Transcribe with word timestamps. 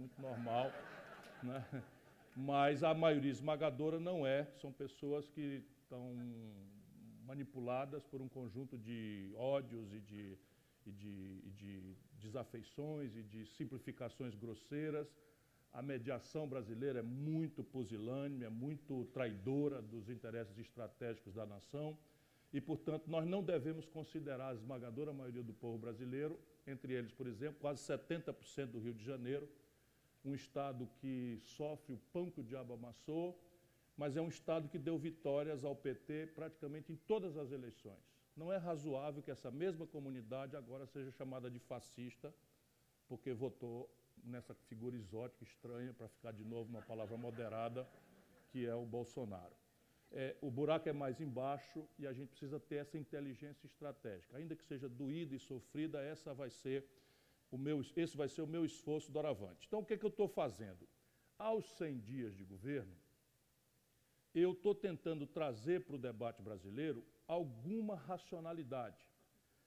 muito 0.00 0.20
normal, 0.20 0.72
né? 1.42 1.62
mas 2.34 2.82
a 2.82 2.94
maioria 2.94 3.30
esmagadora 3.30 4.00
não 4.00 4.26
é, 4.26 4.46
são 4.58 4.72
pessoas 4.72 5.28
que 5.28 5.62
estão 5.82 6.16
manipuladas 7.26 8.02
por 8.06 8.22
um 8.22 8.28
conjunto 8.28 8.78
de 8.78 9.30
ódios 9.36 9.92
e 9.92 10.00
de, 10.00 10.38
e 10.86 10.92
de, 10.92 11.42
e 11.44 11.50
de 11.50 11.96
desafeições 12.18 13.14
e 13.14 13.22
de 13.22 13.44
simplificações 13.44 14.34
grosseiras. 14.34 15.06
A 15.70 15.82
mediação 15.82 16.48
brasileira 16.48 17.00
é 17.00 17.02
muito 17.02 17.62
pusilânime, 17.62 18.46
é 18.46 18.48
muito 18.48 19.04
traidora 19.12 19.82
dos 19.82 20.08
interesses 20.08 20.56
estratégicos 20.58 21.34
da 21.34 21.44
nação 21.44 21.96
e, 22.52 22.60
portanto, 22.60 23.04
nós 23.06 23.26
não 23.26 23.42
devemos 23.42 23.86
considerar 23.86 24.50
a 24.50 24.54
esmagadora 24.54 25.12
maioria 25.12 25.42
do 25.42 25.52
povo 25.52 25.78
brasileiro, 25.78 26.40
entre 26.66 26.94
eles, 26.94 27.12
por 27.12 27.26
exemplo, 27.26 27.60
quase 27.60 27.80
70% 27.82 28.66
do 28.66 28.80
Rio 28.80 28.94
de 28.94 29.04
Janeiro, 29.04 29.48
um 30.24 30.34
Estado 30.34 30.88
que 31.00 31.38
sofre 31.44 31.94
o 31.94 31.98
pão 32.12 32.30
que 32.30 32.40
o 32.40 32.44
diabo 32.44 32.74
amassou, 32.74 33.38
mas 33.96 34.16
é 34.16 34.20
um 34.20 34.28
Estado 34.28 34.68
que 34.68 34.78
deu 34.78 34.98
vitórias 34.98 35.64
ao 35.64 35.74
PT 35.74 36.28
praticamente 36.34 36.92
em 36.92 36.96
todas 36.96 37.36
as 37.36 37.52
eleições. 37.52 38.10
Não 38.36 38.52
é 38.52 38.56
razoável 38.56 39.22
que 39.22 39.30
essa 39.30 39.50
mesma 39.50 39.86
comunidade 39.86 40.56
agora 40.56 40.86
seja 40.86 41.10
chamada 41.10 41.50
de 41.50 41.58
fascista, 41.58 42.32
porque 43.08 43.32
votou 43.32 43.90
nessa 44.24 44.54
figura 44.54 44.96
exótica, 44.96 45.44
estranha, 45.44 45.92
para 45.92 46.08
ficar 46.08 46.32
de 46.32 46.44
novo 46.44 46.70
uma 46.70 46.82
palavra 46.82 47.16
moderada, 47.16 47.86
que 48.50 48.66
é 48.66 48.74
o 48.74 48.84
Bolsonaro. 48.84 49.54
É, 50.12 50.36
o 50.40 50.50
buraco 50.50 50.88
é 50.88 50.92
mais 50.92 51.20
embaixo 51.20 51.86
e 51.98 52.06
a 52.06 52.12
gente 52.12 52.30
precisa 52.30 52.58
ter 52.58 52.76
essa 52.76 52.98
inteligência 52.98 53.66
estratégica. 53.66 54.36
Ainda 54.36 54.56
que 54.56 54.64
seja 54.64 54.88
doída 54.88 55.34
e 55.34 55.38
sofrida, 55.38 56.00
essa 56.00 56.34
vai 56.34 56.50
ser 56.50 56.84
o 57.50 57.58
meu, 57.58 57.80
esse 57.96 58.16
vai 58.16 58.28
ser 58.28 58.42
o 58.42 58.46
meu 58.46 58.64
esforço 58.64 59.10
doravante. 59.10 59.66
Então, 59.66 59.80
o 59.80 59.84
que, 59.84 59.94
é 59.94 59.98
que 59.98 60.04
eu 60.04 60.10
estou 60.10 60.28
fazendo? 60.28 60.88
Aos 61.38 61.64
100 61.76 61.98
dias 62.00 62.34
de 62.36 62.44
governo, 62.44 62.96
eu 64.34 64.52
estou 64.52 64.74
tentando 64.74 65.26
trazer 65.26 65.84
para 65.84 65.96
o 65.96 65.98
debate 65.98 66.40
brasileiro 66.40 67.04
alguma 67.26 67.96
racionalidade. 67.96 69.04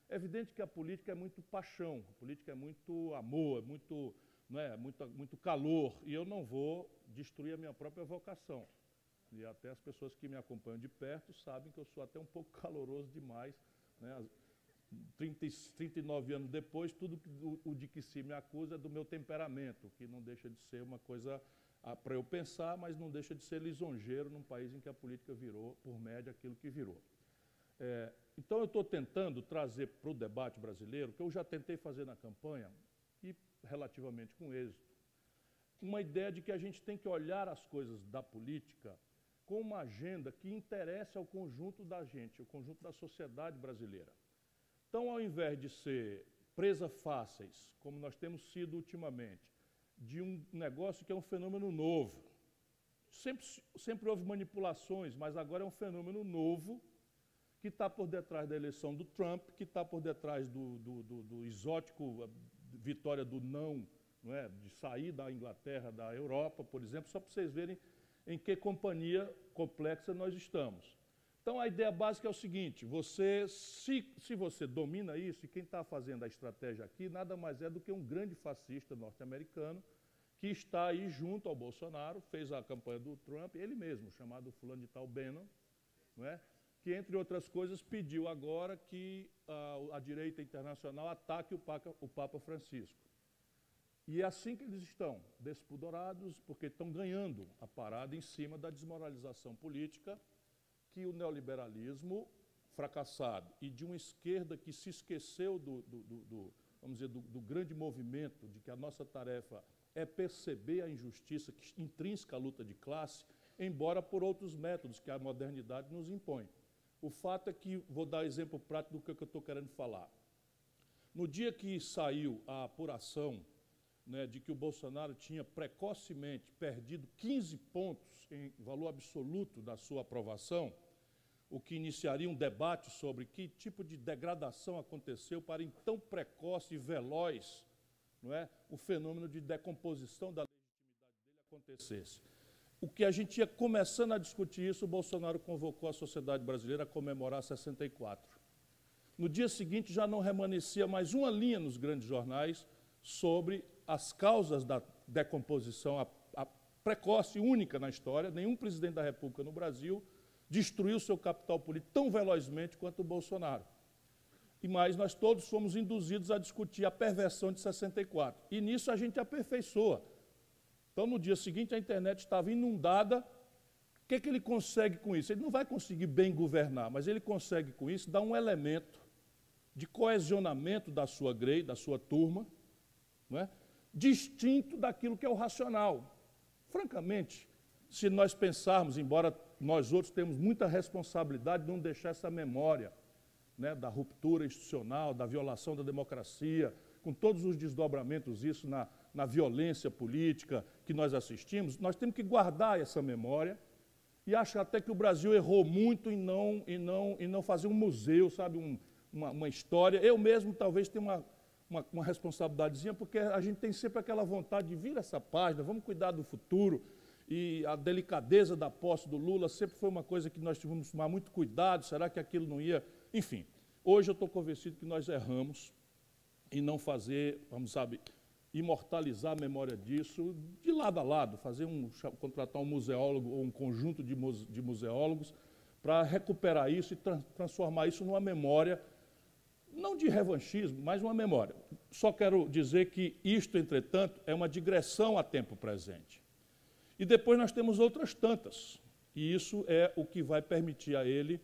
É 0.08 0.16
evidente 0.16 0.54
que 0.54 0.62
a 0.62 0.68
política 0.68 1.12
é 1.12 1.16
muito 1.16 1.42
paixão, 1.42 2.06
a 2.10 2.14
política 2.14 2.52
é 2.52 2.56
muito 2.56 3.14
amor, 3.16 3.60
é 3.60 3.66
muito, 3.66 4.16
não 4.50 4.60
é, 4.60 4.78
muito, 4.78 5.10
muito 5.10 5.36
calor, 5.38 6.00
e 6.04 6.14
eu 6.14 6.24
não 6.24 6.46
vou 6.46 6.90
destruir 7.08 7.54
a 7.54 7.58
minha 7.58 7.74
própria 7.74 8.04
vocação. 8.04 8.68
E 9.32 9.44
até 9.44 9.70
as 9.70 9.80
pessoas 9.80 10.16
que 10.16 10.28
me 10.28 10.36
acompanham 10.36 10.80
de 10.80 10.88
perto 10.88 11.34
sabem 11.34 11.72
que 11.72 11.80
eu 11.80 11.86
sou 11.86 12.04
até 12.04 12.20
um 12.20 12.26
pouco 12.26 12.52
caloroso 12.62 13.12
demais. 13.12 13.56
Né? 14.00 14.26
30, 15.18 15.48
39 15.76 16.34
anos 16.34 16.50
depois, 16.50 16.92
tudo 16.92 17.20
o, 17.42 17.60
o 17.72 17.76
de 17.76 17.88
que 17.88 18.02
se 18.02 18.24
me 18.24 18.34
acusa 18.34 18.76
é 18.76 18.78
do 18.78 18.90
meu 18.90 19.06
temperamento, 19.06 19.92
que 19.98 20.08
não 20.08 20.22
deixa 20.22 20.50
de 20.50 20.60
ser 20.62 20.82
uma 20.82 21.00
coisa 21.00 21.42
ah, 21.84 21.96
para 21.96 22.16
eu 22.16 22.24
pensar, 22.24 22.78
mas 22.78 22.98
não 22.98 23.10
deixa 23.10 23.36
de 23.36 23.44
ser 23.44 23.62
lisonjeiro 23.62 24.30
num 24.30 24.42
país 24.42 24.74
em 24.74 24.80
que 24.80 24.90
a 24.90 24.94
política 24.94 25.34
virou, 25.34 25.76
por 25.84 26.00
média, 26.00 26.32
aquilo 26.32 26.56
que 26.56 26.70
virou. 26.70 27.02
É, 27.80 28.14
então 28.38 28.60
eu 28.60 28.66
estou 28.66 28.84
tentando 28.84 29.42
trazer 29.42 29.88
para 29.88 30.10
o 30.10 30.14
debate 30.14 30.60
brasileiro, 30.60 31.12
que 31.12 31.22
eu 31.22 31.30
já 31.30 31.44
tentei 31.44 31.78
fazer 31.78 32.06
na 32.06 32.16
campanha, 32.16 32.72
e 33.22 33.36
relativamente 33.64 34.34
com 34.36 34.54
êxito, 34.54 34.94
uma 35.82 36.00
ideia 36.00 36.32
de 36.32 36.42
que 36.42 36.52
a 36.52 36.58
gente 36.58 36.82
tem 36.82 36.98
que 36.98 37.08
olhar 37.08 37.50
as 37.50 37.62
coisas 37.64 38.06
da 38.06 38.24
política 38.24 38.98
com 39.46 39.60
uma 39.60 39.80
agenda 39.80 40.32
que 40.32 40.50
interesse 40.50 41.18
ao 41.18 41.26
conjunto 41.26 41.84
da 41.84 42.04
gente, 42.06 42.40
ao 42.40 42.46
conjunto 42.46 42.82
da 42.82 42.94
sociedade 42.94 43.58
brasileira. 43.60 44.12
Então, 44.94 45.10
ao 45.10 45.20
invés 45.20 45.60
de 45.60 45.70
ser 45.72 46.24
presa 46.56 46.88
fáceis, 46.88 47.68
como 47.80 47.98
nós 47.98 48.16
temos 48.16 48.44
sido 48.52 48.76
ultimamente, 48.76 49.42
de 49.98 50.22
um 50.22 50.46
negócio 50.54 51.04
que 51.04 51.12
é 51.12 51.16
um 51.16 51.22
fenômeno 51.22 51.72
novo. 51.72 52.24
Sempre, 53.10 53.44
sempre 53.76 54.08
houve 54.08 54.24
manipulações, 54.24 55.16
mas 55.16 55.36
agora 55.36 55.64
é 55.64 55.66
um 55.66 55.72
fenômeno 55.72 56.24
novo 56.24 56.80
que 57.60 57.70
está 57.70 57.90
por 57.90 58.06
detrás 58.06 58.48
da 58.48 58.56
eleição 58.56 58.94
do 58.94 59.04
Trump, 59.04 59.42
que 59.58 59.64
está 59.64 59.84
por 59.84 60.00
detrás 60.00 60.48
do, 60.48 60.78
do, 60.78 61.02
do, 61.02 61.24
do 61.24 61.44
exótico 61.44 62.30
vitória 62.72 63.26
do 63.26 63.42
não, 63.42 63.88
não 64.22 64.36
é? 64.36 64.48
de 64.48 64.70
sair 64.70 65.12
da 65.12 65.32
Inglaterra, 65.32 65.92
da 65.92 66.14
Europa, 66.14 66.64
por 66.64 66.84
exemplo, 66.84 67.10
só 67.10 67.20
para 67.20 67.32
vocês 67.32 67.52
verem 67.52 67.80
em 68.28 68.38
que 68.38 68.56
companhia 68.56 69.26
complexa 69.56 70.14
nós 70.14 70.36
estamos. 70.36 70.86
Então 71.44 71.60
a 71.60 71.68
ideia 71.68 71.92
básica 71.92 72.26
é 72.28 72.32
o 72.32 72.34
seguinte: 72.34 72.86
você, 72.86 73.46
se, 73.50 74.10
se 74.18 74.34
você 74.34 74.66
domina 74.66 75.18
isso, 75.18 75.46
e 75.46 75.50
quem 75.50 75.64
está 75.64 75.84
fazendo 75.84 76.24
a 76.24 76.28
estratégia 76.28 76.86
aqui 76.86 77.10
nada 77.10 77.38
mais 77.38 77.62
é 77.62 77.70
do 77.70 77.82
que 77.82 77.92
um 77.92 78.04
grande 78.04 78.34
fascista 78.34 78.96
norte-americano 78.96 79.84
que 80.40 80.48
está 80.48 80.88
aí 80.88 81.10
junto 81.10 81.48
ao 81.48 81.56
Bolsonaro, 81.56 82.22
fez 82.22 82.52
a 82.52 82.64
campanha 82.64 83.00
do 83.00 83.16
Trump, 83.18 83.56
ele 83.56 83.76
mesmo, 83.76 84.10
chamado 84.12 84.52
fulano 84.54 84.82
de 84.82 84.88
tal 84.88 85.08
Bannon, 85.08 85.46
não 86.18 86.26
é? 86.26 86.40
que, 86.82 86.94
entre 86.94 87.16
outras 87.16 87.48
coisas, 87.48 87.82
pediu 87.82 88.28
agora 88.28 88.76
que 88.76 89.30
a, 89.48 89.98
a 89.98 90.00
direita 90.00 90.42
internacional 90.42 91.08
ataque 91.08 91.56
o 91.56 91.60
Papa, 91.60 91.96
o 92.02 92.10
Papa 92.10 92.40
Francisco. 92.40 93.00
E 94.06 94.22
é 94.22 94.26
assim 94.26 94.54
que 94.54 94.66
eles 94.66 94.84
estão, 94.84 95.24
despudorados, 95.40 96.42
porque 96.42 96.66
estão 96.66 96.92
ganhando 96.92 97.50
a 97.62 97.66
parada 97.66 98.18
em 98.18 98.22
cima 98.22 98.58
da 98.58 98.70
desmoralização 98.70 99.56
política 99.56 100.20
que 100.94 101.06
o 101.06 101.14
neoliberalismo 101.14 102.28
fracassado 102.76 103.52
e 103.62 103.70
de 103.70 103.84
uma 103.84 103.96
esquerda 103.96 104.56
que 104.58 104.72
se 104.72 104.90
esqueceu 104.90 105.58
do, 105.58 105.82
do, 105.84 106.04
do, 106.04 106.18
do 106.26 106.54
vamos 106.82 106.98
dizer, 106.98 107.08
do, 107.08 107.42
grande 107.42 107.74
movimento 107.74 108.48
de 108.48 108.60
que 108.60 108.70
a 108.70 108.76
nossa 108.76 109.06
tarefa 109.06 109.64
é 109.96 110.06
perceber 110.06 110.82
a 110.82 110.90
injustiça 110.90 111.52
que 111.52 111.82
intrínseca 111.82 112.36
à 112.36 112.40
luta 112.40 112.64
de 112.64 112.74
classe, 112.74 113.26
embora 113.58 114.02
por 114.02 114.24
outros 114.24 114.56
métodos 114.56 115.00
que 115.00 115.10
a 115.10 115.18
modernidade 115.18 115.94
nos 115.94 116.10
impõe. 116.10 116.48
O 117.02 117.10
fato 117.10 117.50
é 117.50 117.54
que, 117.54 117.78
vou 117.90 118.06
dar 118.06 118.26
exemplo 118.26 118.60
prático 118.60 118.98
do 118.98 119.02
que 119.02 119.12
eu 119.12 119.26
estou 119.26 119.42
querendo 119.42 119.70
falar. 119.70 120.10
No 121.14 121.28
dia 121.28 121.52
que 121.54 121.80
saiu 121.80 122.42
a 122.48 122.64
apuração 122.64 123.46
né, 124.06 124.26
de 124.28 124.40
que 124.40 124.52
o 124.52 124.56
Bolsonaro 124.56 125.14
tinha 125.14 125.44
precocemente 125.44 126.52
perdido 126.60 127.08
15 127.18 127.58
pontos 127.58 128.28
em 128.32 128.52
valor 128.60 128.90
absoluto 128.90 129.62
da 129.62 129.78
sua 129.78 130.02
aprovação, 130.02 130.74
o 131.50 131.60
que 131.60 131.76
iniciaria 131.76 132.30
um 132.30 132.36
debate 132.36 132.90
sobre 132.92 133.26
que 133.26 133.48
tipo 133.48 133.84
de 133.84 133.98
degradação 133.98 134.80
aconteceu 134.80 135.42
para 135.42 135.62
em 135.62 135.72
tão 135.86 136.00
precoce 136.00 136.76
e 136.76 136.78
veloz 136.78 137.64
não 138.24 138.34
é, 138.34 138.50
o 138.70 138.78
fenômeno 138.78 139.28
de 139.28 139.42
decomposição 139.42 140.32
da 140.32 140.44
legitimidade 140.44 141.20
dele 141.28 141.42
acontecesse. 141.48 142.22
O 142.80 142.88
que 142.88 143.04
a 143.04 143.12
gente 143.12 143.38
ia 143.38 143.48
começando 143.48 144.14
a 144.14 144.18
discutir 144.18 144.70
isso, 144.70 144.86
o 144.86 144.88
Bolsonaro 144.88 145.38
convocou 145.40 145.90
a 145.90 145.94
sociedade 145.94 146.44
brasileira 146.44 146.84
a 146.84 146.86
comemorar 146.86 147.44
64. 147.44 148.42
No 149.18 149.28
dia 149.28 149.50
seguinte 149.50 149.94
já 149.94 150.08
não 150.08 150.20
remanescia 150.20 150.88
mais 150.88 151.14
uma 151.14 151.30
linha 151.30 151.60
nos 151.60 151.78
grandes 151.78 152.08
jornais 152.08 152.66
sobre 153.02 153.64
as 153.86 154.14
causas 154.14 154.64
da 154.64 154.82
decomposição 155.06 156.00
a, 156.00 156.08
a 156.36 156.46
precoce, 156.84 157.40
única 157.40 157.78
na 157.78 157.90
história. 157.90 158.32
Nenhum 158.32 158.56
presidente 158.56 158.94
da 158.94 159.04
República 159.04 159.44
no 159.44 159.52
Brasil 159.52 160.02
destruiu 160.50 161.00
seu 161.00 161.18
capital 161.18 161.60
político 161.60 161.92
tão 161.94 162.12
velozmente 162.12 162.78
quanto 162.78 163.00
o 163.00 163.04
Bolsonaro. 163.04 163.64
E 164.62 164.68
mais, 164.68 164.96
nós 164.96 165.14
todos 165.14 165.48
fomos 165.50 165.76
induzidos 165.76 166.32
a 166.32 166.38
discutir 166.38 166.86
a 166.86 166.92
perversão 166.92 167.52
de 167.52 167.60
64. 167.60 168.42
E 168.50 168.62
nisso 168.62 168.90
a 168.92 168.96
gente 168.96 169.20
aperfeiçoa. 169.20 170.02
Então, 170.94 171.06
no 171.06 171.20
dia 171.20 171.36
seguinte, 171.36 171.76
a 171.76 171.78
internet 171.78 172.20
estava 172.20 172.50
inundada. 172.50 173.20
O 173.20 174.08
que, 174.08 174.16
é 174.16 174.20
que 174.20 174.30
ele 174.30 174.40
consegue 174.40 174.98
com 174.98 175.16
isso? 175.16 175.34
Ele 175.34 175.42
não 175.42 175.50
vai 175.50 175.66
conseguir 175.66 176.08
bem 176.08 176.34
governar, 176.34 176.90
mas 176.90 177.08
ele 177.08 177.20
consegue 177.20 177.74
com 177.74 177.90
isso 177.90 178.10
dar 178.10 178.22
um 178.22 178.36
elemento 178.36 179.02
de 179.76 179.86
coesionamento 179.86 180.92
da 180.92 181.06
sua 181.06 181.34
grei, 181.34 181.62
da 181.62 181.76
sua 181.76 182.00
turma, 182.00 182.48
não 183.30 183.40
é? 183.40 183.50
distinto 183.94 184.78
daquilo 184.78 185.18
que 185.18 185.26
é 185.26 185.30
o 185.30 185.36
racional. 185.36 186.18
Francamente, 186.70 187.48
se 187.90 188.10
nós 188.10 188.34
pensarmos, 188.34 188.98
embora 188.98 189.32
nós 189.64 189.94
outros 189.94 190.12
temos 190.12 190.38
muita 190.38 190.68
responsabilidade 190.68 191.64
de 191.64 191.72
não 191.72 191.80
deixar 191.80 192.10
essa 192.10 192.30
memória 192.30 192.92
né, 193.58 193.74
da 193.76 193.90
ruptura 193.90 194.46
institucional, 194.46 195.14
da 195.14 195.26
violação 195.26 195.76
da 195.76 195.84
democracia, 195.84 196.74
com 197.04 197.14
todos 197.14 197.46
os 197.46 197.58
desdobramentos, 197.58 198.44
isso 198.44 198.68
na, 198.68 198.88
na 199.14 199.26
violência 199.26 199.92
política 199.92 200.66
que 200.86 200.94
nós 200.94 201.14
assistimos, 201.14 201.78
nós 201.78 201.96
temos 201.96 202.16
que 202.16 202.24
guardar 202.24 202.80
essa 202.80 203.02
memória 203.02 203.58
e 204.26 204.34
acho 204.34 204.58
até 204.58 204.80
que 204.80 204.90
o 204.90 204.96
Brasil 204.96 205.34
errou 205.34 205.66
muito 205.66 206.10
em 206.10 206.18
não, 206.18 206.64
em 206.66 206.78
não, 206.78 207.18
em 207.20 207.28
não 207.28 207.42
fazer 207.42 207.68
um 207.68 207.74
museu, 207.74 208.30
sabe, 208.30 208.58
um, 208.58 208.80
uma, 209.12 209.32
uma 209.32 209.50
história. 209.50 210.00
Eu 210.00 210.18
mesmo 210.18 210.54
talvez 210.54 210.88
tenha 210.88 211.02
uma, 211.02 211.26
uma, 211.70 211.86
uma 211.92 212.06
responsabilidadezinha, 212.06 212.94
porque 212.94 213.20
a 213.20 213.42
gente 213.42 213.58
tem 213.58 213.74
sempre 213.74 214.00
aquela 214.00 214.24
vontade 214.24 214.70
de 214.70 214.76
vir 214.76 214.98
essa 214.98 215.20
página, 215.20 215.62
vamos 215.62 215.84
cuidar 215.84 216.12
do 216.12 216.24
futuro. 216.24 216.82
E 217.28 217.66
a 217.66 217.76
delicadeza 217.76 218.56
da 218.56 218.70
posse 218.70 219.08
do 219.08 219.18
Lula 219.18 219.48
sempre 219.48 219.76
foi 219.76 219.90
uma 219.90 220.04
coisa 220.04 220.30
que 220.30 220.40
nós 220.40 220.58
tivemos 220.58 220.88
que 220.88 220.92
tomar 220.92 221.08
muito 221.08 221.32
cuidado. 221.32 221.86
Será 221.86 222.10
que 222.10 222.20
aquilo 222.20 222.48
não 222.48 222.62
ia. 222.62 222.86
Enfim, 223.14 223.46
hoje 223.84 224.10
eu 224.10 224.14
estou 224.14 224.28
convencido 224.28 224.78
que 224.78 224.86
nós 224.86 225.08
erramos 225.08 225.74
em 226.52 226.62
não 226.62 226.78
fazer, 226.78 227.40
vamos 227.50 227.72
sabe, 227.72 228.00
imortalizar 228.54 229.34
a 229.34 229.42
memória 229.42 229.76
disso 229.76 230.36
de 230.64 230.72
lado 230.72 231.00
a 231.00 231.04
lado, 231.04 231.38
fazer 231.38 231.66
um, 231.66 231.90
contratar 232.20 232.62
um 232.62 232.66
museólogo 232.66 233.32
ou 233.32 233.42
um 233.42 233.50
conjunto 233.50 234.04
de, 234.04 234.16
muse, 234.16 234.46
de 234.46 234.62
museólogos 234.62 235.34
para 235.82 236.04
recuperar 236.04 236.72
isso 236.72 236.94
e 236.94 236.96
tra 236.96 237.22
transformar 237.36 237.88
isso 237.88 238.06
numa 238.06 238.22
memória, 238.22 238.82
não 239.70 239.98
de 239.98 240.08
revanchismo, 240.08 240.80
mas 240.82 241.02
uma 241.02 241.14
memória. 241.14 241.56
Só 241.92 242.14
quero 242.14 242.48
dizer 242.48 242.90
que 242.92 243.18
isto, 243.24 243.58
entretanto, 243.58 244.20
é 244.26 244.34
uma 244.34 244.48
digressão 244.48 245.18
a 245.18 245.24
tempo 245.24 245.56
presente. 245.56 246.23
E 246.98 247.06
depois 247.06 247.38
nós 247.38 247.52
temos 247.52 247.80
outras 247.80 248.14
tantas, 248.14 248.82
e 249.16 249.34
isso 249.34 249.66
é 249.68 249.92
o 249.96 250.06
que 250.06 250.22
vai 250.22 250.42
permitir 250.42 250.96
a 250.96 251.06
ele 251.06 251.40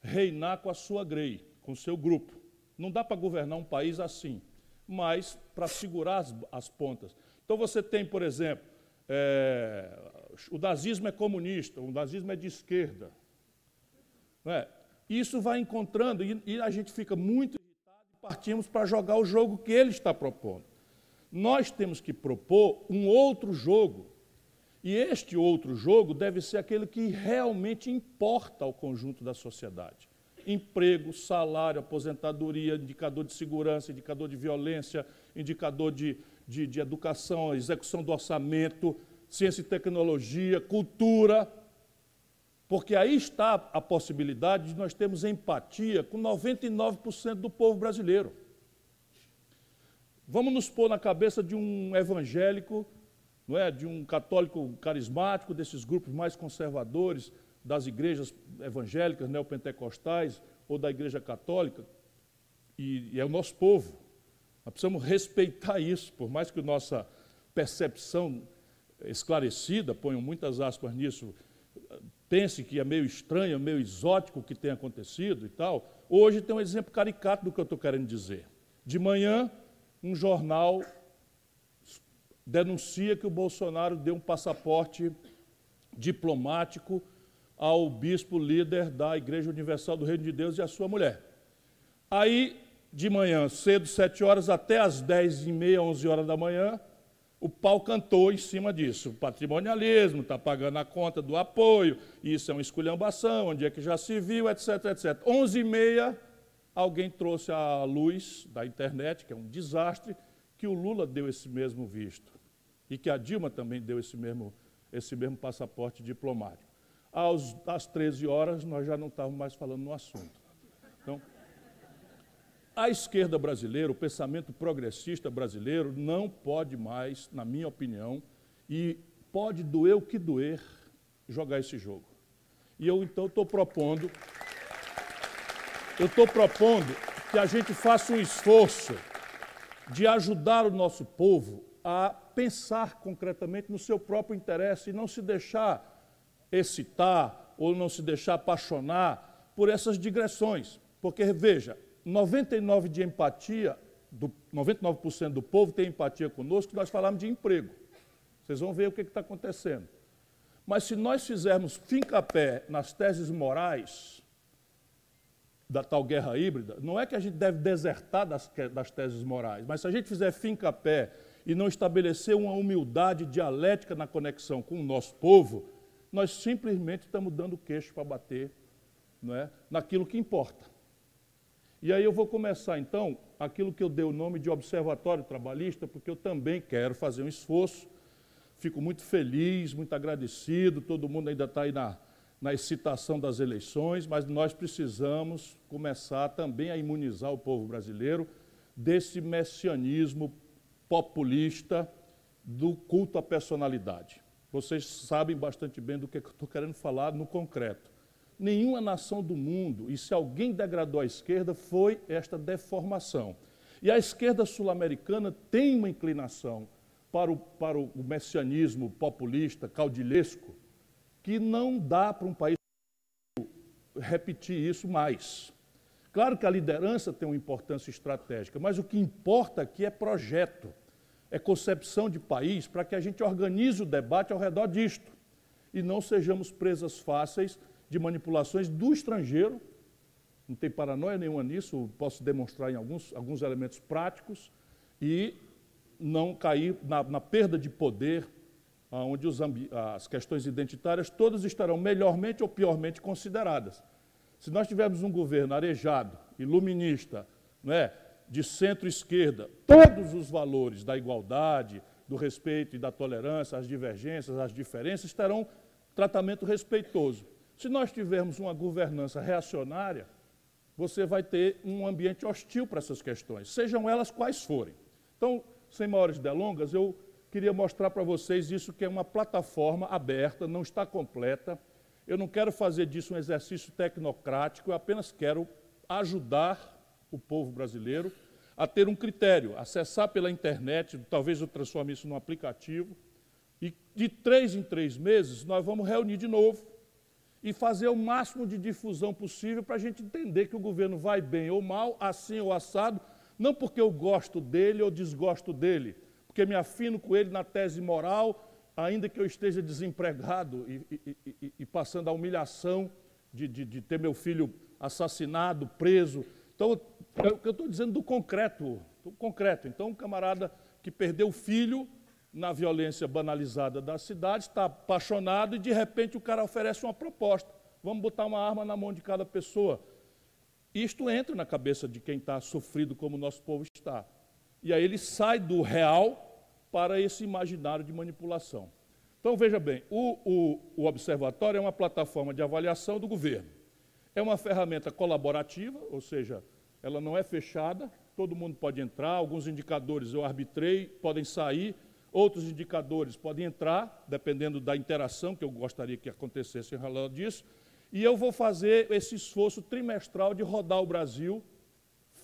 reinar 0.00 0.58
com 0.58 0.70
a 0.70 0.74
sua 0.74 1.04
grei, 1.04 1.46
com 1.62 1.72
o 1.72 1.76
seu 1.76 1.96
grupo. 1.96 2.32
Não 2.76 2.90
dá 2.90 3.02
para 3.02 3.16
governar 3.16 3.58
um 3.58 3.64
país 3.64 3.98
assim 4.00 4.40
mas 4.88 5.38
para 5.54 5.68
segurar 5.68 6.18
as, 6.18 6.34
as, 6.50 6.68
pontas. 6.70 7.14
Então 7.44 7.58
você 7.58 7.82
tem, 7.82 8.06
por 8.06 8.22
exemplo, 8.22 8.64
é, 9.06 9.86
o 10.50 10.56
nazismo 10.56 11.06
é 11.06 11.12
comunista, 11.12 11.78
o 11.78 11.92
nazismo 11.92 12.32
é 12.32 12.36
de 12.36 12.46
esquerda. 12.46 13.12
É? 14.46 14.66
Isso 15.10 15.42
vai 15.42 15.58
encontrando, 15.58 16.24
e, 16.24 16.42
e 16.46 16.58
a 16.58 16.70
gente 16.70 16.90
fica 16.90 17.14
muito 17.14 17.58
irritado 17.58 18.06
e 18.14 18.16
partimos 18.22 18.66
para 18.66 18.86
jogar 18.86 19.16
o 19.18 19.26
jogo 19.26 19.58
que 19.58 19.72
ele 19.72 19.90
está 19.90 20.14
propondo. 20.14 20.64
Nós 21.30 21.70
temos 21.70 22.00
que 22.00 22.14
propor 22.14 22.86
um 22.88 23.06
outro 23.06 23.52
jogo. 23.52 24.10
E 24.82 24.94
este 24.94 25.36
outro 25.36 25.74
jogo 25.74 26.14
deve 26.14 26.40
ser 26.40 26.58
aquele 26.58 26.86
que 26.86 27.08
realmente 27.08 27.90
importa 27.90 28.64
ao 28.64 28.72
conjunto 28.72 29.24
da 29.24 29.34
sociedade 29.34 30.08
emprego, 30.52 31.12
salário, 31.12 31.80
aposentadoria, 31.80 32.76
indicador 32.76 33.24
de 33.24 33.32
segurança, 33.32 33.92
indicador 33.92 34.28
de 34.28 34.36
violência, 34.36 35.04
indicador 35.36 35.92
de, 35.92 36.16
de, 36.46 36.66
de 36.66 36.80
educação, 36.80 37.54
execução 37.54 38.02
do 38.02 38.12
orçamento, 38.12 38.96
ciência 39.28 39.60
e 39.60 39.64
tecnologia, 39.64 40.60
cultura. 40.60 41.50
Porque 42.66 42.96
aí 42.96 43.14
está 43.14 43.54
a 43.72 43.80
possibilidade 43.80 44.72
de 44.72 44.78
nós 44.78 44.94
termos 44.94 45.24
empatia 45.24 46.02
com 46.02 46.18
99% 46.18 47.34
do 47.34 47.50
povo 47.50 47.78
brasileiro. 47.78 48.32
Vamos 50.26 50.52
nos 50.52 50.68
pôr 50.68 50.88
na 50.88 50.98
cabeça 50.98 51.42
de 51.42 51.54
um 51.54 51.96
evangélico, 51.96 52.86
não 53.48 53.56
é? 53.56 53.70
de 53.70 53.86
um 53.86 54.04
católico 54.04 54.76
carismático, 54.80 55.54
desses 55.54 55.82
grupos 55.82 56.12
mais 56.12 56.36
conservadores, 56.36 57.32
das 57.64 57.86
igrejas 57.86 58.34
evangélicas, 58.60 59.28
neopentecostais 59.28 60.42
ou 60.68 60.78
da 60.78 60.90
igreja 60.90 61.18
católica, 61.18 61.82
e, 62.78 63.10
e 63.14 63.18
é 63.18 63.24
o 63.24 63.28
nosso 63.28 63.54
povo. 63.54 63.98
Nós 64.64 64.72
precisamos 64.72 65.02
respeitar 65.02 65.80
isso, 65.80 66.12
por 66.12 66.28
mais 66.28 66.50
que 66.50 66.60
a 66.60 66.62
nossa 66.62 67.06
percepção 67.54 68.46
esclarecida, 69.04 69.94
ponham 69.94 70.20
muitas 70.20 70.60
aspas 70.60 70.94
nisso, 70.94 71.34
pense 72.28 72.62
que 72.62 72.78
é 72.78 72.84
meio 72.84 73.04
estranho, 73.04 73.58
meio 73.58 73.80
exótico 73.80 74.40
o 74.40 74.42
que 74.42 74.54
tem 74.54 74.70
acontecido 74.70 75.46
e 75.46 75.48
tal, 75.48 76.04
hoje 76.08 76.42
tem 76.42 76.54
um 76.54 76.60
exemplo 76.60 76.92
caricato 76.92 77.44
do 77.44 77.52
que 77.52 77.58
eu 77.58 77.64
estou 77.64 77.78
querendo 77.78 78.06
dizer. 78.06 78.46
De 78.84 78.98
manhã, 78.98 79.50
um 80.02 80.14
jornal 80.14 80.80
denuncia 82.48 83.14
que 83.14 83.26
o 83.26 83.30
Bolsonaro 83.30 83.94
deu 83.94 84.14
um 84.14 84.20
passaporte 84.20 85.12
diplomático 85.94 87.02
ao 87.58 87.90
bispo 87.90 88.38
líder 88.38 88.88
da 88.88 89.18
Igreja 89.18 89.50
Universal 89.50 89.98
do 89.98 90.06
Reino 90.06 90.24
de 90.24 90.32
Deus 90.32 90.56
e 90.56 90.62
a 90.62 90.66
sua 90.66 90.88
mulher. 90.88 91.20
Aí, 92.10 92.58
de 92.90 93.10
manhã, 93.10 93.50
cedo, 93.50 93.86
sete 93.86 94.24
horas, 94.24 94.48
até 94.48 94.78
as 94.78 95.02
dez 95.02 95.46
e 95.46 95.52
meia, 95.52 95.82
onze 95.82 96.08
horas 96.08 96.26
da 96.26 96.38
manhã, 96.38 96.80
o 97.38 97.50
pau 97.50 97.82
cantou 97.82 98.32
em 98.32 98.38
cima 98.38 98.72
disso. 98.72 99.10
O 99.10 99.14
patrimonialismo 99.14 100.22
está 100.22 100.38
pagando 100.38 100.78
a 100.78 100.86
conta 100.86 101.20
do 101.20 101.36
apoio, 101.36 101.98
isso 102.24 102.50
é 102.50 102.54
uma 102.54 102.62
esculhambação, 102.62 103.48
onde 103.48 103.66
é 103.66 103.70
que 103.70 103.82
já 103.82 103.98
se 103.98 104.20
viu, 104.20 104.48
etc, 104.48 104.68
etc. 104.86 105.20
Onze 105.26 105.60
e 105.60 105.64
meia, 105.64 106.18
alguém 106.74 107.10
trouxe 107.10 107.52
a 107.52 107.84
luz 107.84 108.48
da 108.54 108.64
internet, 108.64 109.26
que 109.26 109.34
é 109.34 109.36
um 109.36 109.46
desastre, 109.46 110.16
que 110.56 110.66
o 110.66 110.72
Lula 110.72 111.06
deu 111.06 111.28
esse 111.28 111.46
mesmo 111.46 111.86
visto 111.86 112.37
e 112.88 112.96
que 112.96 113.10
a 113.10 113.16
Dilma 113.16 113.50
também 113.50 113.80
deu 113.80 113.98
esse 113.98 114.16
mesmo, 114.16 114.52
esse 114.92 115.14
mesmo 115.14 115.36
passaporte 115.36 116.02
diplomático 116.02 116.68
aos, 117.12 117.56
às 117.66 117.86
13 117.86 118.26
horas 118.26 118.64
nós 118.64 118.86
já 118.86 118.96
não 118.96 119.08
estávamos 119.08 119.38
mais 119.38 119.54
falando 119.54 119.82
no 119.82 119.92
assunto. 119.92 120.40
Então, 121.02 121.20
a 122.76 122.88
esquerda 122.88 123.38
brasileira, 123.38 123.90
o 123.90 123.94
pensamento 123.94 124.52
progressista 124.52 125.30
brasileiro, 125.30 125.92
não 125.96 126.28
pode 126.28 126.76
mais, 126.76 127.28
na 127.32 127.44
minha 127.44 127.66
opinião, 127.66 128.22
e 128.68 128.98
pode 129.32 129.62
doer 129.64 129.96
o 129.96 130.02
que 130.02 130.18
doer, 130.18 130.62
jogar 131.28 131.58
esse 131.58 131.76
jogo. 131.76 132.04
E 132.78 132.86
eu 132.86 133.02
então 133.02 133.26
estou 133.26 133.44
propondo, 133.44 134.08
eu 135.98 136.06
estou 136.06 136.28
propondo 136.28 136.94
que 137.32 137.38
a 137.38 137.46
gente 137.46 137.74
faça 137.74 138.12
um 138.12 138.20
esforço 138.20 138.94
de 139.90 140.06
ajudar 140.06 140.64
o 140.66 140.70
nosso 140.70 141.04
povo 141.04 141.64
a 141.82 142.14
pensar 142.38 143.00
concretamente 143.00 143.68
no 143.68 143.80
seu 143.80 143.98
próprio 143.98 144.36
interesse 144.36 144.90
e 144.90 144.92
não 144.92 145.08
se 145.08 145.20
deixar 145.20 146.06
excitar 146.52 147.52
ou 147.58 147.74
não 147.74 147.88
se 147.88 148.00
deixar 148.00 148.34
apaixonar 148.34 149.50
por 149.56 149.68
essas 149.68 149.98
digressões. 149.98 150.78
Porque, 151.02 151.32
veja, 151.32 151.76
99% 152.06 152.86
de 152.86 153.02
empatia, 153.02 153.76
do, 154.08 154.30
99% 154.54 155.30
do 155.30 155.42
povo 155.42 155.72
tem 155.72 155.88
empatia 155.88 156.30
conosco, 156.30 156.76
nós 156.76 156.88
falamos 156.88 157.18
de 157.18 157.26
emprego. 157.26 157.74
Vocês 158.46 158.60
vão 158.60 158.72
ver 158.72 158.86
o 158.86 158.92
que 158.92 159.00
está 159.00 159.18
acontecendo. 159.18 159.88
Mas 160.64 160.84
se 160.84 160.94
nós 160.94 161.26
fizermos 161.26 161.74
finca-pé 161.74 162.62
nas 162.68 162.92
teses 162.92 163.30
morais 163.30 164.22
da 165.68 165.82
tal 165.82 166.04
guerra 166.04 166.38
híbrida, 166.38 166.76
não 166.80 167.00
é 167.00 167.04
que 167.04 167.16
a 167.16 167.20
gente 167.20 167.34
deve 167.34 167.58
desertar 167.58 168.24
das, 168.24 168.48
das 168.72 168.92
teses 168.92 169.24
morais, 169.24 169.66
mas 169.66 169.80
se 169.80 169.88
a 169.88 169.90
gente 169.90 170.08
fizer 170.08 170.30
finca-pé 170.30 171.10
e 171.48 171.54
não 171.54 171.66
estabelecer 171.66 172.36
uma 172.36 172.52
humildade 172.52 173.24
dialética 173.24 173.94
na 173.94 174.06
conexão 174.06 174.60
com 174.60 174.78
o 174.78 174.82
nosso 174.82 175.14
povo, 175.14 175.64
nós 176.12 176.30
simplesmente 176.30 177.04
estamos 177.06 177.32
dando 177.32 177.56
queixo 177.56 177.94
para 177.94 178.04
bater 178.04 178.52
não 179.22 179.34
é, 179.34 179.50
naquilo 179.70 180.04
que 180.04 180.18
importa. 180.18 180.66
E 181.80 181.90
aí 181.90 182.04
eu 182.04 182.12
vou 182.12 182.26
começar, 182.26 182.78
então, 182.78 183.16
aquilo 183.38 183.72
que 183.72 183.82
eu 183.82 183.88
dei 183.88 184.04
o 184.04 184.12
nome 184.12 184.38
de 184.38 184.50
Observatório 184.50 185.24
Trabalhista, 185.24 185.88
porque 185.88 186.10
eu 186.10 186.16
também 186.16 186.60
quero 186.60 186.94
fazer 186.94 187.22
um 187.22 187.28
esforço. 187.28 187.88
Fico 188.58 188.82
muito 188.82 189.02
feliz, 189.02 189.72
muito 189.72 189.94
agradecido, 189.94 190.82
todo 190.82 191.08
mundo 191.08 191.28
ainda 191.30 191.44
está 191.44 191.62
aí 191.62 191.72
na, 191.72 191.96
na 192.42 192.52
excitação 192.52 193.18
das 193.18 193.40
eleições, 193.40 194.06
mas 194.06 194.26
nós 194.26 194.52
precisamos 194.52 195.56
começar 195.66 196.28
também 196.28 196.70
a 196.70 196.76
imunizar 196.76 197.32
o 197.32 197.38
povo 197.38 197.66
brasileiro 197.66 198.28
desse 198.76 199.20
messianismo 199.20 200.30
populista 200.88 201.90
do 202.42 202.74
culto 202.74 203.18
à 203.18 203.22
personalidade. 203.22 204.22
Vocês 204.50 204.86
sabem 204.86 205.36
bastante 205.36 205.80
bem 205.80 205.98
do 205.98 206.08
que 206.08 206.18
eu 206.18 206.22
estou 206.22 206.48
querendo 206.48 206.74
falar 206.74 207.12
no 207.12 207.26
concreto. 207.26 207.90
Nenhuma 208.38 208.80
nação 208.80 209.22
do 209.22 209.36
mundo, 209.36 209.90
e 209.90 209.98
se 209.98 210.14
alguém 210.14 210.52
degradou 210.52 211.00
a 211.00 211.04
esquerda, 211.04 211.54
foi 211.54 212.00
esta 212.08 212.38
deformação. 212.38 213.36
E 213.82 213.90
a 213.90 213.98
esquerda 213.98 214.46
sul-americana 214.46 215.34
tem 215.50 215.76
uma 215.76 215.88
inclinação 215.88 216.68
para 217.12 217.30
o, 217.30 217.36
para 217.36 217.78
o 217.78 217.90
messianismo 217.96 218.90
populista, 218.90 219.68
caudilhesco, 219.68 220.54
que 221.22 221.38
não 221.38 221.78
dá 221.78 222.12
para 222.12 222.26
um 222.26 222.34
país 222.34 222.56
repetir 224.00 224.56
isso 224.56 224.88
mais. 224.88 225.52
Claro 226.12 226.36
que 226.36 226.46
a 226.46 226.50
liderança 226.50 227.12
tem 227.12 227.28
uma 227.28 227.36
importância 227.36 227.90
estratégica, 227.90 228.58
mas 228.58 228.78
o 228.78 228.84
que 228.84 228.98
importa 228.98 229.62
aqui 229.62 229.84
é 229.84 229.90
projeto 229.90 230.72
é 231.30 231.38
concepção 231.38 232.08
de 232.08 232.18
país 232.18 232.66
para 232.66 232.84
que 232.84 232.94
a 232.94 233.00
gente 233.00 233.22
organize 233.22 233.82
o 233.82 233.86
debate 233.86 234.32
ao 234.32 234.38
redor 234.38 234.66
disto 234.66 235.12
e 235.72 235.82
não 235.82 236.00
sejamos 236.00 236.50
presas 236.50 236.98
fáceis 236.98 237.58
de 237.90 237.98
manipulações 237.98 238.68
do 238.68 238.92
estrangeiro. 238.92 239.60
Não 240.48 240.56
tem 240.56 240.70
paranoia 240.70 241.18
nenhuma 241.18 241.42
nisso, 241.42 241.90
posso 241.98 242.24
demonstrar 242.24 242.72
em 242.72 242.76
alguns, 242.76 243.14
alguns 243.14 243.42
elementos 243.42 243.78
práticos 243.78 244.50
e 245.00 245.34
não 246.00 246.34
cair 246.34 246.76
na, 246.82 247.02
na 247.02 247.20
perda 247.20 247.58
de 247.58 247.68
poder, 247.68 248.26
onde 248.90 249.28
as 249.94 250.08
questões 250.08 250.46
identitárias 250.46 251.10
todas 251.10 251.44
estarão 251.44 251.76
melhormente 251.76 252.42
ou 252.42 252.48
piormente 252.48 253.02
consideradas. 253.02 253.82
Se 254.38 254.50
nós 254.50 254.68
tivermos 254.68 255.02
um 255.02 255.10
governo 255.10 255.54
arejado, 255.54 256.16
iluminista, 256.38 257.26
não 257.62 257.72
é? 257.72 257.92
de 258.28 258.44
centro-esquerda, 258.44 259.48
todos 259.66 260.12
os 260.14 260.30
valores 260.30 260.84
da 260.84 260.96
igualdade, 260.96 261.82
do 262.06 262.16
respeito 262.16 262.76
e 262.76 262.78
da 262.78 262.92
tolerância, 262.92 263.58
as 263.58 263.66
divergências, 263.66 264.38
as 264.38 264.52
diferenças, 264.52 265.12
terão 265.12 265.46
tratamento 265.94 266.44
respeitoso. 266.44 267.26
Se 267.56 267.68
nós 267.68 267.90
tivermos 267.90 268.38
uma 268.38 268.52
governança 268.52 269.20
reacionária, 269.20 270.06
você 270.76 271.04
vai 271.04 271.22
ter 271.22 271.60
um 271.64 271.86
ambiente 271.86 272.24
hostil 272.24 272.66
para 272.66 272.78
essas 272.78 273.02
questões, 273.02 273.50
sejam 273.50 273.90
elas 273.90 274.10
quais 274.10 274.44
forem. 274.44 274.74
Então, 275.16 275.42
sem 275.70 275.88
maiores 275.88 276.18
delongas, 276.18 276.72
eu 276.72 276.96
queria 277.30 277.52
mostrar 277.52 277.90
para 277.90 278.02
vocês 278.02 278.50
isso 278.50 278.72
que 278.72 278.84
é 278.84 278.88
uma 278.88 279.04
plataforma 279.04 279.86
aberta, 279.86 280.46
não 280.46 280.62
está 280.62 280.86
completa. 280.86 281.58
Eu 282.08 282.16
não 282.16 282.26
quero 282.26 282.50
fazer 282.50 282.86
disso 282.86 283.12
um 283.12 283.18
exercício 283.18 283.70
tecnocrático, 283.70 284.70
eu 284.70 284.74
apenas 284.74 285.12
quero 285.12 285.46
ajudar 285.86 286.58
o 287.12 287.18
povo 287.18 287.52
brasileiro 287.52 288.10
a 288.56 288.66
ter 288.66 288.88
um 288.88 288.96
critério, 288.96 289.56
acessar 289.58 290.08
pela 290.08 290.30
internet, 290.30 290.98
talvez 291.10 291.42
eu 291.42 291.46
transforme 291.46 291.92
isso 291.92 292.08
num 292.08 292.16
aplicativo, 292.16 292.96
e 293.60 293.74
de 293.94 294.08
três 294.08 294.54
em 294.54 294.62
três 294.62 294.96
meses 294.96 295.44
nós 295.44 295.62
vamos 295.62 295.86
reunir 295.86 296.16
de 296.16 296.26
novo 296.26 296.66
e 297.42 297.52
fazer 297.52 297.88
o 297.88 297.94
máximo 297.94 298.46
de 298.46 298.56
difusão 298.56 299.12
possível 299.12 299.62
para 299.62 299.74
a 299.74 299.78
gente 299.78 300.02
entender 300.02 300.46
que 300.46 300.56
o 300.56 300.60
governo 300.60 300.96
vai 300.96 301.20
bem 301.20 301.50
ou 301.50 301.60
mal, 301.60 301.94
assim 302.00 302.40
ou 302.40 302.54
assado, 302.54 302.98
não 303.38 303.52
porque 303.52 303.82
eu 303.82 303.90
gosto 303.90 304.40
dele 304.40 304.82
ou 304.82 304.90
desgosto 304.90 305.52
dele, 305.52 305.94
porque 306.26 306.46
me 306.46 306.54
afino 306.54 306.98
com 306.98 307.14
ele 307.14 307.28
na 307.28 307.44
tese 307.44 307.82
moral, 307.82 308.47
ainda 308.84 309.08
que 309.08 309.18
eu 309.18 309.26
esteja 309.26 309.60
desempregado 309.60 310.64
e, 310.68 310.86
e, 310.90 311.16
e, 311.42 311.52
e 311.58 311.66
passando 311.66 312.08
a 312.08 312.12
humilhação 312.12 312.90
de, 313.32 313.48
de, 313.48 313.64
de, 313.64 313.80
ter 313.80 313.98
meu 313.98 314.14
filho 314.14 314.54
assassinado, 314.78 315.66
preso. 315.66 316.24
Então, 316.54 316.80
é 317.16 317.28
o 317.28 317.38
que 317.38 317.48
eu 317.48 317.50
estou 317.50 317.68
dizendo 317.68 317.92
do 317.94 318.02
concreto, 318.04 318.80
do 319.04 319.10
concreto. 319.10 319.66
Então, 319.66 319.88
um 319.88 319.94
camarada 319.94 320.52
que 320.80 320.92
perdeu 320.92 321.28
o 321.28 321.32
filho 321.32 321.88
na 322.32 322.52
violência 322.52 323.08
banalizada 323.08 323.80
da 323.80 323.98
cidade, 323.98 324.44
está 324.44 324.66
apaixonado 324.66 325.56
e 325.56 325.58
de 325.58 325.72
repente 325.72 326.16
o 326.16 326.20
cara 326.20 326.44
oferece 326.44 326.84
uma 326.84 326.94
proposta. 326.94 327.52
Vamos 327.82 328.00
botar 328.00 328.26
uma 328.26 328.38
arma 328.38 328.64
na 328.64 328.76
mão 328.76 328.92
de 328.92 329.00
cada 329.00 329.24
pessoa. 329.24 329.82
Isto 330.72 331.10
entra 331.10 331.34
na 331.34 331.44
cabeça 331.44 331.88
de 331.88 331.98
quem 331.98 332.18
está 332.18 332.40
sofrido 332.40 332.94
como 332.94 333.16
o 333.16 333.18
nosso 333.18 333.42
povo 333.42 333.64
está. 333.74 334.06
E 334.62 334.72
aí 334.72 334.84
ele 334.84 334.98
sai 334.98 335.40
do 335.40 335.62
real 335.62 336.27
para 336.70 337.00
esse 337.00 337.24
imaginário 337.24 337.84
de 337.84 337.92
manipulação. 337.92 338.70
Então 339.20 339.36
veja 339.36 339.58
bem, 339.58 339.82
o, 339.90 340.18
o, 340.24 340.60
o 340.76 340.86
observatório 340.86 341.58
é 341.58 341.60
uma 341.60 341.72
plataforma 341.72 342.32
de 342.32 342.42
avaliação 342.42 342.98
do 342.98 343.08
governo. 343.08 343.48
É 344.14 344.22
uma 344.22 344.36
ferramenta 344.36 344.90
colaborativa, 344.90 345.78
ou 345.90 346.00
seja, 346.00 346.42
ela 346.82 347.00
não 347.00 347.16
é 347.16 347.22
fechada, 347.22 347.90
todo 348.16 348.36
mundo 348.36 348.56
pode 348.56 348.80
entrar, 348.80 349.10
alguns 349.10 349.46
indicadores 349.46 350.12
eu 350.12 350.24
arbitrei, 350.24 350.86
podem 350.86 351.24
sair, 351.24 351.74
Outros 352.12 352.44
indicadores 352.44 353.16
podem 353.16 353.44
entrar, 353.44 354.04
dependendo 354.08 354.60
da 354.60 354.74
interação 354.74 355.36
que 355.36 355.44
eu 355.44 355.50
gostaria 355.50 355.96
que 355.96 356.08
acontecesse 356.08 356.74
em 356.74 356.78
relação 356.78 357.08
disso. 357.10 357.44
E 357.92 358.02
eu 358.02 358.16
vou 358.16 358.32
fazer 358.32 358.90
esse 358.90 359.14
esforço 359.14 359.62
trimestral 359.62 360.34
de 360.34 360.42
rodar 360.42 360.80
o 360.80 360.86
Brasil 360.86 361.42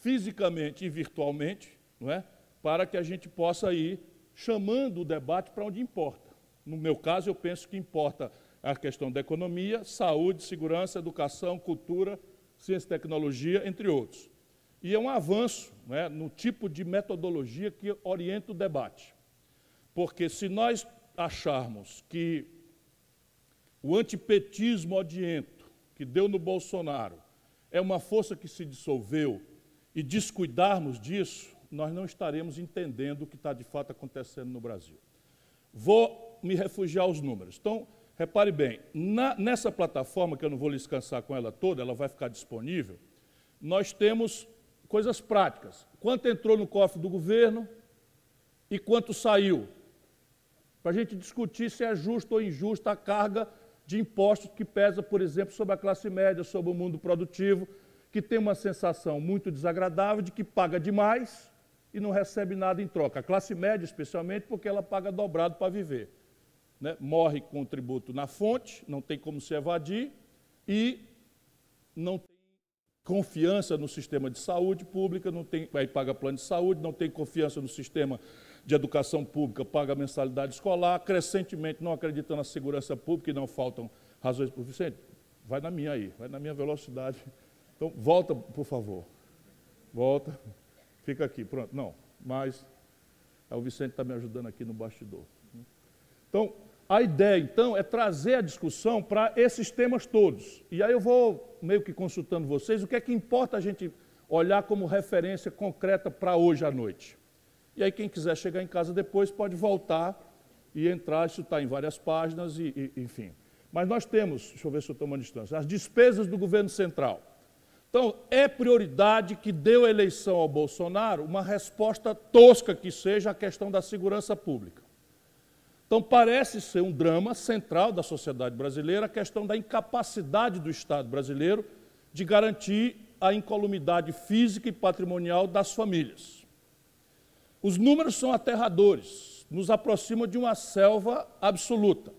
fisicamente 0.00 0.84
e 0.84 0.88
virtualmente, 0.88 1.78
não 2.00 2.10
é? 2.10 2.24
para 2.62 2.86
que 2.86 2.96
a 2.96 3.02
gente 3.02 3.28
possa 3.28 3.72
ir 3.74 4.00
chamando 4.34 5.00
o 5.00 5.04
debate 5.04 5.50
para 5.50 5.64
onde 5.64 5.80
importa. 5.80 6.34
No 6.64 6.76
meu 6.76 6.96
caso, 6.96 7.28
eu 7.30 7.34
penso 7.34 7.68
que 7.68 7.76
importa 7.76 8.32
a 8.62 8.74
questão 8.74 9.12
da 9.12 9.20
economia, 9.20 9.84
saúde, 9.84 10.42
segurança, 10.42 10.98
educação, 10.98 11.58
cultura, 11.58 12.18
ciência 12.56 12.86
e 12.86 12.88
tecnologia, 12.88 13.66
entre 13.66 13.88
outros. 13.88 14.30
E 14.82 14.94
é 14.94 14.98
um 14.98 15.08
avanço 15.08 15.72
é, 15.90 16.08
no 16.08 16.28
tipo 16.28 16.68
de 16.68 16.84
metodologia 16.84 17.70
que 17.70 17.96
orienta 18.02 18.52
o 18.52 18.54
debate. 18.54 19.14
Porque 19.94 20.28
se 20.28 20.48
nós 20.48 20.86
acharmos 21.16 22.04
que 22.08 22.46
o 23.82 23.96
antipetismo 23.96 24.96
odiento 24.96 25.70
que 25.94 26.04
deu 26.04 26.26
no 26.26 26.38
Bolsonaro 26.38 27.16
é 27.70 27.80
uma 27.80 28.00
força 28.00 28.34
que 28.34 28.48
se 28.48 28.64
dissolveu 28.64 29.40
e 29.94 30.02
descuidarmos 30.02 30.98
disso, 30.98 31.53
nós 31.71 31.92
não 31.92 32.04
estaremos 32.04 32.59
entendendo 32.59 33.23
o 33.23 33.26
que 33.26 33.37
está 33.37 33.52
de 33.52 33.64
fato 33.64 33.90
acontecendo 33.92 34.50
no 34.50 34.61
Brasil. 34.61 34.99
Vou 35.73 36.38
me 36.42 36.54
refugiar 36.54 37.04
aos 37.04 37.21
números. 37.21 37.59
Então, 37.61 37.87
repare 38.16 38.52
bem, 38.52 38.80
na, 38.92 39.35
nessa 39.37 39.73
plataforma, 39.73 40.37
que 40.37 40.44
eu 40.44 40.50
não 40.50 40.59
vou 40.59 40.68
lhes 40.68 40.87
cansar 40.87 41.23
com 41.23 41.35
ela 41.35 41.50
toda, 41.50 41.83
ela 41.83 41.94
vai 41.94 42.09
ficar 42.09 42.28
disponível, 42.28 42.99
nós 43.61 43.92
temos 43.92 44.47
coisas 44.88 45.21
práticas. 45.21 45.88
Quanto 45.99 46.28
entrou 46.28 46.56
no 46.56 46.66
cofre 46.66 47.00
do 47.00 47.09
governo 47.09 47.68
e 48.71 48.78
quanto 48.78 49.12
saiu 49.14 49.68
para 50.83 50.92
a 50.92 50.94
gente 50.94 51.16
discutir 51.16 51.71
se 51.71 51.83
é 51.83 51.97
justo 51.97 52.35
ou 52.35 52.42
injusta 52.42 52.90
a 52.90 52.97
carga 52.97 53.49
de 53.87 53.99
impostos 53.99 54.50
que 54.54 54.64
pesa, 54.64 55.02
por 55.02 55.21
exemplo, 55.21 55.54
sobre 55.54 55.75
a 55.75 55.78
classe 55.78 56.09
média, 56.11 56.44
sobre 56.44 56.71
o 56.71 56.75
mundo 56.75 56.99
produtivo, 56.99 57.66
que 58.12 58.23
tem 58.23 58.38
uma 58.38 58.54
sensação 58.54 59.18
muito 59.21 59.50
desagradável 59.50 60.23
de 60.23 60.30
que 60.30 60.44
paga 60.44 60.78
demais 60.78 61.50
e 61.94 62.00
não 62.00 62.10
recebe 62.10 62.56
nada 62.56 62.82
em 62.82 62.88
troca. 62.88 63.20
A 63.20 63.22
classe 63.22 63.54
média, 63.54 63.84
especialmente, 63.84 64.46
porque 64.48 64.68
ela 64.68 64.82
paga 64.82 65.12
dobrado 65.12 65.54
para 65.54 65.70
viver. 65.70 66.10
Né? 66.80 66.96
Morre 66.98 67.40
com 67.40 67.62
o 67.62 67.64
tributo 67.64 68.12
na 68.12 68.26
fonte, 68.26 68.84
não 68.88 69.00
tem 69.00 69.16
como 69.16 69.40
se 69.40 69.54
evadir 69.54 70.12
e 70.66 70.98
não 71.94 72.18
tem 72.18 72.28
confiança 73.04 73.78
no 73.78 73.86
sistema 73.86 74.28
de 74.28 74.38
saúde 74.38 74.84
pública, 74.84 75.30
não 75.30 75.44
tem, 75.44 75.68
aí 75.72 75.86
paga 75.86 76.12
plano 76.12 76.36
de 76.36 76.42
saúde, 76.42 76.82
não 76.82 76.92
tem 76.92 77.08
confiança 77.08 77.60
no 77.60 77.68
sistema 77.68 78.18
de 78.66 78.74
educação 78.74 79.24
pública 79.24 79.62
paga 79.64 79.94
mensalidade 79.94 80.54
escolar, 80.54 80.98
crescentemente 81.00 81.84
não 81.84 81.92
acredita 81.92 82.34
na 82.34 82.42
segurança 82.42 82.96
pública 82.96 83.30
e 83.30 83.34
não 83.34 83.46
faltam 83.46 83.90
razões 84.20 84.50
Vicente. 84.56 84.96
Vai 85.46 85.60
na 85.60 85.70
minha 85.70 85.92
aí, 85.92 86.12
vai 86.18 86.28
na 86.28 86.40
minha 86.40 86.54
velocidade. 86.54 87.22
Então, 87.76 87.92
volta, 87.94 88.34
por 88.34 88.64
favor. 88.64 89.04
Volta. 89.92 90.40
Fica 91.04 91.25
aqui, 91.25 91.44
pronto. 91.44 91.75
Não, 91.75 91.94
mas 92.25 92.66
o 93.50 93.61
Vicente 93.61 93.90
está 93.90 94.02
me 94.02 94.14
ajudando 94.14 94.46
aqui 94.46 94.64
no 94.64 94.73
bastidor. 94.73 95.23
Então, 96.28 96.52
a 96.88 97.00
ideia, 97.00 97.38
então, 97.38 97.76
é 97.76 97.82
trazer 97.82 98.34
a 98.34 98.40
discussão 98.40 99.02
para 99.02 99.32
esses 99.37 99.70
temas 99.70 100.06
todos. 100.06 100.64
E 100.70 100.82
aí 100.82 100.92
eu 100.92 101.00
vou 101.00 101.58
meio 101.62 101.82
que 101.82 101.92
consultando 101.92 102.46
vocês 102.46 102.82
o 102.82 102.88
que 102.88 102.96
é 102.96 103.00
que 103.00 103.12
importa 103.12 103.56
a 103.56 103.61
gente 103.61 103.92
olhar 104.28 104.62
como 104.64 104.87
referência 104.87 105.50
concreta 105.50 106.11
para 106.11 106.37
hoje 106.37 106.64
à 106.64 106.70
noite. 106.70 107.16
E 107.76 107.84
aí, 107.84 107.92
quem 107.92 108.08
quiser 108.08 108.37
chegar 108.37 108.62
em 108.62 108.66
casa 108.66 108.92
depois 108.92 109.30
pode 109.30 109.54
voltar 109.54 110.18
e 110.75 110.88
entrar. 110.88 111.26
Isso 111.26 111.42
está 111.42 111.62
em 111.62 111.66
várias 111.66 111.99
páginas, 111.99 112.58
e, 112.58 112.92
e, 112.96 113.00
enfim. 113.00 113.32
Mas 113.70 113.88
nós 113.88 114.04
temos, 114.04 114.49
deixa 114.50 114.66
eu 114.66 114.70
ver 114.70 114.82
se 114.82 114.90
eu 114.90 114.94
estou 114.94 115.06
tomando 115.06 115.20
distância, 115.20 115.58
as 115.58 115.66
despesas 115.66 116.26
do 116.26 116.38
governo 116.38 116.68
central. 116.68 117.33
Então, 117.94 118.16
é 118.28 118.48
prioridade 118.48 119.36
que 119.36 119.52
deu 119.52 119.84
a 119.84 119.88
eleição 119.88 120.34
ao 120.34 120.48
Bolsonaro 120.48 121.22
uma 121.22 121.40
resposta 121.40 122.12
tosca 122.12 122.74
que 122.74 122.90
seja 122.90 123.30
a 123.30 123.34
questão 123.34 123.70
da 123.70 123.80
segurança 123.80 124.34
pública. 124.34 124.82
Então, 125.86 126.02
parece 126.02 126.60
ser 126.60 126.80
um 126.80 126.90
drama 126.90 127.36
central 127.36 127.92
da 127.92 128.02
sociedade 128.02 128.56
brasileira 128.56 129.06
a 129.06 129.08
questão 129.08 129.46
da 129.46 129.56
incapacidade 129.56 130.58
do 130.58 130.68
Estado 130.68 131.08
brasileiro 131.08 131.64
de 132.12 132.24
garantir 132.24 132.96
a 133.20 133.32
incolumidade 133.32 134.10
física 134.10 134.68
e 134.68 134.72
patrimonial 134.72 135.46
das 135.46 135.72
famílias. 135.72 136.44
Os 137.62 137.78
números 137.78 138.16
são 138.16 138.32
aterradores, 138.32 139.46
nos 139.48 139.70
aproximam 139.70 140.26
de 140.26 140.36
uma 140.36 140.56
selva 140.56 141.28
absoluta. 141.40 142.12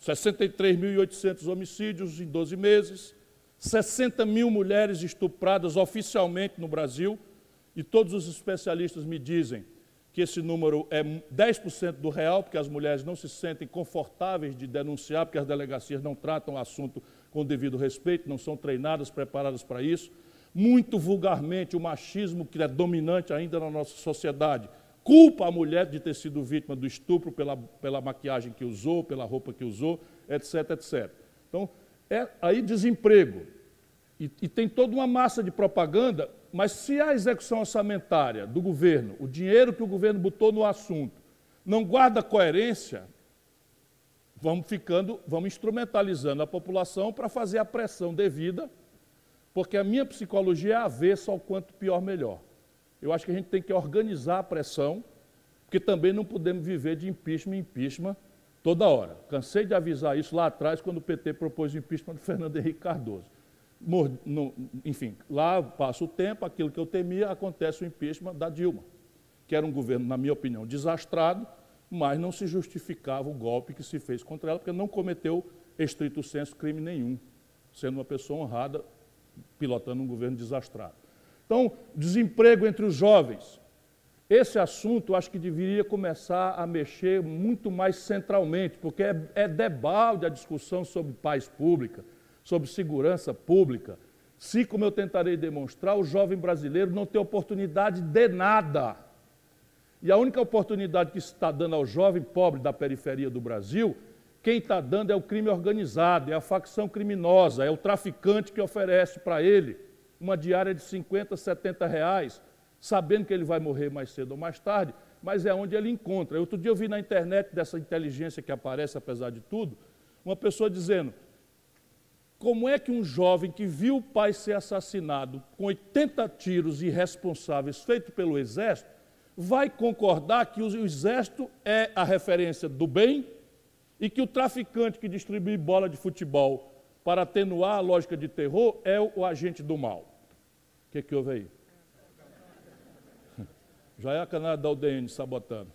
63.800 0.00 1.46
homicídios 1.46 2.18
em 2.18 2.26
12 2.26 2.56
meses, 2.56 3.17
60 3.58 4.24
mil 4.24 4.50
mulheres 4.50 5.02
estupradas 5.02 5.76
oficialmente 5.76 6.60
no 6.60 6.68
Brasil, 6.68 7.18
e 7.74 7.82
todos 7.82 8.12
os 8.12 8.28
especialistas 8.28 9.04
me 9.04 9.18
dizem 9.18 9.64
que 10.12 10.22
esse 10.22 10.40
número 10.42 10.86
é 10.90 11.02
10% 11.02 11.92
do 11.92 12.08
real, 12.08 12.42
porque 12.42 12.58
as 12.58 12.68
mulheres 12.68 13.04
não 13.04 13.14
se 13.14 13.28
sentem 13.28 13.68
confortáveis 13.68 14.56
de 14.56 14.66
denunciar, 14.66 15.26
porque 15.26 15.38
as 15.38 15.46
delegacias 15.46 16.02
não 16.02 16.14
tratam 16.14 16.54
o 16.54 16.58
assunto 16.58 17.02
com 17.30 17.44
devido 17.44 17.76
respeito, 17.76 18.28
não 18.28 18.38
são 18.38 18.56
treinadas, 18.56 19.10
preparadas 19.10 19.62
para 19.62 19.82
isso 19.82 20.10
muito 20.54 20.98
vulgarmente 20.98 21.76
o 21.76 21.80
machismo 21.80 22.44
que 22.44 22.60
é 22.60 22.68
dominante 22.68 23.32
ainda 23.32 23.60
na 23.60 23.70
nossa 23.70 23.96
sociedade. 23.96 24.68
Culpa 25.04 25.46
a 25.46 25.50
mulher 25.50 25.86
de 25.86 26.00
ter 26.00 26.14
sido 26.14 26.42
vítima 26.42 26.76
do 26.76 26.86
estupro 26.86 27.32
pela, 27.32 27.56
pela 27.56 28.00
maquiagem 28.00 28.52
que 28.52 28.64
usou, 28.64 29.02
pela 29.04 29.24
roupa 29.24 29.52
que 29.52 29.64
usou, 29.64 30.00
etc, 30.28 30.70
etc. 30.70 31.10
Então, 31.48 31.68
é 32.10 32.28
aí 32.40 32.62
desemprego. 32.62 33.46
E, 34.18 34.30
e 34.42 34.48
tem 34.48 34.68
toda 34.68 34.94
uma 34.94 35.06
massa 35.06 35.42
de 35.42 35.50
propaganda, 35.50 36.30
mas 36.52 36.72
se 36.72 37.00
a 37.00 37.12
execução 37.12 37.60
orçamentária 37.60 38.46
do 38.46 38.60
governo, 38.60 39.16
o 39.20 39.28
dinheiro 39.28 39.72
que 39.72 39.82
o 39.82 39.86
governo 39.86 40.18
botou 40.18 40.50
no 40.50 40.64
assunto, 40.64 41.20
não 41.64 41.84
guarda 41.84 42.22
coerência, 42.22 43.04
vamos 44.36 44.66
ficando, 44.66 45.20
vamos 45.26 45.48
instrumentalizando 45.48 46.42
a 46.42 46.46
população 46.46 47.12
para 47.12 47.28
fazer 47.28 47.58
a 47.58 47.64
pressão 47.64 48.14
devida 48.14 48.68
porque 49.58 49.76
a 49.76 49.82
minha 49.82 50.06
psicologia 50.06 50.74
é 50.74 50.76
avessa 50.76 51.32
ao 51.32 51.40
quanto 51.40 51.74
pior, 51.74 52.00
melhor. 52.00 52.40
Eu 53.02 53.12
acho 53.12 53.24
que 53.24 53.32
a 53.32 53.34
gente 53.34 53.48
tem 53.48 53.60
que 53.60 53.72
organizar 53.72 54.38
a 54.38 54.42
pressão, 54.44 55.02
porque 55.64 55.80
também 55.80 56.12
não 56.12 56.24
podemos 56.24 56.64
viver 56.64 56.94
de 56.94 57.08
impeachment 57.08 57.56
em 57.56 57.58
impeachment 57.58 58.16
toda 58.62 58.88
hora. 58.88 59.16
Cansei 59.28 59.64
de 59.64 59.74
avisar 59.74 60.18
isso 60.18 60.34
lá 60.34 60.46
atrás, 60.46 60.80
quando 60.80 60.98
o 60.98 61.00
PT 61.00 61.34
propôs 61.34 61.74
o 61.74 61.78
impeachment 61.78 62.14
do 62.14 62.20
Fernando 62.20 62.56
Henrique 62.56 62.80
Cardoso. 62.80 63.30
Enfim, 64.84 65.16
lá 65.30 65.62
passa 65.62 66.04
o 66.04 66.08
tempo, 66.08 66.44
aquilo 66.44 66.70
que 66.70 66.80
eu 66.80 66.86
temia, 66.86 67.30
acontece 67.30 67.84
o 67.84 67.86
impeachment 67.86 68.34
da 68.34 68.48
Dilma. 68.48 68.82
que 69.48 69.56
era 69.56 69.64
um 69.64 69.72
governo, 69.72 70.06
na 70.06 70.16
minha 70.16 70.32
opinião, 70.32 70.66
desastrado, 70.66 71.46
mas 71.90 72.18
não 72.20 72.30
se 72.30 72.46
justificava 72.46 73.30
o 73.30 73.32
golpe 73.32 73.72
que 73.72 73.82
se 73.82 73.98
fez 73.98 74.22
contra 74.22 74.50
ela, 74.50 74.58
porque 74.58 74.70
não 74.70 74.86
cometeu, 74.86 75.44
estrito 75.78 76.22
senso, 76.22 76.54
crime 76.54 76.82
nenhum, 76.82 77.18
sendo 77.72 77.94
uma 77.94 78.04
pessoa 78.04 78.44
honrada, 78.44 78.84
pilotando 79.58 80.02
um 80.02 80.06
governo 80.06 80.36
desastrado. 80.36 80.94
Então, 81.46 81.72
desemprego 81.96 82.66
entre 82.66 82.84
os 82.84 82.94
jovens. 82.94 83.58
Esse 84.28 84.58
assunto 84.58 85.14
acho 85.14 85.30
que 85.30 85.38
deveria 85.38 85.82
começar 85.82 86.52
a 86.52 86.66
mexer 86.66 87.22
muito 87.22 87.70
mais 87.70 87.96
centralmente, 87.96 88.76
porque 88.76 89.02
é, 89.02 89.16
é 89.34 89.48
debalde 89.48 90.26
a 90.26 90.28
discussão 90.28 90.84
sobre 90.84 91.14
paz 91.14 91.48
pública, 91.48 92.04
sobre 92.44 92.68
segurança 92.68 93.32
pública. 93.32 93.98
Se, 94.36 94.66
como 94.66 94.84
eu 94.84 94.92
tentarei 94.92 95.34
demonstrar, 95.34 95.96
o 95.96 96.04
jovem 96.04 96.36
brasileiro 96.36 96.90
não 96.90 97.06
tem 97.06 97.18
oportunidade 97.18 98.02
de 98.02 98.28
nada. 98.28 98.96
E 100.02 100.12
a 100.12 100.16
única 100.18 100.40
oportunidade 100.40 101.10
que 101.10 101.20
se 101.20 101.32
está 101.32 101.50
dando 101.50 101.74
ao 101.74 101.86
jovem 101.86 102.22
pobre 102.22 102.60
da 102.60 102.72
periferia 102.72 103.30
do 103.30 103.40
Brasil, 103.40 103.96
quem 104.42 104.58
está 104.58 104.78
dando 104.78 105.10
é 105.10 105.16
o 105.16 105.22
crime 105.22 105.48
organizado, 105.48 106.30
é 106.30 106.34
a 106.34 106.40
facção 106.40 106.86
criminosa, 106.86 107.64
é 107.64 107.70
o 107.70 107.78
traficante 107.78 108.52
que 108.52 108.60
oferece 108.60 109.18
para 109.18 109.42
ele 109.42 109.78
uma 110.20 110.36
diária 110.36 110.74
de 110.74 110.82
50, 110.82 111.34
70 111.34 111.86
reais 111.86 112.42
sabendo 112.80 113.26
que 113.26 113.34
ele 113.34 113.44
vai 113.44 113.58
morrer 113.58 113.90
mais 113.90 114.10
cedo 114.10 114.32
ou 114.32 114.36
mais 114.36 114.58
tarde, 114.58 114.94
mas 115.22 115.46
é 115.46 115.52
onde 115.52 115.74
ele 115.74 115.88
encontra. 115.88 116.38
Outro 116.38 116.56
dia 116.56 116.70
eu 116.70 116.76
vi 116.76 116.88
na 116.88 116.98
internet 116.98 117.54
dessa 117.54 117.78
inteligência 117.78 118.42
que 118.42 118.52
aparece 118.52 118.96
apesar 118.96 119.30
de 119.30 119.40
tudo, 119.40 119.76
uma 120.24 120.36
pessoa 120.36 120.70
dizendo: 120.70 121.12
como 122.38 122.68
é 122.68 122.78
que 122.78 122.92
um 122.92 123.02
jovem 123.02 123.50
que 123.50 123.66
viu 123.66 123.96
o 123.96 124.02
pai 124.02 124.32
ser 124.32 124.52
assassinado 124.52 125.42
com 125.56 125.64
80 125.64 126.28
tiros 126.30 126.82
irresponsáveis 126.82 127.82
feitos 127.82 128.14
pelo 128.14 128.38
exército, 128.38 128.90
vai 129.36 129.68
concordar 129.68 130.46
que 130.46 130.62
o 130.62 130.84
exército 130.84 131.50
é 131.64 131.90
a 131.94 132.04
referência 132.04 132.68
do 132.68 132.86
bem 132.86 133.26
e 134.00 134.08
que 134.08 134.22
o 134.22 134.26
traficante 134.26 134.98
que 134.98 135.08
distribui 135.08 135.56
bola 135.56 135.88
de 135.88 135.96
futebol 135.96 136.72
para 137.04 137.22
atenuar 137.22 137.76
a 137.76 137.80
lógica 137.80 138.16
de 138.16 138.28
terror 138.28 138.80
é 138.84 139.00
o 139.00 139.24
agente 139.24 139.62
do 139.62 139.76
mal? 139.76 140.00
O 140.88 140.92
que, 140.92 141.02
que 141.02 141.14
houve 141.14 141.30
aí? 141.32 141.57
Já 143.98 144.12
é 144.12 144.20
a 144.20 144.26
canal 144.26 144.56
da 144.56 144.70
UDN 144.70 145.08
sabotando. 145.08 145.72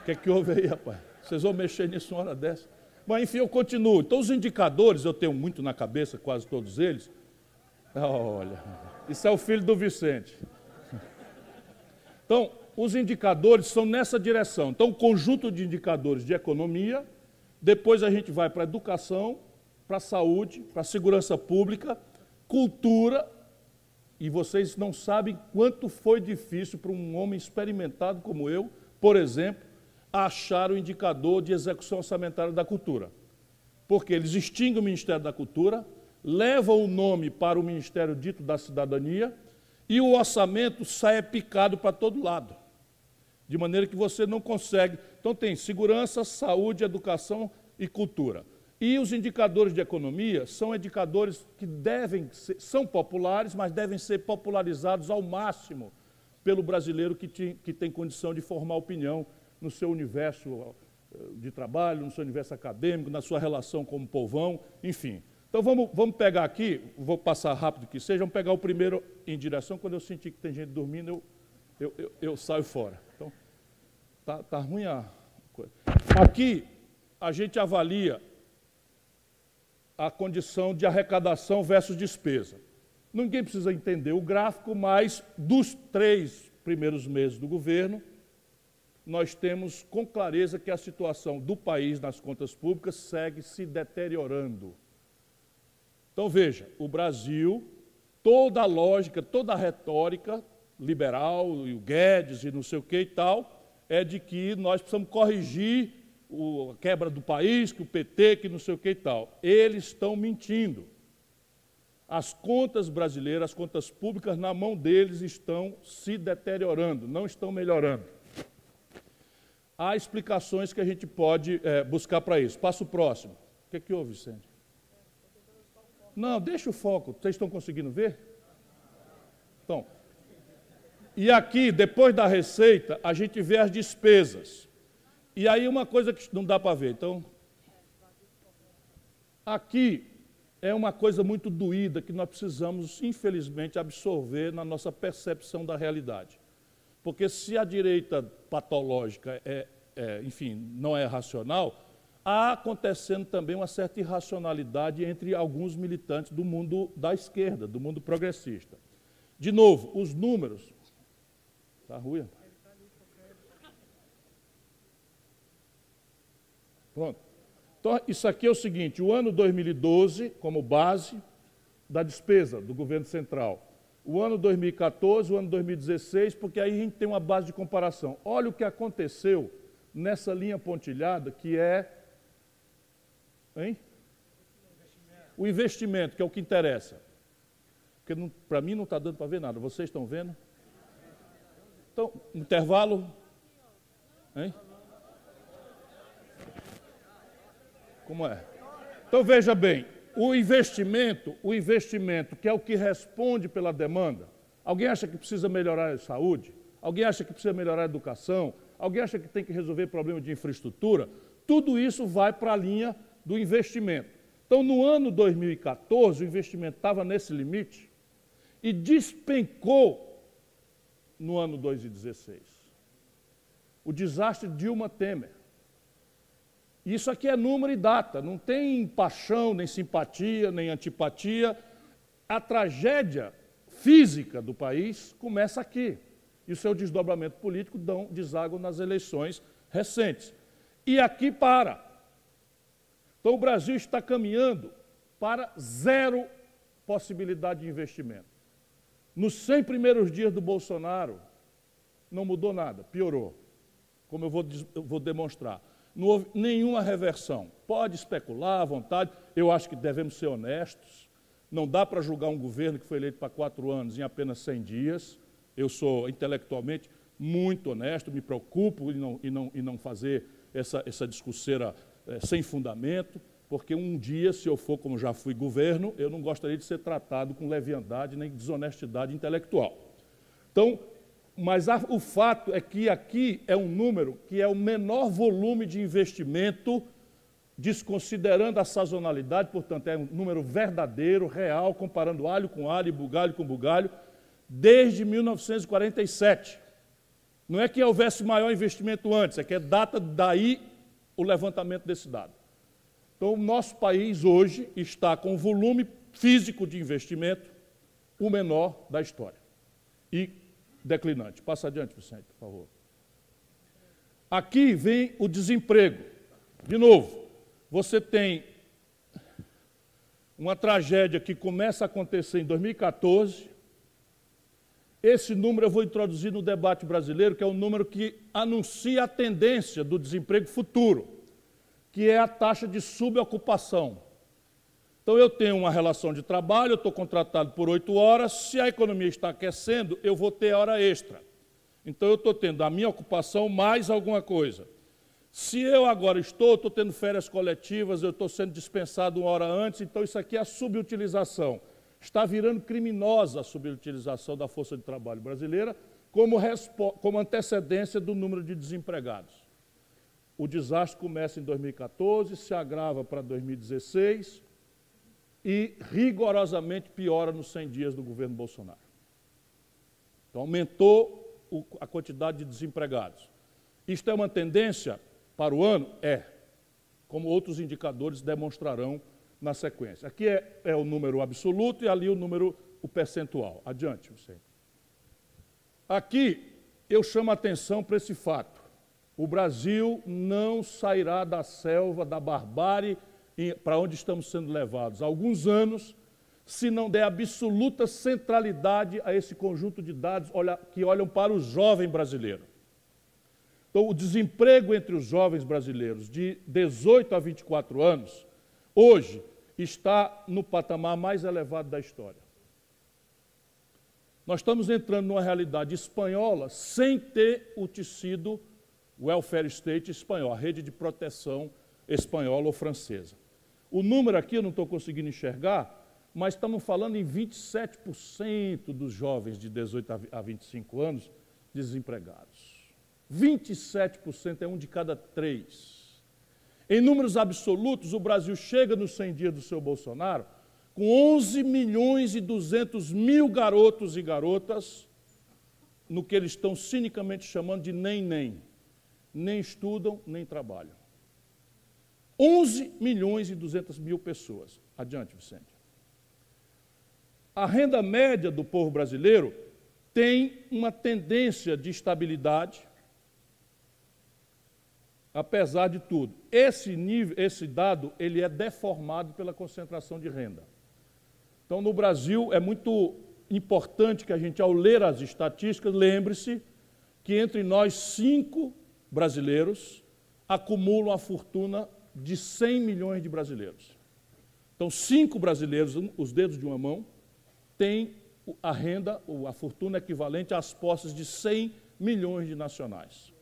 O 0.00 0.04
que 0.04 0.12
é 0.12 0.14
que 0.14 0.30
houve 0.30 0.52
aí, 0.52 0.66
rapaz? 0.66 0.98
Vocês 1.22 1.42
vão 1.42 1.52
mexer 1.52 1.88
nisso 1.88 2.14
uma 2.14 2.22
hora 2.22 2.34
dessa? 2.34 2.66
Mas 3.06 3.24
enfim, 3.24 3.38
eu 3.38 3.48
continuo. 3.48 4.00
Então, 4.00 4.18
os 4.18 4.30
indicadores, 4.30 5.04
eu 5.04 5.12
tenho 5.12 5.34
muito 5.34 5.62
na 5.62 5.74
cabeça, 5.74 6.16
quase 6.16 6.46
todos 6.46 6.78
eles. 6.78 7.10
Olha, 7.94 8.62
isso 9.08 9.26
é 9.28 9.30
o 9.30 9.36
filho 9.36 9.62
do 9.62 9.76
Vicente. 9.76 10.34
Então, 12.24 12.50
os 12.76 12.94
indicadores 12.94 13.66
são 13.66 13.84
nessa 13.84 14.18
direção. 14.18 14.70
Então, 14.70 14.92
conjunto 14.92 15.50
de 15.50 15.64
indicadores 15.64 16.24
de 16.24 16.32
economia, 16.32 17.04
depois 17.60 18.02
a 18.02 18.10
gente 18.10 18.30
vai 18.30 18.48
para 18.48 18.64
educação, 18.64 19.38
para 19.86 20.00
saúde, 20.00 20.60
para 20.60 20.82
segurança 20.82 21.36
pública, 21.36 21.98
cultura 22.48 23.28
e 24.18 24.30
vocês 24.30 24.76
não 24.76 24.92
sabem 24.92 25.38
quanto 25.52 25.88
foi 25.88 26.20
difícil 26.20 26.78
para 26.78 26.90
um 26.90 27.16
homem 27.16 27.36
experimentado 27.36 28.22
como 28.22 28.48
eu, 28.48 28.70
por 29.00 29.16
exemplo, 29.16 29.62
achar 30.12 30.70
o 30.70 30.76
indicador 30.76 31.42
de 31.42 31.52
execução 31.52 31.98
orçamentária 31.98 32.52
da 32.52 32.64
cultura. 32.64 33.10
Porque 33.86 34.14
eles 34.14 34.32
extinguem 34.32 34.80
o 34.80 34.84
Ministério 34.84 35.22
da 35.22 35.32
Cultura, 35.32 35.86
levam 36.24 36.82
o 36.82 36.88
nome 36.88 37.30
para 37.30 37.60
o 37.60 37.62
Ministério 37.62 38.16
dito 38.16 38.42
da 38.42 38.58
Cidadania 38.58 39.34
e 39.88 40.00
o 40.00 40.12
orçamento 40.14 40.84
sai 40.84 41.22
picado 41.22 41.76
para 41.76 41.92
todo 41.92 42.22
lado. 42.22 42.56
De 43.46 43.56
maneira 43.56 43.86
que 43.86 43.94
você 43.94 44.26
não 44.26 44.40
consegue. 44.40 44.98
Então, 45.20 45.34
tem 45.34 45.54
segurança, 45.54 46.24
saúde, 46.24 46.82
educação 46.82 47.50
e 47.78 47.86
cultura. 47.86 48.44
E 48.80 48.98
os 48.98 49.12
indicadores 49.12 49.72
de 49.72 49.80
economia 49.80 50.46
são 50.46 50.74
indicadores 50.74 51.46
que 51.56 51.64
devem 51.64 52.28
ser, 52.30 52.60
são 52.60 52.86
populares, 52.86 53.54
mas 53.54 53.72
devem 53.72 53.96
ser 53.96 54.18
popularizados 54.18 55.08
ao 55.10 55.22
máximo 55.22 55.92
pelo 56.44 56.62
brasileiro 56.62 57.14
que, 57.14 57.26
te, 57.26 57.58
que 57.62 57.72
tem 57.72 57.90
condição 57.90 58.34
de 58.34 58.40
formar 58.42 58.76
opinião 58.76 59.26
no 59.60 59.70
seu 59.70 59.90
universo 59.90 60.74
eh, 61.12 61.18
de 61.36 61.50
trabalho, 61.50 62.04
no 62.04 62.10
seu 62.10 62.22
universo 62.22 62.52
acadêmico, 62.52 63.08
na 63.08 63.22
sua 63.22 63.38
relação 63.38 63.84
com 63.84 63.96
o 63.96 64.06
povão, 64.06 64.60
enfim. 64.82 65.22
Então 65.48 65.62
vamos, 65.62 65.88
vamos 65.94 66.14
pegar 66.16 66.44
aqui, 66.44 66.82
vou 66.98 67.16
passar 67.16 67.54
rápido 67.54 67.86
que 67.86 67.98
seja, 67.98 68.18
vamos 68.18 68.34
pegar 68.34 68.52
o 68.52 68.58
primeiro 68.58 69.02
em 69.26 69.38
direção, 69.38 69.78
quando 69.78 69.94
eu 69.94 70.00
sentir 70.00 70.30
que 70.30 70.38
tem 70.38 70.52
gente 70.52 70.68
dormindo, 70.68 71.08
eu, 71.08 71.22
eu, 71.80 71.94
eu, 71.96 72.12
eu 72.20 72.36
saio 72.36 72.62
fora. 72.62 73.00
Então, 73.14 73.32
tá, 74.24 74.42
tá 74.42 74.58
ruim 74.58 74.84
a 74.84 75.04
coisa. 75.52 75.72
Aqui 76.20 76.64
a 77.18 77.32
gente 77.32 77.58
avalia 77.58 78.20
a 79.96 80.10
condição 80.10 80.74
de 80.74 80.84
arrecadação 80.86 81.62
versus 81.62 81.96
despesa. 81.96 82.60
Ninguém 83.12 83.42
precisa 83.42 83.72
entender 83.72 84.12
o 84.12 84.20
gráfico, 84.20 84.74
mas 84.74 85.24
dos 85.38 85.74
três 85.90 86.52
primeiros 86.62 87.06
meses 87.06 87.38
do 87.38 87.48
governo, 87.48 88.02
nós 89.06 89.34
temos 89.34 89.84
com 89.88 90.04
clareza 90.04 90.58
que 90.58 90.70
a 90.70 90.76
situação 90.76 91.38
do 91.38 91.56
país 91.56 92.00
nas 92.00 92.20
contas 92.20 92.54
públicas 92.54 92.96
segue 92.96 93.40
se 93.40 93.64
deteriorando. 93.64 94.74
Então 96.12 96.28
veja, 96.28 96.68
o 96.78 96.88
Brasil, 96.88 97.66
toda 98.22 98.62
a 98.62 98.66
lógica, 98.66 99.22
toda 99.22 99.52
a 99.52 99.56
retórica 99.56 100.42
liberal, 100.78 101.66
e 101.66 101.74
o 101.74 101.78
Guedes 101.78 102.42
e 102.42 102.50
não 102.50 102.62
sei 102.62 102.78
o 102.78 102.82
que 102.82 103.00
e 103.00 103.06
tal, 103.06 103.84
é 103.88 104.02
de 104.02 104.18
que 104.18 104.56
nós 104.56 104.80
precisamos 104.80 105.08
corrigir 105.08 105.95
o, 106.28 106.72
a 106.72 106.76
quebra 106.76 107.08
do 107.08 107.20
país, 107.20 107.72
que 107.72 107.82
o 107.82 107.86
PT, 107.86 108.36
que 108.36 108.48
não 108.48 108.58
sei 108.58 108.74
o 108.74 108.78
que 108.78 108.90
e 108.90 108.94
tal. 108.94 109.38
Eles 109.42 109.84
estão 109.84 110.16
mentindo. 110.16 110.86
As 112.08 112.32
contas 112.32 112.88
brasileiras, 112.88 113.50
as 113.50 113.54
contas 113.54 113.90
públicas 113.90 114.38
na 114.38 114.54
mão 114.54 114.76
deles 114.76 115.22
estão 115.22 115.76
se 115.82 116.16
deteriorando, 116.16 117.08
não 117.08 117.26
estão 117.26 117.50
melhorando. 117.50 118.04
Há 119.76 119.96
explicações 119.96 120.72
que 120.72 120.80
a 120.80 120.84
gente 120.84 121.06
pode 121.06 121.60
é, 121.62 121.84
buscar 121.84 122.20
para 122.20 122.40
isso. 122.40 122.58
Passo 122.58 122.86
próximo. 122.86 123.34
O 123.66 123.70
que, 123.70 123.76
é 123.76 123.80
que 123.80 123.92
houve, 123.92 124.12
Vicente? 124.12 124.48
Não, 126.14 126.40
deixa 126.40 126.70
o 126.70 126.72
foco. 126.72 127.12
Vocês 127.12 127.34
estão 127.34 127.50
conseguindo 127.50 127.90
ver? 127.90 128.18
Então, 129.64 129.84
e 131.16 131.30
aqui, 131.30 131.72
depois 131.72 132.14
da 132.14 132.26
receita, 132.26 133.00
a 133.02 133.14
gente 133.14 133.40
vê 133.40 133.56
as 133.56 133.70
despesas. 133.70 134.68
E 135.36 135.46
aí 135.46 135.68
uma 135.68 135.84
coisa 135.84 136.14
que 136.14 136.34
não 136.34 136.42
dá 136.42 136.58
para 136.58 136.74
ver. 136.74 136.92
Então, 136.92 137.22
aqui 139.44 140.06
é 140.62 140.72
uma 140.72 140.94
coisa 140.94 141.22
muito 141.22 141.50
doída 141.50 142.00
que 142.00 142.10
nós 142.10 142.26
precisamos, 142.26 143.02
infelizmente, 143.02 143.78
absorver 143.78 144.50
na 144.50 144.64
nossa 144.64 144.90
percepção 144.90 145.64
da 145.64 145.76
realidade. 145.76 146.40
Porque 147.02 147.28
se 147.28 147.58
a 147.58 147.64
direita 147.64 148.22
patológica 148.48 149.40
é, 149.44 149.68
é 149.94 150.22
enfim, 150.24 150.54
não 150.74 150.96
é 150.96 151.04
racional, 151.04 151.84
há 152.24 152.52
acontecendo 152.52 153.26
também 153.26 153.54
uma 153.54 153.66
certa 153.66 154.00
irracionalidade 154.00 155.04
entre 155.04 155.34
alguns 155.34 155.76
militantes 155.76 156.32
do 156.32 156.44
mundo 156.44 156.90
da 156.96 157.12
esquerda, 157.12 157.66
do 157.68 157.78
mundo 157.78 158.00
progressista. 158.00 158.78
De 159.38 159.52
novo, 159.52 159.92
os 159.94 160.14
números. 160.14 160.72
Está 161.82 161.98
ruim? 161.98 162.26
Pronto. 166.96 167.20
Então, 167.78 168.00
isso 168.08 168.26
aqui 168.26 168.46
é 168.46 168.50
o 168.50 168.54
seguinte: 168.54 169.02
o 169.02 169.12
ano 169.12 169.30
2012, 169.30 170.30
como 170.40 170.62
base 170.62 171.22
da 171.86 172.02
despesa 172.02 172.58
do 172.58 172.72
governo 172.72 173.04
central. 173.04 173.62
O 174.02 174.22
ano 174.22 174.38
2014, 174.38 175.30
o 175.30 175.36
ano 175.36 175.50
2016, 175.50 176.34
porque 176.34 176.58
aí 176.58 176.72
a 176.72 176.82
gente 176.84 176.94
tem 176.94 177.06
uma 177.06 177.20
base 177.20 177.48
de 177.48 177.52
comparação. 177.52 178.16
Olha 178.24 178.48
o 178.48 178.52
que 178.52 178.64
aconteceu 178.64 179.52
nessa 179.92 180.32
linha 180.32 180.58
pontilhada, 180.58 181.30
que 181.30 181.58
é. 181.58 181.92
Hein? 183.54 183.76
O 185.36 185.46
investimento, 185.46 186.16
que 186.16 186.22
é 186.22 186.24
o 186.24 186.30
que 186.30 186.40
interessa. 186.40 186.98
Porque 188.02 188.30
para 188.48 188.62
mim 188.62 188.74
não 188.74 188.84
está 188.84 188.98
dando 188.98 189.18
para 189.18 189.26
ver 189.26 189.40
nada. 189.40 189.60
Vocês 189.60 189.90
estão 189.90 190.06
vendo? 190.06 190.34
Então, 191.92 192.10
intervalo. 192.34 193.06
Hein? 194.34 194.54
Como 198.06 198.26
é? 198.26 198.42
Então 199.08 199.22
veja 199.22 199.54
bem, 199.54 199.84
o 200.16 200.34
investimento, 200.34 201.34
o 201.42 201.52
investimento 201.52 202.34
que 202.36 202.48
é 202.48 202.52
o 202.52 202.58
que 202.58 202.74
responde 202.74 203.48
pela 203.48 203.72
demanda. 203.72 204.28
Alguém 204.64 204.86
acha 204.86 205.06
que 205.06 205.16
precisa 205.16 205.48
melhorar 205.48 205.92
a 205.92 205.98
saúde? 205.98 206.52
Alguém 206.80 207.04
acha 207.04 207.24
que 207.24 207.32
precisa 207.32 207.52
melhorar 207.52 207.82
a 207.82 207.86
educação? 207.86 208.54
Alguém 208.78 209.02
acha 209.02 209.18
que 209.18 209.28
tem 209.28 209.44
que 209.44 209.52
resolver 209.52 209.88
problema 209.88 210.20
de 210.20 210.32
infraestrutura? 210.32 211.08
Tudo 211.46 211.78
isso 211.78 212.06
vai 212.06 212.32
para 212.32 212.52
a 212.52 212.56
linha 212.56 212.96
do 213.24 213.38
investimento. 213.38 214.08
Então, 214.46 214.62
no 214.62 214.84
ano 214.84 215.10
2014, 215.10 216.24
o 216.24 216.26
investimento 216.26 216.76
estava 216.76 217.04
nesse 217.04 217.32
limite 217.32 217.90
e 218.62 218.72
despencou 218.72 220.24
no 221.18 221.36
ano 221.38 221.56
2016? 221.56 222.40
O 223.84 223.92
desastre 223.92 224.48
de 224.48 224.56
Dilma 224.56 224.88
Temer. 224.88 225.35
Isso 226.86 227.10
aqui 227.10 227.26
é 227.26 227.36
número 227.36 227.72
e 227.72 227.76
data, 227.76 228.22
não 228.22 228.38
tem 228.38 228.86
paixão, 228.86 229.52
nem 229.52 229.66
simpatia, 229.66 230.52
nem 230.52 230.68
antipatia. 230.68 231.58
A 232.28 232.40
tragédia 232.40 233.34
física 233.66 234.40
do 234.40 234.54
país 234.54 235.12
começa 235.18 235.60
aqui. 235.60 235.98
E 236.46 236.52
o 236.52 236.56
seu 236.56 236.72
desdobramento 236.76 237.38
político 237.38 237.76
dão 237.76 238.06
deságua 238.08 238.56
nas 238.56 238.78
eleições 238.78 239.42
recentes. 239.68 240.32
E 240.86 241.00
aqui 241.00 241.32
para. 241.32 241.84
Então 243.18 243.34
o 243.34 243.38
Brasil 243.38 243.74
está 243.74 244.00
caminhando 244.00 244.72
para 245.18 245.52
zero 245.58 246.24
possibilidade 246.86 247.62
de 247.62 247.68
investimento. 247.68 248.36
Nos 249.14 249.34
100 249.34 249.64
primeiros 249.64 250.12
dias 250.12 250.32
do 250.32 250.40
Bolsonaro, 250.40 251.20
não 252.08 252.24
mudou 252.24 252.52
nada, 252.52 252.84
piorou. 252.84 253.34
Como 254.06 254.24
eu 254.24 254.30
vou, 254.30 254.46
eu 254.72 254.82
vou 254.84 255.00
demonstrar. 255.00 255.60
Não 255.96 256.08
houve 256.08 256.26
nenhuma 256.34 256.82
reversão. 256.82 257.50
Pode 257.66 257.96
especular 257.96 258.60
à 258.60 258.64
vontade, 258.66 259.10
eu 259.34 259.50
acho 259.50 259.66
que 259.66 259.74
devemos 259.74 260.14
ser 260.14 260.26
honestos. 260.26 261.08
Não 261.50 261.66
dá 261.66 261.86
para 261.86 262.02
julgar 262.02 262.28
um 262.28 262.38
governo 262.38 262.78
que 262.78 262.84
foi 262.84 262.98
eleito 262.98 263.18
para 263.18 263.30
quatro 263.30 263.70
anos 263.70 263.98
em 263.98 264.02
apenas 264.02 264.38
100 264.40 264.62
dias. 264.62 265.18
Eu 265.56 265.70
sou 265.70 266.06
intelectualmente 266.06 266.90
muito 267.18 267.70
honesto, 267.70 268.12
me 268.12 268.20
preocupo 268.20 268.90
em 268.90 268.96
não, 268.96 269.20
em 269.22 269.30
não, 269.30 269.50
em 269.54 269.62
não 269.62 269.78
fazer 269.78 270.24
essa, 270.52 270.82
essa 270.84 271.08
discurseira 271.08 271.74
é, 272.06 272.20
sem 272.20 272.42
fundamento, 272.42 273.18
porque 273.48 273.74
um 273.74 273.96
dia, 273.96 274.34
se 274.34 274.48
eu 274.48 274.56
for 274.56 274.76
como 274.76 274.98
já 274.98 275.14
fui 275.14 275.32
governo, 275.32 275.94
eu 275.96 276.10
não 276.10 276.20
gostaria 276.20 276.58
de 276.58 276.64
ser 276.64 276.78
tratado 276.78 277.32
com 277.34 277.48
leviandade 277.48 278.16
nem 278.16 278.30
desonestidade 278.30 279.14
intelectual. 279.14 279.78
Então, 280.52 280.78
mas 281.36 281.68
a, 281.68 281.84
o 281.88 282.00
fato 282.00 282.54
é 282.54 282.60
que 282.60 282.88
aqui 282.88 283.42
é 283.46 283.56
um 283.56 283.68
número 283.68 284.18
que 284.28 284.40
é 284.40 284.48
o 284.48 284.54
menor 284.54 285.10
volume 285.10 285.66
de 285.66 285.80
investimento, 285.80 286.82
desconsiderando 287.58 288.58
a 288.58 288.64
sazonalidade, 288.64 289.50
portanto, 289.50 289.88
é 289.88 289.96
um 289.96 290.08
número 290.10 290.42
verdadeiro, 290.42 291.26
real, 291.26 291.74
comparando 291.74 292.26
alho 292.26 292.48
com 292.48 292.70
alho 292.70 292.88
e 292.88 292.92
bugalho 292.92 293.34
com 293.34 293.44
bugalho, 293.44 293.90
desde 294.48 295.04
1947. 295.04 296.58
Não 297.48 297.60
é 297.60 297.68
que 297.68 297.82
houvesse 297.82 298.24
maior 298.24 298.50
investimento 298.50 299.14
antes, 299.14 299.38
é 299.38 299.44
que 299.44 299.54
é 299.54 299.60
data 299.60 300.00
daí 300.00 300.60
o 301.16 301.22
levantamento 301.22 301.86
desse 301.86 302.08
dado. 302.08 302.32
Então, 303.16 303.34
o 303.34 303.36
nosso 303.36 303.76
país 303.76 304.24
hoje 304.24 304.68
está 304.76 305.16
com 305.16 305.34
o 305.34 305.38
volume 305.38 305.86
físico 306.12 306.66
de 306.66 306.78
investimento 306.78 307.50
o 308.18 308.30
menor 308.30 308.86
da 308.90 309.00
história. 309.00 309.38
E 310.12 310.30
declinante. 310.86 311.42
Passa 311.42 311.66
adiante, 311.66 311.94
Vicente, 311.94 312.24
por 312.24 312.38
favor. 312.38 312.68
Aqui 314.30 314.74
vem 314.74 315.14
o 315.18 315.28
desemprego. 315.28 316.02
De 316.66 316.78
novo, 316.78 317.26
você 317.70 318.00
tem 318.00 318.44
uma 320.38 320.54
tragédia 320.54 321.18
que 321.18 321.34
começa 321.34 321.84
a 321.84 321.86
acontecer 321.86 322.40
em 322.40 322.44
2014. 322.44 323.50
Esse 325.02 325.34
número 325.34 325.66
eu 325.66 325.70
vou 325.70 325.82
introduzir 325.82 326.32
no 326.32 326.42
debate 326.42 326.84
brasileiro, 326.84 327.34
que 327.34 327.42
é 327.42 327.46
o 327.46 327.54
número 327.54 327.84
que 327.84 328.18
anuncia 328.32 329.04
a 329.04 329.08
tendência 329.08 329.84
do 329.84 329.98
desemprego 329.98 330.46
futuro, 330.46 331.08
que 331.92 332.08
é 332.08 332.18
a 332.18 332.28
taxa 332.28 332.66
de 332.66 332.80
subocupação. 332.80 334.05
Então, 335.06 335.16
eu 335.16 335.30
tenho 335.30 335.56
uma 335.56 335.70
relação 335.70 336.12
de 336.12 336.20
trabalho, 336.20 336.72
eu 336.72 336.74
estou 336.74 336.90
contratado 336.90 337.52
por 337.52 337.68
oito 337.68 337.94
horas, 337.94 338.32
se 338.32 338.58
a 338.58 338.66
economia 338.66 339.06
está 339.06 339.28
aquecendo, 339.28 339.96
eu 340.02 340.16
vou 340.16 340.32
ter 340.32 340.52
hora 340.52 340.82
extra. 340.82 341.22
Então, 341.86 342.08
eu 342.08 342.16
estou 342.16 342.34
tendo 342.34 342.64
a 342.64 342.68
minha 342.68 342.88
ocupação 342.88 343.48
mais 343.48 343.88
alguma 343.88 344.20
coisa. 344.20 344.66
Se 345.30 345.60
eu 345.60 345.86
agora 345.86 346.18
estou, 346.18 346.56
estou 346.56 346.72
tendo 346.72 346.92
férias 346.92 347.28
coletivas, 347.28 348.02
eu 348.02 348.10
estou 348.10 348.28
sendo 348.28 348.50
dispensado 348.50 349.20
uma 349.20 349.30
hora 349.30 349.46
antes, 349.46 349.80
então 349.80 350.02
isso 350.02 350.18
aqui 350.18 350.36
é 350.36 350.40
a 350.40 350.44
subutilização. 350.44 351.60
Está 352.00 352.26
virando 352.26 352.60
criminosa 352.60 353.42
a 353.42 353.44
subutilização 353.44 354.36
da 354.36 354.48
força 354.48 354.76
de 354.76 354.82
trabalho 354.82 355.20
brasileira 355.20 355.76
como, 356.10 356.36
como 357.00 357.20
antecedência 357.20 358.00
do 358.00 358.12
número 358.12 358.42
de 358.42 358.56
desempregados. 358.56 359.32
O 360.36 360.48
desastre 360.48 360.98
começa 360.98 361.38
em 361.38 361.44
2014, 361.44 362.34
se 362.36 362.52
agrava 362.52 363.04
para 363.04 363.22
2016, 363.22 364.44
e 365.48 365.76
rigorosamente 365.92 366.90
piora 366.90 367.30
nos 367.30 367.52
100 367.52 367.68
dias 367.68 367.94
do 367.94 368.02
governo 368.02 368.34
Bolsonaro. 368.34 368.80
Então, 370.28 370.40
aumentou 370.40 371.46
o, 371.48 371.64
a 371.80 371.86
quantidade 371.86 372.38
de 372.38 372.44
desempregados. 372.44 373.30
Isto 373.86 374.10
é 374.10 374.14
uma 374.14 374.28
tendência 374.28 374.98
para 375.36 375.54
o 375.54 375.62
ano? 375.62 375.94
É, 376.02 376.24
como 377.06 377.28
outros 377.28 377.60
indicadores 377.60 378.20
demonstrarão 378.20 379.00
na 379.40 379.54
sequência. 379.54 380.08
Aqui 380.08 380.26
é, 380.26 380.60
é 380.64 380.74
o 380.74 380.84
número 380.84 381.20
absoluto 381.20 381.84
e 381.84 381.88
ali 381.88 382.08
o 382.08 382.16
número, 382.16 382.52
o 382.82 382.88
percentual. 382.88 383.62
Adiante, 383.64 384.10
você. 384.10 384.38
Aqui 385.88 386.54
eu 386.90 387.04
chamo 387.04 387.30
a 387.30 387.34
atenção 387.34 387.84
para 387.84 387.98
esse 387.98 388.16
fato. 388.16 388.60
O 389.16 389.28
Brasil 389.28 390.02
não 390.04 390.60
sairá 390.64 391.22
da 391.22 391.44
selva, 391.44 392.04
da 392.04 392.18
barbárie 392.18 392.98
para 393.62 393.78
onde 393.78 393.94
estamos 393.94 394.30
sendo 394.30 394.52
levados 394.52 395.02
há 395.02 395.06
alguns 395.06 395.46
anos, 395.46 395.94
se 396.46 396.70
não 396.70 396.88
der 396.88 397.02
absoluta 397.02 397.86
centralidade 397.86 399.00
a 399.04 399.12
esse 399.12 399.34
conjunto 399.34 399.82
de 399.82 399.92
dados 399.92 400.30
que 400.70 400.84
olham 400.84 401.06
para 401.06 401.32
o 401.32 401.40
jovem 401.40 401.88
brasileiro. 401.88 402.42
Então, 403.70 403.88
o 403.88 403.92
desemprego 403.92 404.74
entre 404.74 404.94
os 404.94 405.04
jovens 405.04 405.44
brasileiros 405.44 406.08
de 406.08 406.38
18 406.46 407.14
a 407.14 407.18
24 407.18 407.82
anos, 407.82 408.26
hoje, 408.74 409.22
está 409.58 410.24
no 410.26 410.42
patamar 410.42 410.96
mais 410.96 411.24
elevado 411.24 411.68
da 411.68 411.78
história. 411.78 412.20
Nós 414.26 414.40
estamos 414.40 414.70
entrando 414.70 415.06
numa 415.06 415.20
realidade 415.20 415.74
espanhola 415.74 416.48
sem 416.48 416.98
ter 416.98 417.52
o 417.56 417.68
tecido 417.68 418.40
welfare 419.00 419.46
state 419.46 419.90
espanhol, 419.90 420.32
a 420.32 420.36
rede 420.36 420.62
de 420.62 420.72
proteção 420.72 421.50
espanhola 421.86 422.46
ou 422.46 422.52
francesa. 422.52 423.14
O 423.70 423.82
número 423.82 424.16
aqui 424.16 424.36
eu 424.36 424.42
não 424.42 424.50
estou 424.50 424.66
conseguindo 424.66 425.08
enxergar, 425.08 425.84
mas 426.14 426.34
estamos 426.34 426.62
falando 426.62 426.96
em 426.96 427.04
27% 427.04 428.72
dos 428.72 428.92
jovens 428.92 429.38
de 429.38 429.48
18 429.48 430.08
a 430.10 430.22
25 430.22 430.80
anos 430.80 431.10
desempregados. 431.52 432.56
27% 433.12 434.42
é 434.42 434.46
um 434.46 434.56
de 434.56 434.66
cada 434.66 434.96
três. 434.96 436.02
Em 436.68 436.80
números 436.80 437.16
absolutos, 437.16 437.92
o 437.92 438.00
Brasil 438.00 438.34
chega 438.34 438.74
nos 438.74 438.92
100 438.96 439.14
dias 439.14 439.34
do 439.34 439.40
seu 439.40 439.60
Bolsonaro 439.60 440.26
com 440.74 441.16
11 441.16 441.42
milhões 441.42 442.14
e 442.14 442.20
200 442.20 442.92
mil 442.92 443.28
garotos 443.28 443.96
e 443.96 444.02
garotas 444.02 444.86
no 445.88 446.04
que 446.04 446.14
eles 446.14 446.32
estão 446.32 446.54
cinicamente 446.54 447.24
chamando 447.24 447.62
de 447.62 447.72
nem-nem. 447.72 448.42
Nem 449.14 449.40
estudam, 449.40 450.00
nem 450.06 450.26
trabalham. 450.26 450.75
11 452.18 452.72
milhões 452.80 453.30
e 453.30 453.34
200 453.34 453.78
mil 453.78 453.98
pessoas. 453.98 454.60
Adiante, 454.76 455.14
Vicente. 455.14 455.56
A 457.34 457.44
renda 457.44 457.82
média 457.82 458.30
do 458.30 458.42
povo 458.42 458.70
brasileiro 458.70 459.34
tem 459.92 460.44
uma 460.50 460.72
tendência 460.72 461.56
de 461.56 461.70
estabilidade, 461.70 462.66
apesar 465.12 465.68
de 465.68 465.78
tudo. 465.78 466.14
Esse 466.32 466.76
nível, 466.76 467.14
esse 467.18 467.46
dado, 467.46 467.92
ele 467.98 468.22
é 468.22 468.28
deformado 468.28 469.12
pela 469.14 469.34
concentração 469.34 470.00
de 470.00 470.08
renda. 470.08 470.44
Então, 471.44 471.60
no 471.60 471.72
Brasil, 471.72 472.32
é 472.32 472.40
muito 472.40 472.96
importante 473.30 474.04
que 474.04 474.12
a 474.12 474.18
gente, 474.18 474.40
ao 474.40 474.52
ler 474.52 474.82
as 474.82 475.00
estatísticas, 475.00 475.74
lembre-se 475.74 476.42
que 477.04 477.14
entre 477.14 477.42
nós, 477.42 477.74
cinco 477.74 478.52
brasileiros 478.90 479.84
acumulam 480.28 480.92
a 480.92 480.98
fortuna 480.98 481.68
de 481.96 482.16
100 482.16 482.60
milhões 482.60 483.02
de 483.02 483.08
brasileiros. 483.08 483.76
Então, 484.54 484.68
cinco 484.70 485.18
brasileiros, 485.18 485.74
os 485.96 486.12
dedos 486.12 486.38
de 486.38 486.44
uma 486.44 486.58
mão, 486.58 486.86
têm 487.56 487.94
a 488.42 488.52
renda, 488.52 489.00
a 489.26 489.32
fortuna 489.32 489.78
equivalente 489.78 490.34
às 490.34 490.52
posses 490.52 490.94
de 490.94 491.04
100 491.04 491.54
milhões 491.80 492.28
de 492.28 492.34
nacionais. 492.34 493.12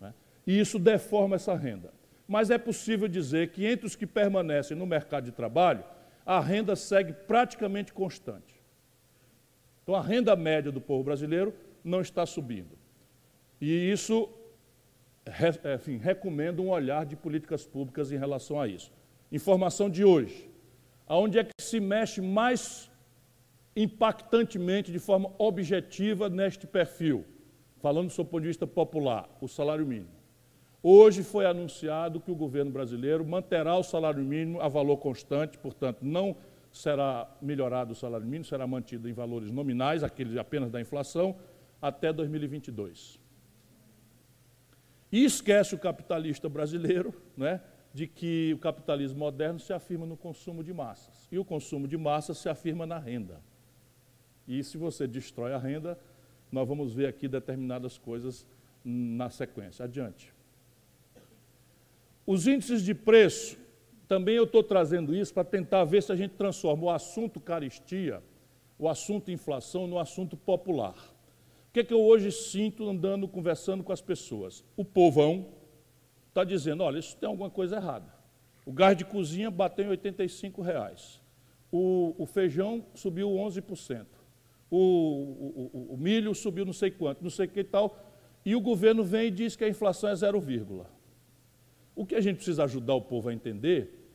Né? 0.00 0.12
E 0.46 0.58
isso 0.58 0.78
deforma 0.78 1.36
essa 1.36 1.54
renda. 1.54 1.92
Mas 2.26 2.50
é 2.50 2.58
possível 2.58 3.06
dizer 3.06 3.50
que 3.50 3.66
entre 3.66 3.86
os 3.86 3.94
que 3.94 4.06
permanecem 4.06 4.76
no 4.76 4.86
mercado 4.86 5.24
de 5.24 5.32
trabalho, 5.32 5.84
a 6.24 6.40
renda 6.40 6.74
segue 6.74 7.12
praticamente 7.12 7.92
constante. 7.92 8.54
Então, 9.82 9.94
a 9.94 10.00
renda 10.00 10.34
média 10.34 10.72
do 10.72 10.80
povo 10.80 11.04
brasileiro 11.04 11.54
não 11.84 12.00
está 12.00 12.24
subindo. 12.24 12.78
E 13.60 13.90
isso 13.90 14.28
é, 15.26 15.78
recomendo 15.98 16.62
um 16.62 16.70
olhar 16.70 17.06
de 17.06 17.16
políticas 17.16 17.64
públicas 17.64 18.12
em 18.12 18.16
relação 18.16 18.60
a 18.60 18.68
isso. 18.68 18.92
Informação 19.32 19.88
de 19.88 20.04
hoje. 20.04 20.50
Aonde 21.06 21.38
é 21.38 21.44
que 21.44 21.52
se 21.62 21.80
mexe 21.80 22.20
mais 22.20 22.90
impactantemente, 23.76 24.92
de 24.92 24.98
forma 24.98 25.32
objetiva, 25.38 26.28
neste 26.28 26.66
perfil, 26.66 27.24
falando 27.80 28.06
do 28.06 28.12
seu 28.12 28.24
ponto 28.24 28.42
de 28.42 28.48
vista 28.48 28.66
popular, 28.66 29.28
o 29.40 29.48
salário 29.48 29.86
mínimo. 29.86 30.14
Hoje 30.82 31.22
foi 31.22 31.46
anunciado 31.46 32.20
que 32.20 32.30
o 32.30 32.34
governo 32.34 32.70
brasileiro 32.70 33.24
manterá 33.26 33.76
o 33.76 33.82
salário 33.82 34.22
mínimo 34.22 34.60
a 34.60 34.68
valor 34.68 34.98
constante, 34.98 35.58
portanto, 35.58 35.98
não 36.02 36.36
será 36.70 37.28
melhorado 37.40 37.92
o 37.92 37.94
salário 37.94 38.26
mínimo, 38.26 38.44
será 38.44 38.66
mantido 38.66 39.08
em 39.08 39.12
valores 39.12 39.50
nominais, 39.50 40.02
aqueles 40.02 40.36
apenas 40.36 40.70
da 40.70 40.80
inflação, 40.80 41.36
até 41.80 42.12
2022. 42.12 43.23
E 45.14 45.24
esquece 45.24 45.76
o 45.76 45.78
capitalista 45.78 46.48
brasileiro, 46.48 47.14
né, 47.36 47.60
de 47.92 48.04
que 48.04 48.52
o 48.52 48.58
capitalismo 48.58 49.20
moderno 49.20 49.60
se 49.60 49.72
afirma 49.72 50.04
no 50.04 50.16
consumo 50.16 50.64
de 50.64 50.74
massas. 50.74 51.28
E 51.30 51.38
o 51.38 51.44
consumo 51.44 51.86
de 51.86 51.96
massas 51.96 52.36
se 52.38 52.48
afirma 52.48 52.84
na 52.84 52.98
renda. 52.98 53.40
E 54.48 54.64
se 54.64 54.76
você 54.76 55.06
destrói 55.06 55.52
a 55.52 55.58
renda, 55.58 55.96
nós 56.50 56.66
vamos 56.66 56.92
ver 56.92 57.06
aqui 57.06 57.28
determinadas 57.28 57.96
coisas 57.96 58.44
na 58.84 59.30
sequência. 59.30 59.84
Adiante. 59.84 60.34
Os 62.26 62.48
índices 62.48 62.82
de 62.82 62.92
preço, 62.92 63.56
também 64.08 64.34
eu 64.34 64.42
estou 64.42 64.64
trazendo 64.64 65.14
isso 65.14 65.32
para 65.32 65.44
tentar 65.44 65.84
ver 65.84 66.02
se 66.02 66.10
a 66.10 66.16
gente 66.16 66.34
transforma 66.34 66.86
o 66.86 66.90
assunto 66.90 67.38
caristia, 67.38 68.20
o 68.76 68.88
assunto 68.88 69.30
inflação, 69.30 69.86
no 69.86 70.00
assunto 70.00 70.36
popular. 70.36 71.13
Que, 71.74 71.80
é 71.80 71.84
que 71.84 71.92
eu 71.92 72.00
hoje 72.00 72.30
sinto 72.30 72.88
andando, 72.88 73.26
conversando 73.26 73.82
com 73.82 73.92
as 73.92 74.00
pessoas? 74.00 74.64
O 74.76 74.84
povão, 74.84 75.48
está 76.28 76.44
dizendo, 76.44 76.84
olha, 76.84 77.00
isso 77.00 77.16
tem 77.16 77.28
alguma 77.28 77.50
coisa 77.50 77.74
errada. 77.74 78.14
O 78.64 78.72
gás 78.72 78.96
de 78.96 79.04
cozinha 79.04 79.50
bateu 79.50 79.86
em 79.86 79.88
85 79.88 80.62
reais. 80.62 81.20
O, 81.72 82.14
o 82.16 82.26
feijão 82.26 82.86
subiu 82.94 83.28
11%. 83.28 84.06
O, 84.70 84.76
o, 84.76 85.86
o, 85.94 85.96
milho 85.96 86.32
subiu 86.32 86.64
não 86.64 86.72
sei 86.72 86.92
quanto, 86.92 87.24
não 87.24 87.30
sei 87.30 87.48
que 87.48 87.58
e 87.58 87.64
tal. 87.64 87.98
E 88.44 88.54
o 88.54 88.60
governo 88.60 89.02
vem 89.02 89.26
e 89.26 89.30
diz 89.32 89.56
que 89.56 89.64
a 89.64 89.68
inflação 89.68 90.08
é 90.08 90.14
0, 90.14 90.86
o 91.96 92.06
que 92.06 92.14
a 92.14 92.20
gente 92.20 92.36
precisa 92.36 92.62
ajudar 92.62 92.94
o 92.94 93.02
povo 93.02 93.30
a 93.30 93.34
entender 93.34 94.12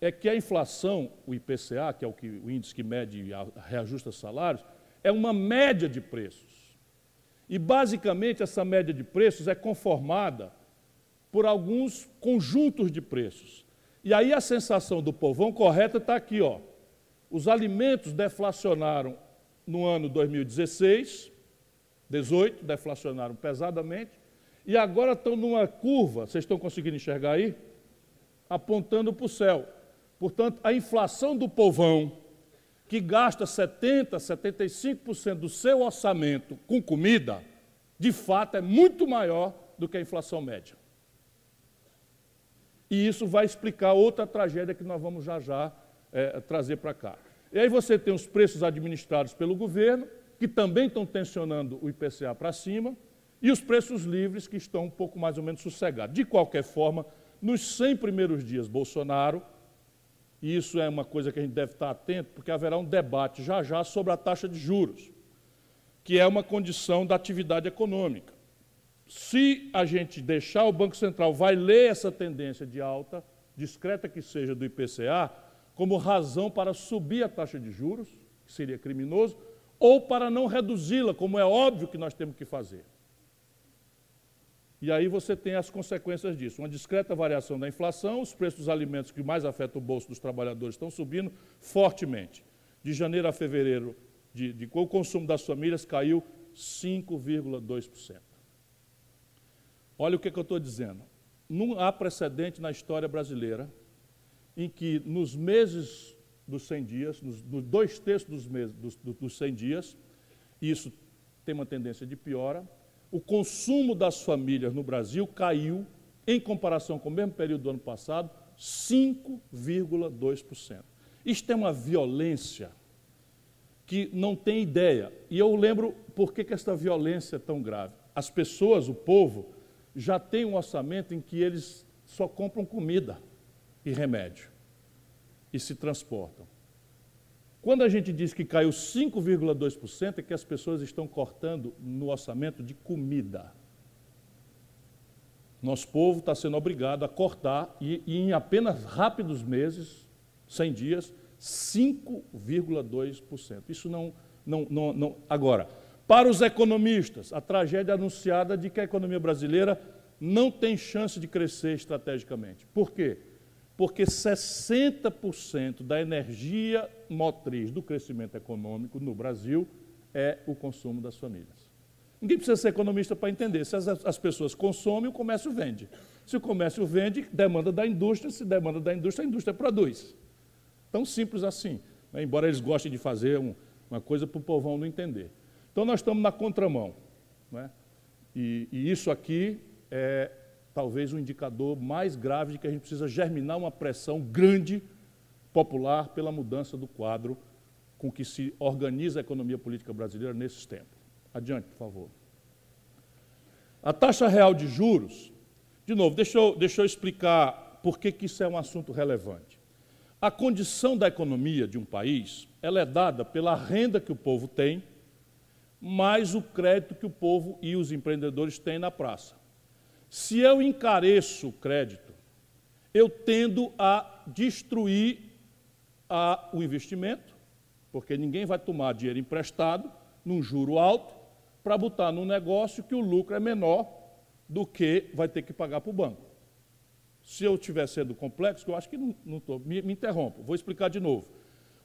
é 0.00 0.12
que 0.12 0.28
a 0.28 0.36
inflação, 0.36 1.10
o 1.26 1.34
IPCA, 1.34 1.92
que 1.98 2.04
é 2.04 2.08
o, 2.08 2.12
que, 2.12 2.28
o 2.28 2.48
índice 2.48 2.72
que 2.72 2.84
mede 2.84 3.22
e 3.22 3.32
reajusta 3.68 4.12
salários, 4.12 4.64
é 5.02 5.10
uma 5.10 5.32
média 5.32 5.88
de 5.88 6.00
preços. 6.00 6.61
E, 7.52 7.58
basicamente, 7.58 8.42
essa 8.42 8.64
média 8.64 8.94
de 8.94 9.04
preços 9.04 9.46
é 9.46 9.54
conformada 9.54 10.50
por 11.30 11.44
alguns 11.44 12.08
conjuntos 12.18 12.90
de 12.90 13.02
preços. 13.02 13.62
E 14.02 14.14
aí 14.14 14.32
a 14.32 14.40
sensação 14.40 15.02
do 15.02 15.12
povão 15.12 15.52
correta 15.52 15.98
está 15.98 16.16
aqui, 16.16 16.40
ó. 16.40 16.60
Os 17.30 17.48
alimentos 17.48 18.14
deflacionaram 18.14 19.18
no 19.66 19.84
ano 19.84 20.08
2016, 20.08 21.30
18, 22.08 22.64
deflacionaram 22.64 23.34
pesadamente, 23.34 24.12
e 24.66 24.74
agora 24.74 25.12
estão 25.12 25.36
numa 25.36 25.68
curva, 25.68 26.26
vocês 26.26 26.44
estão 26.44 26.58
conseguindo 26.58 26.96
enxergar 26.96 27.32
aí? 27.32 27.54
Apontando 28.48 29.12
para 29.12 29.26
o 29.26 29.28
céu. 29.28 29.68
Portanto, 30.18 30.58
a 30.64 30.72
inflação 30.72 31.36
do 31.36 31.50
povão, 31.50 32.16
que 32.92 33.00
gasta 33.00 33.46
70%, 33.46 34.16
75% 34.16 35.34
do 35.36 35.48
seu 35.48 35.80
orçamento 35.80 36.58
com 36.66 36.82
comida, 36.82 37.42
de 37.98 38.12
fato 38.12 38.58
é 38.58 38.60
muito 38.60 39.08
maior 39.08 39.54
do 39.78 39.88
que 39.88 39.96
a 39.96 40.00
inflação 40.02 40.42
média. 40.42 40.76
E 42.90 43.08
isso 43.08 43.26
vai 43.26 43.46
explicar 43.46 43.94
outra 43.94 44.26
tragédia 44.26 44.74
que 44.74 44.84
nós 44.84 45.00
vamos 45.00 45.24
já 45.24 45.40
já 45.40 45.72
é, 46.12 46.38
trazer 46.40 46.76
para 46.76 46.92
cá. 46.92 47.16
E 47.50 47.58
aí 47.58 47.66
você 47.66 47.98
tem 47.98 48.12
os 48.12 48.26
preços 48.26 48.62
administrados 48.62 49.32
pelo 49.32 49.56
governo, 49.56 50.06
que 50.38 50.46
também 50.46 50.86
estão 50.86 51.06
tensionando 51.06 51.78
o 51.80 51.88
IPCA 51.88 52.34
para 52.34 52.52
cima, 52.52 52.94
e 53.40 53.50
os 53.50 53.62
preços 53.62 54.02
livres, 54.02 54.46
que 54.46 54.58
estão 54.58 54.84
um 54.84 54.90
pouco 54.90 55.18
mais 55.18 55.38
ou 55.38 55.42
menos 55.42 55.62
sossegados. 55.62 56.14
De 56.14 56.26
qualquer 56.26 56.62
forma, 56.62 57.06
nos 57.40 57.74
100 57.74 57.96
primeiros 57.96 58.44
dias, 58.44 58.68
Bolsonaro, 58.68 59.42
e 60.42 60.56
isso 60.56 60.78
é 60.80 60.88
uma 60.88 61.04
coisa 61.04 61.32
que 61.32 61.38
a 61.38 61.42
gente 61.42 61.54
deve 61.54 61.72
estar 61.72 61.90
atento, 61.90 62.30
porque 62.34 62.50
haverá 62.50 62.76
um 62.76 62.84
debate 62.84 63.42
já 63.42 63.62
já 63.62 63.82
sobre 63.84 64.12
a 64.12 64.16
taxa 64.16 64.48
de 64.48 64.58
juros, 64.58 65.10
que 66.02 66.18
é 66.18 66.26
uma 66.26 66.42
condição 66.42 67.06
da 67.06 67.14
atividade 67.14 67.68
econômica 67.68 68.32
se 69.12 69.68
a 69.74 69.84
gente 69.84 70.22
deixar, 70.22 70.64
o 70.64 70.72
Banco 70.72 70.96
Central 70.96 71.34
vai 71.34 71.54
ler 71.54 71.90
essa 71.90 72.10
tendência 72.10 72.66
de 72.66 72.80
alta, 72.80 73.22
discreta 73.54 74.08
que 74.08 74.22
seja 74.22 74.54
do 74.54 74.64
IPCA, 74.64 75.30
como 75.74 75.98
razão 75.98 76.50
para 76.50 76.72
subir 76.72 77.22
a 77.22 77.28
taxa 77.28 77.60
de 77.60 77.70
juros, 77.70 78.08
que 78.46 78.52
seria 78.52 78.78
criminoso, 78.78 79.36
ou 79.78 80.00
para 80.00 80.30
não 80.30 80.46
reduzi-la, 80.46 81.12
como 81.12 81.38
é 81.38 81.44
óbvio 81.44 81.88
que 81.88 81.98
nós 81.98 82.14
temos 82.14 82.34
que 82.36 82.46
fazer. 82.46 82.86
E 84.82 84.90
aí 84.90 85.06
você 85.06 85.36
tem 85.36 85.54
as 85.54 85.70
consequências 85.70 86.36
disso. 86.36 86.60
Uma 86.60 86.68
discreta 86.68 87.14
variação 87.14 87.56
da 87.56 87.68
inflação, 87.68 88.20
os 88.20 88.34
preços 88.34 88.58
dos 88.58 88.68
alimentos 88.68 89.12
que 89.12 89.22
mais 89.22 89.44
afetam 89.44 89.80
o 89.80 89.84
bolso 89.84 90.08
dos 90.08 90.18
trabalhadores 90.18 90.74
estão 90.74 90.90
subindo 90.90 91.32
fortemente. 91.60 92.44
De 92.82 92.92
janeiro 92.92 93.28
a 93.28 93.32
fevereiro, 93.32 93.96
de, 94.34 94.52
de, 94.52 94.68
o 94.72 94.86
consumo 94.88 95.24
das 95.24 95.46
famílias 95.46 95.84
caiu 95.84 96.20
5,2%. 96.52 98.20
Olha 99.96 100.16
o 100.16 100.18
que, 100.18 100.32
que 100.32 100.38
eu 100.38 100.42
estou 100.42 100.58
dizendo. 100.58 101.04
Não 101.48 101.78
há 101.78 101.92
precedente 101.92 102.60
na 102.60 102.72
história 102.72 103.06
brasileira 103.06 103.72
em 104.56 104.68
que 104.68 105.00
nos 105.06 105.36
meses 105.36 106.16
dos 106.44 106.66
100 106.66 106.84
dias, 106.84 107.22
nos, 107.22 107.40
nos 107.44 107.62
dois 107.62 108.00
terços 108.00 108.28
dos, 108.28 108.48
meses, 108.48 108.74
dos, 108.74 108.96
dos 108.96 109.38
100 109.38 109.54
dias, 109.54 109.96
isso 110.60 110.92
tem 111.44 111.54
uma 111.54 111.64
tendência 111.64 112.04
de 112.04 112.16
piora, 112.16 112.68
o 113.12 113.20
consumo 113.20 113.94
das 113.94 114.22
famílias 114.22 114.74
no 114.74 114.82
Brasil 114.82 115.24
caiu, 115.26 115.86
em 116.26 116.40
comparação 116.40 116.98
com 116.98 117.10
o 117.10 117.12
mesmo 117.12 117.32
período 117.32 117.64
do 117.64 117.70
ano 117.70 117.78
passado, 117.78 118.30
5,2%. 118.58 120.82
Isto 121.24 121.52
é 121.52 121.54
uma 121.54 121.72
violência 121.72 122.72
que 123.84 124.08
não 124.12 124.34
tem 124.34 124.62
ideia. 124.62 125.12
E 125.28 125.38
eu 125.38 125.54
lembro 125.54 125.94
por 126.14 126.32
que, 126.32 126.42
que 126.42 126.54
essa 126.54 126.74
violência 126.74 127.36
é 127.36 127.38
tão 127.38 127.60
grave. 127.60 127.92
As 128.14 128.30
pessoas, 128.30 128.88
o 128.88 128.94
povo, 128.94 129.50
já 129.94 130.18
tem 130.18 130.46
um 130.46 130.56
orçamento 130.56 131.14
em 131.14 131.20
que 131.20 131.40
eles 131.40 131.86
só 132.06 132.26
compram 132.26 132.64
comida 132.64 133.18
e 133.84 133.92
remédio 133.92 134.50
e 135.52 135.60
se 135.60 135.74
transportam. 135.74 136.46
Quando 137.62 137.82
a 137.84 137.88
gente 137.88 138.12
diz 138.12 138.34
que 138.34 138.44
caiu 138.44 138.70
5,2%, 138.70 140.18
é 140.18 140.22
que 140.22 140.34
as 140.34 140.42
pessoas 140.42 140.82
estão 140.82 141.06
cortando 141.06 141.72
no 141.78 142.10
orçamento 142.10 142.60
de 142.60 142.74
comida. 142.74 143.52
Nosso 145.62 145.86
povo 145.86 146.18
está 146.18 146.34
sendo 146.34 146.56
obrigado 146.56 147.04
a 147.04 147.08
cortar, 147.08 147.76
e, 147.80 148.02
e 148.04 148.18
em 148.18 148.32
apenas 148.32 148.82
rápidos 148.82 149.44
meses, 149.44 150.08
100 150.48 150.72
dias, 150.72 151.14
5,2%. 151.40 153.62
Isso 153.68 153.88
não, 153.88 154.12
não, 154.44 154.66
não, 154.68 154.92
não. 154.92 155.16
Agora, 155.30 155.68
para 156.08 156.28
os 156.28 156.42
economistas, 156.42 157.32
a 157.32 157.40
tragédia 157.40 157.94
anunciada 157.94 158.56
de 158.56 158.70
que 158.70 158.80
a 158.80 158.84
economia 158.84 159.20
brasileira 159.20 159.80
não 160.20 160.50
tem 160.50 160.76
chance 160.76 161.20
de 161.20 161.28
crescer 161.28 161.76
estrategicamente. 161.76 162.66
Por 162.74 162.90
quê? 162.90 163.18
Porque 163.76 164.04
60% 164.04 165.82
da 165.82 166.00
energia 166.00 166.88
motriz 167.08 167.70
do 167.70 167.82
crescimento 167.82 168.36
econômico 168.36 169.00
no 169.00 169.14
Brasil 169.14 169.66
é 170.14 170.38
o 170.46 170.54
consumo 170.54 171.00
das 171.00 171.16
famílias. 171.16 171.70
Ninguém 172.20 172.36
precisa 172.36 172.56
ser 172.56 172.68
economista 172.68 173.16
para 173.16 173.30
entender. 173.30 173.64
Se 173.64 173.74
as, 173.74 173.88
as, 173.88 174.18
pessoas 174.18 174.54
consomem, 174.54 175.10
o 175.10 175.12
comércio 175.12 175.50
vende. 175.50 175.88
Se 176.24 176.36
o 176.36 176.40
comércio 176.40 176.86
vende, 176.86 177.26
demanda 177.32 177.72
da 177.72 177.84
indústria. 177.84 178.30
Se 178.30 178.44
demanda 178.44 178.78
da 178.78 178.94
indústria, 178.94 179.26
a 179.26 179.28
indústria 179.28 179.52
produz. 179.52 180.14
Tão 180.92 181.04
simples 181.04 181.42
assim. 181.42 181.80
Né? 182.12 182.22
Embora 182.22 182.46
eles 182.46 182.60
gostem 182.60 182.92
de 182.92 182.98
fazer 182.98 183.40
um, 183.40 183.54
uma 183.90 184.00
coisa 184.00 184.24
para 184.24 184.38
o 184.38 184.42
povão 184.42 184.78
não 184.78 184.86
entender. 184.86 185.30
Então, 185.72 185.84
nós 185.84 185.98
estamos 185.98 186.22
na 186.22 186.30
contramão. 186.30 186.94
Né? 187.50 187.68
E, 188.36 188.68
e 188.70 188.90
isso 188.90 189.10
aqui 189.10 189.58
é 189.90 190.30
talvez 190.74 191.12
o 191.12 191.16
um 191.16 191.18
indicador 191.18 191.80
mais 191.80 192.16
grave 192.16 192.52
de 192.52 192.58
que 192.58 192.66
a 192.66 192.70
gente 192.70 192.80
precisa 192.80 193.06
germinar 193.06 193.58
uma 193.58 193.70
pressão 193.70 194.20
grande 194.20 194.82
popular 195.52 196.08
pela 196.08 196.32
mudança 196.32 196.76
do 196.76 196.86
quadro 196.86 197.36
com 197.98 198.10
que 198.10 198.24
se 198.24 198.54
organiza 198.58 199.20
a 199.20 199.22
economia 199.22 199.58
política 199.58 199.92
brasileira 199.92 200.34
nesses 200.34 200.66
tempos. 200.66 200.98
Adiante, 201.32 201.66
por 201.68 201.76
favor. 201.76 202.08
A 203.82 203.92
taxa 203.92 204.28
real 204.28 204.54
de 204.54 204.66
juros, 204.66 205.32
de 205.86 205.94
novo, 205.94 206.14
deixa 206.14 206.38
eu, 206.38 206.56
deixa 206.56 206.82
eu 206.82 206.86
explicar 206.86 207.80
por 207.82 207.98
que, 207.98 208.10
que 208.12 208.26
isso 208.26 208.42
é 208.42 208.48
um 208.48 208.56
assunto 208.56 208.92
relevante. 208.92 209.60
A 210.20 210.30
condição 210.30 210.96
da 210.96 211.08
economia 211.08 211.66
de 211.66 211.76
um 211.76 211.84
país, 211.84 212.48
ela 212.62 212.80
é 212.80 212.86
dada 212.86 213.24
pela 213.24 213.56
renda 213.56 214.00
que 214.00 214.12
o 214.12 214.16
povo 214.16 214.46
tem 214.46 214.82
mais 215.80 216.32
o 216.36 216.40
crédito 216.40 216.94
que 216.94 217.04
o 217.04 217.10
povo 217.10 217.58
e 217.60 217.74
os 217.74 217.90
empreendedores 217.90 218.56
têm 218.56 218.78
na 218.78 218.88
praça. 218.88 219.34
Se 220.12 220.40
eu 220.40 220.60
encareço 220.60 221.48
o 221.48 221.52
crédito, 221.52 222.12
eu 222.92 223.08
tendo 223.08 223.72
a 223.78 224.22
destruir 224.26 225.20
a, 226.06 226.50
o 226.52 226.62
investimento 226.62 227.34
Porque 227.90 228.18
ninguém 228.18 228.44
vai 228.44 228.58
tomar 228.58 228.92
dinheiro 228.92 229.18
emprestado 229.18 229.90
num 230.22 230.42
juro 230.42 230.78
alto 230.78 231.14
para 231.64 231.78
botar 231.78 232.12
num 232.12 232.26
negócio 232.26 232.84
que 232.84 232.94
o 232.94 233.00
lucro 233.00 233.34
é 233.34 233.40
menor 233.40 233.90
do 234.46 234.66
que 234.66 235.08
vai 235.14 235.28
ter 235.28 235.40
que 235.40 235.52
pagar 235.54 235.80
para 235.80 235.88
o 235.88 235.94
banco. 235.94 236.20
Se 237.22 237.44
eu 237.44 237.54
estiver 237.54 237.86
sendo 237.86 238.14
complexo, 238.14 238.70
eu 238.70 238.76
acho 238.76 238.90
que 238.90 238.98
não 238.98 239.38
estou, 239.38 239.58
me, 239.60 239.80
me 239.80 239.94
interrompo, 239.94 240.42
vou 240.42 240.54
explicar 240.54 240.90
de 240.90 241.00
novo. 241.00 241.26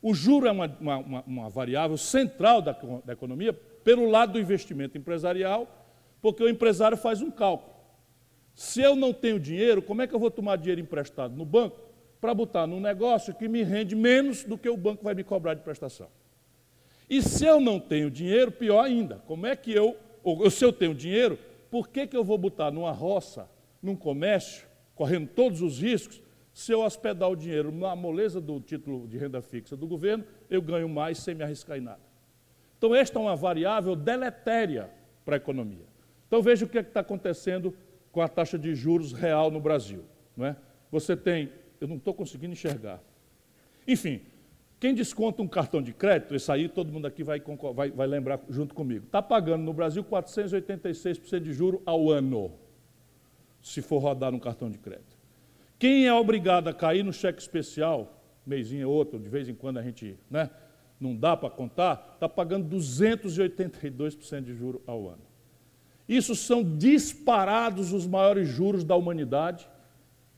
O 0.01 0.13
juro 0.13 0.47
é 0.47 0.51
uma, 0.51 0.65
uma, 0.81 1.23
uma 1.25 1.49
variável 1.49 1.95
central 1.95 2.61
da, 2.61 2.73
da 3.05 3.13
economia 3.13 3.53
pelo 3.53 4.09
lado 4.09 4.33
do 4.33 4.39
investimento 4.39 4.97
empresarial, 4.97 5.65
porque 6.21 6.43
o 6.43 6.49
empresário 6.49 6.97
faz 6.97 7.21
um 7.21 7.31
cálculo. 7.31 7.76
Se 8.57 8.81
eu 8.81 8.95
não 8.95 9.13
tenho 9.13 9.39
dinheiro, 9.39 9.83
como 9.83 10.01
é 10.01 10.07
que 10.07 10.15
eu 10.15 10.19
vou 10.19 10.31
tomar 10.31 10.55
dinheiro 10.55 10.81
emprestado 10.81 11.35
no 11.35 11.45
banco 11.45 11.79
para 12.19 12.33
botar 12.33 12.65
num 12.65 12.79
negócio 12.79 13.31
que 13.35 13.47
me 13.47 13.61
rende 13.61 13.95
menos 13.95 14.43
do 14.43 14.57
que 14.57 14.67
o 14.67 14.75
banco 14.75 15.03
vai 15.03 15.13
me 15.13 15.23
cobrar 15.23 15.53
de 15.53 15.61
prestação? 15.61 16.07
E 17.07 17.21
se 17.21 17.45
eu 17.45 17.61
não 17.61 17.79
tenho 17.79 18.09
dinheiro, 18.09 18.51
pior 18.51 18.83
ainda, 18.83 19.21
como 19.27 19.45
é 19.45 19.55
que 19.55 19.71
eu, 19.71 19.95
ou 20.23 20.49
se 20.49 20.65
eu 20.65 20.73
tenho 20.73 20.95
dinheiro, 20.95 21.37
por 21.69 21.87
que, 21.87 22.07
que 22.07 22.17
eu 22.17 22.23
vou 22.23 22.35
botar 22.35 22.71
numa 22.71 22.91
roça, 22.91 23.47
num 23.79 23.95
comércio, 23.95 24.65
correndo 24.95 25.27
todos 25.27 25.61
os 25.61 25.79
riscos, 25.79 26.19
se 26.51 26.71
eu 26.71 26.81
hospedar 26.81 27.29
o 27.29 27.35
dinheiro 27.35 27.71
na 27.71 27.95
moleza 27.95 28.41
do 28.41 28.59
título 28.59 29.07
de 29.07 29.19
renda 29.19 29.39
fixa 29.39 29.77
do 29.77 29.85
governo, 29.85 30.25
eu 30.49 30.63
ganho 30.63 30.89
mais 30.89 31.19
sem 31.19 31.35
me 31.35 31.43
arriscar 31.43 31.77
em 31.77 31.81
nada. 31.81 32.01
Então, 32.75 32.95
esta 32.95 33.19
é 33.19 33.21
uma 33.21 33.35
variável 33.35 33.95
deletéria 33.95 34.89
para 35.23 35.35
a 35.35 35.37
economia. 35.37 35.85
Então, 36.25 36.41
veja 36.41 36.65
o 36.65 36.67
que 36.67 36.79
é 36.79 36.81
está 36.81 37.01
acontecendo 37.01 37.71
com 38.17 38.21
a 38.23 38.27
taxa 38.27 38.57
de 38.57 38.73
juros 38.73 39.13
real 39.13 39.51
no 39.51 39.59
Brasil. 39.59 40.03
Não 40.35 40.47
é? 40.47 40.55
Você 40.89 41.15
tem, 41.15 41.51
eu 41.79 41.87
não 41.87 41.97
estou 41.97 42.15
conseguindo 42.15 42.53
enxergar. 42.53 42.99
Enfim, 43.87 44.21
quem 44.79 44.95
desconta 44.95 45.43
um 45.43 45.47
cartão 45.47 45.83
de 45.83 45.93
crédito, 45.93 46.33
esse 46.33 46.51
aí 46.51 46.67
todo 46.67 46.91
mundo 46.91 47.05
aqui 47.05 47.23
vai, 47.23 47.39
vai, 47.75 47.91
vai 47.91 48.07
lembrar 48.07 48.39
junto 48.49 48.73
comigo, 48.73 49.05
está 49.05 49.21
pagando 49.21 49.61
no 49.61 49.71
Brasil 49.71 50.03
486% 50.03 51.39
de 51.41 51.53
juro 51.53 51.83
ao 51.85 52.09
ano, 52.09 52.53
se 53.61 53.83
for 53.83 53.99
rodar 53.99 54.33
um 54.33 54.39
cartão 54.39 54.67
de 54.67 54.79
crédito. 54.79 55.15
Quem 55.77 56.07
é 56.07 56.13
obrigado 56.13 56.69
a 56.69 56.73
cair 56.73 57.03
no 57.03 57.13
cheque 57.13 57.39
especial, 57.39 58.19
mêsinho 58.43 58.89
ou 58.89 58.95
outro, 58.95 59.19
de 59.19 59.29
vez 59.29 59.47
em 59.47 59.53
quando 59.53 59.77
a 59.77 59.83
gente 59.83 60.17
né, 60.27 60.49
não 60.99 61.15
dá 61.15 61.37
para 61.37 61.51
contar, 61.51 62.13
está 62.15 62.27
pagando 62.27 62.75
282% 62.75 64.41
de 64.41 64.55
juro 64.55 64.81
ao 64.87 65.07
ano. 65.07 65.26
Isso 66.07 66.35
são 66.35 66.63
disparados 66.63 67.91
os 67.91 68.07
maiores 68.07 68.47
juros 68.47 68.83
da 68.83 68.95
humanidade, 68.95 69.67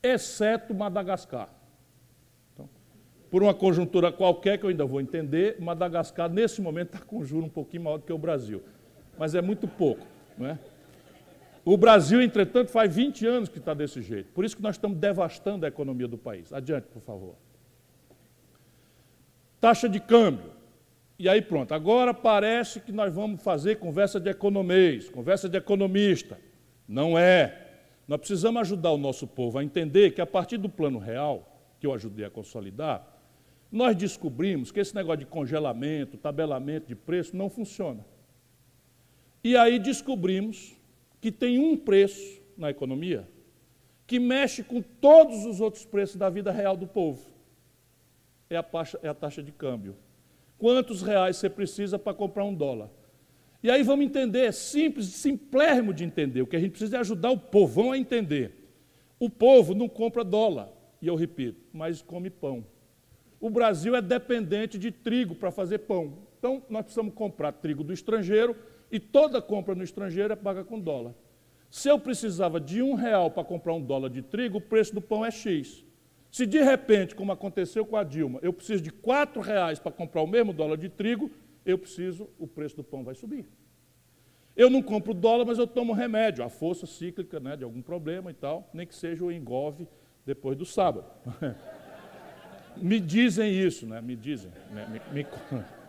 exceto 0.02 0.74
Madagascar 0.74 1.60
por 3.30 3.42
uma 3.42 3.54
conjuntura 3.54 4.10
qualquer 4.10 4.58
que 4.58 4.64
eu 4.64 4.70
ainda 4.70 4.84
vou 4.84 5.00
entender, 5.00 5.56
Madagascar, 5.60 6.28
nesse 6.28 6.60
momento, 6.60 6.94
está 6.94 7.06
com 7.06 7.24
juro 7.24 7.46
um 7.46 7.50
pouquinho 7.50 7.84
maior 7.84 7.98
do 7.98 8.04
que 8.04 8.12
o 8.12 8.18
Brasil. 8.18 8.60
Mas 9.16 9.34
é 9.34 9.40
muito 9.40 9.68
pouco. 9.68 10.04
Não 10.36 10.48
é? 10.48 10.58
O 11.64 11.76
Brasil, 11.76 12.20
entretanto, 12.20 12.70
faz 12.70 12.94
20 12.94 13.26
anos 13.26 13.48
que 13.48 13.58
está 13.58 13.72
desse 13.72 14.02
jeito. 14.02 14.32
Por 14.32 14.44
isso 14.44 14.56
que 14.56 14.62
nós 14.62 14.74
estamos 14.74 14.98
devastando 14.98 15.64
a 15.64 15.68
economia 15.68 16.08
do 16.08 16.18
país. 16.18 16.52
Adiante, 16.52 16.88
por 16.88 17.00
favor. 17.02 17.36
Taxa 19.60 19.88
de 19.88 20.00
câmbio. 20.00 20.50
E 21.20 21.28
aí 21.28 21.42
pronto. 21.42 21.74
Agora 21.74 22.14
parece 22.14 22.80
que 22.80 22.90
nós 22.90 23.14
vamos 23.14 23.42
fazer 23.42 23.76
conversa 23.76 24.18
de 24.18 24.30
economês, 24.30 25.10
conversa 25.10 25.50
de 25.50 25.58
economista. 25.58 26.40
Não 26.88 27.18
é. 27.18 27.72
Nós 28.08 28.20
precisamos 28.20 28.62
ajudar 28.62 28.92
o 28.92 28.96
nosso 28.96 29.26
povo 29.26 29.58
a 29.58 29.62
entender 29.62 30.12
que 30.12 30.22
a 30.22 30.26
partir 30.26 30.56
do 30.56 30.66
plano 30.66 30.98
real, 30.98 31.60
que 31.78 31.86
eu 31.86 31.92
ajudei 31.92 32.24
a 32.24 32.30
consolidar, 32.30 33.06
nós 33.70 33.94
descobrimos 33.94 34.72
que 34.72 34.80
esse 34.80 34.94
negócio 34.94 35.18
de 35.18 35.26
congelamento, 35.26 36.16
tabelamento 36.16 36.88
de 36.88 36.94
preço 36.94 37.36
não 37.36 37.50
funciona. 37.50 38.02
E 39.44 39.58
aí 39.58 39.78
descobrimos 39.78 40.74
que 41.20 41.30
tem 41.30 41.58
um 41.58 41.76
preço 41.76 42.40
na 42.56 42.70
economia 42.70 43.28
que 44.06 44.18
mexe 44.18 44.62
com 44.62 44.80
todos 44.80 45.44
os 45.44 45.60
outros 45.60 45.84
preços 45.84 46.16
da 46.16 46.30
vida 46.30 46.50
real 46.50 46.78
do 46.78 46.86
povo. 46.86 47.28
É 48.48 48.56
a 48.56 48.62
taxa, 48.62 48.98
é 49.02 49.08
a 49.08 49.14
taxa 49.14 49.42
de 49.42 49.52
câmbio. 49.52 49.94
Quantos 50.60 51.02
reais 51.02 51.38
você 51.38 51.50
precisa 51.50 51.98
para 51.98 52.14
comprar 52.14 52.44
um 52.44 52.54
dólar? 52.54 52.88
E 53.60 53.68
aí 53.68 53.82
vamos 53.82 54.06
entender, 54.06 54.44
é 54.44 54.52
simples, 54.52 55.06
simplérrimo 55.06 55.92
de 55.92 56.04
entender. 56.04 56.42
O 56.42 56.46
que 56.46 56.54
a 56.54 56.60
gente 56.60 56.70
precisa 56.70 56.98
é 56.98 57.00
ajudar 57.00 57.30
o 57.30 57.36
povão 57.36 57.90
a 57.90 57.98
entender. 57.98 58.70
O 59.18 59.28
povo 59.28 59.74
não 59.74 59.88
compra 59.88 60.22
dólar, 60.22 60.68
e 61.02 61.08
eu 61.08 61.16
repito, 61.16 61.60
mas 61.72 62.00
come 62.00 62.30
pão 62.30 62.64
o 63.40 63.48
Brasil 63.48 63.96
é 63.96 64.02
dependente 64.02 64.78
de 64.78 64.92
trigo 64.92 65.34
para 65.34 65.50
fazer 65.50 65.78
pão. 65.78 66.18
Então, 66.38 66.62
nós 66.68 66.82
precisamos 66.82 67.14
comprar 67.14 67.52
trigo 67.52 67.82
do 67.82 67.92
estrangeiro 67.92 68.54
e 68.92 69.00
toda 69.00 69.40
compra 69.40 69.74
no 69.74 69.82
estrangeiro 69.82 70.32
é 70.32 70.36
paga 70.36 70.62
com 70.62 70.78
dólar. 70.78 71.14
Se 71.70 71.88
eu 71.88 71.98
precisava 71.98 72.60
de 72.60 72.82
um 72.82 72.94
real 72.94 73.30
para 73.30 73.44
comprar 73.44 73.72
um 73.72 73.80
dólar 73.80 74.10
de 74.10 74.20
trigo, 74.20 74.58
o 74.58 74.60
preço 74.60 74.94
do 74.94 75.00
pão 75.00 75.24
é 75.24 75.30
X. 75.30 75.84
Se 76.30 76.46
de 76.46 76.62
repente, 76.62 77.14
como 77.14 77.32
aconteceu 77.32 77.84
com 77.84 77.96
a 77.96 78.04
Dilma, 78.04 78.38
eu 78.42 78.52
preciso 78.52 78.82
de 78.82 78.90
quatro 78.90 79.40
reais 79.40 79.78
para 79.78 79.90
comprar 79.90 80.22
o 80.22 80.26
mesmo 80.26 80.52
dólar 80.52 80.76
de 80.76 80.88
trigo, 80.88 81.30
eu 81.64 81.76
preciso, 81.76 82.28
o 82.38 82.46
preço 82.46 82.76
do 82.76 82.84
pão 82.84 83.02
vai 83.02 83.14
subir. 83.14 83.46
Eu 84.56 84.70
não 84.70 84.82
compro 84.82 85.12
dólar, 85.12 85.44
mas 85.44 85.58
eu 85.58 85.66
tomo 85.66 85.92
remédio, 85.92 86.44
a 86.44 86.48
força 86.48 86.86
cíclica 86.86 87.40
né, 87.40 87.56
de 87.56 87.64
algum 87.64 87.82
problema 87.82 88.30
e 88.30 88.34
tal, 88.34 88.68
nem 88.72 88.86
que 88.86 88.94
seja 88.94 89.24
o 89.24 89.32
engove 89.32 89.88
depois 90.24 90.56
do 90.56 90.64
sábado. 90.64 91.06
Me 92.76 93.00
dizem 93.00 93.52
isso, 93.52 93.86
né? 93.86 94.00
Me 94.00 94.14
dizem. 94.14 94.50
Né? 94.70 95.02
Me, 95.12 95.22
me... 95.22 95.26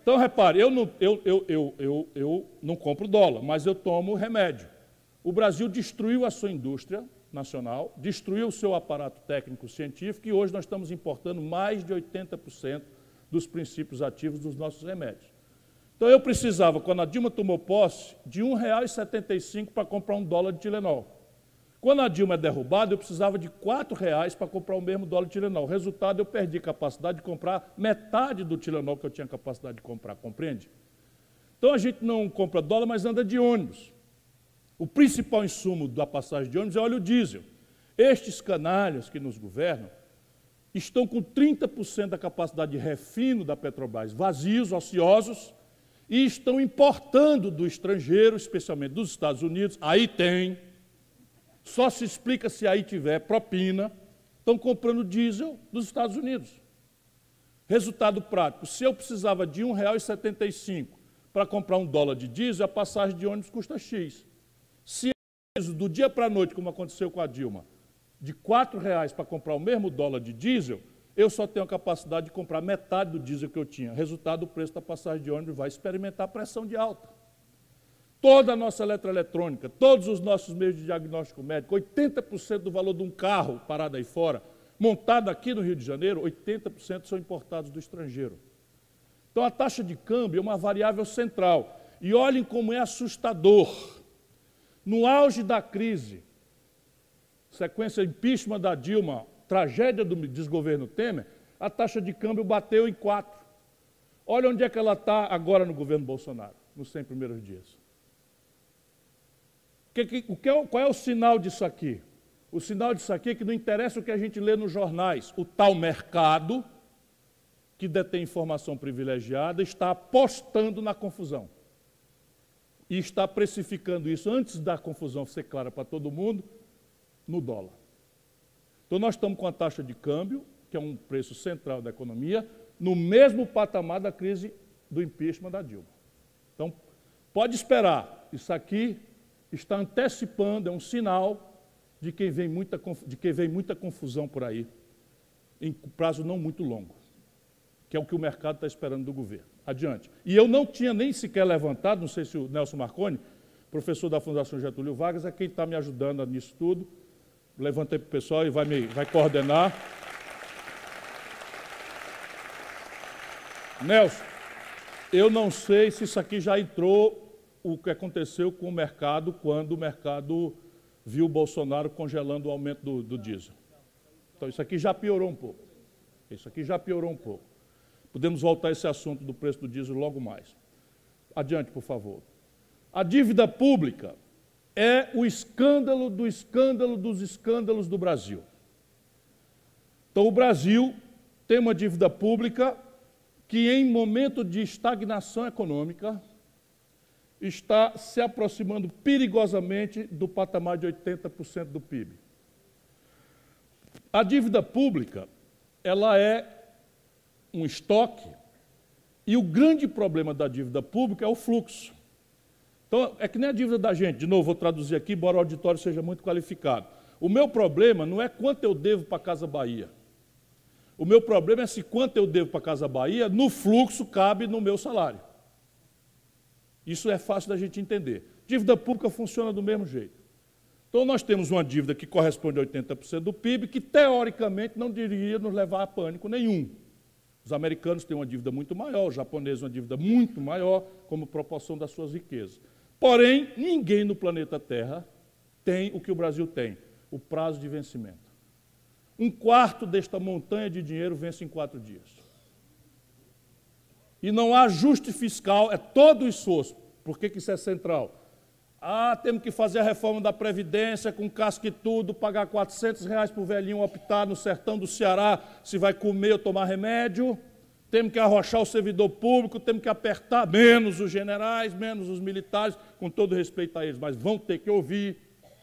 Então, 0.00 0.18
repare, 0.18 0.60
eu 0.60 0.70
não, 0.70 0.90
eu, 1.00 1.22
eu, 1.24 1.44
eu, 1.48 1.74
eu, 1.78 2.08
eu 2.14 2.46
não 2.62 2.76
compro 2.76 3.08
dólar, 3.08 3.42
mas 3.42 3.64
eu 3.64 3.74
tomo 3.74 4.14
remédio. 4.14 4.68
O 5.22 5.32
Brasil 5.32 5.66
destruiu 5.66 6.26
a 6.26 6.30
sua 6.30 6.50
indústria 6.50 7.02
nacional, 7.34 7.92
destruiu 7.96 8.48
o 8.48 8.52
seu 8.52 8.74
aparato 8.74 9.20
técnico 9.26 9.68
científico 9.68 10.28
e 10.28 10.32
hoje 10.32 10.52
nós 10.52 10.64
estamos 10.64 10.90
importando 10.90 11.40
mais 11.40 11.84
de 11.84 11.92
80% 11.92 12.82
dos 13.30 13.46
princípios 13.46 14.00
ativos 14.00 14.40
dos 14.40 14.56
nossos 14.56 14.82
remédios. 14.82 15.34
Então 15.96 16.08
eu 16.08 16.20
precisava, 16.20 16.80
quando 16.80 17.02
a 17.02 17.04
Dilma 17.04 17.30
tomou 17.30 17.58
posse, 17.58 18.16
de 18.26 18.42
R$ 18.42 18.48
1,75 18.50 19.70
para 19.70 19.84
comprar 19.84 20.16
um 20.16 20.24
dólar 20.24 20.52
de 20.52 20.58
Tilenol. 20.58 21.06
Quando 21.80 22.02
a 22.02 22.08
Dilma 22.08 22.34
é 22.34 22.38
derrubada, 22.38 22.94
eu 22.94 22.98
precisava 22.98 23.38
de 23.38 23.46
R$ 23.46 23.54
reais 23.96 24.34
para 24.34 24.46
comprar 24.46 24.74
o 24.74 24.80
mesmo 24.80 25.04
dólar 25.04 25.26
de 25.26 25.32
Tilenol. 25.32 25.66
Resultado, 25.66 26.20
eu 26.20 26.24
perdi 26.24 26.58
capacidade 26.58 27.18
de 27.18 27.22
comprar 27.22 27.72
metade 27.76 28.42
do 28.42 28.56
Tilenol 28.56 28.96
que 28.96 29.06
eu 29.06 29.10
tinha 29.10 29.26
capacidade 29.26 29.76
de 29.76 29.82
comprar, 29.82 30.16
compreende? 30.16 30.70
Então 31.58 31.72
a 31.72 31.78
gente 31.78 32.04
não 32.04 32.28
compra 32.28 32.60
dólar, 32.60 32.86
mas 32.86 33.06
anda 33.06 33.24
de 33.24 33.38
ônibus. 33.38 33.93
O 34.84 34.86
principal 34.86 35.42
insumo 35.42 35.88
da 35.88 36.06
passagem 36.06 36.50
de 36.50 36.58
ônibus 36.58 36.76
é 36.76 36.78
óleo 36.78 37.00
diesel. 37.00 37.40
Estes 37.96 38.42
canalhas 38.42 39.08
que 39.08 39.18
nos 39.18 39.38
governam 39.38 39.88
estão 40.74 41.06
com 41.06 41.22
30% 41.22 42.08
da 42.08 42.18
capacidade 42.18 42.72
de 42.72 42.76
refino 42.76 43.46
da 43.46 43.56
Petrobras 43.56 44.12
vazios, 44.12 44.72
ociosos, 44.72 45.54
e 46.06 46.26
estão 46.26 46.60
importando 46.60 47.50
do 47.50 47.66
estrangeiro, 47.66 48.36
especialmente 48.36 48.92
dos 48.92 49.08
Estados 49.08 49.40
Unidos, 49.40 49.78
aí 49.80 50.06
tem 50.06 50.58
só 51.64 51.88
se 51.88 52.04
explica 52.04 52.50
se 52.50 52.66
aí 52.66 52.82
tiver 52.82 53.20
propina. 53.20 53.90
Estão 54.40 54.58
comprando 54.58 55.02
diesel 55.02 55.58
dos 55.72 55.86
Estados 55.86 56.14
Unidos. 56.14 56.60
Resultado 57.66 58.20
prático: 58.20 58.66
se 58.66 58.84
eu 58.84 58.92
precisava 58.92 59.46
de 59.46 59.64
R$ 59.64 59.70
1,75 59.70 60.88
para 61.32 61.46
comprar 61.46 61.78
um 61.78 61.86
dólar 61.86 62.16
de 62.16 62.28
diesel, 62.28 62.66
a 62.66 62.68
passagem 62.68 63.16
de 63.16 63.26
ônibus 63.26 63.48
custa 63.48 63.78
X. 63.78 64.26
Se 64.84 65.10
eu 65.56 65.74
do 65.74 65.88
dia 65.88 66.10
para 66.10 66.26
a 66.26 66.30
noite, 66.30 66.54
como 66.54 66.68
aconteceu 66.68 67.10
com 67.10 67.20
a 67.20 67.26
Dilma, 67.26 67.64
de 68.20 68.32
R$ 68.32 68.78
reais 68.80 69.12
para 69.12 69.24
comprar 69.24 69.54
o 69.54 69.60
mesmo 69.60 69.90
dólar 69.90 70.20
de 70.20 70.32
diesel, 70.32 70.80
eu 71.16 71.30
só 71.30 71.46
tenho 71.46 71.64
a 71.64 71.68
capacidade 71.68 72.26
de 72.26 72.32
comprar 72.32 72.60
metade 72.60 73.12
do 73.12 73.18
diesel 73.18 73.48
que 73.48 73.58
eu 73.58 73.64
tinha. 73.64 73.92
Resultado, 73.92 74.44
o 74.44 74.48
preço 74.48 74.74
da 74.74 74.82
passagem 74.82 75.22
de 75.22 75.30
ônibus 75.30 75.56
vai 75.56 75.68
experimentar 75.68 76.28
pressão 76.28 76.66
de 76.66 76.76
alta 76.76 77.14
toda 78.24 78.54
a 78.54 78.56
nossa 78.56 78.82
eletroeletrônica, 78.82 79.68
todos 79.68 80.08
os 80.08 80.18
nossos 80.18 80.54
meios 80.54 80.74
de 80.74 80.86
diagnóstico 80.86 81.42
médico, 81.42 81.74
80% 81.74 82.56
do 82.60 82.70
valor 82.70 82.94
de 82.94 83.02
um 83.02 83.10
carro 83.10 83.60
parado 83.68 83.98
aí 83.98 84.02
fora, 84.02 84.42
montado 84.78 85.28
aqui 85.28 85.52
no 85.52 85.60
Rio 85.60 85.76
de 85.76 85.84
Janeiro, 85.84 86.22
80% 86.22 87.04
são 87.04 87.18
importados 87.18 87.70
do 87.70 87.78
estrangeiro. 87.78 88.38
Então 89.30 89.44
a 89.44 89.50
taxa 89.50 89.84
de 89.84 89.94
câmbio 89.94 90.38
é 90.38 90.40
uma 90.40 90.56
variável 90.56 91.04
central. 91.04 91.78
E 92.00 92.14
olhem 92.14 92.42
como 92.42 92.72
é 92.72 92.78
assustador. 92.78 93.93
No 94.84 95.06
auge 95.06 95.42
da 95.42 95.62
crise, 95.62 96.22
sequência 97.50 98.02
impeachment 98.02 98.60
da 98.60 98.74
Dilma, 98.74 99.26
tragédia 99.48 100.04
do 100.04 100.14
desgoverno 100.26 100.86
Temer, 100.86 101.26
a 101.58 101.70
taxa 101.70 102.00
de 102.00 102.12
câmbio 102.12 102.44
bateu 102.44 102.86
em 102.86 102.92
4. 102.92 103.40
Olha 104.26 104.48
onde 104.48 104.62
é 104.62 104.68
que 104.68 104.78
ela 104.78 104.94
está 104.94 105.26
agora 105.26 105.64
no 105.64 105.72
governo 105.72 106.04
Bolsonaro, 106.04 106.54
nos 106.76 106.90
100 106.90 107.04
primeiros 107.04 107.42
dias. 107.42 107.78
Que, 109.94 110.04
que, 110.04 110.24
o 110.28 110.36
que 110.36 110.48
é, 110.48 110.66
qual 110.66 110.82
é 110.82 110.88
o 110.88 110.92
sinal 110.92 111.38
disso 111.38 111.64
aqui? 111.64 112.02
O 112.50 112.60
sinal 112.60 112.94
disso 112.94 113.12
aqui 113.12 113.30
é 113.30 113.34
que 113.34 113.44
não 113.44 113.52
interessa 113.52 114.00
o 114.00 114.02
que 114.02 114.10
a 114.10 114.16
gente 114.16 114.40
lê 114.40 114.56
nos 114.56 114.72
jornais, 114.72 115.32
o 115.36 115.44
tal 115.44 115.74
mercado 115.74 116.64
que 117.78 117.88
detém 117.88 118.22
informação 118.22 118.76
privilegiada 118.76 119.62
está 119.62 119.90
apostando 119.90 120.80
na 120.80 120.94
confusão. 120.94 121.48
E 122.88 122.98
está 122.98 123.26
precificando 123.26 124.08
isso, 124.08 124.30
antes 124.30 124.60
da 124.60 124.76
confusão 124.76 125.24
ser 125.26 125.44
clara 125.44 125.70
para 125.70 125.84
todo 125.84 126.10
mundo, 126.10 126.44
no 127.26 127.40
dólar. 127.40 127.72
Então, 128.86 128.98
nós 128.98 129.14
estamos 129.14 129.38
com 129.38 129.46
a 129.46 129.52
taxa 129.52 129.82
de 129.82 129.94
câmbio, 129.94 130.44
que 130.70 130.76
é 130.76 130.80
um 130.80 130.94
preço 130.94 131.34
central 131.34 131.80
da 131.80 131.90
economia, 131.90 132.46
no 132.78 132.94
mesmo 132.94 133.46
patamar 133.46 134.00
da 134.00 134.12
crise 134.12 134.52
do 134.90 135.02
impeachment 135.02 135.50
da 135.50 135.62
Dilma. 135.62 135.86
Então, 136.54 136.72
pode 137.32 137.54
esperar, 137.54 138.28
isso 138.32 138.52
aqui 138.52 138.98
está 139.50 139.76
antecipando, 139.76 140.68
é 140.68 140.72
um 140.72 140.80
sinal 140.80 141.54
de 142.00 142.12
que 142.12 142.30
vem 142.30 142.48
muita, 142.48 142.80
de 143.06 143.16
que 143.16 143.32
vem 143.32 143.48
muita 143.48 143.74
confusão 143.74 144.28
por 144.28 144.44
aí, 144.44 144.66
em 145.60 145.72
prazo 145.72 146.24
não 146.24 146.36
muito 146.36 146.62
longo, 146.62 146.94
que 147.94 147.96
é 147.96 148.00
o 148.00 148.04
que 148.04 148.12
o 148.16 148.18
mercado 148.18 148.56
está 148.56 148.66
esperando 148.66 149.04
do 149.04 149.12
governo. 149.12 149.46
Adiante. 149.64 150.10
E 150.24 150.34
eu 150.34 150.48
não 150.48 150.66
tinha 150.66 150.92
nem 150.92 151.12
sequer 151.12 151.44
levantado, 151.44 152.00
não 152.00 152.08
sei 152.08 152.24
se 152.24 152.36
o 152.36 152.48
Nelson 152.48 152.76
Marconi, 152.76 153.20
professor 153.70 154.08
da 154.08 154.18
Fundação 154.18 154.58
Getúlio 154.58 154.96
Vargas, 154.96 155.24
é 155.24 155.30
quem 155.30 155.46
está 155.46 155.64
me 155.64 155.76
ajudando 155.76 156.26
nisso 156.26 156.56
tudo. 156.58 156.88
Levantei 157.56 158.00
para 158.00 158.06
o 158.06 158.10
pessoal 158.10 158.44
e 158.44 158.50
vai, 158.50 158.64
me, 158.64 158.88
vai 158.88 159.06
coordenar. 159.06 159.72
Nelson, 163.80 164.24
eu 165.12 165.30
não 165.30 165.48
sei 165.48 165.92
se 165.92 166.02
isso 166.02 166.18
aqui 166.18 166.40
já 166.40 166.58
entrou 166.58 167.40
o 167.62 167.78
que 167.78 167.90
aconteceu 167.90 168.50
com 168.50 168.68
o 168.68 168.72
mercado 168.72 169.32
quando 169.32 169.70
o 169.70 169.76
mercado 169.76 170.52
viu 171.06 171.26
o 171.26 171.28
Bolsonaro 171.28 171.88
congelando 171.88 172.48
o 172.48 172.50
aumento 172.50 172.84
do, 172.84 173.04
do 173.04 173.16
diesel. 173.16 173.54
Então 174.36 174.48
isso 174.48 174.60
aqui 174.60 174.78
já 174.78 174.92
piorou 174.92 175.30
um 175.30 175.36
pouco. 175.36 175.64
Isso 176.28 176.48
aqui 176.48 176.64
já 176.64 176.76
piorou 176.76 177.12
um 177.12 177.16
pouco. 177.16 177.53
Podemos 178.14 178.42
voltar 178.42 178.68
a 178.68 178.70
esse 178.70 178.86
assunto 178.86 179.24
do 179.24 179.34
preço 179.34 179.58
do 179.58 179.66
diesel 179.66 179.96
logo 179.96 180.20
mais. 180.20 180.56
Adiante, 181.34 181.72
por 181.72 181.82
favor. 181.82 182.22
A 182.92 183.02
dívida 183.02 183.48
pública 183.48 184.14
é 184.76 185.08
o 185.14 185.26
escândalo 185.26 186.08
do 186.08 186.24
escândalo 186.24 186.96
dos 186.96 187.20
escândalos 187.20 187.88
do 187.88 187.98
Brasil. 187.98 188.40
Então, 190.12 190.28
o 190.28 190.30
Brasil 190.30 190.94
tem 191.44 191.58
uma 191.58 191.74
dívida 191.74 192.08
pública 192.08 192.78
que, 193.48 193.68
em 193.68 193.90
momento 193.90 194.44
de 194.44 194.62
estagnação 194.62 195.44
econômica, 195.44 196.22
está 197.40 197.98
se 197.98 198.20
aproximando 198.20 198.88
perigosamente 198.88 200.04
do 200.04 200.28
patamar 200.28 200.78
de 200.78 200.86
80% 200.86 201.64
do 201.64 201.80
PIB. 201.80 202.12
A 204.12 204.22
dívida 204.22 204.62
pública, 204.62 205.26
ela 205.82 206.16
é 206.16 206.63
um 207.54 207.64
estoque, 207.64 208.28
e 209.26 209.36
o 209.36 209.42
grande 209.42 209.88
problema 209.88 210.34
da 210.34 210.48
dívida 210.48 210.82
pública 210.82 211.24
é 211.24 211.28
o 211.28 211.34
fluxo. 211.34 211.94
Então, 212.86 213.16
é 213.18 213.26
que 213.26 213.38
nem 213.38 213.48
a 213.48 213.52
dívida 213.52 213.78
da 213.78 213.94
gente, 213.94 214.18
de 214.18 214.26
novo, 214.26 214.44
vou 214.44 214.54
traduzir 214.54 214.96
aqui, 214.96 215.14
embora 215.14 215.36
o 215.36 215.40
auditório 215.40 215.80
seja 215.80 216.02
muito 216.02 216.22
qualificado. 216.22 216.86
O 217.18 217.28
meu 217.28 217.48
problema 217.48 218.04
não 218.04 218.20
é 218.20 218.28
quanto 218.28 218.64
eu 218.64 218.74
devo 218.74 219.04
para 219.04 219.16
a 219.16 219.20
Casa 219.20 219.46
Bahia. 219.46 219.88
O 220.96 221.04
meu 221.04 221.20
problema 221.20 221.62
é 221.62 221.66
se 221.66 221.82
quanto 221.82 222.16
eu 222.16 222.26
devo 222.26 222.50
para 222.50 222.58
a 222.58 222.62
Casa 222.62 222.86
Bahia, 222.86 223.28
no 223.28 223.48
fluxo 223.48 224.04
cabe 224.04 224.46
no 224.46 224.60
meu 224.60 224.76
salário. 224.76 225.20
Isso 226.86 227.10
é 227.10 227.18
fácil 227.18 227.48
da 227.48 227.56
gente 227.56 227.80
entender. 227.80 228.28
Dívida 228.46 228.76
pública 228.76 229.08
funciona 229.08 229.52
do 229.52 229.62
mesmo 229.62 229.86
jeito. 229.86 230.22
Então, 230.90 231.04
nós 231.04 231.22
temos 231.22 231.50
uma 231.50 231.64
dívida 231.64 231.94
que 231.94 232.06
corresponde 232.06 232.60
a 232.60 232.62
80% 232.64 233.20
do 233.20 233.32
PIB, 233.32 233.66
que 233.66 233.80
teoricamente 233.80 234.78
não 234.78 234.90
deveria 234.90 235.38
nos 235.38 235.52
levar 235.52 235.82
a 235.82 235.86
pânico 235.86 236.28
nenhum. 236.28 236.70
Os 237.44 237.52
americanos 237.52 238.04
têm 238.04 238.16
uma 238.16 238.24
dívida 238.24 238.50
muito 238.50 238.74
maior, 238.74 239.08
os 239.08 239.14
japoneses 239.14 239.62
uma 239.62 239.68
dívida 239.68 239.96
muito 239.96 240.40
maior, 240.40 240.82
como 241.06 241.26
proporção 241.26 241.76
das 241.76 241.90
suas 241.90 242.12
riquezas. 242.12 242.60
Porém, 242.98 243.52
ninguém 243.56 244.02
no 244.02 244.16
planeta 244.16 244.58
Terra 244.58 245.06
tem 245.62 245.90
o 245.94 246.00
que 246.00 246.10
o 246.10 246.14
Brasil 246.14 246.46
tem: 246.46 246.78
o 247.10 247.18
prazo 247.18 247.60
de 247.60 247.68
vencimento. 247.68 248.24
Um 249.18 249.30
quarto 249.30 249.86
desta 249.86 250.18
montanha 250.18 250.70
de 250.70 250.82
dinheiro 250.82 251.14
vence 251.14 251.44
em 251.44 251.48
quatro 251.48 251.78
dias. 251.78 252.24
E 254.22 254.32
não 254.32 254.54
há 254.54 254.62
ajuste 254.62 255.12
fiscal, 255.12 255.70
é 255.70 255.76
todo 255.76 256.24
o 256.24 256.28
esforço. 256.28 256.74
Por 257.04 257.18
que, 257.18 257.28
que 257.28 257.38
isso 257.38 257.50
é 257.50 257.56
central? 257.58 258.23
Ah, 258.86 259.16
temos 259.16 259.42
que 259.42 259.50
fazer 259.50 259.78
a 259.78 259.82
reforma 259.82 260.20
da 260.20 260.30
Previdência 260.30 261.10
com 261.10 261.30
casco 261.30 261.66
e 261.66 261.70
tudo, 261.70 262.12
pagar 262.12 262.46
400 262.48 263.06
reais 263.06 263.30
para 263.30 263.40
o 263.40 263.46
velhinho 263.46 263.80
optar 263.80 264.26
no 264.26 264.36
sertão 264.36 264.78
do 264.78 264.86
Ceará 264.86 265.42
se 265.64 265.78
vai 265.78 265.94
comer 265.94 266.32
ou 266.32 266.38
tomar 266.38 266.66
remédio. 266.66 267.38
Temos 267.90 268.12
que 268.12 268.18
arrochar 268.18 268.60
o 268.60 268.66
servidor 268.66 269.08
público, 269.08 269.58
temos 269.58 269.80
que 269.80 269.88
apertar 269.88 270.46
menos 270.46 271.00
os 271.00 271.10
generais, 271.10 271.72
menos 271.72 272.10
os 272.10 272.20
militares, 272.20 272.76
com 272.98 273.08
todo 273.08 273.34
respeito 273.34 273.78
a 273.78 273.86
eles, 273.86 273.98
mas 273.98 274.16
vão 274.16 274.36
ter 274.36 274.58
que 274.58 274.68
ouvir. 274.68 275.16